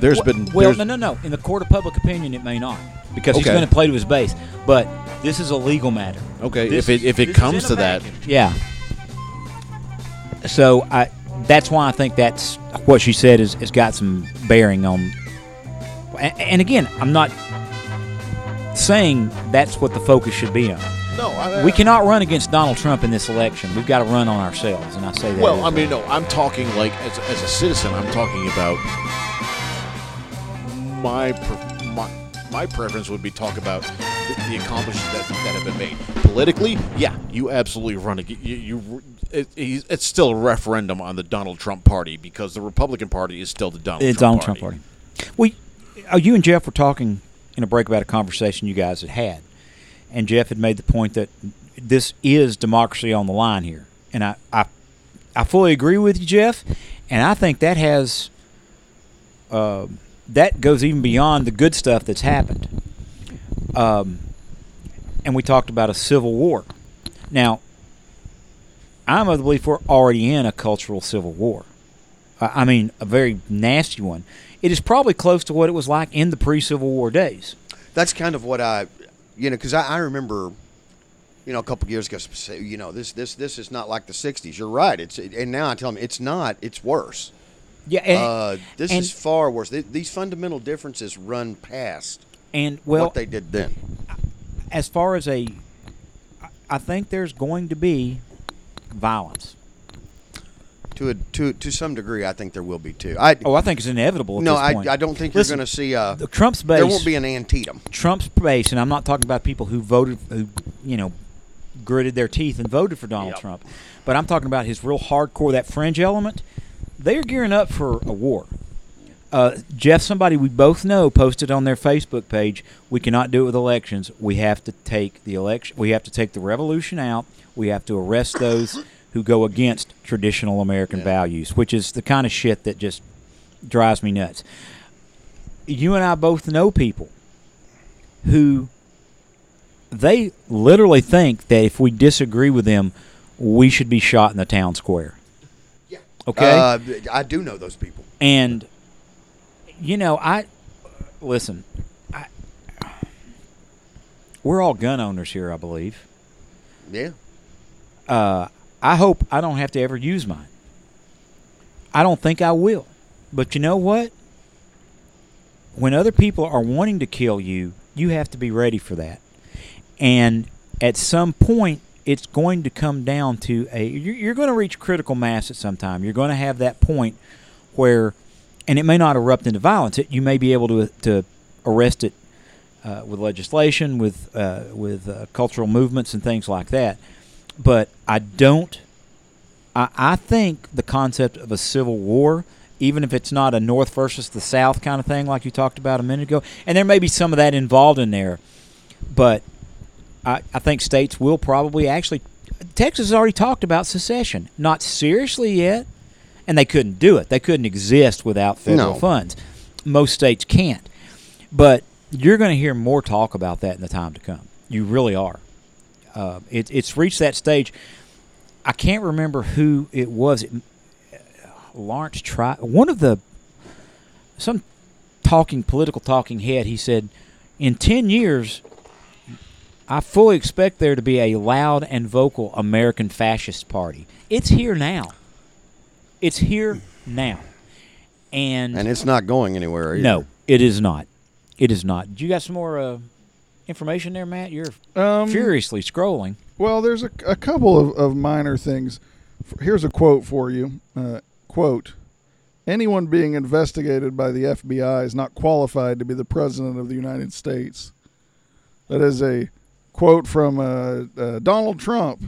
There's 0.00 0.16
well, 0.16 0.24
been 0.24 0.44
well, 0.52 0.66
there's, 0.66 0.78
no, 0.78 0.84
no, 0.84 0.96
no. 0.96 1.18
In 1.22 1.30
the 1.30 1.38
court 1.38 1.62
of 1.62 1.68
public 1.68 1.96
opinion, 1.96 2.34
it 2.34 2.42
may 2.42 2.58
not 2.58 2.78
because 3.14 3.36
he's 3.36 3.46
going 3.46 3.60
to 3.66 3.72
play 3.72 3.86
to 3.86 3.92
his 3.92 4.04
base. 4.04 4.34
But 4.66 4.88
this 5.22 5.38
is 5.38 5.50
a 5.50 5.56
legal 5.56 5.90
matter. 5.90 6.20
Okay, 6.40 6.68
This- 6.68 6.88
if 6.88 7.02
it 7.02 7.06
if 7.06 7.18
it 7.20 7.34
comes 7.34 7.66
to 7.68 7.76
that, 7.76 8.02
yeah. 8.26 8.52
So 10.46 10.82
I, 10.90 11.08
that's 11.46 11.70
why 11.70 11.88
I 11.88 11.92
think 11.92 12.16
that's 12.16 12.56
what 12.84 13.00
she 13.00 13.12
said 13.12 13.38
is 13.38 13.54
has 13.54 13.70
got 13.70 13.94
some 13.94 14.26
bearing 14.48 14.84
on. 14.84 15.12
And, 16.22 16.40
and 16.40 16.60
again, 16.60 16.88
I'm 17.00 17.12
not. 17.12 17.30
saying 18.74 19.30
that's 19.50 19.80
what 19.80 19.92
the 19.92 20.00
focus 20.00 20.32
should 20.32 20.52
be 20.54 20.72
on. 20.72 20.80
No, 21.18 21.28
I, 21.28 21.62
We 21.62 21.72
cannot 21.72 22.06
run 22.06 22.22
against 22.22 22.50
Donald 22.50 22.78
Trump 22.78 23.04
in 23.04 23.10
this 23.10 23.28
election. 23.28 23.74
We've 23.76 23.86
got 23.86 23.98
to 23.98 24.04
run 24.06 24.28
on 24.28 24.40
ourselves, 24.40 24.96
and 24.96 25.04
I 25.04 25.12
say 25.12 25.30
that. 25.30 25.42
Well, 25.42 25.62
I 25.62 25.68
mean, 25.68 25.90
no, 25.90 26.02
I'm 26.04 26.24
talking 26.26 26.66
like 26.76 26.92
as, 27.02 27.18
as 27.18 27.42
a 27.42 27.48
citizen. 27.48 27.92
I'm 27.92 28.10
talking 28.12 28.46
about 28.48 28.78
my 31.02 31.32
pre- 31.32 31.86
my, 31.88 32.10
my 32.50 32.66
preference 32.66 33.10
would 33.10 33.22
be 33.22 33.30
talk 33.30 33.58
about 33.58 33.82
the, 33.82 34.34
the 34.48 34.56
accomplishments 34.56 35.12
that, 35.12 35.28
that 35.28 35.54
have 35.54 35.64
been 35.64 35.76
made 35.78 35.98
politically. 36.22 36.78
Yeah, 36.96 37.14
you 37.30 37.50
absolutely 37.50 37.96
run 37.96 38.18
it. 38.20 38.30
You, 38.30 38.56
you 38.56 39.02
it, 39.30 39.48
it's 39.56 40.06
still 40.06 40.30
a 40.30 40.36
referendum 40.36 41.00
on 41.00 41.16
the 41.16 41.22
Donald 41.22 41.58
Trump 41.58 41.84
party 41.84 42.16
because 42.16 42.54
the 42.54 42.60
Republican 42.60 43.08
Party 43.10 43.40
is 43.40 43.50
still 43.50 43.70
the 43.70 43.78
Donald 43.78 44.02
it's 44.04 44.18
Trump 44.18 44.40
Donald 44.42 44.60
party. 44.60 44.78
Trump 44.78 44.86
party. 45.18 45.32
We, 45.36 45.54
uh, 46.12 46.16
you 46.16 46.34
and 46.34 46.44
Jeff 46.44 46.66
were 46.66 46.72
talking 46.72 47.20
in 47.56 47.62
a 47.62 47.66
break 47.66 47.88
about 47.88 48.02
a 48.02 48.06
conversation 48.06 48.68
you 48.68 48.74
guys 48.74 49.00
had 49.02 49.10
had, 49.10 49.42
and 50.10 50.26
Jeff 50.26 50.48
had 50.48 50.58
made 50.58 50.76
the 50.76 50.82
point 50.82 51.14
that 51.14 51.28
this 51.76 52.14
is 52.22 52.56
democracy 52.56 53.12
on 53.12 53.26
the 53.26 53.32
line 53.32 53.64
here, 53.64 53.86
and 54.12 54.24
I, 54.24 54.36
I, 54.52 54.66
I 55.34 55.44
fully 55.44 55.72
agree 55.72 55.98
with 55.98 56.18
you, 56.18 56.26
Jeff, 56.26 56.64
and 57.10 57.22
I 57.22 57.34
think 57.34 57.58
that 57.60 57.76
has, 57.76 58.30
uh, 59.50 59.86
that 60.28 60.60
goes 60.60 60.84
even 60.84 61.02
beyond 61.02 61.46
the 61.46 61.50
good 61.50 61.74
stuff 61.74 62.04
that's 62.04 62.22
happened. 62.22 62.68
Um, 63.74 64.18
and 65.24 65.34
we 65.34 65.42
talked 65.42 65.70
about 65.70 65.88
a 65.90 65.94
civil 65.94 66.34
war. 66.34 66.64
Now, 67.30 67.60
I'm 69.06 69.28
of 69.28 69.38
the 69.38 69.44
belief 69.44 69.66
we're 69.66 69.78
already 69.88 70.32
in 70.32 70.46
a 70.46 70.52
cultural 70.52 71.00
civil 71.00 71.32
war. 71.32 71.64
I 72.40 72.64
mean, 72.64 72.90
a 72.98 73.04
very 73.04 73.40
nasty 73.48 74.02
one. 74.02 74.24
It 74.62 74.70
is 74.70 74.80
probably 74.80 75.14
close 75.14 75.44
to 75.44 75.52
what 75.52 75.68
it 75.68 75.72
was 75.72 75.88
like 75.88 76.08
in 76.12 76.30
the 76.30 76.36
pre-Civil 76.36 76.88
War 76.88 77.10
days. 77.10 77.56
That's 77.94 78.12
kind 78.12 78.34
of 78.34 78.44
what 78.44 78.60
I, 78.60 78.86
you 79.36 79.50
know, 79.50 79.56
because 79.56 79.74
I, 79.74 79.86
I 79.86 79.98
remember, 79.98 80.52
you 81.44 81.52
know, 81.52 81.58
a 81.58 81.62
couple 81.64 81.90
years 81.90 82.06
ago, 82.06 82.18
say, 82.18 82.60
you 82.60 82.76
know, 82.76 82.92
this 82.92 83.12
this 83.12 83.34
this 83.34 83.58
is 83.58 83.70
not 83.70 83.88
like 83.88 84.06
the 84.06 84.12
'60s. 84.12 84.56
You're 84.56 84.68
right. 84.68 84.98
It's 84.98 85.18
and 85.18 85.50
now 85.50 85.68
I 85.68 85.74
tell 85.74 85.92
them 85.92 86.02
it's 86.02 86.20
not. 86.20 86.56
It's 86.62 86.82
worse. 86.84 87.32
Yeah, 87.88 88.00
and, 88.04 88.18
uh, 88.18 88.56
this 88.76 88.92
and- 88.92 89.00
is 89.00 89.10
far 89.10 89.50
worse. 89.50 89.68
These 89.68 90.10
fundamental 90.10 90.60
differences 90.60 91.18
run 91.18 91.56
past 91.56 92.24
and 92.54 92.78
well, 92.84 93.04
what 93.04 93.14
they 93.14 93.26
did 93.26 93.50
then. 93.50 93.74
as 94.70 94.86
far 94.88 95.16
as 95.16 95.26
a, 95.26 95.48
I 96.70 96.78
think 96.78 97.08
there's 97.10 97.32
going 97.32 97.68
to 97.70 97.76
be 97.76 98.20
violence. 98.90 99.56
To 101.02 101.08
a 101.08 101.14
to 101.14 101.52
to 101.52 101.72
some 101.72 101.96
degree, 101.96 102.24
I 102.24 102.32
think 102.32 102.52
there 102.52 102.62
will 102.62 102.78
be 102.78 102.92
too. 102.92 103.16
I 103.18 103.36
Oh, 103.44 103.54
I 103.54 103.60
think 103.60 103.80
it's 103.80 103.88
inevitable. 103.88 104.38
At 104.38 104.44
no, 104.44 104.52
this 104.54 104.86
I. 104.86 104.92
I 104.92 104.96
don't 104.96 105.18
think 105.18 105.34
Listen, 105.34 105.54
you're 105.54 105.56
going 105.56 105.66
to 105.66 105.72
see. 105.72 105.94
Uh, 105.96 106.14
the 106.14 106.28
Trump's 106.28 106.62
base. 106.62 106.78
there 106.78 106.86
won't 106.86 107.04
be 107.04 107.16
an 107.16 107.24
Antietam. 107.24 107.80
Trump's 107.90 108.28
base, 108.28 108.70
and 108.70 108.80
I'm 108.80 108.88
not 108.88 109.04
talking 109.04 109.24
about 109.24 109.42
people 109.42 109.66
who 109.66 109.80
voted, 109.82 110.18
who 110.28 110.46
you 110.84 110.96
know, 110.96 111.12
gritted 111.84 112.14
their 112.14 112.28
teeth 112.28 112.60
and 112.60 112.68
voted 112.68 112.98
for 113.00 113.08
Donald 113.08 113.32
Yep. 113.32 113.40
Trump, 113.40 113.64
but 114.04 114.14
I'm 114.14 114.26
talking 114.26 114.46
about 114.46 114.64
his 114.64 114.84
real 114.84 115.00
hardcore, 115.00 115.50
that 115.50 115.66
fringe 115.66 115.98
element. 115.98 116.42
They're 116.98 117.22
gearing 117.22 117.52
up 117.52 117.72
for 117.72 117.98
a 118.06 118.12
war. 118.12 118.46
Uh, 119.32 119.56
Jeff, 119.74 120.02
somebody 120.02 120.36
we 120.36 120.50
both 120.50 120.84
know, 120.84 121.10
posted 121.10 121.50
on 121.50 121.64
their 121.64 121.74
Facebook 121.74 122.28
page, 122.28 122.62
"We 122.90 123.00
cannot 123.00 123.32
do 123.32 123.42
it 123.42 123.46
with 123.46 123.54
elections. 123.56 124.12
We 124.20 124.36
have 124.36 124.62
to 124.64 124.72
take 124.84 125.24
the 125.24 125.34
election. 125.34 125.76
We 125.76 125.90
have 125.90 126.04
to 126.04 126.12
take 126.12 126.32
the 126.32 126.40
revolution 126.40 127.00
out. 127.00 127.24
We 127.56 127.68
have 127.68 127.84
to 127.86 127.98
arrest 127.98 128.38
those 128.38 128.84
who 129.14 129.22
go 129.22 129.44
against 129.44 129.81
traditional 130.02 130.60
American 130.60 130.98
Yeah. 131.00 131.04
values, 131.04 131.56
which 131.56 131.72
is 131.72 131.92
the 131.92 132.02
kind 132.02 132.26
of 132.26 132.32
shit 132.32 132.64
that 132.64 132.78
just 132.78 133.02
drives 133.66 134.02
me 134.02 134.12
nuts." 134.12 134.42
You 135.66 135.94
and 135.94 136.02
I 136.04 136.14
both 136.16 136.48
know 136.48 136.70
people 136.70 137.08
who 138.26 138.68
they 139.90 140.32
literally 140.48 141.00
think 141.00 141.48
that 141.48 141.64
if 141.64 141.78
we 141.78 141.90
disagree 141.90 142.50
with 142.50 142.64
them, 142.64 142.92
we 143.38 143.68
should 143.70 143.88
be 143.88 143.98
shot 144.00 144.30
in 144.30 144.36
the 144.36 144.44
town 144.46 144.74
square. 144.74 145.14
Yeah. 145.88 145.98
Okay. 146.26 146.50
Uh, 146.58 146.78
I 147.12 147.22
do 147.22 147.42
know 147.42 147.56
those 147.56 147.76
people. 147.76 148.04
and 148.20 148.66
you 149.80 149.96
know, 149.96 150.16
I 150.18 150.44
listen. 151.20 151.64
I, 152.14 152.26
we're 154.44 154.60
all 154.62 154.74
gun 154.74 155.00
owners 155.00 155.32
here, 155.32 155.52
I 155.52 155.56
believe. 155.56 156.06
Yeah. 156.90 157.10
Uh, 158.08 158.48
I 158.82 158.96
hope 158.96 159.24
I 159.30 159.40
don't 159.40 159.58
have 159.58 159.70
to 159.72 159.80
ever 159.80 159.96
use 159.96 160.26
mine. 160.26 160.48
I 161.94 162.02
don't 162.02 162.20
think 162.20 162.42
I 162.42 162.52
will. 162.52 162.86
But 163.32 163.54
you 163.54 163.60
know 163.60 163.76
what? 163.76 164.12
When 165.74 165.94
other 165.94 166.12
people 166.12 166.44
are 166.44 166.60
wanting 166.60 166.98
to 166.98 167.06
kill 167.06 167.40
you, 167.40 167.72
you 167.94 168.10
have 168.10 168.30
to 168.32 168.36
be 168.36 168.50
ready 168.50 168.78
for 168.78 168.94
that. 168.96 169.20
And 169.98 170.48
at 170.80 170.96
some 170.96 171.32
point, 171.32 171.80
it's 172.04 172.26
going 172.26 172.64
to 172.64 172.70
come 172.70 173.04
down 173.04 173.36
to 173.38 173.68
a. 173.72 173.86
You're, 173.86 174.34
going 174.34 174.48
to 174.48 174.54
reach 174.54 174.78
critical 174.78 175.14
mass 175.14 175.50
at 175.50 175.56
some 175.56 175.76
time. 175.76 176.02
You're 176.02 176.12
going 176.12 176.30
to 176.30 176.34
have 176.36 176.58
that 176.58 176.80
point 176.80 177.16
where, 177.74 178.12
and 178.66 178.78
it 178.78 178.82
may 178.82 178.98
not 178.98 179.14
erupt 179.14 179.46
into 179.46 179.60
violence. 179.60 179.98
It, 179.98 180.10
you 180.10 180.20
may 180.20 180.36
be 180.36 180.52
able 180.52 180.68
to 180.68 180.88
to 181.02 181.24
arrest 181.64 182.02
it 182.02 182.12
uh, 182.84 183.02
with 183.06 183.20
legislation, 183.20 183.98
with 183.98 184.34
uh, 184.34 184.64
with 184.72 185.08
uh, 185.08 185.26
cultural 185.32 185.68
movements 185.68 186.12
and 186.12 186.22
things 186.22 186.48
like 186.48 186.68
that. 186.68 186.98
But 187.58 187.88
I 188.08 188.18
don't. 188.18 188.80
I, 189.76 189.88
I 189.96 190.16
think 190.16 190.68
the 190.74 190.82
concept 190.82 191.36
of 191.36 191.50
a 191.52 191.58
civil 191.58 191.98
war, 191.98 192.44
even 192.80 193.04
if 193.04 193.12
it's 193.12 193.32
not 193.32 193.54
a 193.54 193.60
North 193.60 193.94
versus 193.94 194.28
the 194.28 194.40
South 194.40 194.82
kind 194.82 194.98
of 195.00 195.06
thing, 195.06 195.26
like 195.26 195.44
you 195.44 195.50
talked 195.50 195.78
about 195.78 196.00
a 196.00 196.02
minute 196.02 196.24
ago, 196.28 196.42
and 196.66 196.76
there 196.76 196.84
may 196.84 196.98
be 196.98 197.08
some 197.08 197.32
of 197.32 197.36
that 197.36 197.54
involved 197.54 197.98
in 197.98 198.10
there, 198.10 198.38
but 199.14 199.42
I, 200.24 200.42
I 200.54 200.58
think 200.58 200.80
states 200.80 201.18
will 201.20 201.38
probably 201.38 201.86
actually. 201.88 202.20
Texas 202.74 203.08
has 203.08 203.12
already 203.14 203.32
talked 203.32 203.64
about 203.64 203.86
secession, 203.86 204.48
not 204.56 204.82
seriously 204.82 205.52
yet, 205.52 205.86
and 206.46 206.56
they 206.56 206.64
couldn't 206.64 206.98
do 206.98 207.16
it. 207.16 207.28
They 207.28 207.40
couldn't 207.40 207.66
exist 207.66 208.24
without 208.24 208.58
federal 208.58 208.92
No. 208.94 208.98
funds. 208.98 209.36
Most 209.84 210.14
states 210.14 210.44
can't, 210.44 210.88
but 211.50 211.82
you're 212.12 212.36
going 212.36 212.50
to 212.50 212.56
hear 212.56 212.72
more 212.72 213.02
talk 213.02 213.34
about 213.34 213.60
that 213.62 213.74
in 213.74 213.80
the 213.80 213.88
time 213.88 214.12
to 214.14 214.20
come. 214.20 214.46
You 214.68 214.84
really 214.84 215.14
are. 215.14 215.40
Uh, 216.14 216.40
it, 216.50 216.70
it's 216.70 216.96
reached 216.96 217.18
that 217.18 217.34
stage. 217.34 217.72
I 218.64 218.72
can't 218.72 219.02
remember 219.02 219.42
who 219.42 219.88
it 219.92 220.10
was. 220.10 220.42
It, 220.42 220.52
Laurence 221.74 222.20
Tribe 222.20 222.58
one 222.60 222.88
of 222.88 222.98
the 222.98 223.18
some 224.36 224.62
talking 225.22 225.62
political 225.62 226.00
talking 226.00 226.40
head. 226.40 226.66
He 226.66 226.76
said, 226.76 227.08
in 227.58 227.76
ten 227.76 228.10
years, 228.10 228.60
I 229.88 230.00
fully 230.00 230.36
expect 230.36 230.78
there 230.78 230.94
to 230.94 231.02
be 231.02 231.18
a 231.18 231.36
loud 231.36 231.84
and 231.84 232.06
vocal 232.06 232.52
American 232.54 233.08
fascist 233.08 233.68
party. 233.68 234.06
It's 234.28 234.48
here 234.48 234.74
now. 234.74 235.12
It's 236.20 236.38
here 236.38 236.80
now, 237.04 237.40
and, 238.32 238.78
And 238.78 238.86
it's 238.86 239.04
not 239.04 239.26
going 239.26 239.56
anywhere. 239.56 239.94
Either. 239.94 240.02
no, 240.02 240.26
it 240.46 240.60
is 240.60 240.80
not. 240.80 241.06
It 241.58 241.72
is 241.72 241.84
not. 241.84 242.14
Do 242.14 242.22
you 242.24 242.28
got 242.28 242.42
some 242.42 242.54
more 242.54 242.78
uh, 242.78 242.98
information 243.66 244.12
there, 244.12 244.26
Matt? 244.26 244.50
You're 244.52 244.72
Um, 244.96 245.28
furiously 245.28 245.80
scrolling. 245.82 246.34
Well, 246.58 246.82
there's 246.82 247.02
a, 247.02 247.10
a 247.26 247.36
couple 247.36 247.78
of, 247.78 247.96
of 247.96 248.16
minor 248.16 248.56
things. 248.56 249.00
Here's 249.60 249.84
a 249.84 249.88
quote 249.88 250.24
for 250.24 250.50
you. 250.50 250.80
Uh, 250.96 251.20
quote, 251.48 251.94
anyone 252.66 253.06
being 253.06 253.34
investigated 253.34 254.16
by 254.16 254.30
the 254.30 254.44
FBI 254.44 255.04
is 255.04 255.14
not 255.14 255.34
qualified 255.34 255.98
to 255.98 256.04
be 256.04 256.14
the 256.14 256.24
president 256.24 256.78
of 256.78 256.88
the 256.88 256.94
United 256.94 257.32
States. 257.32 257.92
That 258.88 259.00
is 259.00 259.22
a 259.22 259.48
quote 259.92 260.26
from 260.26 260.58
uh, 260.60 261.04
uh, 261.20 261.38
Donald 261.40 261.78
Trump, 261.80 262.22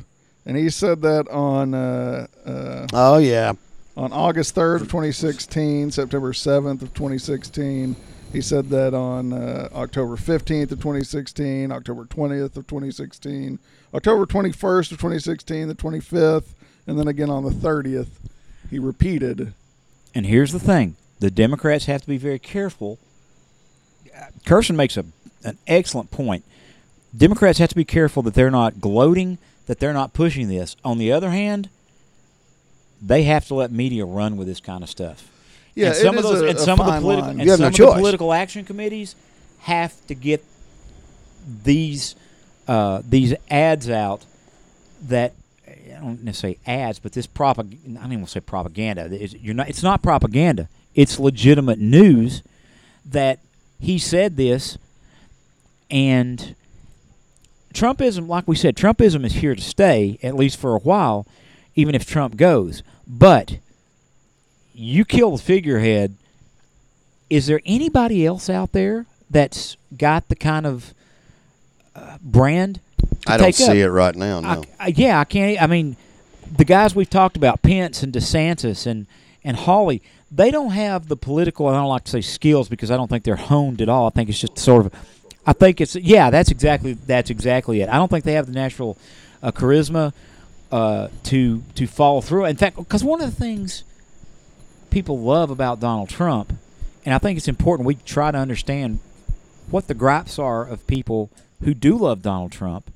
and 0.46 0.56
he 0.56 0.70
said 0.70 1.02
that 1.02 1.28
on 1.28 1.74
uh, 1.74 2.26
uh, 2.44 2.86
Oh 2.92 3.18
yeah. 3.18 3.52
on 3.96 4.12
August 4.12 4.54
3rd 4.54 4.76
of 4.76 4.82
2016, 4.88 5.90
September 5.92 6.32
7th 6.32 6.82
of 6.82 6.92
2016. 6.94 7.94
He 8.34 8.40
said 8.40 8.68
that 8.70 8.94
on 8.94 9.32
uh, 9.32 9.68
October 9.72 10.16
15th 10.16 10.72
of 10.72 10.80
2016, 10.80 11.70
October 11.70 12.04
20th 12.04 12.56
of 12.56 12.66
2016, 12.66 13.60
October 13.94 14.26
21st 14.26 14.90
of 14.90 14.98
2016, 14.98 15.68
the 15.68 15.74
25th, 15.76 16.48
and 16.88 16.98
then 16.98 17.06
again 17.06 17.30
on 17.30 17.44
the 17.44 17.50
30th. 17.50 18.08
He 18.68 18.80
repeated. 18.80 19.54
And 20.16 20.26
here's 20.26 20.50
the 20.50 20.58
thing: 20.58 20.96
the 21.20 21.30
Democrats 21.30 21.84
have 21.84 22.00
to 22.02 22.08
be 22.08 22.18
very 22.18 22.40
careful. 22.40 22.98
Kirsten 24.44 24.74
makes 24.74 24.96
a 24.96 25.04
an 25.44 25.56
excellent 25.68 26.10
point. 26.10 26.44
Democrats 27.16 27.60
have 27.60 27.68
to 27.68 27.76
be 27.76 27.84
careful 27.84 28.22
that 28.22 28.34
they're 28.34 28.50
not 28.50 28.80
gloating, 28.80 29.38
that 29.66 29.78
they're 29.78 29.92
not 29.92 30.12
pushing 30.12 30.48
this. 30.48 30.74
On 30.84 30.98
the 30.98 31.12
other 31.12 31.30
hand, 31.30 31.68
they 33.00 33.22
have 33.22 33.46
to 33.46 33.54
let 33.54 33.70
media 33.70 34.04
run 34.04 34.36
with 34.36 34.48
this 34.48 34.60
kind 34.60 34.82
of 34.82 34.90
stuff. 34.90 35.30
Yeah, 35.74 35.88
and 35.88 35.96
some 35.96 36.16
of 36.18 36.22
those 36.22 36.42
a- 36.42 36.46
and 36.48 36.58
some 36.58 36.80
of 36.80 36.86
the 36.86 37.00
political 37.00 37.28
line. 37.30 37.40
and 37.40 37.50
some 37.50 37.60
no 37.60 37.66
of 37.66 37.74
the 37.74 37.86
political 37.86 38.32
action 38.32 38.64
committees 38.64 39.16
have 39.60 40.06
to 40.06 40.14
get 40.14 40.44
these 41.64 42.14
uh, 42.68 43.02
these 43.08 43.34
ads 43.50 43.90
out 43.90 44.24
that 45.08 45.32
I 45.66 46.00
don't 46.00 46.22
necessarily 46.22 46.58
ads, 46.66 46.98
but 46.98 47.12
this 47.12 47.26
propag 47.26 47.72
I 47.72 47.86
don't 47.86 47.96
even 48.06 48.20
want 48.20 48.26
to 48.28 48.32
say 48.32 48.40
propaganda. 48.40 49.08
It's, 49.10 49.34
you're 49.34 49.54
not. 49.54 49.68
It's 49.68 49.82
not 49.82 50.02
propaganda. 50.02 50.68
It's 50.94 51.18
legitimate 51.18 51.78
news 51.80 52.42
that 53.04 53.40
he 53.80 53.98
said 53.98 54.36
this, 54.36 54.78
And 55.90 56.54
Trumpism, 57.74 58.28
like 58.28 58.46
we 58.46 58.56
said, 58.56 58.76
Trumpism 58.76 59.24
is 59.24 59.34
here 59.34 59.54
to 59.54 59.60
stay, 59.60 60.18
at 60.22 60.36
least 60.36 60.58
for 60.58 60.74
a 60.74 60.78
while, 60.78 61.26
even 61.74 61.94
if 61.94 62.06
Trump 62.06 62.36
goes. 62.36 62.82
But 63.06 63.58
you 64.74 65.04
kill 65.04 65.36
the 65.36 65.42
figurehead. 65.42 66.16
Is 67.30 67.46
there 67.46 67.60
anybody 67.64 68.26
else 68.26 68.50
out 68.50 68.72
there 68.72 69.06
that's 69.30 69.76
got 69.96 70.28
the 70.28 70.36
kind 70.36 70.66
of 70.66 70.92
uh, 71.94 72.18
brand? 72.20 72.80
I 73.26 73.36
don't 73.36 73.54
see 73.54 73.64
up? 73.64 73.74
it 73.76 73.90
right 73.90 74.14
now. 74.14 74.40
No. 74.40 74.48
I, 74.48 74.86
I, 74.86 74.86
yeah, 74.88 75.18
I 75.18 75.24
can't. 75.24 75.62
I 75.62 75.66
mean, 75.66 75.96
the 76.54 76.64
guys 76.64 76.94
we've 76.94 77.08
talked 77.08 77.36
about, 77.36 77.62
Pence 77.62 78.02
and 78.02 78.12
DeSantis 78.12 78.86
and 78.86 79.06
and 79.42 79.56
Hawley, 79.56 80.02
they 80.30 80.50
don't 80.50 80.70
have 80.70 81.08
the 81.08 81.16
political. 81.16 81.68
I 81.68 81.74
don't 81.74 81.88
like 81.88 82.04
to 82.04 82.10
say 82.10 82.20
skills 82.20 82.68
because 82.68 82.90
I 82.90 82.96
don't 82.96 83.08
think 83.08 83.24
they're 83.24 83.36
honed 83.36 83.80
at 83.80 83.88
all. 83.88 84.06
I 84.06 84.10
think 84.10 84.28
it's 84.28 84.40
just 84.40 84.58
sort 84.58 84.86
of. 84.86 84.94
I 85.46 85.52
think 85.52 85.80
it's 85.80 85.94
yeah. 85.96 86.30
That's 86.30 86.50
exactly 86.50 86.94
that's 86.94 87.30
exactly 87.30 87.80
it. 87.80 87.88
I 87.88 87.96
don't 87.96 88.10
think 88.10 88.24
they 88.24 88.32
have 88.34 88.46
the 88.46 88.52
natural 88.52 88.98
uh, 89.42 89.52
charisma 89.52 90.12
uh, 90.70 91.08
to 91.24 91.62
to 91.76 91.86
follow 91.86 92.20
through. 92.20 92.46
In 92.46 92.56
fact, 92.56 92.76
because 92.76 93.04
one 93.04 93.20
of 93.22 93.30
the 93.30 93.36
things 93.36 93.84
people 94.94 95.18
love 95.18 95.50
about 95.50 95.80
Donald 95.80 96.08
Trump, 96.08 96.52
and 97.04 97.12
I 97.12 97.18
think 97.18 97.36
it's 97.36 97.48
important 97.48 97.84
we 97.84 97.96
try 97.96 98.30
to 98.30 98.38
understand 98.38 99.00
what 99.68 99.88
the 99.88 99.94
gripes 99.94 100.38
are 100.38 100.64
of 100.64 100.86
people 100.86 101.30
who 101.64 101.74
do 101.74 101.98
love 101.98 102.22
Donald 102.22 102.52
Trump 102.52 102.92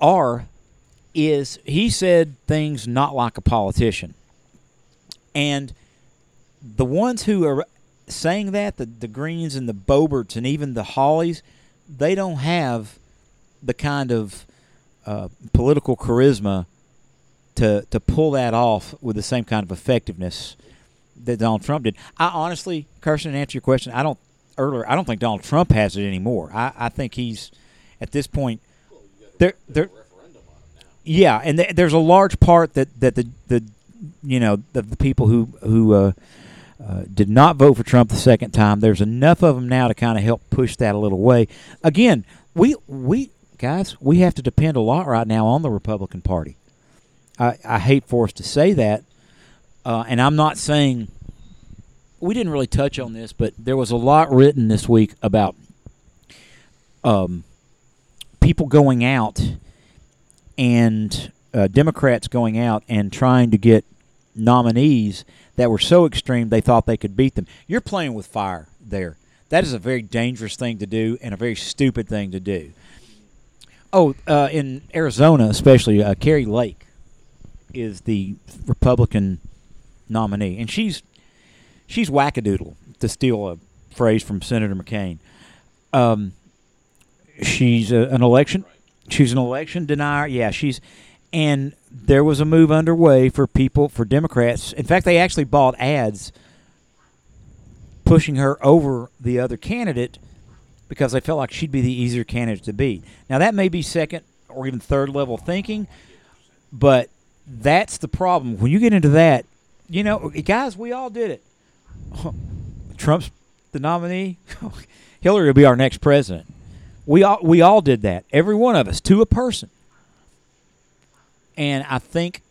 are 0.00 0.46
is 1.14 1.60
he 1.64 1.88
said 1.88 2.34
things 2.48 2.88
not 2.88 3.14
like 3.14 3.38
a 3.38 3.40
politician. 3.40 4.14
And 5.32 5.72
the 6.60 6.84
ones 6.84 7.22
who 7.22 7.46
are 7.46 7.64
saying 8.08 8.50
that, 8.50 8.78
the, 8.78 8.86
the 8.86 9.06
Greens 9.06 9.54
and 9.54 9.68
the 9.68 9.74
Boeberts 9.74 10.34
and 10.34 10.44
even 10.44 10.74
the 10.74 10.82
Hawleys, 10.82 11.40
they 11.88 12.16
don't 12.16 12.38
have 12.38 12.98
the 13.62 13.74
kind 13.74 14.10
of 14.10 14.44
uh, 15.06 15.28
political 15.52 15.96
charisma 15.96 16.66
to 17.58 17.86
to 17.90 18.00
pull 18.00 18.32
that 18.32 18.54
off 18.54 18.94
with 19.00 19.16
the 19.16 19.22
same 19.22 19.44
kind 19.44 19.64
of 19.64 19.70
effectiveness 19.70 20.56
that 21.24 21.38
Donald 21.38 21.62
Trump 21.62 21.84
did. 21.84 21.96
I 22.16 22.28
honestly, 22.28 22.86
Carson, 23.00 23.32
to 23.32 23.38
answer 23.38 23.56
your 23.56 23.62
question, 23.62 23.92
I 23.92 24.02
don't 24.02 24.18
earlier. 24.56 24.88
I 24.88 24.94
don't 24.94 25.04
think 25.04 25.20
Donald 25.20 25.42
Trump 25.42 25.72
has 25.72 25.96
it 25.96 26.04
anymore. 26.04 26.50
I, 26.52 26.72
I 26.76 26.88
think 26.88 27.14
he's 27.14 27.50
at 28.00 28.12
this 28.12 28.26
point. 28.26 28.60
There, 29.38 29.54
there. 29.68 29.90
Yeah, 31.04 31.40
and 31.42 31.58
th- 31.58 31.74
there's 31.74 31.92
a 31.92 31.98
large 31.98 32.38
part 32.40 32.74
that, 32.74 33.00
that 33.00 33.14
the 33.14 33.28
the 33.46 33.64
you 34.22 34.40
know 34.40 34.62
the, 34.72 34.82
the 34.82 34.96
people 34.96 35.26
who 35.28 35.48
who 35.62 35.94
uh, 35.94 36.12
uh, 36.84 37.02
did 37.12 37.28
not 37.28 37.56
vote 37.56 37.76
for 37.76 37.82
Trump 37.82 38.10
the 38.10 38.16
second 38.16 38.52
time. 38.52 38.80
There's 38.80 39.00
enough 39.00 39.42
of 39.42 39.54
them 39.56 39.68
now 39.68 39.88
to 39.88 39.94
kind 39.94 40.18
of 40.18 40.24
help 40.24 40.42
push 40.50 40.76
that 40.76 40.94
a 40.94 40.98
little 40.98 41.20
way. 41.20 41.48
Again, 41.82 42.24
we 42.54 42.74
we 42.86 43.30
guys 43.58 44.00
we 44.00 44.18
have 44.18 44.34
to 44.34 44.42
depend 44.42 44.76
a 44.76 44.80
lot 44.80 45.06
right 45.06 45.26
now 45.26 45.46
on 45.46 45.62
the 45.62 45.70
Republican 45.70 46.20
Party. 46.20 46.56
I, 47.38 47.58
I 47.64 47.78
hate 47.78 48.04
for 48.04 48.24
us 48.24 48.32
to 48.34 48.42
say 48.42 48.72
that, 48.72 49.04
uh, 49.84 50.04
and 50.08 50.20
I'm 50.20 50.36
not 50.36 50.58
saying 50.58 51.08
we 52.20 52.34
didn't 52.34 52.52
really 52.52 52.66
touch 52.66 52.98
on 52.98 53.12
this, 53.12 53.32
but 53.32 53.54
there 53.58 53.76
was 53.76 53.90
a 53.90 53.96
lot 53.96 54.30
written 54.30 54.68
this 54.68 54.88
week 54.88 55.14
about 55.22 55.54
um, 57.04 57.44
people 58.40 58.66
going 58.66 59.04
out 59.04 59.40
and 60.56 61.32
uh, 61.54 61.68
Democrats 61.68 62.28
going 62.28 62.58
out 62.58 62.82
and 62.88 63.12
trying 63.12 63.50
to 63.52 63.58
get 63.58 63.84
nominees 64.34 65.24
that 65.56 65.70
were 65.70 65.78
so 65.78 66.06
extreme 66.06 66.48
they 66.48 66.60
thought 66.60 66.86
they 66.86 66.96
could 66.96 67.16
beat 67.16 67.34
them. 67.34 67.46
You're 67.66 67.80
playing 67.80 68.14
with 68.14 68.26
fire 68.26 68.68
there. 68.80 69.16
That 69.50 69.64
is 69.64 69.72
a 69.72 69.78
very 69.78 70.02
dangerous 70.02 70.56
thing 70.56 70.78
to 70.78 70.86
do 70.86 71.18
and 71.22 71.32
a 71.32 71.36
very 71.36 71.54
stupid 71.54 72.08
thing 72.08 72.32
to 72.32 72.40
do. 72.40 72.72
Oh, 73.92 74.14
uh, 74.26 74.48
in 74.52 74.82
Arizona, 74.94 75.48
especially, 75.48 76.02
uh, 76.02 76.14
Kari 76.14 76.44
Lake 76.44 76.87
is 77.74 78.02
the 78.02 78.36
Republican 78.66 79.40
nominee, 80.08 80.58
and 80.58 80.70
she's 80.70 81.02
she's 81.86 82.10
wackadoodle 82.10 82.74
to 83.00 83.08
steal 83.08 83.48
a 83.48 83.58
phrase 83.94 84.22
from 84.22 84.42
Senator 84.42 84.74
McCain. 84.74 85.18
Um, 85.92 86.32
she's 87.42 87.92
a, 87.92 88.02
an 88.08 88.22
election. 88.22 88.64
She's 89.08 89.32
an 89.32 89.38
election 89.38 89.86
denier. 89.86 90.26
Yeah, 90.26 90.50
she's, 90.50 90.80
and 91.32 91.74
there 91.90 92.22
was 92.22 92.40
a 92.40 92.44
move 92.44 92.70
underway 92.70 93.30
for 93.30 93.46
people 93.46 93.88
for 93.88 94.04
Democrats. 94.04 94.72
In 94.72 94.84
fact, 94.84 95.04
they 95.04 95.16
actually 95.16 95.44
bought 95.44 95.74
ads 95.78 96.32
pushing 98.04 98.36
her 98.36 98.64
over 98.64 99.10
the 99.20 99.38
other 99.38 99.56
candidate 99.56 100.18
because 100.88 101.12
they 101.12 101.20
felt 101.20 101.38
like 101.38 101.52
she'd 101.52 101.70
be 101.70 101.82
the 101.82 101.92
easier 101.92 102.24
candidate 102.24 102.64
to 102.64 102.72
beat. 102.72 103.04
Now 103.28 103.38
that 103.38 103.54
may 103.54 103.68
be 103.68 103.82
second 103.82 104.24
or 104.48 104.66
even 104.66 104.80
third 104.80 105.10
level 105.10 105.36
thinking, 105.36 105.86
but 106.72 107.10
that's 107.48 107.98
the 107.98 108.08
problem. 108.08 108.58
When 108.58 108.70
you 108.70 108.78
get 108.78 108.92
into 108.92 109.10
that, 109.10 109.44
you 109.88 110.04
know, 110.04 110.30
guys, 110.30 110.76
we 110.76 110.92
all 110.92 111.10
did 111.10 111.30
it. 111.30 111.42
Trump's 112.96 113.30
the 113.72 113.78
nominee. 113.80 114.38
Hillary 115.20 115.46
will 115.46 115.54
be 115.54 115.64
our 115.64 115.76
next 115.76 115.98
president. 115.98 116.46
We 117.06 117.22
all 117.22 117.38
we 117.42 117.60
all 117.62 117.80
did 117.80 118.02
that. 118.02 118.24
Every 118.32 118.54
one 118.54 118.76
of 118.76 118.86
us 118.88 119.00
to 119.02 119.22
a 119.22 119.26
person. 119.26 119.70
And 121.56 121.84
I 121.88 121.98
think 121.98 122.42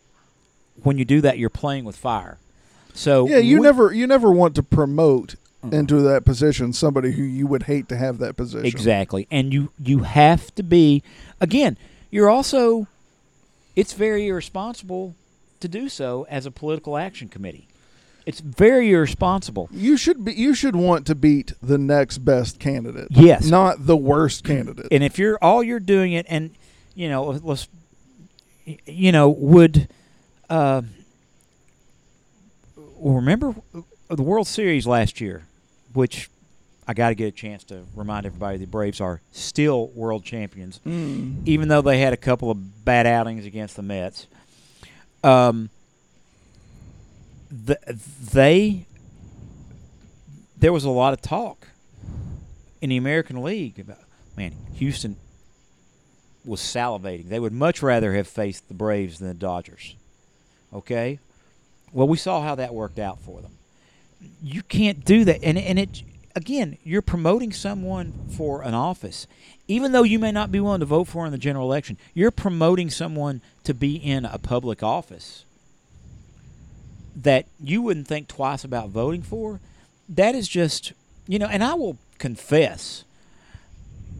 when 0.82 0.98
you 0.98 1.04
do 1.04 1.20
that, 1.22 1.38
you're 1.38 1.48
playing 1.50 1.84
with 1.84 1.96
fire. 1.96 2.38
So 2.94 3.28
Yeah, 3.28 3.38
you 3.38 3.56
we- 3.58 3.62
never 3.62 3.92
you 3.92 4.06
never 4.06 4.30
want 4.30 4.54
to 4.56 4.62
promote 4.62 5.36
into 5.72 6.00
that 6.02 6.24
position 6.24 6.72
somebody 6.72 7.12
who 7.12 7.22
you 7.22 7.46
would 7.46 7.64
hate 7.64 7.88
to 7.88 7.96
have 7.96 8.18
that 8.18 8.36
position. 8.36 8.66
Exactly. 8.66 9.26
And 9.30 9.52
you 9.52 9.70
you 9.82 10.00
have 10.00 10.54
to 10.56 10.62
be 10.62 11.02
again, 11.40 11.76
you're 12.10 12.28
also 12.30 12.86
it's 13.78 13.92
very 13.92 14.26
irresponsible 14.26 15.14
to 15.60 15.68
do 15.68 15.88
so 15.88 16.26
as 16.28 16.46
a 16.46 16.50
political 16.50 16.96
action 16.96 17.28
committee. 17.28 17.68
It's 18.26 18.40
very 18.40 18.90
irresponsible. 18.90 19.68
You 19.70 19.96
should 19.96 20.24
be 20.24 20.34
you 20.34 20.52
should 20.52 20.74
want 20.74 21.06
to 21.06 21.14
beat 21.14 21.52
the 21.62 21.78
next 21.78 22.18
best 22.18 22.58
candidate. 22.58 23.06
Yes. 23.10 23.46
Not 23.46 23.86
the 23.86 23.96
worst 23.96 24.42
candidate. 24.42 24.88
And 24.90 25.04
if 25.04 25.16
you're 25.16 25.38
all 25.40 25.62
you're 25.62 25.78
doing 25.78 26.12
it 26.12 26.26
and 26.28 26.50
you 26.96 27.08
know, 27.08 27.38
let's 27.42 27.68
you 28.84 29.12
know, 29.12 29.28
would 29.28 29.88
uh 30.50 30.82
well, 32.96 33.14
remember 33.14 33.54
the 34.10 34.22
World 34.24 34.48
Series 34.48 34.88
last 34.88 35.20
year, 35.20 35.44
which 35.92 36.28
I 36.90 36.94
got 36.94 37.10
to 37.10 37.14
get 37.14 37.26
a 37.26 37.30
chance 37.32 37.64
to 37.64 37.84
remind 37.94 38.24
everybody 38.24 38.56
the 38.56 38.66
Braves 38.66 38.98
are 39.00 39.20
still 39.30 39.88
world 39.88 40.24
champions, 40.24 40.80
Mm. 40.86 41.46
even 41.46 41.68
though 41.68 41.82
they 41.82 41.98
had 41.98 42.14
a 42.14 42.16
couple 42.16 42.50
of 42.50 42.84
bad 42.84 43.06
outings 43.06 43.44
against 43.44 43.76
the 43.76 43.82
Mets. 43.82 44.26
Um, 45.22 45.68
the, 47.50 47.78
they 48.32 48.86
there 50.56 50.72
was 50.72 50.84
a 50.84 50.90
lot 50.90 51.12
of 51.12 51.20
talk 51.22 51.68
in 52.80 52.90
the 52.90 52.96
American 52.96 53.42
League 53.42 53.78
about 53.78 53.98
man 54.36 54.54
Houston 54.74 55.16
was 56.44 56.60
salivating. 56.60 57.28
They 57.28 57.38
would 57.40 57.52
much 57.52 57.82
rather 57.82 58.14
have 58.14 58.26
faced 58.28 58.68
the 58.68 58.74
Braves 58.74 59.18
than 59.18 59.28
the 59.28 59.34
Dodgers. 59.34 59.94
Okay, 60.72 61.18
well 61.92 62.08
we 62.08 62.16
saw 62.16 62.42
how 62.42 62.54
that 62.54 62.72
worked 62.74 62.98
out 62.98 63.18
for 63.20 63.40
them. 63.42 63.52
You 64.42 64.62
can't 64.62 65.04
do 65.04 65.24
that, 65.24 65.42
and 65.42 65.58
and 65.58 65.78
it 65.78 66.02
again 66.38 66.78
you're 66.82 67.02
promoting 67.02 67.52
someone 67.52 68.12
for 68.34 68.62
an 68.62 68.74
office, 68.74 69.26
even 69.66 69.92
though 69.92 70.02
you 70.02 70.18
may 70.18 70.32
not 70.32 70.50
be 70.50 70.60
willing 70.60 70.80
to 70.80 70.86
vote 70.86 71.08
for 71.08 71.26
in 71.26 71.32
the 71.32 71.38
general 71.38 71.66
election. 71.66 71.98
You're 72.14 72.30
promoting 72.30 72.88
someone 72.88 73.42
to 73.64 73.74
be 73.74 73.96
in 73.96 74.24
a 74.24 74.38
public 74.38 74.82
office 74.82 75.44
that 77.14 77.46
you 77.60 77.82
wouldn't 77.82 78.08
think 78.08 78.28
twice 78.28 78.64
about 78.64 78.90
voting 78.90 79.22
for. 79.22 79.60
That 80.08 80.34
is 80.34 80.48
just 80.48 80.92
you 81.26 81.38
know, 81.38 81.46
and 81.46 81.62
I 81.62 81.74
will 81.74 81.98
confess 82.18 83.04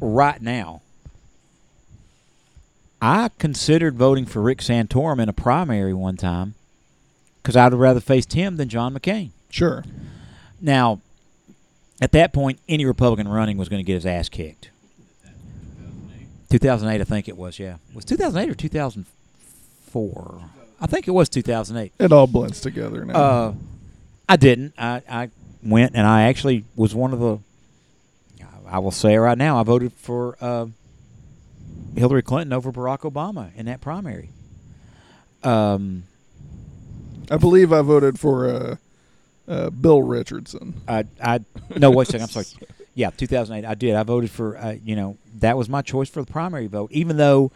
right 0.00 0.40
now. 0.40 0.82
I 3.00 3.30
considered 3.38 3.94
voting 3.94 4.26
for 4.26 4.42
Rick 4.42 4.58
Santorum 4.58 5.20
in 5.20 5.28
a 5.28 5.32
primary 5.32 5.94
one 5.94 6.16
time 6.16 6.55
because 7.42 7.56
I'd 7.56 7.72
rather 7.72 8.00
faced 8.00 8.32
him 8.32 8.56
than 8.56 8.68
John 8.68 8.92
McCain. 8.92 9.30
Sure. 9.50 9.84
Now, 10.60 11.00
at 12.01 12.12
that 12.12 12.33
point, 12.33 12.60
any 12.68 12.85
Republican 12.85 13.28
running 13.28 13.57
was 13.59 13.68
going 13.68 13.81
to 13.81 13.85
get 13.85 13.94
his 13.94 14.07
ass 14.07 14.28
kicked. 14.28 14.70
2008, 16.51 17.01
I 17.01 17.05
think 17.05 17.28
it 17.28 17.36
was. 17.36 17.59
Yeah, 17.59 17.77
was 17.94 18.05
2008 18.05 18.51
or 18.51 18.55
2004? 18.55 20.41
I 20.81 20.86
think 20.86 21.09
it 21.09 21.10
was 21.10 21.28
2008. 21.28 21.93
It 21.99 22.12
all 22.12 22.27
blends 22.27 22.60
together 22.60 23.05
now. 23.05 23.15
Uh, 23.15 23.52
I 24.28 24.36
didn't. 24.36 24.75
I, 24.78 25.02
I 25.09 25.31
went 25.62 25.94
and 25.94 26.07
I 26.07 26.23
actually 26.23 26.65
was 26.77 26.94
one 26.94 27.12
of 27.12 27.20
the. 27.20 27.39
I 28.67 28.81
will 28.81 28.91
say 28.91 29.17
right 29.17 29.39
now. 29.39 29.59
I 29.59 29.62
voted 29.62 29.94
for 29.94 30.36
uh, 30.43 30.67
Hillary 31.97 32.20
Clinton 32.23 32.52
over 32.52 32.70
Barack 32.70 33.10
Obama 33.10 33.51
in 33.57 33.65
that 33.65 33.81
primary. 33.81 34.28
Um, 35.43 36.05
I 37.31 37.39
believe 37.39 37.73
I 37.73 37.81
voted 37.81 38.18
for 38.18 38.47
uh, 38.47 38.77
uh, 39.49 39.70
Bill 39.70 40.02
Richardson. 40.02 40.81
I, 40.86 41.05
I 41.23 41.41
no 41.77 41.91
wait 41.91 42.09
a 42.09 42.12
second. 42.12 42.23
I'm 42.23 42.28
sorry. 42.44 42.47
Yeah, 42.94 43.10
2008. 43.10 43.65
I 43.65 43.75
did. 43.77 43.94
I 43.94 44.02
voted 44.02 44.28
for. 44.28 44.59
Uh, 44.59 44.75
you 44.85 44.97
know, 44.97 45.18
that 45.36 45.57
was 45.57 45.68
my 45.68 45.83
choice 45.83 46.09
for 46.09 46.20
the 46.20 46.33
primary 46.33 46.67
vote. 46.67 46.91
Even 46.91 47.17
though, 47.17 47.52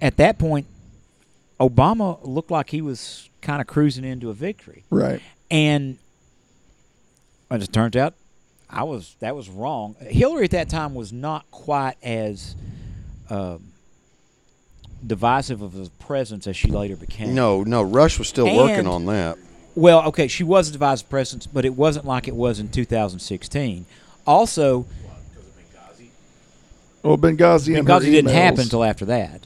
at 0.00 0.16
that 0.18 0.38
point, 0.38 0.66
Obama 1.58 2.20
looked 2.22 2.52
like 2.52 2.70
he 2.70 2.80
was 2.80 3.28
kind 3.42 3.60
of 3.60 3.66
cruising 3.66 4.04
into 4.04 4.30
a 4.30 4.32
victory, 4.32 4.84
Right. 4.88 5.20
and 5.50 5.98
as 7.50 7.64
it 7.64 7.72
turns 7.72 7.96
out, 7.96 8.14
I 8.70 8.84
was 8.84 9.16
that 9.18 9.34
was 9.34 9.48
wrong. 9.48 9.96
Hillary 10.00 10.44
at 10.44 10.50
that 10.52 10.68
time 10.68 10.94
was 10.94 11.12
not 11.12 11.50
quite 11.50 11.96
as 12.00 12.54
um, 13.28 13.72
divisive 15.04 15.62
of 15.62 15.74
a 15.76 15.88
presence 15.98 16.46
as 16.46 16.56
she 16.56 16.68
later 16.68 16.94
became. 16.96 17.34
No, 17.34 17.64
no, 17.64 17.82
Rush 17.82 18.20
was 18.20 18.28
still 18.28 18.54
working 18.56 18.86
on 18.86 19.06
that. 19.06 19.36
Well, 19.76 20.02
okay, 20.08 20.26
she 20.26 20.42
was 20.42 20.70
a 20.70 20.72
divisive 20.72 21.08
presence, 21.08 21.46
but 21.46 21.64
it 21.64 21.74
wasn't 21.74 22.06
like 22.06 22.26
it 22.26 22.34
was 22.34 22.58
in 22.58 22.68
2016. 22.70 23.84
Also, 24.26 24.86
Well, 27.02 27.16
Benghazi 27.18 27.78
and 27.78 27.86
her 27.86 27.94
Benghazi 27.94 28.04
didn't 28.06 28.30
emails. 28.30 28.34
happen 28.34 28.60
until 28.62 28.82
after 28.82 29.04
that. 29.04 29.42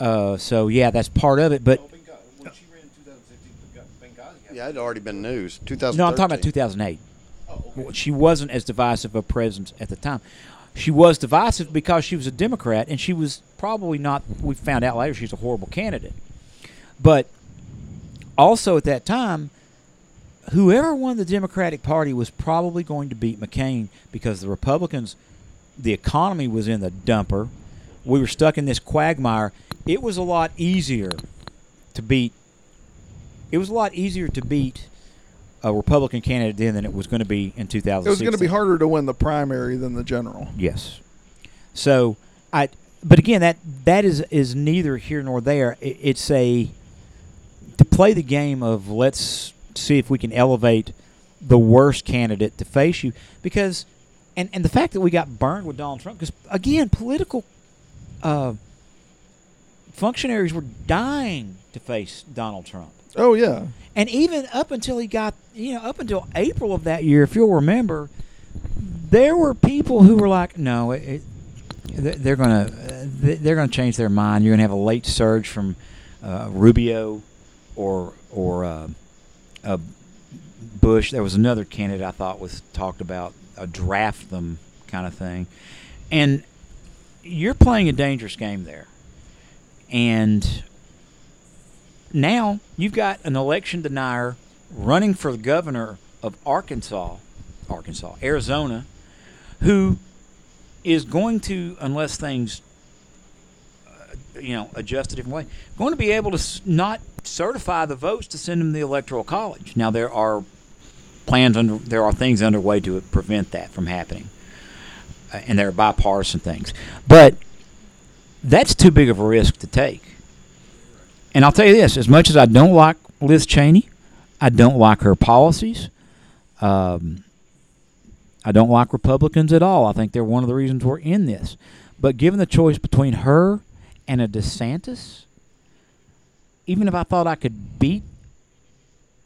Uh, 0.00 0.36
so 0.38 0.68
yeah, 0.68 0.90
that's 0.90 1.08
part 1.10 1.38
of 1.40 1.52
it. 1.52 1.62
But 1.64 1.80
When 1.80 2.52
she 2.54 2.64
ran 2.72 2.82
in 2.82 2.88
2016, 3.04 3.52
Benghazi 4.00 4.54
Yeah, 4.56 4.62
it 4.64 4.66
had 4.68 4.76
already 4.78 5.00
been 5.00 5.20
news. 5.20 5.58
2013. 5.66 5.98
no, 5.98 6.06
I'm 6.06 6.14
talking 6.14 6.34
about 6.36 6.42
2008. 6.42 6.98
She 7.92 8.10
wasn't 8.10 8.50
as 8.52 8.64
divisive 8.64 9.14
a 9.14 9.22
presence 9.22 9.74
at 9.80 9.88
the 9.88 9.96
time. 9.96 10.20
She 10.74 10.90
was 10.90 11.18
divisive 11.18 11.72
because 11.72 12.04
she 12.04 12.14
was 12.16 12.26
a 12.26 12.30
Democrat, 12.30 12.86
and 12.88 13.00
she 13.00 13.12
was 13.12 13.42
probably 13.58 13.98
not. 13.98 14.22
We 14.40 14.54
found 14.54 14.84
out 14.84 14.96
later 14.96 15.14
she's 15.14 15.32
a 15.32 15.36
horrible 15.36 15.68
candidate. 15.68 16.12
But 17.00 17.26
also 18.38 18.76
at 18.76 18.84
that 18.84 19.04
time, 19.06 19.50
whoever 20.52 20.94
won 20.94 21.16
the 21.16 21.24
Democratic 21.24 21.82
Party 21.82 22.12
was 22.12 22.30
probably 22.30 22.82
going 22.82 23.08
to 23.08 23.14
beat 23.14 23.40
McCain 23.40 23.88
because 24.12 24.40
the 24.40 24.48
Republicans, 24.48 25.16
the 25.78 25.92
economy 25.92 26.48
was 26.48 26.68
in 26.68 26.80
the 26.80 26.90
dumper. 26.90 27.48
We 28.04 28.20
were 28.20 28.26
stuck 28.26 28.56
in 28.56 28.64
this 28.64 28.78
quagmire. 28.78 29.52
It 29.86 30.02
was 30.02 30.16
a 30.16 30.22
lot 30.22 30.50
easier 30.56 31.10
to 31.94 32.02
beat. 32.02 32.32
It 33.50 33.58
was 33.58 33.68
a 33.68 33.74
lot 33.74 33.94
easier 33.94 34.28
to 34.28 34.42
beat 34.44 34.88
a 35.62 35.72
Republican 35.72 36.20
candidate 36.20 36.56
then 36.56 36.74
than 36.74 36.84
it 36.84 36.92
was 36.92 37.06
going 37.06 37.20
to 37.20 37.26
be 37.26 37.52
in 37.56 37.66
2016. 37.66 38.06
It 38.06 38.10
was 38.10 38.20
going 38.20 38.32
to 38.32 38.38
be 38.38 38.46
harder 38.46 38.78
to 38.78 38.86
win 38.86 39.06
the 39.06 39.14
primary 39.14 39.76
than 39.76 39.94
the 39.94 40.04
general. 40.04 40.48
Yes. 40.56 41.00
So 41.74 42.16
I, 42.52 42.68
but 43.02 43.18
again, 43.18 43.40
that 43.40 43.56
that 43.84 44.04
is 44.04 44.20
is 44.30 44.54
neither 44.54 44.96
here 44.96 45.22
nor 45.22 45.40
there. 45.40 45.76
It, 45.80 45.98
it's 46.00 46.30
a 46.30 46.68
to 47.78 47.84
play 47.84 48.12
the 48.12 48.22
game 48.22 48.62
of 48.62 48.88
let's 48.88 49.52
see 49.76 49.98
if 49.98 50.10
we 50.10 50.18
can 50.18 50.32
elevate 50.32 50.92
the 51.40 51.58
worst 51.58 52.04
candidate 52.04 52.56
to 52.58 52.64
face 52.64 53.02
you 53.04 53.12
because, 53.42 53.84
and 54.36 54.48
and 54.52 54.64
the 54.64 54.68
fact 54.68 54.92
that 54.94 55.00
we 55.00 55.10
got 55.10 55.38
burned 55.38 55.66
with 55.66 55.76
Donald 55.76 56.00
Trump 56.00 56.18
because 56.18 56.32
again, 56.50 56.88
political 56.88 57.44
uh, 58.22 58.54
functionaries 59.92 60.52
were 60.52 60.64
dying 60.86 61.56
to 61.72 61.80
face 61.80 62.22
Donald 62.34 62.66
Trump. 62.66 62.90
Oh 63.16 63.34
yeah. 63.34 63.66
And 63.94 64.08
even 64.10 64.46
up 64.52 64.70
until 64.70 64.98
he 64.98 65.06
got, 65.06 65.34
you 65.54 65.74
know, 65.74 65.80
up 65.82 65.98
until 65.98 66.26
April 66.34 66.74
of 66.74 66.84
that 66.84 67.04
year, 67.04 67.22
if 67.22 67.34
you'll 67.34 67.54
remember, 67.54 68.10
there 69.10 69.36
were 69.36 69.54
people 69.54 70.02
who 70.02 70.16
were 70.16 70.28
like, 70.28 70.58
"No, 70.58 70.90
it, 70.90 71.02
it, 71.02 71.22
they- 71.94 72.10
they're 72.16 72.36
gonna, 72.36 72.64
they- 72.68 73.36
they're 73.36 73.54
gonna 73.56 73.68
change 73.68 73.96
their 73.96 74.10
mind. 74.10 74.44
You're 74.44 74.52
gonna 74.52 74.62
have 74.62 74.70
a 74.70 74.74
late 74.76 75.06
surge 75.06 75.48
from 75.48 75.76
uh, 76.22 76.48
Rubio 76.50 77.22
or 77.74 78.12
or 78.30 78.64
uh, 78.66 78.88
uh, 79.66 79.78
Bush. 80.80 81.10
There 81.10 81.22
was 81.22 81.34
another 81.34 81.64
candidate 81.64 82.06
I 82.06 82.12
thought 82.12 82.40
was 82.40 82.62
talked 82.72 83.00
about, 83.00 83.34
a 83.56 83.66
draft 83.66 84.30
them 84.30 84.58
kind 84.86 85.06
of 85.06 85.14
thing, 85.14 85.46
and 86.10 86.44
you're 87.22 87.54
playing 87.54 87.88
a 87.88 87.92
dangerous 87.92 88.36
game 88.36 88.64
there, 88.64 88.86
and 89.90 90.64
now 92.12 92.60
you've 92.76 92.92
got 92.92 93.20
an 93.24 93.36
election 93.36 93.82
denier 93.82 94.36
running 94.72 95.14
for 95.14 95.32
the 95.32 95.38
governor 95.38 95.98
of 96.22 96.36
Arkansas, 96.46 97.16
Arkansas, 97.68 98.14
Arizona, 98.22 98.84
who 99.60 99.98
is 100.84 101.04
going 101.04 101.40
to, 101.40 101.76
unless 101.80 102.16
things, 102.16 102.62
uh, 103.88 104.40
you 104.40 104.54
know, 104.54 104.70
adjust 104.74 105.12
a 105.12 105.16
different 105.16 105.34
way, 105.34 105.46
going 105.76 105.90
to 105.90 105.96
be 105.96 106.12
able 106.12 106.30
to 106.30 106.60
not 106.64 107.00
certify 107.26 107.86
the 107.86 107.96
votes 107.96 108.26
to 108.28 108.38
send 108.38 108.60
them 108.60 108.68
to 108.68 108.72
the 108.74 108.80
electoral 108.80 109.24
college. 109.24 109.76
Now 109.76 109.90
there 109.90 110.10
are 110.10 110.44
plans 111.26 111.56
under, 111.56 111.76
there 111.76 112.04
are 112.04 112.12
things 112.12 112.42
underway 112.42 112.80
to 112.80 113.00
prevent 113.00 113.50
that 113.50 113.70
from 113.70 113.86
happening, 113.86 114.28
uh, 115.32 115.40
and 115.46 115.58
there 115.58 115.68
are 115.68 115.72
bipartisan 115.72 116.40
things, 116.40 116.72
but 117.06 117.34
that's 118.42 118.74
too 118.74 118.90
big 118.90 119.08
of 119.08 119.18
a 119.18 119.24
risk 119.24 119.56
to 119.58 119.66
take. 119.66 120.02
And 121.34 121.44
I'll 121.44 121.52
tell 121.52 121.66
you 121.66 121.74
this: 121.74 121.96
as 121.96 122.08
much 122.08 122.30
as 122.30 122.36
I 122.36 122.46
don't 122.46 122.72
like 122.72 122.96
Liz 123.20 123.44
Cheney, 123.44 123.88
I 124.40 124.48
don't 124.48 124.78
like 124.78 125.00
her 125.02 125.14
policies. 125.14 125.90
Um, 126.60 127.24
I 128.44 128.52
don't 128.52 128.70
like 128.70 128.92
Republicans 128.92 129.52
at 129.52 129.62
all. 129.62 129.86
I 129.86 129.92
think 129.92 130.12
they're 130.12 130.24
one 130.24 130.44
of 130.44 130.48
the 130.48 130.54
reasons 130.54 130.84
we're 130.84 130.98
in 130.98 131.26
this. 131.26 131.56
But 131.98 132.16
given 132.16 132.38
the 132.38 132.46
choice 132.46 132.78
between 132.78 133.12
her 133.12 133.60
and 134.06 134.20
a 134.20 134.28
DeSantis, 134.28 135.25
even 136.66 136.88
if 136.88 136.94
I 136.94 137.02
thought 137.02 137.26
I 137.26 137.34
could 137.34 137.78
beat 137.78 138.02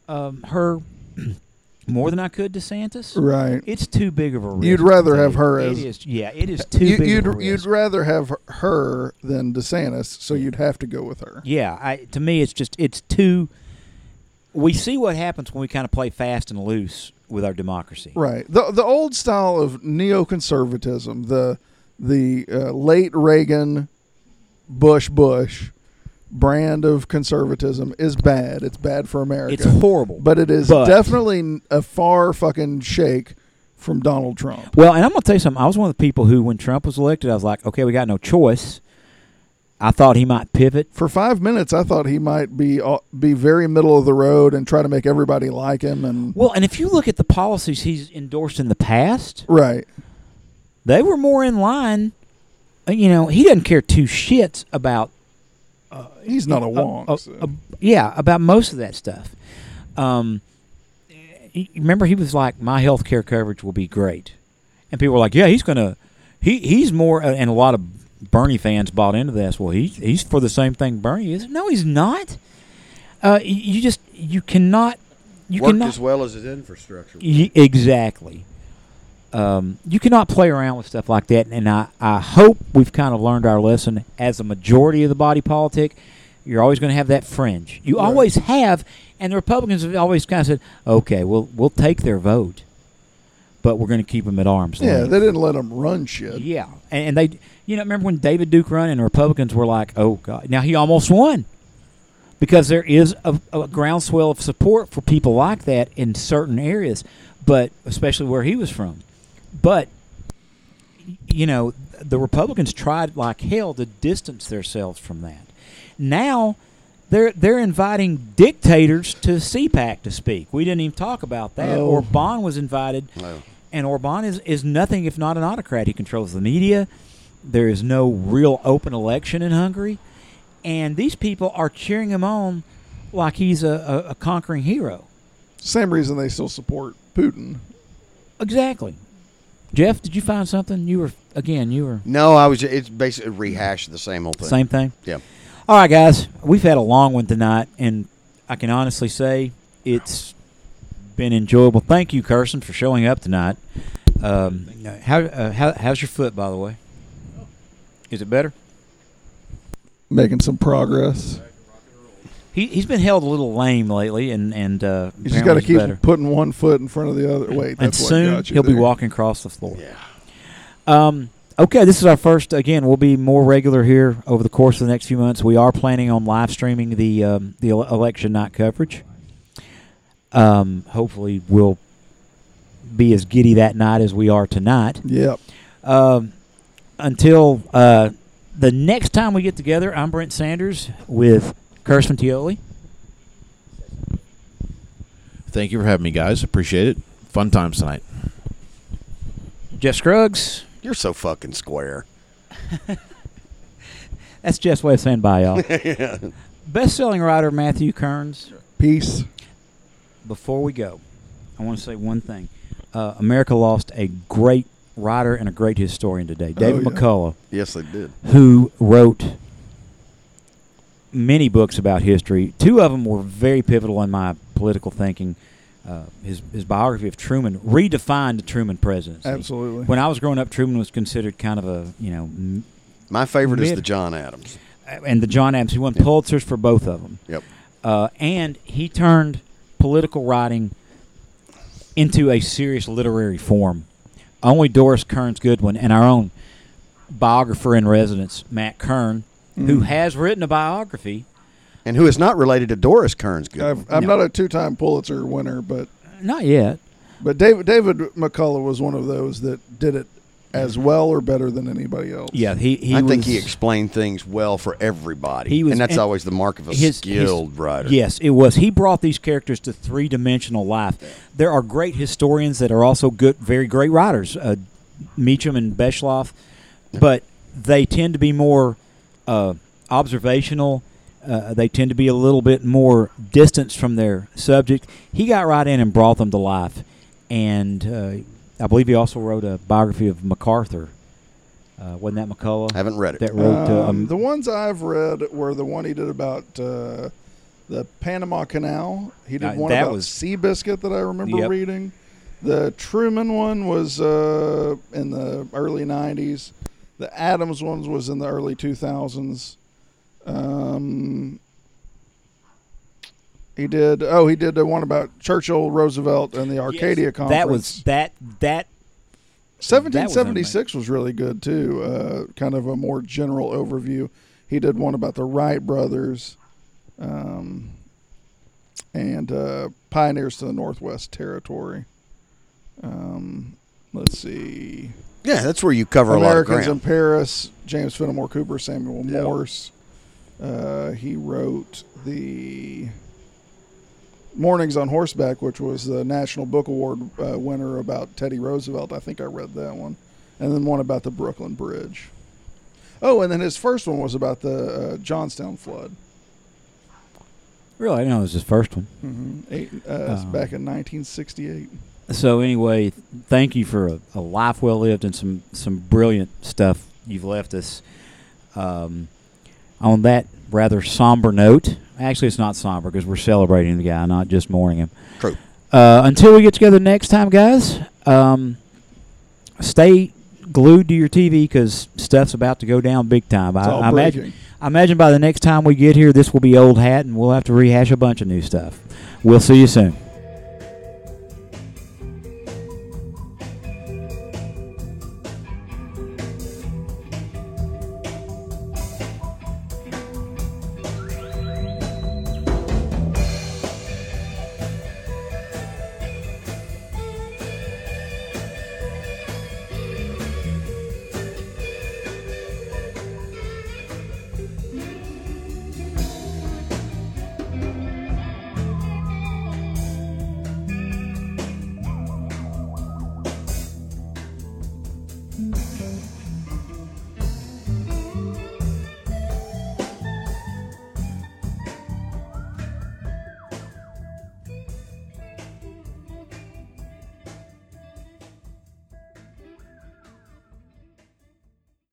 um, 0.07 0.43
her 0.43 0.79
more 1.87 2.09
than 2.09 2.19
I 2.19 2.27
could 2.27 2.53
DeSantis, 2.53 3.13
Right. 3.21 3.61
it's 3.65 3.87
too 3.87 4.11
big 4.11 4.35
of 4.35 4.43
a 4.43 4.49
risk. 4.49 4.65
You'd 4.65 4.79
rather 4.81 5.15
have 5.15 5.35
her 5.35 5.59
It 5.59 5.71
as- 5.71 5.83
is- 5.83 6.05
yeah, 6.05 6.31
it 6.33 6.49
is 6.49 6.63
too 6.65 6.85
You, 6.85 6.97
big 6.97 7.07
you'd 7.09 7.27
of 7.27 7.39
a 7.39 7.43
you'd 7.43 7.65
rather 7.65 8.03
have 8.03 8.31
her 8.47 9.13
than 9.23 9.53
DeSantis, 9.53 10.05
so 10.21 10.33
you'd 10.33 10.55
have 10.55 10.77
to 10.79 10.87
go 10.87 11.03
with 11.03 11.21
her. 11.21 11.41
Yeah, 11.45 11.77
I, 11.81 11.97
to 12.11 12.19
me, 12.19 12.41
it's 12.41 12.53
just 12.53 12.75
it's 12.77 13.01
too. 13.01 13.49
We 14.53 14.73
see 14.73 14.97
what 14.97 15.15
happens 15.15 15.53
when 15.53 15.61
we 15.61 15.67
kind 15.69 15.85
of 15.85 15.91
play 15.91 16.09
fast 16.09 16.51
and 16.51 16.59
loose 16.59 17.13
with 17.29 17.45
our 17.45 17.53
democracy. 17.53 18.11
Right. 18.15 18.45
The 18.49 18.69
the 18.71 18.83
old 18.83 19.15
style 19.15 19.59
of 19.61 19.81
neoconservatism, 19.81 21.27
the 21.29 21.57
the 21.97 22.45
uh, 22.51 22.71
late 22.71 23.15
Reagan, 23.15 23.87
Bush 24.67 25.07
Bush 25.07 25.69
brand 26.31 26.85
of 26.85 27.07
conservatism 27.07 27.93
is 27.99 28.15
bad. 28.15 28.63
It's 28.63 28.77
bad 28.77 29.09
for 29.09 29.21
America. 29.21 29.53
It's 29.53 29.65
horrible. 29.65 30.19
but 30.21 30.39
it 30.39 30.49
is 30.49 30.67
But- 30.69 30.85
definitely 30.87 31.61
a 31.69 31.81
far 31.81 32.33
fucking 32.33 32.81
shake 32.81 33.33
from 33.75 33.99
Donald 33.99 34.37
Trump. 34.37 34.75
Well, 34.75 34.93
and 34.93 35.03
I'm 35.03 35.09
gonna 35.11 35.21
tell 35.21 35.35
you 35.35 35.39
something. 35.39 35.61
I 35.61 35.65
was 35.67 35.77
one 35.77 35.89
of 35.89 35.97
the 35.97 36.01
people 36.01 36.25
who, 36.25 36.41
when 36.43 36.57
Trump 36.57 36.85
was 36.85 36.97
elected, 36.97 37.29
I 37.29 37.33
was 37.33 37.43
like, 37.43 37.65
okay, 37.65 37.83
we 37.83 37.91
got 37.91 38.07
no 38.07 38.17
choice. 38.17 38.79
I 39.83 39.89
thought 39.89 40.15
he 40.15 40.25
might 40.25 40.53
pivot. 40.53 40.89
For 40.91 41.09
five 41.09 41.41
minutes, 41.41 41.73
I 41.73 41.81
thought 41.83 42.05
he 42.05 42.19
might 42.19 42.55
be 42.55 42.79
uh, 42.79 42.99
be 43.19 43.33
very 43.33 43.67
middle 43.67 43.97
of 43.97 44.05
the 44.05 44.13
road 44.13 44.53
and 44.53 44.67
try 44.67 44.83
to 44.83 44.87
make 44.87 45.07
everybody 45.07 45.49
like 45.49 45.81
him. 45.81 46.05
And 46.05 46.35
Well, 46.35 46.51
and 46.51 46.63
if 46.63 46.79
you 46.79 46.87
look 46.87 47.07
at 47.07 47.17
the 47.17 47.23
policies 47.23 47.81
he's 47.81 48.11
endorsed 48.11 48.59
in 48.59 48.67
the 48.69 48.75
past, 48.75 49.43
right, 49.47 49.85
they 50.85 51.01
were 51.01 51.17
more 51.17 51.43
in 51.43 51.57
line. 51.57 52.11
uh, 52.87 52.91
You 52.91 53.09
know, 53.09 53.25
he 53.25 53.43
doesn't 53.43 53.63
care 53.63 53.81
two 53.81 54.03
shits 54.03 54.65
about 54.71 55.09
he's 56.23 56.47
not 56.47 56.61
a 56.63 56.65
uh, 56.65 56.69
wonk. 56.69 57.09
uh, 57.09 57.17
so. 57.17 57.33
uh, 57.41 57.47
yeah, 57.79 58.13
about 58.15 58.41
most 58.41 58.71
of 58.71 58.77
that 58.79 58.95
stuff. 58.95 59.35
Um, 59.97 60.41
he- 61.07 61.69
remember, 61.75 62.05
he 62.05 62.15
was 62.15 62.33
like, 62.33 62.61
"My 62.61 62.81
health 62.81 63.03
care 63.03 63.23
coverage 63.23 63.63
will 63.63 63.73
be 63.73 63.87
great," 63.87 64.33
and 64.91 64.99
people 64.99 65.13
were 65.13 65.19
like, 65.19 65.35
"Yeah, 65.35 65.47
he's 65.47 65.63
gonna." 65.63 65.97
He 66.41 66.59
he's 66.59 66.91
more, 66.91 67.23
uh, 67.23 67.33
and 67.33 67.49
a 67.49 67.53
lot 67.53 67.73
of 67.75 67.81
Bernie 68.31 68.57
fans 68.57 68.89
bought 68.91 69.15
into 69.15 69.33
this. 69.33 69.59
Well, 69.59 69.71
he 69.71 69.87
he's 69.87 70.23
for 70.23 70.39
the 70.39 70.49
same 70.49 70.73
thing 70.73 70.97
Bernie 70.99 71.33
is. 71.33 71.47
No, 71.47 71.67
he's 71.67 71.85
not. 71.85 72.37
Uh, 73.21 73.37
y- 73.41 73.43
you 73.43 73.81
just 73.81 73.99
you 74.13 74.41
cannot 74.41 74.97
you 75.49 75.61
Worked 75.61 75.73
cannot 75.73 75.87
as 75.89 75.99
well 75.99 76.23
as 76.23 76.33
his 76.33 76.45
infrastructure. 76.45 77.19
Y- 77.21 77.51
exactly. 77.53 78.45
Um, 79.33 79.77
you 79.87 79.99
cannot 79.99 80.27
play 80.27 80.49
around 80.49 80.77
with 80.77 80.87
stuff 80.87 81.07
like 81.07 81.27
that, 81.27 81.47
and 81.47 81.69
I, 81.69 81.87
I 82.01 82.19
hope 82.19 82.57
we've 82.73 82.91
kind 82.91 83.13
of 83.15 83.21
learned 83.21 83.45
our 83.45 83.61
lesson. 83.61 84.03
As 84.19 84.39
a 84.39 84.43
majority 84.43 85.03
of 85.03 85.09
the 85.09 85.15
body 85.15 85.39
politic, 85.41 85.95
you're 86.45 86.61
always 86.61 86.79
going 86.79 86.89
to 86.89 86.95
have 86.95 87.07
that 87.07 87.23
fringe. 87.23 87.79
You 87.83 87.97
Right. 87.97 88.05
always 88.05 88.35
have, 88.35 88.83
and 89.19 89.31
the 89.31 89.37
Republicans 89.37 89.83
have 89.83 89.95
always 89.95 90.25
kind 90.25 90.41
of 90.41 90.47
said, 90.47 90.59
"Okay, 90.85 91.23
we'll 91.23 91.47
we'll 91.55 91.69
take 91.69 92.01
their 92.01 92.17
vote, 92.17 92.63
but 93.61 93.77
we're 93.77 93.87
going 93.87 94.03
to 94.03 94.09
keep 94.11 94.25
them 94.25 94.37
at 94.39 94.47
arm's 94.47 94.81
yeah, 94.81 94.97
length." 94.97 95.11
they 95.11 95.19
didn't 95.19 95.35
let 95.35 95.55
him 95.55 95.71
run 95.71 96.05
shit. 96.05 96.39
Yeah, 96.41 96.67
and, 96.89 97.07
and 97.09 97.17
they, 97.17 97.39
you 97.65 97.77
know, 97.77 97.83
remember 97.83 98.05
when 98.07 98.17
David 98.17 98.49
Duke 98.49 98.69
run 98.69 98.89
and 98.89 98.99
the 98.99 99.03
Republicans 99.05 99.53
were 99.55 99.65
like, 99.65 99.93
"Oh 99.95 100.15
God!" 100.15 100.49
Now 100.49 100.59
he 100.61 100.75
almost 100.75 101.09
won 101.09 101.45
because 102.39 102.67
there 102.67 102.83
is 102.83 103.15
a, 103.23 103.39
a 103.53 103.67
groundswell 103.69 104.31
of 104.31 104.41
support 104.41 104.89
for 104.89 104.99
people 105.01 105.35
like 105.35 105.63
that 105.65 105.87
in 105.95 106.15
certain 106.15 106.59
areas, 106.59 107.03
but 107.45 107.71
especially 107.85 108.25
where 108.25 108.43
he 108.43 108.57
was 108.57 108.69
from. 108.69 108.99
But 109.59 109.87
you 111.27 111.45
know, 111.45 111.73
the 111.99 112.19
Republicans 112.19 112.73
tried 112.73 113.15
like 113.15 113.41
hell 113.41 113.73
to 113.73 113.85
distance 113.85 114.47
themselves 114.47 114.99
from 114.99 115.21
that. 115.21 115.45
Now 115.97 116.55
they're 117.09 117.31
they're 117.33 117.59
inviting 117.59 118.33
dictators 118.35 119.13
to 119.15 119.31
CPAC 119.31 120.01
to 120.03 120.11
speak. 120.11 120.47
We 120.51 120.63
didn't 120.65 120.81
even 120.81 120.95
talk 120.95 121.23
about 121.23 121.55
that. 121.55 121.77
Oh. 121.77 121.87
Orban 121.87 122.41
was 122.41 122.57
invited 122.57 123.07
Well, 123.15 123.43
and 123.71 123.85
Orban 123.85 124.25
is 124.25 124.39
is 124.39 124.63
nothing 124.63 125.05
if 125.05 125.17
not 125.17 125.37
an 125.37 125.43
autocrat. 125.43 125.87
He 125.87 125.93
controls 125.93 126.33
the 126.33 126.41
media. 126.41 126.87
There 127.43 127.67
is 127.67 127.81
no 127.81 128.09
real 128.09 128.61
open 128.63 128.93
election 128.93 129.41
in 129.41 129.51
Hungary, 129.51 129.97
and 130.63 130.95
these 130.95 131.15
people 131.15 131.51
are 131.55 131.69
cheering 131.69 132.09
him 132.09 132.23
on 132.23 132.63
like 133.11 133.35
he's 133.35 133.63
a, 133.63 134.05
a, 134.07 134.11
a 134.11 134.15
conquering 134.15 134.63
hero. 134.63 135.05
Same 135.57 135.93
reason 135.93 136.17
they 136.17 136.29
still 136.29 136.49
support 136.49 136.95
Putin. 137.15 137.57
Exactly. 138.39 138.95
Jeff, 139.73 140.01
did 140.01 140.15
you 140.15 140.21
find 140.21 140.47
something? 140.47 140.87
You 140.87 140.99
were 140.99 141.11
again. 141.35 141.71
You 141.71 141.85
were 141.85 142.01
No, 142.05 142.35
I 142.35 142.47
was. 142.47 142.61
It's 142.63 142.89
basically 142.89 143.31
rehashed 143.31 143.91
the 143.91 143.97
same 143.97 144.27
old 144.27 144.37
thing. 144.37 144.47
same 144.47 144.67
thing. 144.67 144.91
Yeah. 145.05 145.19
All 145.69 145.77
right, 145.77 145.89
guys, 145.89 146.27
we've 146.43 146.63
had 146.63 146.77
a 146.77 146.81
long 146.81 147.13
one 147.13 147.25
tonight, 147.25 147.69
and 147.79 148.07
I 148.49 148.55
can 148.57 148.69
honestly 148.69 149.07
say 149.07 149.51
it's 149.85 150.33
been 151.15 151.31
enjoyable. 151.31 151.79
Thank 151.79 152.13
you, 152.13 152.21
Carson, 152.23 152.59
for 152.61 152.73
showing 152.73 153.05
up 153.05 153.21
tonight. 153.21 153.55
Um, 154.21 154.67
how, 155.03 155.21
uh, 155.21 155.51
how 155.51 155.73
how's 155.73 156.01
your 156.01 156.09
foot, 156.09 156.35
by 156.35 156.49
the 156.49 156.57
way? 156.57 156.75
Is 158.09 158.21
it 158.21 158.29
better? 158.29 158.53
Making 160.09 160.41
some 160.41 160.57
progress. 160.57 161.39
He 162.53 162.67
he's 162.67 162.85
been 162.85 162.99
held 162.99 163.23
a 163.23 163.25
little 163.25 163.53
lame 163.55 163.87
lately, 163.89 164.31
and 164.31 164.53
and 164.53 164.83
uh, 164.83 165.11
You 165.21 165.29
just 165.29 165.45
got 165.45 165.53
to 165.53 165.61
keep 165.61 165.77
better. 165.77 165.95
putting 166.01 166.27
one 166.29 166.51
foot 166.51 166.81
in 166.81 166.87
front 166.87 167.09
of 167.09 167.15
the 167.15 167.33
other. 167.33 167.53
Wait, 167.53 167.77
and 167.79 167.95
soon 167.95 168.43
he'll 168.43 168.63
be 168.63 168.73
walking 168.73 169.07
across 169.07 169.43
the 169.43 169.49
floor. 169.49 169.77
Yeah. 169.79 169.95
Um, 170.85 171.29
okay, 171.57 171.85
this 171.85 171.99
is 171.99 172.05
our 172.05 172.17
first. 172.17 172.51
Again, 172.51 172.85
we'll 172.85 172.97
be 172.97 173.15
more 173.15 173.43
regular 173.43 173.83
here 173.83 174.17
over 174.27 174.43
the 174.43 174.49
course 174.49 174.81
of 174.81 174.87
the 174.87 174.91
next 174.93 175.05
few 175.05 175.17
months. 175.17 175.43
We 175.43 175.55
are 175.55 175.71
planning 175.71 176.11
on 176.11 176.25
live 176.25 176.51
streaming 176.51 176.95
the 176.97 177.23
um, 177.23 177.55
the 177.61 177.69
election 177.69 178.33
night 178.33 178.51
coverage. 178.51 179.03
Um, 180.33 180.83
hopefully, 180.89 181.41
we'll 181.47 181.77
be 182.95 183.13
as 183.13 183.23
giddy 183.25 183.53
that 183.55 183.75
night 183.75 184.01
as 184.01 184.13
we 184.13 184.27
are 184.29 184.45
tonight. 184.47 184.99
Yep. 185.05 185.39
Um, 185.83 186.33
until 186.99 187.61
uh, 187.73 188.09
the 188.57 188.71
next 188.71 189.09
time 189.13 189.33
we 189.33 189.41
get 189.41 189.55
together, 189.55 189.95
I'm 189.95 190.11
Brent 190.11 190.33
Sanders 190.33 190.89
with 191.07 191.53
Kirsten 191.83 192.17
Tioli. 192.17 192.57
Thank 195.49 195.71
you 195.71 195.79
for 195.79 195.85
having 195.85 196.03
me, 196.03 196.11
guys. 196.11 196.43
Appreciate 196.43 196.87
it. 196.87 196.97
Fun 197.29 197.51
times 197.51 197.79
tonight. 197.79 198.03
Jeff 199.79 199.95
Scruggs. 199.95 200.63
You're 200.81 200.93
so 200.93 201.13
fucking 201.13 201.53
square. 201.53 202.05
That's 204.41 204.57
Jeff's 204.57 204.83
way 204.83 204.95
of 204.95 204.99
saying 204.99 205.19
bye, 205.21 205.43
y'all. 205.43 205.61
yeah. 205.83 206.17
Best-selling 206.67 207.21
writer 207.21 207.51
Matthew 207.51 207.91
Kearns. 207.91 208.51
Peace. 208.79 209.23
before 210.27 210.63
we 210.63 210.73
go, 210.73 210.99
I 211.59 211.63
want 211.63 211.77
to 211.77 211.83
say 211.83 211.95
one 211.95 212.21
thing. 212.21 212.47
Uh, 212.93 213.13
America 213.19 213.53
lost 213.55 213.91
a 213.95 214.07
great 214.29 214.65
writer 214.97 215.35
and 215.35 215.47
a 215.47 215.51
great 215.51 215.77
historian 215.77 216.27
today, 216.27 216.53
David 216.53 216.83
yeah. 216.83 216.89
McCullough, 216.89 217.35
Yes, 217.51 217.73
they 217.73 217.83
did. 217.83 218.11
who 218.27 218.71
wrote 218.79 219.33
many 221.13 221.49
books 221.49 221.77
about 221.77 222.01
history. 222.01 222.53
Two 222.59 222.81
of 222.81 222.91
them 222.91 223.05
were 223.05 223.21
very 223.21 223.61
pivotal 223.61 224.01
in 224.01 224.09
my 224.11 224.35
political 224.55 224.91
thinking. 224.91 225.35
Uh, 225.87 226.03
his 226.23 226.41
his 226.53 226.63
biography 226.63 227.07
of 227.07 227.17
Truman 227.17 227.59
redefined 227.59 228.37
the 228.37 228.43
Truman 228.43 228.77
presidency. 228.77 229.27
Absolutely. 229.27 229.85
When 229.85 229.97
I 229.99 230.07
was 230.07 230.19
growing 230.19 230.37
up, 230.37 230.49
Truman 230.51 230.77
was 230.77 230.91
considered 230.91 231.37
kind 231.39 231.57
of 231.57 231.67
a 231.67 231.91
you 231.99 232.11
know, 232.11 232.23
m- 232.25 232.63
My 233.09 233.25
favorite 233.25 233.59
is 233.61 233.73
the 233.73 233.81
John 233.81 234.13
Adams. 234.13 234.59
and 234.87 235.23
the 235.23 235.27
John 235.27 235.55
Adams. 235.55 235.71
He 235.71 235.79
won 235.79 235.93
Pulitzers 235.95 236.43
for 236.43 236.55
both 236.55 236.85
of 236.87 237.01
them. 237.01 237.17
Yep. 237.27 237.43
uh, 237.83 238.09
and 238.19 238.57
he 238.63 238.87
turned 238.89 239.39
political 239.79 240.23
writing 240.25 240.69
into 241.95 242.29
a 242.29 242.39
serious 242.39 242.87
literary 242.87 243.37
form. 243.39 243.85
Only 244.43 244.69
Doris 244.69 245.03
Kearns 245.03 245.39
Goodwin 245.39 245.75
and 245.77 245.91
our 245.91 246.03
own 246.03 246.29
biographer 247.09 247.75
in 247.75 247.87
residence, 247.87 248.43
Matt 248.51 248.77
Kearns, 248.77 249.23
who 249.55 249.79
Mm. 249.81 249.83
has 249.85 250.15
written 250.15 250.43
a 250.43 250.47
biography. 250.47 251.25
And 251.85 251.97
who 251.97 252.05
is 252.05 252.19
not 252.19 252.37
related 252.37 252.69
to 252.69 252.75
Doris 252.75 253.15
Kearns 253.15 253.47
Goodwin. 253.47 253.69
I've, 253.89 253.91
I'm 253.91 254.03
No. 254.05 254.15
not 254.17 254.23
a 254.25 254.29
two-time 254.29 254.75
Pulitzer 254.75 255.25
winner, 255.25 255.61
but 255.63 255.87
Not 256.21 256.45
yet. 256.45 256.77
but 257.21 257.37
David 257.39 257.65
David 257.65 257.97
McCullough 258.15 258.63
was 258.63 258.79
one 258.81 258.93
of 258.93 259.07
those 259.07 259.41
that 259.41 259.79
did 259.79 259.95
it 259.95 260.05
as 260.53 260.77
well 260.77 261.07
or 261.07 261.21
better 261.21 261.49
than 261.49 261.67
anybody 261.67 262.11
else. 262.11 262.29
Yeah, 262.33 262.53
he. 262.55 262.75
he 262.75 262.93
I 262.93 263.01
think 263.01 263.23
he 263.23 263.37
explained 263.37 263.93
things 263.93 264.27
well 264.27 264.57
for 264.57 264.75
everybody. 264.81 265.49
He 265.49 265.63
was- 265.63 265.71
and 265.71 265.79
that's 265.81 265.93
and 265.93 266.01
always 266.01 266.23
the 266.25 266.29
mark 266.31 266.59
of 266.59 266.67
a 266.67 266.73
his- 266.75 266.97
skilled 266.97 267.51
his- 267.51 267.57
writer. 267.59 267.89
Yes, 267.89 268.19
it 268.19 268.31
was. 268.31 268.55
He 268.55 268.69
brought 268.69 269.01
these 269.01 269.17
characters 269.17 269.59
to 269.61 269.71
three 269.73 270.07
dimensional 270.09 270.65
life. 270.67 270.97
There 271.35 271.51
are 271.51 271.61
great 271.61 271.95
historians 271.95 272.59
that 272.59 272.69
are 272.69 272.83
also 272.83 273.09
good, 273.09 273.37
very 273.37 273.65
great 273.65 273.89
writers, 273.91 274.35
uh, 274.37 274.57
Meacham 275.17 275.55
and 275.55 275.73
Beschloss, 275.75 276.31
but 276.99 277.23
they 277.59 277.85
tend 277.85 278.13
to 278.13 278.19
be 278.19 278.31
more 278.33 278.75
uh, 279.27 279.53
observational. 279.89 280.83
Uh, 281.25 281.53
they 281.53 281.67
tend 281.67 281.89
to 281.89 281.95
be 281.95 282.07
a 282.07 282.13
little 282.15 282.41
bit 282.41 282.63
more 282.65 283.11
distanced 283.31 283.77
from 283.77 283.95
their 283.95 284.27
subject. 284.35 284.87
He 285.13 285.27
got 285.27 285.45
right 285.45 285.67
in 285.67 285.79
and 285.79 285.93
brought 285.93 286.17
them 286.17 286.31
to 286.31 286.37
life, 286.37 286.83
and 287.29 287.85
uh, 287.85 288.63
I 288.63 288.67
believe 288.67 288.87
he 288.87 288.95
also 288.95 289.19
wrote 289.19 289.43
a 289.43 289.59
biography 289.67 290.07
of 290.07 290.23
MacArthur. 290.23 290.89
Uh, 291.79 291.97
wasn't 291.97 292.27
that 292.29 292.37
McCullough? 292.37 292.73
I 292.73 292.77
haven't 292.77 292.97
read 292.97 293.15
it. 293.15 293.21
That 293.21 293.33
wrote 293.33 293.67
uh, 293.69 293.81
Um, 293.83 293.89
um, 293.89 294.05
the 294.07 294.17
ones 294.17 294.47
I've 294.47 294.81
read 294.83 295.31
were 295.31 295.53
the 295.55 295.65
one 295.65 295.85
he 295.85 295.93
did 295.93 296.09
about 296.09 296.43
uh, 296.59 297.09
the 297.69 297.85
Panama 297.99 298.45
Canal. 298.45 299.11
He 299.27 299.37
did 299.39 299.49
Uh, 299.49 299.53
one 299.53 299.69
that 299.69 299.83
about 299.83 299.93
was- 299.93 300.05
Seabiscuit 300.07 300.81
that 300.81 300.91
I 300.91 300.99
remember 300.99 301.37
Yep. 301.37 301.49
reading. 301.49 301.91
The 302.43 302.71
Truman 302.71 303.33
one 303.35 303.67
was 303.67 304.01
uh, 304.01 304.75
in 304.93 305.11
the 305.11 305.47
early 305.53 305.85
'90s. 305.85 306.51
The 307.01 307.19
Adams 307.19 307.63
ones 307.63 307.87
was 307.87 308.09
in 308.09 308.19
the 308.19 308.27
early 308.27 308.55
2000s. 308.55 309.55
Um, 310.23 311.39
he 313.57 313.65
did. 313.65 314.03
Oh, 314.03 314.27
he 314.27 314.35
did 314.35 314.53
the 314.53 314.67
one 314.67 314.83
about 314.83 315.17
Churchill, 315.19 315.71
Roosevelt, 315.71 316.35
and 316.35 316.51
the 316.51 316.59
Arcadia 316.59 317.05
Yes, 317.05 317.15
Conference. 317.15 317.39
That 317.39 317.49
was 317.49 317.83
that 317.83 318.13
that 318.39 318.67
1776 319.57 320.75
was, 320.75 320.89
really 320.89 321.11
good 321.11 321.41
too. 321.41 321.81
Uh, 321.81 322.25
kind 322.35 322.53
of 322.53 322.67
a 322.67 322.75
more 322.75 323.01
general 323.01 323.49
overview. 323.49 324.11
He 324.47 324.59
did 324.59 324.77
one 324.77 324.93
about 324.93 325.15
the 325.15 325.23
Wright 325.23 325.65
brothers, 325.65 326.37
um, 326.99 327.71
and 328.93 329.31
uh, 329.31 329.69
pioneers 329.89 330.37
to 330.37 330.45
the 330.45 330.53
Northwest 330.53 331.11
Territory. 331.11 331.85
Um, 332.83 333.57
let's 333.91 334.19
see, 334.19 334.91
Yeah, 335.23 335.41
that's 335.41 335.61
where 335.63 335.71
you 335.73 335.85
cover 335.85 336.15
a 336.15 336.19
lot 336.19 336.37
of 336.37 336.45
Americans 336.47 336.67
in. 336.67 336.79
Paris. 336.79 337.51
James 337.65 337.95
Fenimore 337.95 338.27
Cooper, 338.27 338.57
Samuel 338.59 339.05
Yeah. 339.05 339.21
Morse. 339.21 339.71
Uh, 340.41 340.91
he 340.91 341.15
wrote 341.15 341.83
the 342.05 342.89
Mornings 344.35 344.75
on 344.77 344.87
Horseback, 344.87 345.41
which 345.41 345.59
was 345.61 345.85
the 345.85 346.03
National 346.03 346.45
Book 346.45 346.67
Award 346.67 346.99
uh, 347.19 347.37
winner 347.37 347.77
about 347.77 348.15
Teddy 348.17 348.39
Roosevelt. 348.39 348.91
I 348.93 348.99
think 348.99 349.21
I 349.21 349.25
read 349.25 349.53
that 349.53 349.75
one. 349.75 349.95
And 350.39 350.51
then 350.51 350.65
one 350.65 350.79
about 350.79 351.03
the 351.03 351.11
Brooklyn 351.11 351.53
Bridge. 351.53 352.09
Oh, 353.01 353.21
and 353.21 353.31
then 353.31 353.39
his 353.41 353.57
first 353.57 353.87
one 353.87 353.99
was 353.99 354.15
about 354.15 354.41
the 354.41 354.93
uh, 354.93 354.97
Johnstown 354.97 355.57
flood. 355.57 355.91
really 357.77 357.95
I 357.95 357.97
didn't 357.99 358.09
know 358.13 358.19
it 358.19 358.21
was 358.21 358.33
his 358.33 358.43
first 358.43 358.75
one. 358.75 358.87
Mm-hmm. 359.05 359.53
Eight, 359.53 359.69
uh, 359.87 360.15
Um, 360.23 360.31
back 360.31 360.51
in 360.53 360.65
1968. 360.65 361.69
So 362.11 362.39
anyway, 362.39 362.91
thank 363.27 363.55
you 363.55 363.65
for 363.65 363.87
a, 363.87 363.99
a 364.15 364.19
life 364.21 364.61
well 364.61 364.79
lived 364.79 365.05
and 365.05 365.15
some 365.15 365.43
some 365.51 365.79
brilliant 365.79 366.45
stuff 366.45 366.85
you've 367.07 367.23
left 367.23 367.53
us. 367.53 367.81
Um, 368.55 369.07
on 369.79 370.01
that 370.03 370.27
rather 370.51 370.81
somber 370.81 371.31
note, 371.31 371.77
actually 371.99 372.27
it's 372.27 372.37
not 372.37 372.55
somber 372.55 372.91
because 372.91 373.05
we're 373.05 373.15
celebrating 373.15 373.77
the 373.77 373.83
guy, 373.83 374.05
not 374.05 374.27
just 374.27 374.49
mourning 374.49 374.79
him. 374.79 374.89
True. 375.19 375.37
Uh, 375.71 376.01
until 376.03 376.35
we 376.35 376.41
get 376.41 376.53
together 376.53 376.79
next 376.79 377.07
time, 377.07 377.29
guys, 377.29 377.79
um, 378.05 378.57
stay 379.61 380.11
glued 380.51 380.89
to 380.89 380.93
your 380.93 381.07
TV 381.07 381.43
because 381.43 381.87
stuff's 381.95 382.33
about 382.33 382.59
to 382.59 382.65
go 382.65 382.81
down 382.81 383.07
big 383.07 383.27
time. 383.29 383.55
I, 383.55 383.63
I 383.63 383.89
imagine. 383.89 384.33
I 384.59 384.67
imagine 384.67 384.95
by 384.95 385.09
the 385.09 385.17
next 385.17 385.39
time 385.39 385.63
we 385.63 385.73
get 385.73 385.95
here, 385.95 386.13
this 386.13 386.33
will 386.33 386.39
be 386.39 386.55
old 386.55 386.77
hat, 386.77 387.05
and 387.05 387.17
we'll 387.17 387.31
have 387.31 387.45
to 387.45 387.53
rehash 387.53 387.89
a 387.89 387.97
bunch 387.97 388.21
of 388.21 388.27
new 388.27 388.43
stuff. 388.43 388.79
We'll 389.23 389.39
see 389.39 389.59
you 389.59 389.65
soon. 389.65 389.95